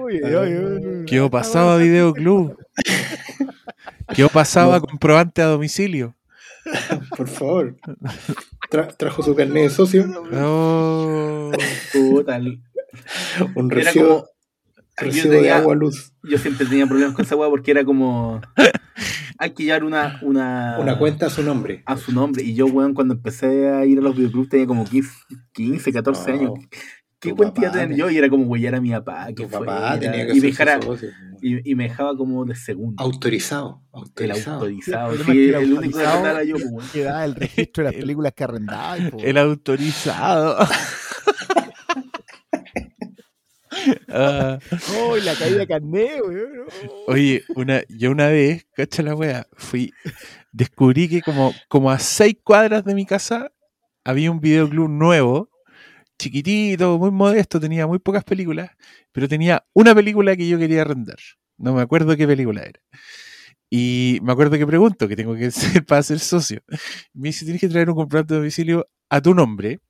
Uy, 0.00 0.20
uy, 0.22 0.56
uy. 0.58 1.04
¿Qué 1.06 1.28
pasaba 1.30 1.74
a 1.74 1.78
Videoclub? 1.78 2.56
¿Qué 4.14 4.26
pasaba 4.32 4.80
comprobante 4.80 5.42
a 5.42 5.46
domicilio? 5.46 6.14
Por 7.16 7.28
favor. 7.28 7.76
Tra- 8.70 8.94
trajo 8.96 9.22
su 9.22 9.34
carnet 9.34 9.64
de 9.64 9.70
socio, 9.70 10.04
Oh. 10.34 11.52
Puta, 11.92 12.36
el- 12.36 12.60
un 13.54 13.72
Era 13.72 13.84
recibo, 13.84 14.08
como- 14.08 14.26
recibo 14.96 15.24
yo 15.26 15.30
de 15.30 15.36
tenía- 15.38 15.56
agua 15.58 15.74
luz. 15.74 16.12
yo 16.22 16.38
siempre 16.38 16.66
tenía 16.66 16.86
problemas 16.86 17.14
con 17.14 17.24
esa 17.24 17.36
weá 17.36 17.48
porque 17.50 17.70
era 17.70 17.84
como. 17.84 18.40
Hay 19.38 19.50
que 19.50 19.64
llevar 19.64 19.84
una, 19.84 20.18
una, 20.22 20.78
Una 20.80 20.96
cuenta 20.98 21.26
a 21.26 21.30
su 21.30 21.42
nombre. 21.42 21.82
a 21.84 21.96
su 21.98 22.10
nombre. 22.12 22.42
Y 22.42 22.54
yo, 22.54 22.64
weón, 22.66 22.94
cuando 22.94 23.12
empecé 23.14 23.68
a 23.68 23.84
ir 23.84 23.98
a 23.98 24.00
los 24.00 24.16
videoclubs 24.16 24.48
tenía 24.48 24.66
como 24.66 24.84
15, 24.86 25.10
15 25.52 25.92
14 25.92 26.30
No, 26.32 26.38
años. 26.38 26.52
¿Qué 27.20 27.30
tu 27.30 27.36
cuenta 27.36 27.60
iba 27.60 27.68
a 27.68 27.72
papá 27.72 27.82
tener 27.82 27.96
te- 27.96 28.00
yo? 28.00 28.10
Y 28.10 28.16
era 28.16 28.30
como 28.30 28.44
huellar 28.44 28.74
a 28.76 28.80
mi 28.80 28.90
papá. 28.92 29.26
Que 29.28 29.34
Tu 29.44 29.48
papá 29.50 29.58
fuera, 29.64 29.98
tenía 30.00 30.26
que 30.26 30.32
y, 30.32 30.34
me 30.36 30.40
ser 30.40 30.50
dejara- 30.68 30.80
su 30.82 30.86
socio. 30.88 31.10
y, 31.42 31.70
y 31.70 31.74
me 31.74 31.84
dejaba 31.84 32.16
como 32.16 32.46
de 32.46 32.54
segundo. 32.54 33.02
Autorizado. 33.02 33.82
el 33.92 34.00
Autorizado. 34.00 34.56
autorizado. 34.56 35.12
Sí, 35.14 35.18
el 35.20 35.26
Sí, 35.26 35.30
el 35.48 35.54
el 35.54 35.72
único 35.74 35.98
que 35.98 36.04
autorizado- 36.04 36.26
era 36.30 36.44
yo, 36.44 36.54
pues, 36.54 36.66
weón. 36.70 36.88
Que 36.94 37.02
da 37.02 37.24
el 37.26 37.34
registro 37.34 37.84
de 37.84 37.90
las 37.92 38.00
películas 38.00 38.32
que 38.34 38.44
arrendaba. 38.44 38.96
po. 39.10 39.18
El 39.20 39.36
autorizado. 39.36 40.56
Ah, 44.18 44.58
la 45.22 45.34
caída 45.34 45.58
de 45.58 45.66
carnet, 45.66 46.20
weón. 46.26 46.66
oye, 47.06 47.44
una, 47.54 47.82
yo 47.88 48.10
una 48.10 48.28
vez, 48.28 48.66
cacha 48.74 49.02
la 49.02 49.14
wea, 49.14 49.46
fui, 49.56 49.92
descubrí 50.52 51.08
que 51.08 51.20
como, 51.22 51.52
como 51.68 51.90
a 51.90 51.98
seis 51.98 52.36
cuadras 52.42 52.84
de 52.84 52.94
mi 52.94 53.04
casa 53.04 53.52
había 54.04 54.30
un 54.30 54.40
videoclub 54.40 54.88
nuevo, 54.88 55.50
chiquitito, 56.18 56.98
muy 56.98 57.10
modesto, 57.10 57.60
tenía 57.60 57.86
muy 57.86 57.98
pocas 57.98 58.24
películas, 58.24 58.70
pero 59.12 59.28
tenía 59.28 59.66
una 59.74 59.94
película 59.94 60.36
que 60.36 60.48
yo 60.48 60.58
quería 60.58 60.82
arrendar. 60.82 61.18
No 61.58 61.74
me 61.74 61.82
acuerdo 61.82 62.16
qué 62.16 62.26
película 62.26 62.62
era. 62.62 62.80
Y 63.68 64.20
me 64.22 64.32
acuerdo 64.32 64.56
que 64.56 64.66
pregunto, 64.66 65.08
que 65.08 65.16
tengo 65.16 65.34
que 65.34 65.50
ser 65.50 65.84
para 65.84 66.02
ser 66.02 66.20
socio. 66.20 66.62
Me 67.12 67.28
dice, 67.28 67.44
tienes 67.44 67.60
que 67.60 67.68
traer 67.68 67.90
un 67.90 67.96
comprobante 67.96 68.34
de 68.34 68.40
domicilio 68.40 68.88
a 69.08 69.20
tu 69.20 69.34
nombre. 69.34 69.80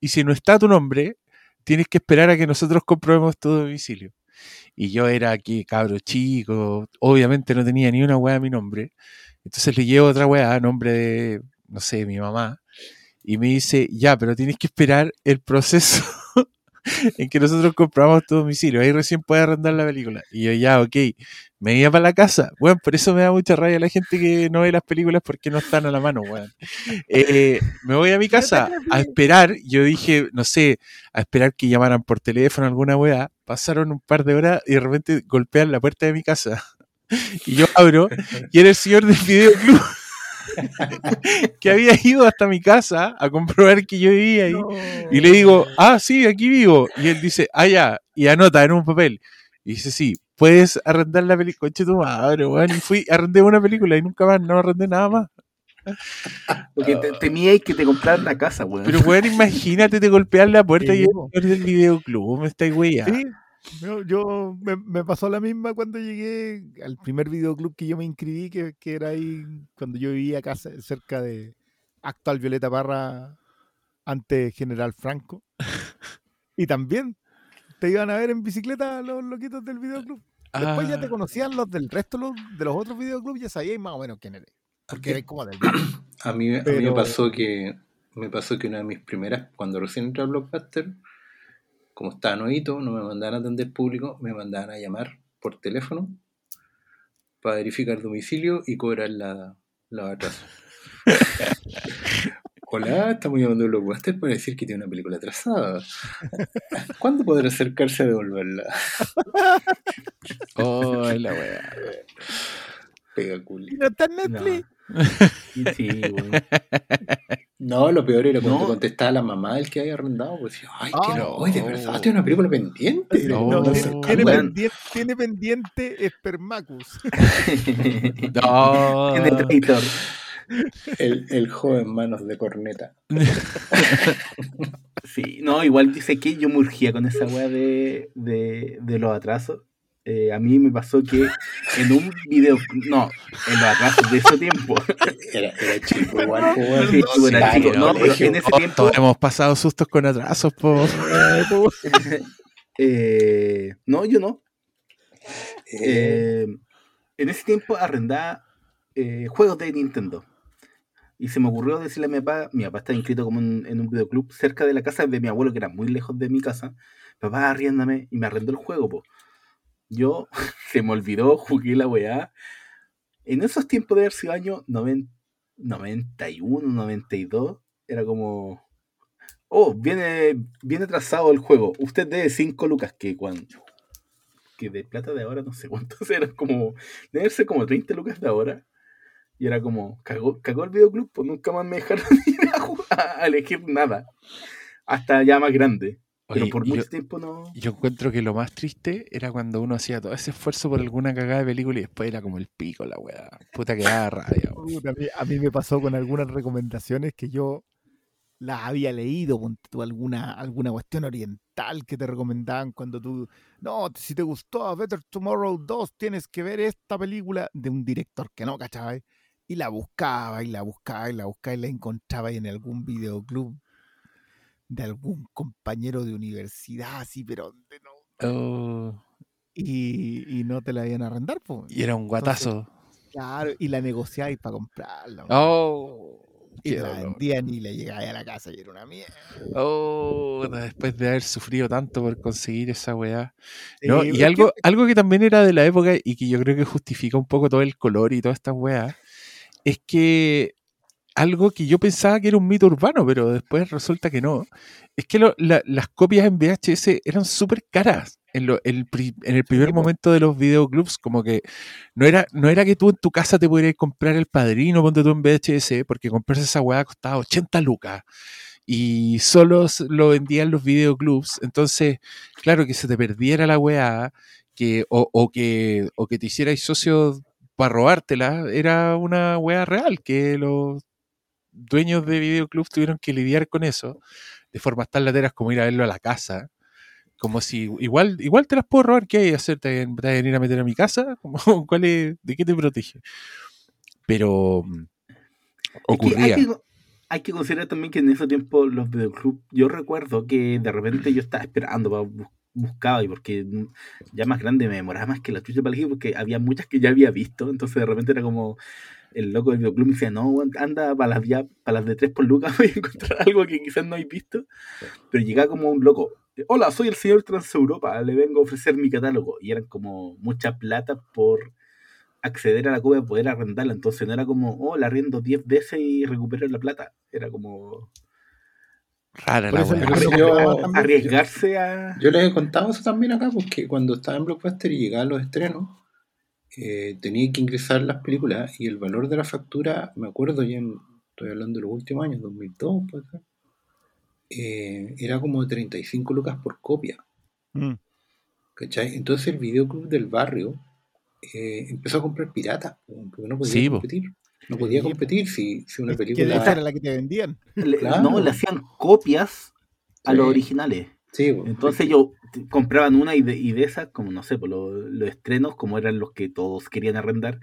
Y 0.00 0.08
si 0.08 0.22
no 0.22 0.32
está 0.32 0.54
a 0.54 0.58
tu 0.58 0.68
nombre, 0.68 1.16
tienes 1.64 1.86
que 1.88 1.98
esperar 1.98 2.30
a 2.30 2.36
que 2.36 2.46
nosotros 2.46 2.82
comprobemos 2.84 3.38
tu 3.38 3.48
domicilio. 3.50 4.12
Y 4.76 4.90
yo 4.90 5.08
era 5.08 5.30
aquí, 5.32 5.64
cabro 5.64 5.98
chico, 6.00 6.88
obviamente 7.00 7.54
no 7.54 7.64
tenía 7.64 7.90
ni 7.90 8.02
una 8.02 8.16
weá 8.16 8.36
a 8.36 8.40
mi 8.40 8.50
nombre. 8.50 8.92
Entonces 9.44 9.76
le 9.76 9.84
llevo 9.84 10.08
otra 10.08 10.26
weá 10.26 10.54
a 10.54 10.60
nombre 10.60 10.92
de, 10.92 11.42
no 11.68 11.80
sé, 11.80 12.06
mi 12.06 12.18
mamá. 12.18 12.60
Y 13.22 13.38
me 13.38 13.48
dice, 13.48 13.88
ya, 13.92 14.18
pero 14.18 14.36
tienes 14.36 14.56
que 14.58 14.66
esperar 14.66 15.12
el 15.24 15.40
proceso 15.40 16.04
en 17.18 17.28
que 17.28 17.40
nosotros 17.40 17.74
compramos 17.74 18.24
tu 18.26 18.36
domicilio. 18.36 18.80
Ahí 18.80 18.92
recién 18.92 19.22
puedes 19.22 19.42
arrendar 19.42 19.74
la 19.74 19.86
película. 19.86 20.22
Y 20.30 20.44
yo, 20.44 20.52
ya, 20.52 20.80
ok, 20.80 20.96
me 21.60 21.76
iba 21.76 21.90
para 21.90 22.02
la 22.02 22.12
casa. 22.12 22.50
Bueno, 22.60 22.78
por 22.82 22.94
eso 22.94 23.14
me 23.14 23.22
da 23.22 23.32
mucha 23.32 23.56
rabia 23.56 23.78
la 23.80 23.88
gente 23.88 24.18
que 24.18 24.50
no 24.50 24.60
ve 24.60 24.72
las 24.72 24.82
películas 24.82 25.22
porque 25.24 25.50
no 25.50 25.58
están 25.58 25.86
a 25.86 25.90
la 25.90 26.00
mano, 26.00 26.20
weón. 26.20 26.52
Eh, 27.08 27.60
me 27.84 27.94
voy 27.94 28.10
a 28.10 28.18
mi 28.18 28.28
casa 28.28 28.70
a 28.90 29.00
esperar. 29.00 29.54
Yo 29.64 29.82
dije, 29.84 30.28
no 30.32 30.44
sé, 30.44 30.78
a 31.12 31.20
esperar 31.20 31.54
que 31.54 31.68
llamaran 31.68 32.02
por 32.02 32.20
teléfono 32.20 32.66
alguna 32.66 32.96
weá. 32.96 33.30
Pasaron 33.44 33.92
un 33.92 34.00
par 34.00 34.24
de 34.24 34.34
horas 34.34 34.60
y 34.66 34.74
de 34.74 34.80
repente 34.80 35.22
golpean 35.26 35.72
la 35.72 35.80
puerta 35.80 36.06
de 36.06 36.12
mi 36.12 36.22
casa. 36.22 36.62
Y 37.44 37.54
yo 37.54 37.66
abro 37.74 38.08
y 38.50 38.60
era 38.60 38.70
el 38.70 38.74
señor 38.74 39.04
del 39.04 39.18
videoclub. 39.26 39.80
que 41.60 41.70
había 41.70 41.92
ido 42.02 42.26
hasta 42.26 42.46
mi 42.46 42.60
casa 42.60 43.14
a 43.18 43.30
comprobar 43.30 43.86
que 43.86 43.98
yo 43.98 44.10
vivía 44.10 44.44
ahí. 44.44 44.54
Y 45.10 45.20
le 45.20 45.30
digo, 45.30 45.66
ah, 45.78 45.98
sí, 45.98 46.26
aquí 46.26 46.48
vivo. 46.48 46.88
Y 46.96 47.08
él 47.08 47.20
dice, 47.20 47.48
ah, 47.52 47.66
ya. 47.66 48.00
Y 48.14 48.28
anota 48.28 48.64
en 48.64 48.72
un 48.72 48.84
papel. 48.84 49.20
Y 49.64 49.72
dice, 49.72 49.90
sí, 49.90 50.16
puedes 50.36 50.80
arrendar 50.84 51.24
la 51.24 51.36
película. 51.36 51.68
Coche 51.68 51.84
tu 51.84 51.96
madre, 51.96 52.46
weón. 52.46 52.70
Y 52.70 52.80
fui, 52.80 53.04
arrendé 53.10 53.42
una 53.42 53.60
película 53.60 53.96
y 53.96 54.02
nunca 54.02 54.26
más, 54.26 54.40
no 54.40 54.58
arrendé 54.58 54.88
nada 54.88 55.08
más. 55.08 55.28
Porque 56.74 56.96
te, 56.96 57.12
temíais 57.12 57.60
que 57.60 57.74
te 57.74 57.84
compraran 57.84 58.24
la 58.24 58.36
casa, 58.38 58.64
weón. 58.64 58.84
Pero, 58.84 59.00
weón, 59.00 59.26
imagínate 59.26 60.00
te 60.00 60.08
golpear 60.08 60.48
la 60.48 60.64
puerta 60.64 60.94
y 60.94 61.06
el 61.32 61.48
del 61.48 61.62
videoclub. 61.62 62.40
Me 62.40 62.48
estáis 62.48 62.74
weyando. 62.74 63.14
Sí, 63.14 63.24
yo, 63.80 64.02
yo- 64.02 64.58
me, 64.60 64.76
me 64.76 65.04
pasó 65.04 65.28
la 65.28 65.40
misma 65.40 65.74
cuando 65.74 65.98
llegué 65.98 66.64
al 66.84 66.96
primer 66.96 67.28
videoclub 67.28 67.74
que 67.74 67.86
yo 67.86 67.96
me 67.96 68.04
inscribí, 68.04 68.50
que, 68.50 68.74
que 68.78 68.94
era 68.94 69.08
ahí 69.08 69.44
cuando 69.74 69.98
yo 69.98 70.12
vivía 70.12 70.38
acá 70.38 70.54
ce- 70.54 70.80
cerca 70.82 71.20
de 71.22 71.54
actual 72.02 72.38
Violeta 72.38 72.70
Parra, 72.70 73.36
ante 74.04 74.50
General 74.52 74.92
Franco. 74.92 75.42
Y 76.56 76.66
también 76.66 77.16
te 77.80 77.90
iban 77.90 78.10
a 78.10 78.16
ver 78.16 78.30
en 78.30 78.42
bicicleta 78.42 79.02
los 79.02 79.24
loquitos 79.24 79.64
del 79.64 79.78
videoclub. 79.78 80.22
Después 80.52 80.88
ya 80.88 81.00
te 81.00 81.06
Ah. 81.06 81.10
conocían 81.10 81.56
los 81.56 81.68
del 81.68 81.88
resto 81.88 82.16
los- 82.18 82.32
de 82.58 82.64
los 82.64 82.76
otros 82.76 82.96
videoclubs, 82.98 83.40
ya 83.40 83.48
sabíais 83.48 83.80
más 83.80 83.94
o 83.94 83.98
menos 83.98 84.18
quién 84.20 84.34
eres. 84.36 84.52
Porque 84.86 85.10
eres 85.10 85.24
como 85.24 85.44
del 85.46 85.58
A 86.22 86.32
mí, 86.32 86.54
a 86.54 86.58
mí 86.58 86.60
Pero- 86.64 86.80
me 86.90 86.92
pasó 86.92 87.30
que 87.32 87.74
me 88.14 88.30
pasó 88.30 88.56
que 88.58 88.68
una 88.68 88.78
de 88.78 88.84
mis 88.84 89.00
primeras, 89.00 89.48
cuando 89.56 89.80
recién 89.80 90.04
entré 90.06 90.22
a 90.22 90.26
Blockbuster, 90.26 90.94
como 91.94 92.10
estaba 92.10 92.36
nuevito, 92.36 92.80
no 92.80 92.90
me 92.90 93.02
mandaban 93.02 93.34
a 93.34 93.38
atender 93.38 93.72
público, 93.72 94.18
me 94.20 94.34
mandaban 94.34 94.70
a 94.70 94.78
llamar 94.78 95.20
por 95.40 95.60
teléfono 95.60 96.08
para 97.40 97.56
verificar 97.56 98.02
domicilio 98.02 98.62
y 98.66 98.76
cobrar 98.76 99.10
la, 99.10 99.56
la 99.90 100.10
atraso. 100.10 100.44
Hola, 102.66 103.12
estamos 103.12 103.38
llamando 103.38 103.64
a 103.64 103.68
Blockbuster 103.68 104.18
para 104.18 104.32
decir 104.32 104.56
que 104.56 104.66
tiene 104.66 104.82
una 104.82 104.90
película 104.90 105.18
atrasada. 105.18 105.80
¿Cuándo 106.98 107.24
podrá 107.24 107.46
acercarse 107.46 108.02
a 108.02 108.06
devolverla? 108.06 108.64
Oh, 110.56 111.12
la 111.12 111.32
wea. 111.32 111.76
Pega 113.14 113.44
culi. 113.44 113.74
¿Y 113.74 113.76
no 113.76 113.88
está 113.88 114.06
en 114.06 114.16
Netflix? 114.16 114.73
Sí. 115.76 115.88
No, 117.56 117.90
lo 117.90 118.04
peor 118.04 118.26
era 118.26 118.42
cuando 118.42 118.60
No. 118.60 118.66
contestaba 118.66 119.10
la 119.12 119.22
mamá 119.22 119.54
del 119.54 119.70
que 119.70 119.80
había 119.80 119.94
arrendado, 119.94 120.38
pues 120.38 120.60
ay, 120.80 120.92
que 120.92 120.98
Ah, 121.12 121.16
no, 121.16 121.28
oye, 121.36 121.62
de 121.62 121.66
verdad, 121.66 121.92
no. 121.94 122.00
tiene 122.00 122.18
una 122.18 122.24
película 122.24 122.50
pendiente. 122.50 123.24
No, 123.26 123.48
No, 123.50 123.62
no, 123.62 123.72
tiene, 123.72 124.24
no, 124.24 124.30
pendiente, 124.30 124.76
tiene 124.92 125.16
pendiente 125.16 126.10
Spermacus. 126.10 127.00
No. 128.34 129.14
El, 130.98 131.26
el 131.30 131.48
joven 131.48 131.88
manos 131.94 132.26
de 132.26 132.36
corneta. 132.36 132.94
Sí, 135.04 135.40
no, 135.42 135.62
igual 135.62 135.92
dice 135.92 136.18
que 136.18 136.36
yo 136.36 136.48
me 136.48 136.56
urgía 136.56 136.90
con 136.92 137.04
esa 137.06 137.26
weá 137.26 137.46
de, 137.48 138.10
de, 138.14 138.78
de 138.80 138.98
los 138.98 139.14
atrasos. 139.14 139.60
Eh, 140.06 140.32
a 140.32 140.38
mí 140.38 140.58
me 140.58 140.70
pasó 140.70 141.02
que 141.02 141.32
en 141.78 141.92
un 141.92 142.10
video, 142.28 142.58
no, 142.88 143.10
en 143.46 143.60
los 143.60 143.62
atrasos 143.62 144.10
de 144.10 144.18
ese 144.18 144.36
tiempo, 144.38 144.74
Era, 145.32 145.50
era 145.58 145.80
chico 145.86 146.20
igual. 146.20 146.46
Sí, 146.90 147.02
Claro, 147.38 147.46
chico. 147.50 147.72
No, 147.74 147.94
pero 147.94 148.14
colegio. 148.14 148.26
en 148.26 148.36
ese 148.36 148.50
Todos 148.50 148.58
tiempo, 148.58 148.90
hemos 148.94 149.16
pasado 149.18 149.56
sustos 149.56 149.88
con 149.88 150.04
atrasos, 150.06 150.52
po. 150.54 150.86
eh, 152.78 153.74
no, 153.86 154.04
yo 154.04 154.20
no. 154.20 154.42
Eh, 155.66 156.46
Eh, 156.46 156.46
en 157.16 157.28
ese 157.28 157.44
tiempo 157.44 157.76
arrendaba 157.76 158.44
eh, 158.94 159.26
juegos 159.28 159.58
de 159.58 159.72
Nintendo. 159.72 160.24
Y 161.18 161.28
se 161.28 161.40
me 161.40 161.48
ocurrió 161.48 161.78
decirle 161.78 162.06
a 162.06 162.08
mi 162.08 162.20
papá, 162.20 162.50
mi 162.52 162.64
papá 162.64 162.78
está 162.78 162.92
inscrito 162.92 163.24
como 163.24 163.38
en, 163.40 163.64
en 163.66 163.80
un 163.80 163.88
videoclub 163.88 164.32
cerca 164.32 164.66
de 164.66 164.74
la 164.74 164.82
casa 164.82 165.06
de 165.06 165.20
mi 165.20 165.28
abuelo, 165.28 165.52
que 165.52 165.58
era 165.58 165.68
muy 165.68 165.88
lejos 165.88 166.18
de 166.18 166.28
mi 166.28 166.40
casa. 166.40 166.74
Papá, 167.20 167.50
arriéndame, 167.50 168.08
y 168.10 168.16
me 168.18 168.26
arrendó 168.26 168.50
el 168.52 168.56
juego, 168.58 168.88
po. 168.88 169.02
Yo, 169.88 170.28
se 170.70 170.82
me 170.82 170.92
olvidó, 170.92 171.36
jugué 171.36 171.76
la 171.76 171.86
weá. 171.86 172.32
En 173.24 173.42
esos 173.42 173.66
tiempos 173.68 173.96
de 173.96 174.02
haber 174.02 174.12
sido 174.12 174.32
año 174.32 174.64
90 174.66 175.10
91, 175.56 176.68
92, 176.68 177.58
era 177.86 178.04
como... 178.04 178.60
Oh, 179.48 179.72
viene, 179.74 180.34
viene 180.62 180.86
trazado 180.88 181.30
el 181.30 181.38
juego. 181.38 181.72
Usted 181.78 182.08
debe 182.08 182.28
5 182.28 182.66
lucas, 182.66 182.92
que 182.98 183.16
cuando... 183.16 183.46
Que 184.58 184.68
de 184.70 184.84
plata 184.84 185.12
de 185.12 185.22
ahora 185.22 185.42
no 185.42 185.52
sé 185.52 185.68
cuántos 185.68 186.10
eran, 186.10 186.32
como... 186.34 186.74
Debe 187.12 187.30
ser 187.30 187.46
como 187.46 187.64
30 187.66 187.94
lucas 187.94 188.20
de 188.20 188.28
ahora. 188.28 188.66
Y 189.38 189.46
era 189.46 189.60
como, 189.60 190.00
cagó, 190.02 190.40
cagó 190.40 190.64
el 190.64 190.70
videoclub, 190.70 191.10
pues 191.12 191.26
nunca 191.26 191.52
más 191.52 191.64
me 191.64 191.76
dejaron 191.76 192.04
ir 192.26 192.48
a, 192.52 192.58
jugar- 192.60 193.16
a 193.20 193.26
elegir 193.26 193.62
nada. 193.66 194.06
Hasta 194.86 195.22
ya 195.22 195.38
más 195.38 195.52
grande. 195.52 196.00
Pero 196.26 196.42
Oye, 196.44 196.50
por 196.52 196.64
yo- 196.66 196.82
tiempo 196.84 197.18
no... 197.18 197.44
Yo 197.54 197.72
encuentro 197.72 198.10
que 198.10 198.22
lo 198.22 198.32
más 198.32 198.52
triste 198.52 199.06
era 199.10 199.30
cuando 199.30 199.60
uno 199.60 199.74
hacía 199.74 200.00
todo 200.00 200.12
ese 200.14 200.30
esfuerzo 200.30 200.70
por 200.70 200.80
alguna 200.80 201.12
cagada 201.14 201.40
de 201.40 201.44
película 201.46 201.78
y 201.78 201.82
después 201.82 202.08
era 202.08 202.22
como 202.22 202.38
el 202.38 202.48
pico 202.48 202.84
la 202.86 202.96
weá. 202.98 203.28
Puta 203.52 203.76
que 203.76 203.82
daba 203.82 204.08
rabia. 204.10 204.52
Puta, 204.54 204.90
a, 204.90 204.92
mí, 204.94 205.06
a 205.14 205.24
mí 205.26 205.38
me 205.38 205.50
pasó 205.50 205.80
con 205.80 205.94
algunas 205.94 206.28
recomendaciones 206.28 207.12
que 207.14 207.28
yo 207.28 207.64
las 208.38 208.62
había 208.64 208.92
leído, 208.92 209.40
tú 209.70 209.82
alguna, 209.82 210.32
alguna 210.34 210.70
cuestión 210.72 211.04
oriental 211.04 211.84
que 211.86 211.96
te 211.96 212.06
recomendaban 212.06 212.72
cuando 212.72 213.00
tú, 213.00 213.28
no, 213.60 213.88
si 213.94 214.14
te 214.14 214.22
gustó 214.22 214.66
A 214.66 214.74
Better 214.74 215.00
Tomorrow 215.08 215.58
2, 215.58 215.92
tienes 215.96 216.26
que 216.26 216.42
ver 216.42 216.60
esta 216.60 216.98
película 216.98 217.48
de 217.52 217.70
un 217.70 217.84
director 217.84 218.28
que 218.34 218.44
no, 218.44 218.58
¿cachai? 218.58 219.02
Y 219.46 219.56
la 219.56 219.68
buscaba 219.68 220.42
y 220.42 220.48
la 220.48 220.62
buscaba 220.62 221.10
y 221.10 221.12
la 221.12 221.26
buscaba 221.26 221.54
y 221.56 221.60
la 221.60 221.68
encontraba 221.68 222.30
en 222.32 222.46
algún 222.46 222.84
videoclub 222.84 223.58
de 224.74 224.82
algún 224.84 225.26
compañero 225.32 226.04
de 226.04 226.14
universidad, 226.14 227.00
así, 227.00 227.24
pero 227.24 227.52
de 227.70 227.80
no- 227.80 227.90
Oh, 228.30 229.04
y, 229.54 230.40
y 230.40 230.44
no 230.44 230.62
te 230.62 230.72
la 230.72 230.86
iban 230.86 231.02
a 231.02 231.06
arrendar, 231.08 231.40
pues. 231.40 231.70
y 231.70 231.82
era 231.82 231.94
un 231.94 232.08
guatazo. 232.08 232.68
Claro, 233.12 233.50
y 233.58 233.68
la 233.68 233.80
negociáis 233.80 234.38
para 234.38 234.54
comprarla. 234.54 235.26
Oh, 235.30 236.20
Y 236.64 236.76
la 236.76 236.92
vendían 236.94 237.48
y 237.48 237.60
le 237.60 237.76
llegaba 237.76 238.00
a 238.08 238.12
la 238.12 238.24
casa 238.24 238.50
y 238.52 238.60
era 238.60 238.70
una 238.70 238.86
mierda. 238.86 239.14
Oh, 239.54 240.46
después 240.50 240.96
de 240.96 241.08
haber 241.08 241.22
sufrido 241.22 241.68
tanto 241.68 242.02
por 242.02 242.20
conseguir 242.20 242.70
esa 242.70 242.94
weá. 242.94 243.34
No, 243.82 244.02
y 244.04 244.10
es 244.10 244.16
que- 244.18 244.24
algo, 244.24 244.52
algo 244.62 244.86
que 244.86 244.94
también 244.94 245.22
era 245.22 245.44
de 245.44 245.52
la 245.52 245.64
época 245.64 245.92
y 246.02 246.16
que 246.16 246.28
yo 246.28 246.40
creo 246.40 246.56
que 246.56 246.64
justifica 246.64 247.16
un 247.18 247.26
poco 247.26 247.48
todo 247.48 247.62
el 247.62 247.76
color 247.76 248.12
y 248.12 248.20
todas 248.22 248.36
estas 248.36 248.54
weas, 248.56 248.96
es 249.64 249.80
que 249.86 250.56
algo 251.14 251.50
que 251.50 251.66
yo 251.66 251.78
pensaba 251.78 252.20
que 252.20 252.28
era 252.28 252.36
un 252.38 252.48
mito 252.48 252.66
urbano, 252.66 253.06
pero 253.06 253.30
después 253.30 253.70
resulta 253.70 254.10
que 254.10 254.20
no, 254.20 254.44
es 254.96 255.06
que 255.06 255.18
lo- 255.18 255.34
la- 255.38 255.62
las 255.66 255.88
copias 255.88 256.26
en 256.26 256.38
VHS 256.38 257.00
eran 257.04 257.24
súper 257.24 257.64
caras. 257.70 258.18
En, 258.32 258.46
lo- 258.46 258.60
el 258.64 258.86
pri- 258.86 259.14
en 259.22 259.36
el 259.36 259.44
primer 259.44 259.72
momento 259.72 260.10
de 260.12 260.18
los 260.20 260.36
videoclubs, 260.36 260.98
como 260.98 261.22
que 261.22 261.42
no 261.94 262.04
era, 262.06 262.26
no 262.32 262.48
era 262.48 262.64
que 262.64 262.74
tú 262.76 262.90
en 262.90 262.96
tu 262.96 263.10
casa 263.12 263.38
te 263.38 263.48
pudieras 263.48 263.74
comprar 263.76 264.16
el 264.16 264.26
padrino, 264.26 264.82
ponte 264.82 265.02
tú 265.04 265.10
en 265.10 265.22
VHS, 265.22 265.84
porque 265.84 266.10
comprarse 266.10 266.42
esa 266.44 266.60
weá 266.60 266.84
costaba 266.84 267.18
80 267.18 267.60
lucas 267.60 268.02
y 268.66 269.18
solo 269.20 269.66
lo 269.88 270.08
vendían 270.10 270.50
los 270.50 270.64
videoclubs. 270.64 271.40
Entonces, 271.42 271.98
claro, 272.42 272.66
que 272.66 272.74
se 272.74 272.88
te 272.88 272.96
perdiera 272.96 273.46
la 273.46 273.58
weá, 273.58 274.12
que, 274.54 274.84
o, 274.88 275.08
o 275.12 275.30
que, 275.30 275.88
o 275.96 276.06
que 276.06 276.18
te 276.18 276.26
hicierais 276.26 276.62
socio 276.62 277.20
para 277.56 277.72
robártela, 277.74 278.46
era 278.52 278.96
una 278.96 279.38
weá 279.38 279.64
real, 279.64 280.00
que 280.02 280.38
los 280.38 280.82
dueños 281.54 282.04
de 282.04 282.20
videoclubs 282.20 282.68
tuvieron 282.68 282.98
que 283.00 283.12
lidiar 283.12 283.48
con 283.48 283.64
eso, 283.64 284.00
de 284.52 284.58
formas 284.60 284.90
tan 284.90 285.04
lateras 285.04 285.32
como 285.32 285.52
ir 285.52 285.60
a 285.60 285.64
verlo 285.64 285.84
a 285.84 285.86
la 285.86 285.98
casa. 285.98 286.50
Como 287.16 287.40
si, 287.40 287.70
igual, 287.78 288.16
igual 288.20 288.46
te 288.46 288.56
las 288.56 288.66
puedo 288.66 288.82
robar, 288.82 289.06
¿qué 289.06 289.18
hay 289.18 289.28
que 289.30 289.36
hacer? 289.36 289.58
¿Te 289.58 289.86
vas 289.86 290.04
a 290.04 290.08
venir 290.08 290.34
a 290.34 290.40
meter 290.40 290.58
a 290.58 290.64
mi 290.64 290.74
casa? 290.74 291.16
¿cuál 291.68 291.84
es, 291.84 292.16
¿De 292.22 292.36
qué 292.36 292.44
te 292.44 292.54
protege? 292.54 293.00
Pero 294.06 294.62
mm, 294.64 294.82
Es 294.82 295.70
que 295.72 295.90
hay 295.92 295.92
ocurría. 295.96 296.34
que- 296.36 296.46
hay 297.10 297.20
que 297.20 297.32
considerar 297.32 297.66
también 297.66 297.92
que 297.92 298.00
en 298.00 298.10
ese 298.10 298.26
tiempo 298.26 298.66
los 298.66 298.90
videoclubs, 298.90 299.40
yo 299.52 299.68
recuerdo 299.68 300.26
que 300.26 300.58
de 300.58 300.72
repente 300.72 301.12
yo 301.12 301.20
estaba 301.20 301.44
esperando, 301.44 301.90
pa- 301.90 302.00
bus- 302.00 302.26
buscaba, 302.54 303.02
y 303.04 303.08
porque 303.08 303.46
ya 304.12 304.24
más 304.26 304.40
grande 304.40 304.68
me 304.68 304.76
demoraba 304.76 305.06
más 305.06 305.20
que 305.20 305.30
la 305.32 305.42
chucha 305.42 305.62
para 305.62 305.74
elegir, 305.74 305.88
porque 305.88 306.14
había 306.16 306.38
muchas 306.38 306.66
que 306.66 306.80
ya 306.80 306.88
había 306.90 307.10
visto, 307.10 307.50
entonces 307.50 307.76
de 307.76 307.86
repente 307.86 308.12
era 308.12 308.22
como 308.22 308.56
el 309.14 309.32
loco 309.32 309.50
del 309.50 309.60
videoclub 309.60 309.86
me 309.86 309.92
decía, 309.94 310.10
no, 310.10 310.36
anda 310.58 310.94
para 310.94 311.18
las, 311.18 311.26
ya, 311.26 311.44
para 311.62 311.78
las 311.80 311.86
de 311.86 311.96
3 311.96 312.12
por 312.12 312.24
lucas, 312.26 312.56
voy 312.58 312.66
a 312.68 312.78
encontrar 312.78 313.18
algo 313.26 313.46
que 313.46 313.60
quizás 313.62 313.86
no 313.86 313.94
hay 313.96 314.04
visto, 314.04 314.44
pero 315.10 315.24
llegaba 315.24 315.48
como 315.48 315.70
un 315.70 315.82
loco, 315.82 316.12
hola, 316.48 316.70
soy 316.70 316.88
el 316.88 316.94
señor 316.94 317.22
Transeuropa, 317.22 318.00
le 318.02 318.14
vengo 318.14 318.40
a 318.40 318.42
ofrecer 318.44 318.76
mi 318.76 318.90
catálogo, 318.90 319.36
y 319.40 319.52
eran 319.52 319.64
como 319.64 320.16
mucha 320.18 320.58
plata 320.58 321.00
por 321.14 321.52
acceder 322.22 322.66
a 322.68 322.72
la 322.72 322.80
copia, 322.80 323.02
poder 323.02 323.28
arrendarla. 323.28 323.74
Entonces 323.74 324.08
no 324.08 324.14
era 324.14 324.24
como, 324.24 324.56
oh, 324.58 324.76
la 324.78 324.86
arriendo 324.86 325.20
10 325.20 325.46
veces 325.46 325.78
y 325.78 326.06
recupero 326.06 326.48
la 326.48 326.58
plata. 326.58 326.94
Era 327.12 327.30
como 327.30 327.90
Rara 329.12 329.52
la 329.52 329.60
eso 329.60 329.76
yo- 330.16 330.58
arriesgarse 330.74 331.58
a. 331.58 331.98
Yo 332.00 332.10
les 332.10 332.30
he 332.30 332.34
contado 332.34 332.70
eso 332.70 332.82
también 332.82 333.12
acá, 333.12 333.30
porque 333.32 333.68
cuando 333.68 333.94
estaba 333.94 334.16
en 334.16 334.24
Blockbuster 334.24 334.72
y 334.72 334.78
llegaban 334.78 335.10
los 335.10 335.20
estrenos, 335.20 335.68
eh, 336.56 336.96
tenía 337.00 337.30
que 337.32 337.40
ingresar 337.40 337.82
las 337.82 338.02
películas 338.02 338.60
y 338.60 338.66
el 338.66 338.76
valor 338.78 339.08
de 339.08 339.16
la 339.16 339.24
factura, 339.24 339.92
me 339.96 340.08
acuerdo, 340.08 340.42
ya 340.42 340.58
en- 340.58 340.78
estoy 341.10 341.30
hablando 341.30 341.58
de 341.58 341.62
los 341.62 341.72
últimos 341.72 342.04
años, 342.04 342.20
2002, 342.22 342.84
puede 342.90 343.04
ser, 343.10 343.20
eh, 344.30 344.94
era 344.98 345.20
como 345.20 345.42
de 345.42 345.48
35 345.48 346.14
lucas 346.14 346.38
por 346.42 346.60
copia. 346.60 346.98
Mm. 347.52 347.74
¿cachai? 348.54 348.94
Entonces 348.94 349.26
el 349.28 349.38
videoclub 349.38 349.88
del 349.88 350.06
barrio 350.06 350.60
eh, 351.32 351.66
empezó 351.70 351.98
a 351.98 352.02
comprar 352.02 352.32
piratas, 352.32 352.76
po, 352.86 353.04
porque 353.10 353.26
no 353.28 353.36
podía 353.38 353.52
Sí, 353.52 353.68
competir. 353.68 354.02
No 354.48 354.58
podía 354.58 354.82
competir 354.82 355.28
si, 355.28 355.62
si 355.66 355.82
una 355.82 355.92
Es 355.92 355.98
que 355.98 356.04
película... 356.04 356.36
esa 356.36 356.52
era 356.52 356.60
la 356.60 356.72
que 356.72 356.80
te 356.80 356.90
vendían. 356.90 357.36
le- 357.56 357.78
Claro. 357.78 358.02
No, 358.02 358.20
le 358.20 358.30
hacían 358.30 358.62
copias 358.78 359.52
a 360.04 360.10
Sí. 360.12 360.16
los 360.18 360.26
originales. 360.28 360.86
Sí. 361.14 361.28
Entonces 361.28 361.86
ellos 361.86 362.08
compraban 362.50 362.96
una 362.96 363.14
y 363.14 363.22
de, 363.22 363.36
y 363.36 363.52
de 363.52 363.62
esas, 363.64 363.86
como 363.88 364.10
no 364.12 364.22
sé, 364.24 364.36
por 364.36 364.48
los, 364.48 364.74
los 364.90 365.08
estrenos, 365.08 365.54
como 365.54 365.78
eran 365.78 365.98
los 366.00 366.12
que 366.12 366.28
todos 366.28 366.68
querían 366.68 366.96
arrendar, 366.96 367.38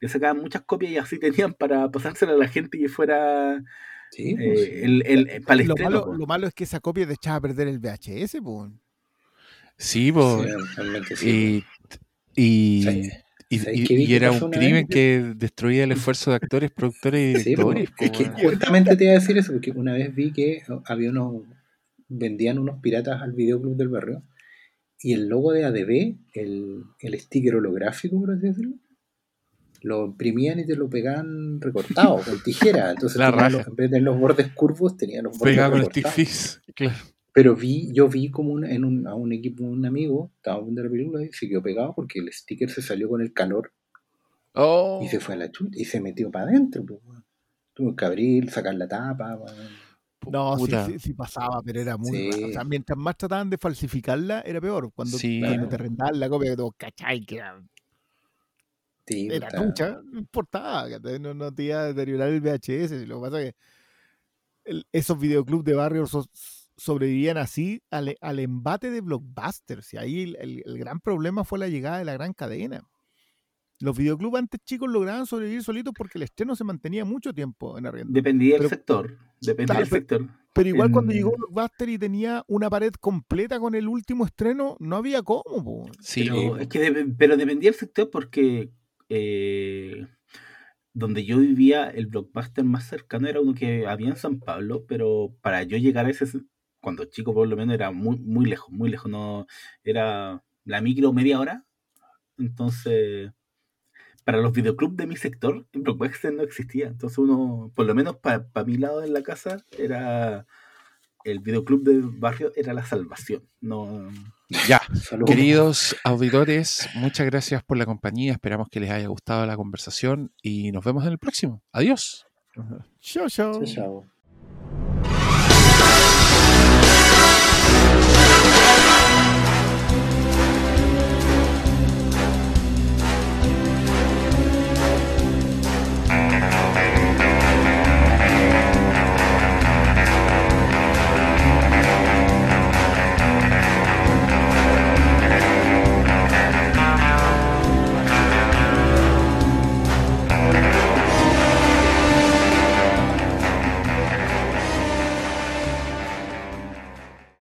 le 0.00 0.08
sacaban 0.08 0.40
muchas 0.40 0.62
copias 0.62 0.92
y 0.92 0.96
así 0.98 1.18
tenían 1.20 1.52
para 1.54 1.90
pasársela 1.90 2.32
a 2.32 2.36
la 2.36 2.48
gente 2.48 2.78
que 2.78 2.88
fuera 2.88 3.60
Sí, 4.10 4.34
eh, 4.38 4.56
sí. 4.56 4.70
el, 4.84 5.02
el- 5.04 5.42
para 5.42 5.60
el 5.60 5.66
Lo 5.68 5.74
estreno. 5.74 5.90
malo, 6.06 6.14
lo 6.16 6.26
malo 6.26 6.46
es 6.46 6.54
que 6.54 6.64
esa 6.64 6.80
copia 6.80 7.06
te 7.06 7.12
echaba 7.14 7.36
a 7.36 7.40
perder 7.42 7.68
el 7.68 7.78
VHS, 7.80 8.40
pues. 8.40 8.70
Sí, 9.76 10.10
po. 10.12 10.42
Sí, 10.44 10.50
realmente 10.76 11.16
sí, 11.16 11.64
y, 12.36 12.42
y, 12.42 12.82
Sí. 12.82 13.10
y- 13.50 13.58
¿Sabes 13.58 13.90
y- 13.90 13.94
y 14.04 14.14
era 14.14 14.30
un 14.30 14.50
crimen 14.50 14.86
vez? 14.86 14.88
que 14.88 15.32
destruía 15.36 15.84
el 15.84 15.92
esfuerzo 15.92 16.30
de 16.30 16.36
actores, 16.36 16.70
productores 16.70 17.20
y 17.20 17.42
Sí, 17.42 17.50
directores. 17.50 17.90
es 17.98 18.10
que 18.12 18.24
justamente 18.30 18.96
te 18.96 19.04
iba 19.04 19.12
a 19.12 19.16
decir 19.18 19.36
eso, 19.38 19.52
porque 19.52 19.70
una 19.72 19.92
vez 19.94 20.14
vi 20.14 20.32
que 20.32 20.62
había 20.86 21.10
unos, 21.10 21.42
vendían 22.08 22.58
unos 22.58 22.80
piratas 22.80 23.22
al 23.22 23.32
videoclub 23.32 23.76
del 23.76 23.88
barrio 23.88 24.22
y 25.00 25.12
el 25.12 25.28
logo 25.28 25.52
de 25.52 25.64
ADB, 25.64 26.16
el, 26.34 26.82
el 27.00 27.20
sticker 27.20 27.54
holográfico, 27.56 28.18
por 28.18 28.32
así 28.32 28.46
decirlo, 28.48 28.74
lo 29.82 30.06
imprimían 30.06 30.58
y 30.58 30.66
te 30.66 30.74
lo 30.74 30.88
pegaban 30.90 31.60
recortado 31.60 32.16
con 32.24 32.42
tijera. 32.42 32.90
Entonces, 32.90 33.20
los- 33.20 33.66
en 33.68 33.76
vez 33.76 33.90
de 33.90 34.00
los 34.00 34.18
bordes 34.18 34.48
curvos, 34.52 34.96
tenía 34.96 35.22
los 35.22 35.38
bordes 35.38 35.54
Pegado 35.54 35.72
con 35.72 35.84
stick 35.84 36.04
recortados. 36.06 36.14
fix. 36.16 36.62
Claro. 36.74 36.96
Pero 37.32 37.54
vi, 37.54 37.92
yo 37.92 38.08
vi 38.08 38.30
como 38.30 38.52
una- 38.52 38.72
en 38.72 38.84
un, 38.84 39.06
a 39.06 39.14
un 39.14 39.32
equipo, 39.32 39.62
un 39.62 39.86
amigo, 39.86 40.32
estaba 40.36 40.60
viendo 40.62 40.82
la 40.82 40.90
película 40.90 41.22
y 41.24 41.30
se 41.32 41.48
quedó 41.48 41.62
pegado 41.62 41.94
porque 41.94 42.18
el 42.18 42.32
sticker 42.32 42.68
se 42.70 42.82
salió 42.82 43.08
con 43.08 43.20
el 43.20 43.32
calor 43.32 43.72
Oh, 44.54 45.00
y 45.04 45.06
se 45.08 45.20
fue 45.20 45.34
a 45.34 45.38
la 45.38 45.52
chuta 45.52 45.78
y 45.78 45.84
se 45.84 46.00
metió 46.00 46.30
para 46.32 46.46
adentro. 46.50 46.84
pues. 46.84 46.98
Tuvo 47.74 47.94
que 47.94 48.04
abrir, 48.04 48.50
sacar 48.50 48.74
la 48.74 48.88
tapa. 48.88 49.38
No, 50.26 50.58
sí, 50.58 50.72
sí, 50.86 50.98
sí 50.98 51.14
pasaba, 51.14 51.62
pero 51.64 51.80
era 51.80 51.96
muy 51.96 52.32
Sí. 52.32 52.44
O 52.44 52.48
sea, 52.52 52.64
mientras 52.64 52.98
más 52.98 53.16
trataban 53.16 53.48
de 53.50 53.56
falsificarla, 53.58 54.40
era 54.42 54.60
peor. 54.60 54.92
Cuando, 54.92 55.16
Sí. 55.16 55.38
cuando 55.40 55.56
Claro. 55.56 55.68
te 55.68 55.76
rentaban 55.78 56.20
la 56.20 56.28
copia, 56.28 56.56
todo 56.56 56.72
cachai, 56.76 57.24
que 57.24 57.36
era, 57.36 57.62
era 59.06 59.48
trucha, 59.48 60.00
no 60.04 60.18
importaba, 60.18 60.86
no, 61.18 61.32
no 61.34 61.54
te 61.54 61.62
iba 61.64 61.80
a 61.80 61.84
deteriorar 61.86 62.28
el 62.28 62.40
VHS. 62.42 63.06
Lo 63.06 63.16
que 63.16 63.22
pasa 63.30 63.42
es 63.42 63.52
que 63.54 64.70
el- 64.70 64.86
esos 64.92 65.18
videoclubs 65.18 65.64
de 65.64 65.74
barrio 65.74 66.06
so- 66.06 66.28
sobrevivían 66.76 67.38
así 67.38 67.82
al, 67.90 68.16
al 68.20 68.38
embate 68.38 68.90
de 68.90 69.00
blockbusters. 69.00 69.94
Y 69.94 69.96
ahí 69.96 70.22
el, 70.22 70.36
el- 70.36 70.62
el 70.66 70.78
gran 70.78 71.00
problema 71.00 71.44
fue 71.44 71.58
la 71.58 71.68
llegada 71.68 71.98
de 71.98 72.04
la 72.04 72.12
gran 72.14 72.34
cadena. 72.34 72.82
Los 73.80 73.96
videoclubs 73.96 74.38
antes 74.38 74.60
chicos 74.64 74.90
lograban 74.90 75.26
sobrevivir 75.26 75.62
solitos 75.62 75.94
porque 75.96 76.18
el 76.18 76.22
estreno 76.22 76.56
se 76.56 76.64
mantenía 76.64 77.04
mucho 77.04 77.32
tiempo 77.32 77.78
en 77.78 77.86
arriendo. 77.86 78.12
Dependía 78.12 78.58
del 78.58 78.68
sector. 78.68 79.16
Dependía 79.40 79.78
del 79.78 79.86
sector. 79.86 80.26
Pero 80.52 80.68
igual 80.68 80.90
cuando 80.90 81.12
llegó 81.12 81.36
Blockbuster 81.36 81.88
y 81.88 81.98
tenía 81.98 82.44
una 82.48 82.68
pared 82.68 82.92
completa 82.94 83.60
con 83.60 83.76
el 83.76 83.86
último 83.86 84.26
estreno, 84.26 84.76
no 84.80 84.96
había 84.96 85.22
cómo. 85.22 85.62
po. 85.62 85.90
sí, 86.00 86.24
Pero, 86.24 86.56
es 86.56 86.66
que 86.66 87.06
pero 87.16 87.36
dependía 87.36 87.70
del 87.70 87.78
sector 87.78 88.10
porque 88.10 88.72
eh, 89.08 90.06
donde 90.92 91.24
yo 91.24 91.38
vivía, 91.38 91.88
el 91.90 92.06
blockbuster 92.06 92.64
más 92.64 92.88
cercano 92.88 93.28
era 93.28 93.40
uno 93.40 93.54
que 93.54 93.86
había 93.86 94.08
en 94.08 94.16
San 94.16 94.40
Pablo, 94.40 94.84
pero 94.86 95.32
para 95.40 95.62
yo 95.62 95.76
llegar 95.78 96.06
a 96.06 96.10
ese, 96.10 96.26
cuando 96.80 97.04
chico 97.04 97.32
por 97.32 97.46
lo 97.46 97.56
menos 97.56 97.74
era 97.74 97.92
muy, 97.92 98.18
muy 98.18 98.46
lejos, 98.46 98.70
muy 98.72 98.90
lejos, 98.90 99.10
no 99.10 99.46
era 99.84 100.42
la 100.64 100.80
micro 100.80 101.12
media 101.12 101.38
hora. 101.38 101.64
Entonces, 102.36 103.30
para 104.24 104.38
los 104.38 104.52
videoclubs 104.52 104.96
de 104.96 105.06
mi 105.06 105.16
sector, 105.16 105.66
blockbuster 105.72 106.32
no 106.32 106.42
existía. 106.42 106.86
Entonces 106.88 107.18
uno, 107.18 107.70
por 107.74 107.86
lo 107.86 107.94
menos 107.94 108.16
para 108.16 108.44
mi 108.66 108.76
lado 108.76 109.02
en 109.02 109.12
la 109.12 109.22
casa, 109.22 109.64
era 109.78 110.46
el 111.24 111.40
videoclub 111.40 111.82
del 111.82 112.02
barrio 112.02 112.52
era 112.56 112.72
la 112.72 112.84
salvación. 112.84 113.42
No, 113.60 114.08
Ya, 114.66 114.80
Saludos. 114.94 115.28
queridos 115.30 115.96
auditores, 116.04 116.88
muchas 116.94 117.26
gracias 117.26 117.62
por 117.64 117.76
la 117.76 117.86
compañía. 117.86 118.32
Esperamos 118.32 118.68
que 118.70 118.80
les 118.80 118.90
haya 118.90 119.06
gustado 119.08 119.44
la 119.46 119.56
conversación 119.56 120.32
y 120.42 120.72
nos 120.72 120.84
vemos 120.84 121.04
en 121.04 121.12
el 121.12 121.18
próximo. 121.18 121.62
Adiós. 121.72 122.26
Chao, 123.00 123.28
chao. 123.28 123.52
Chao, 123.52 123.64
chao. 123.64 124.17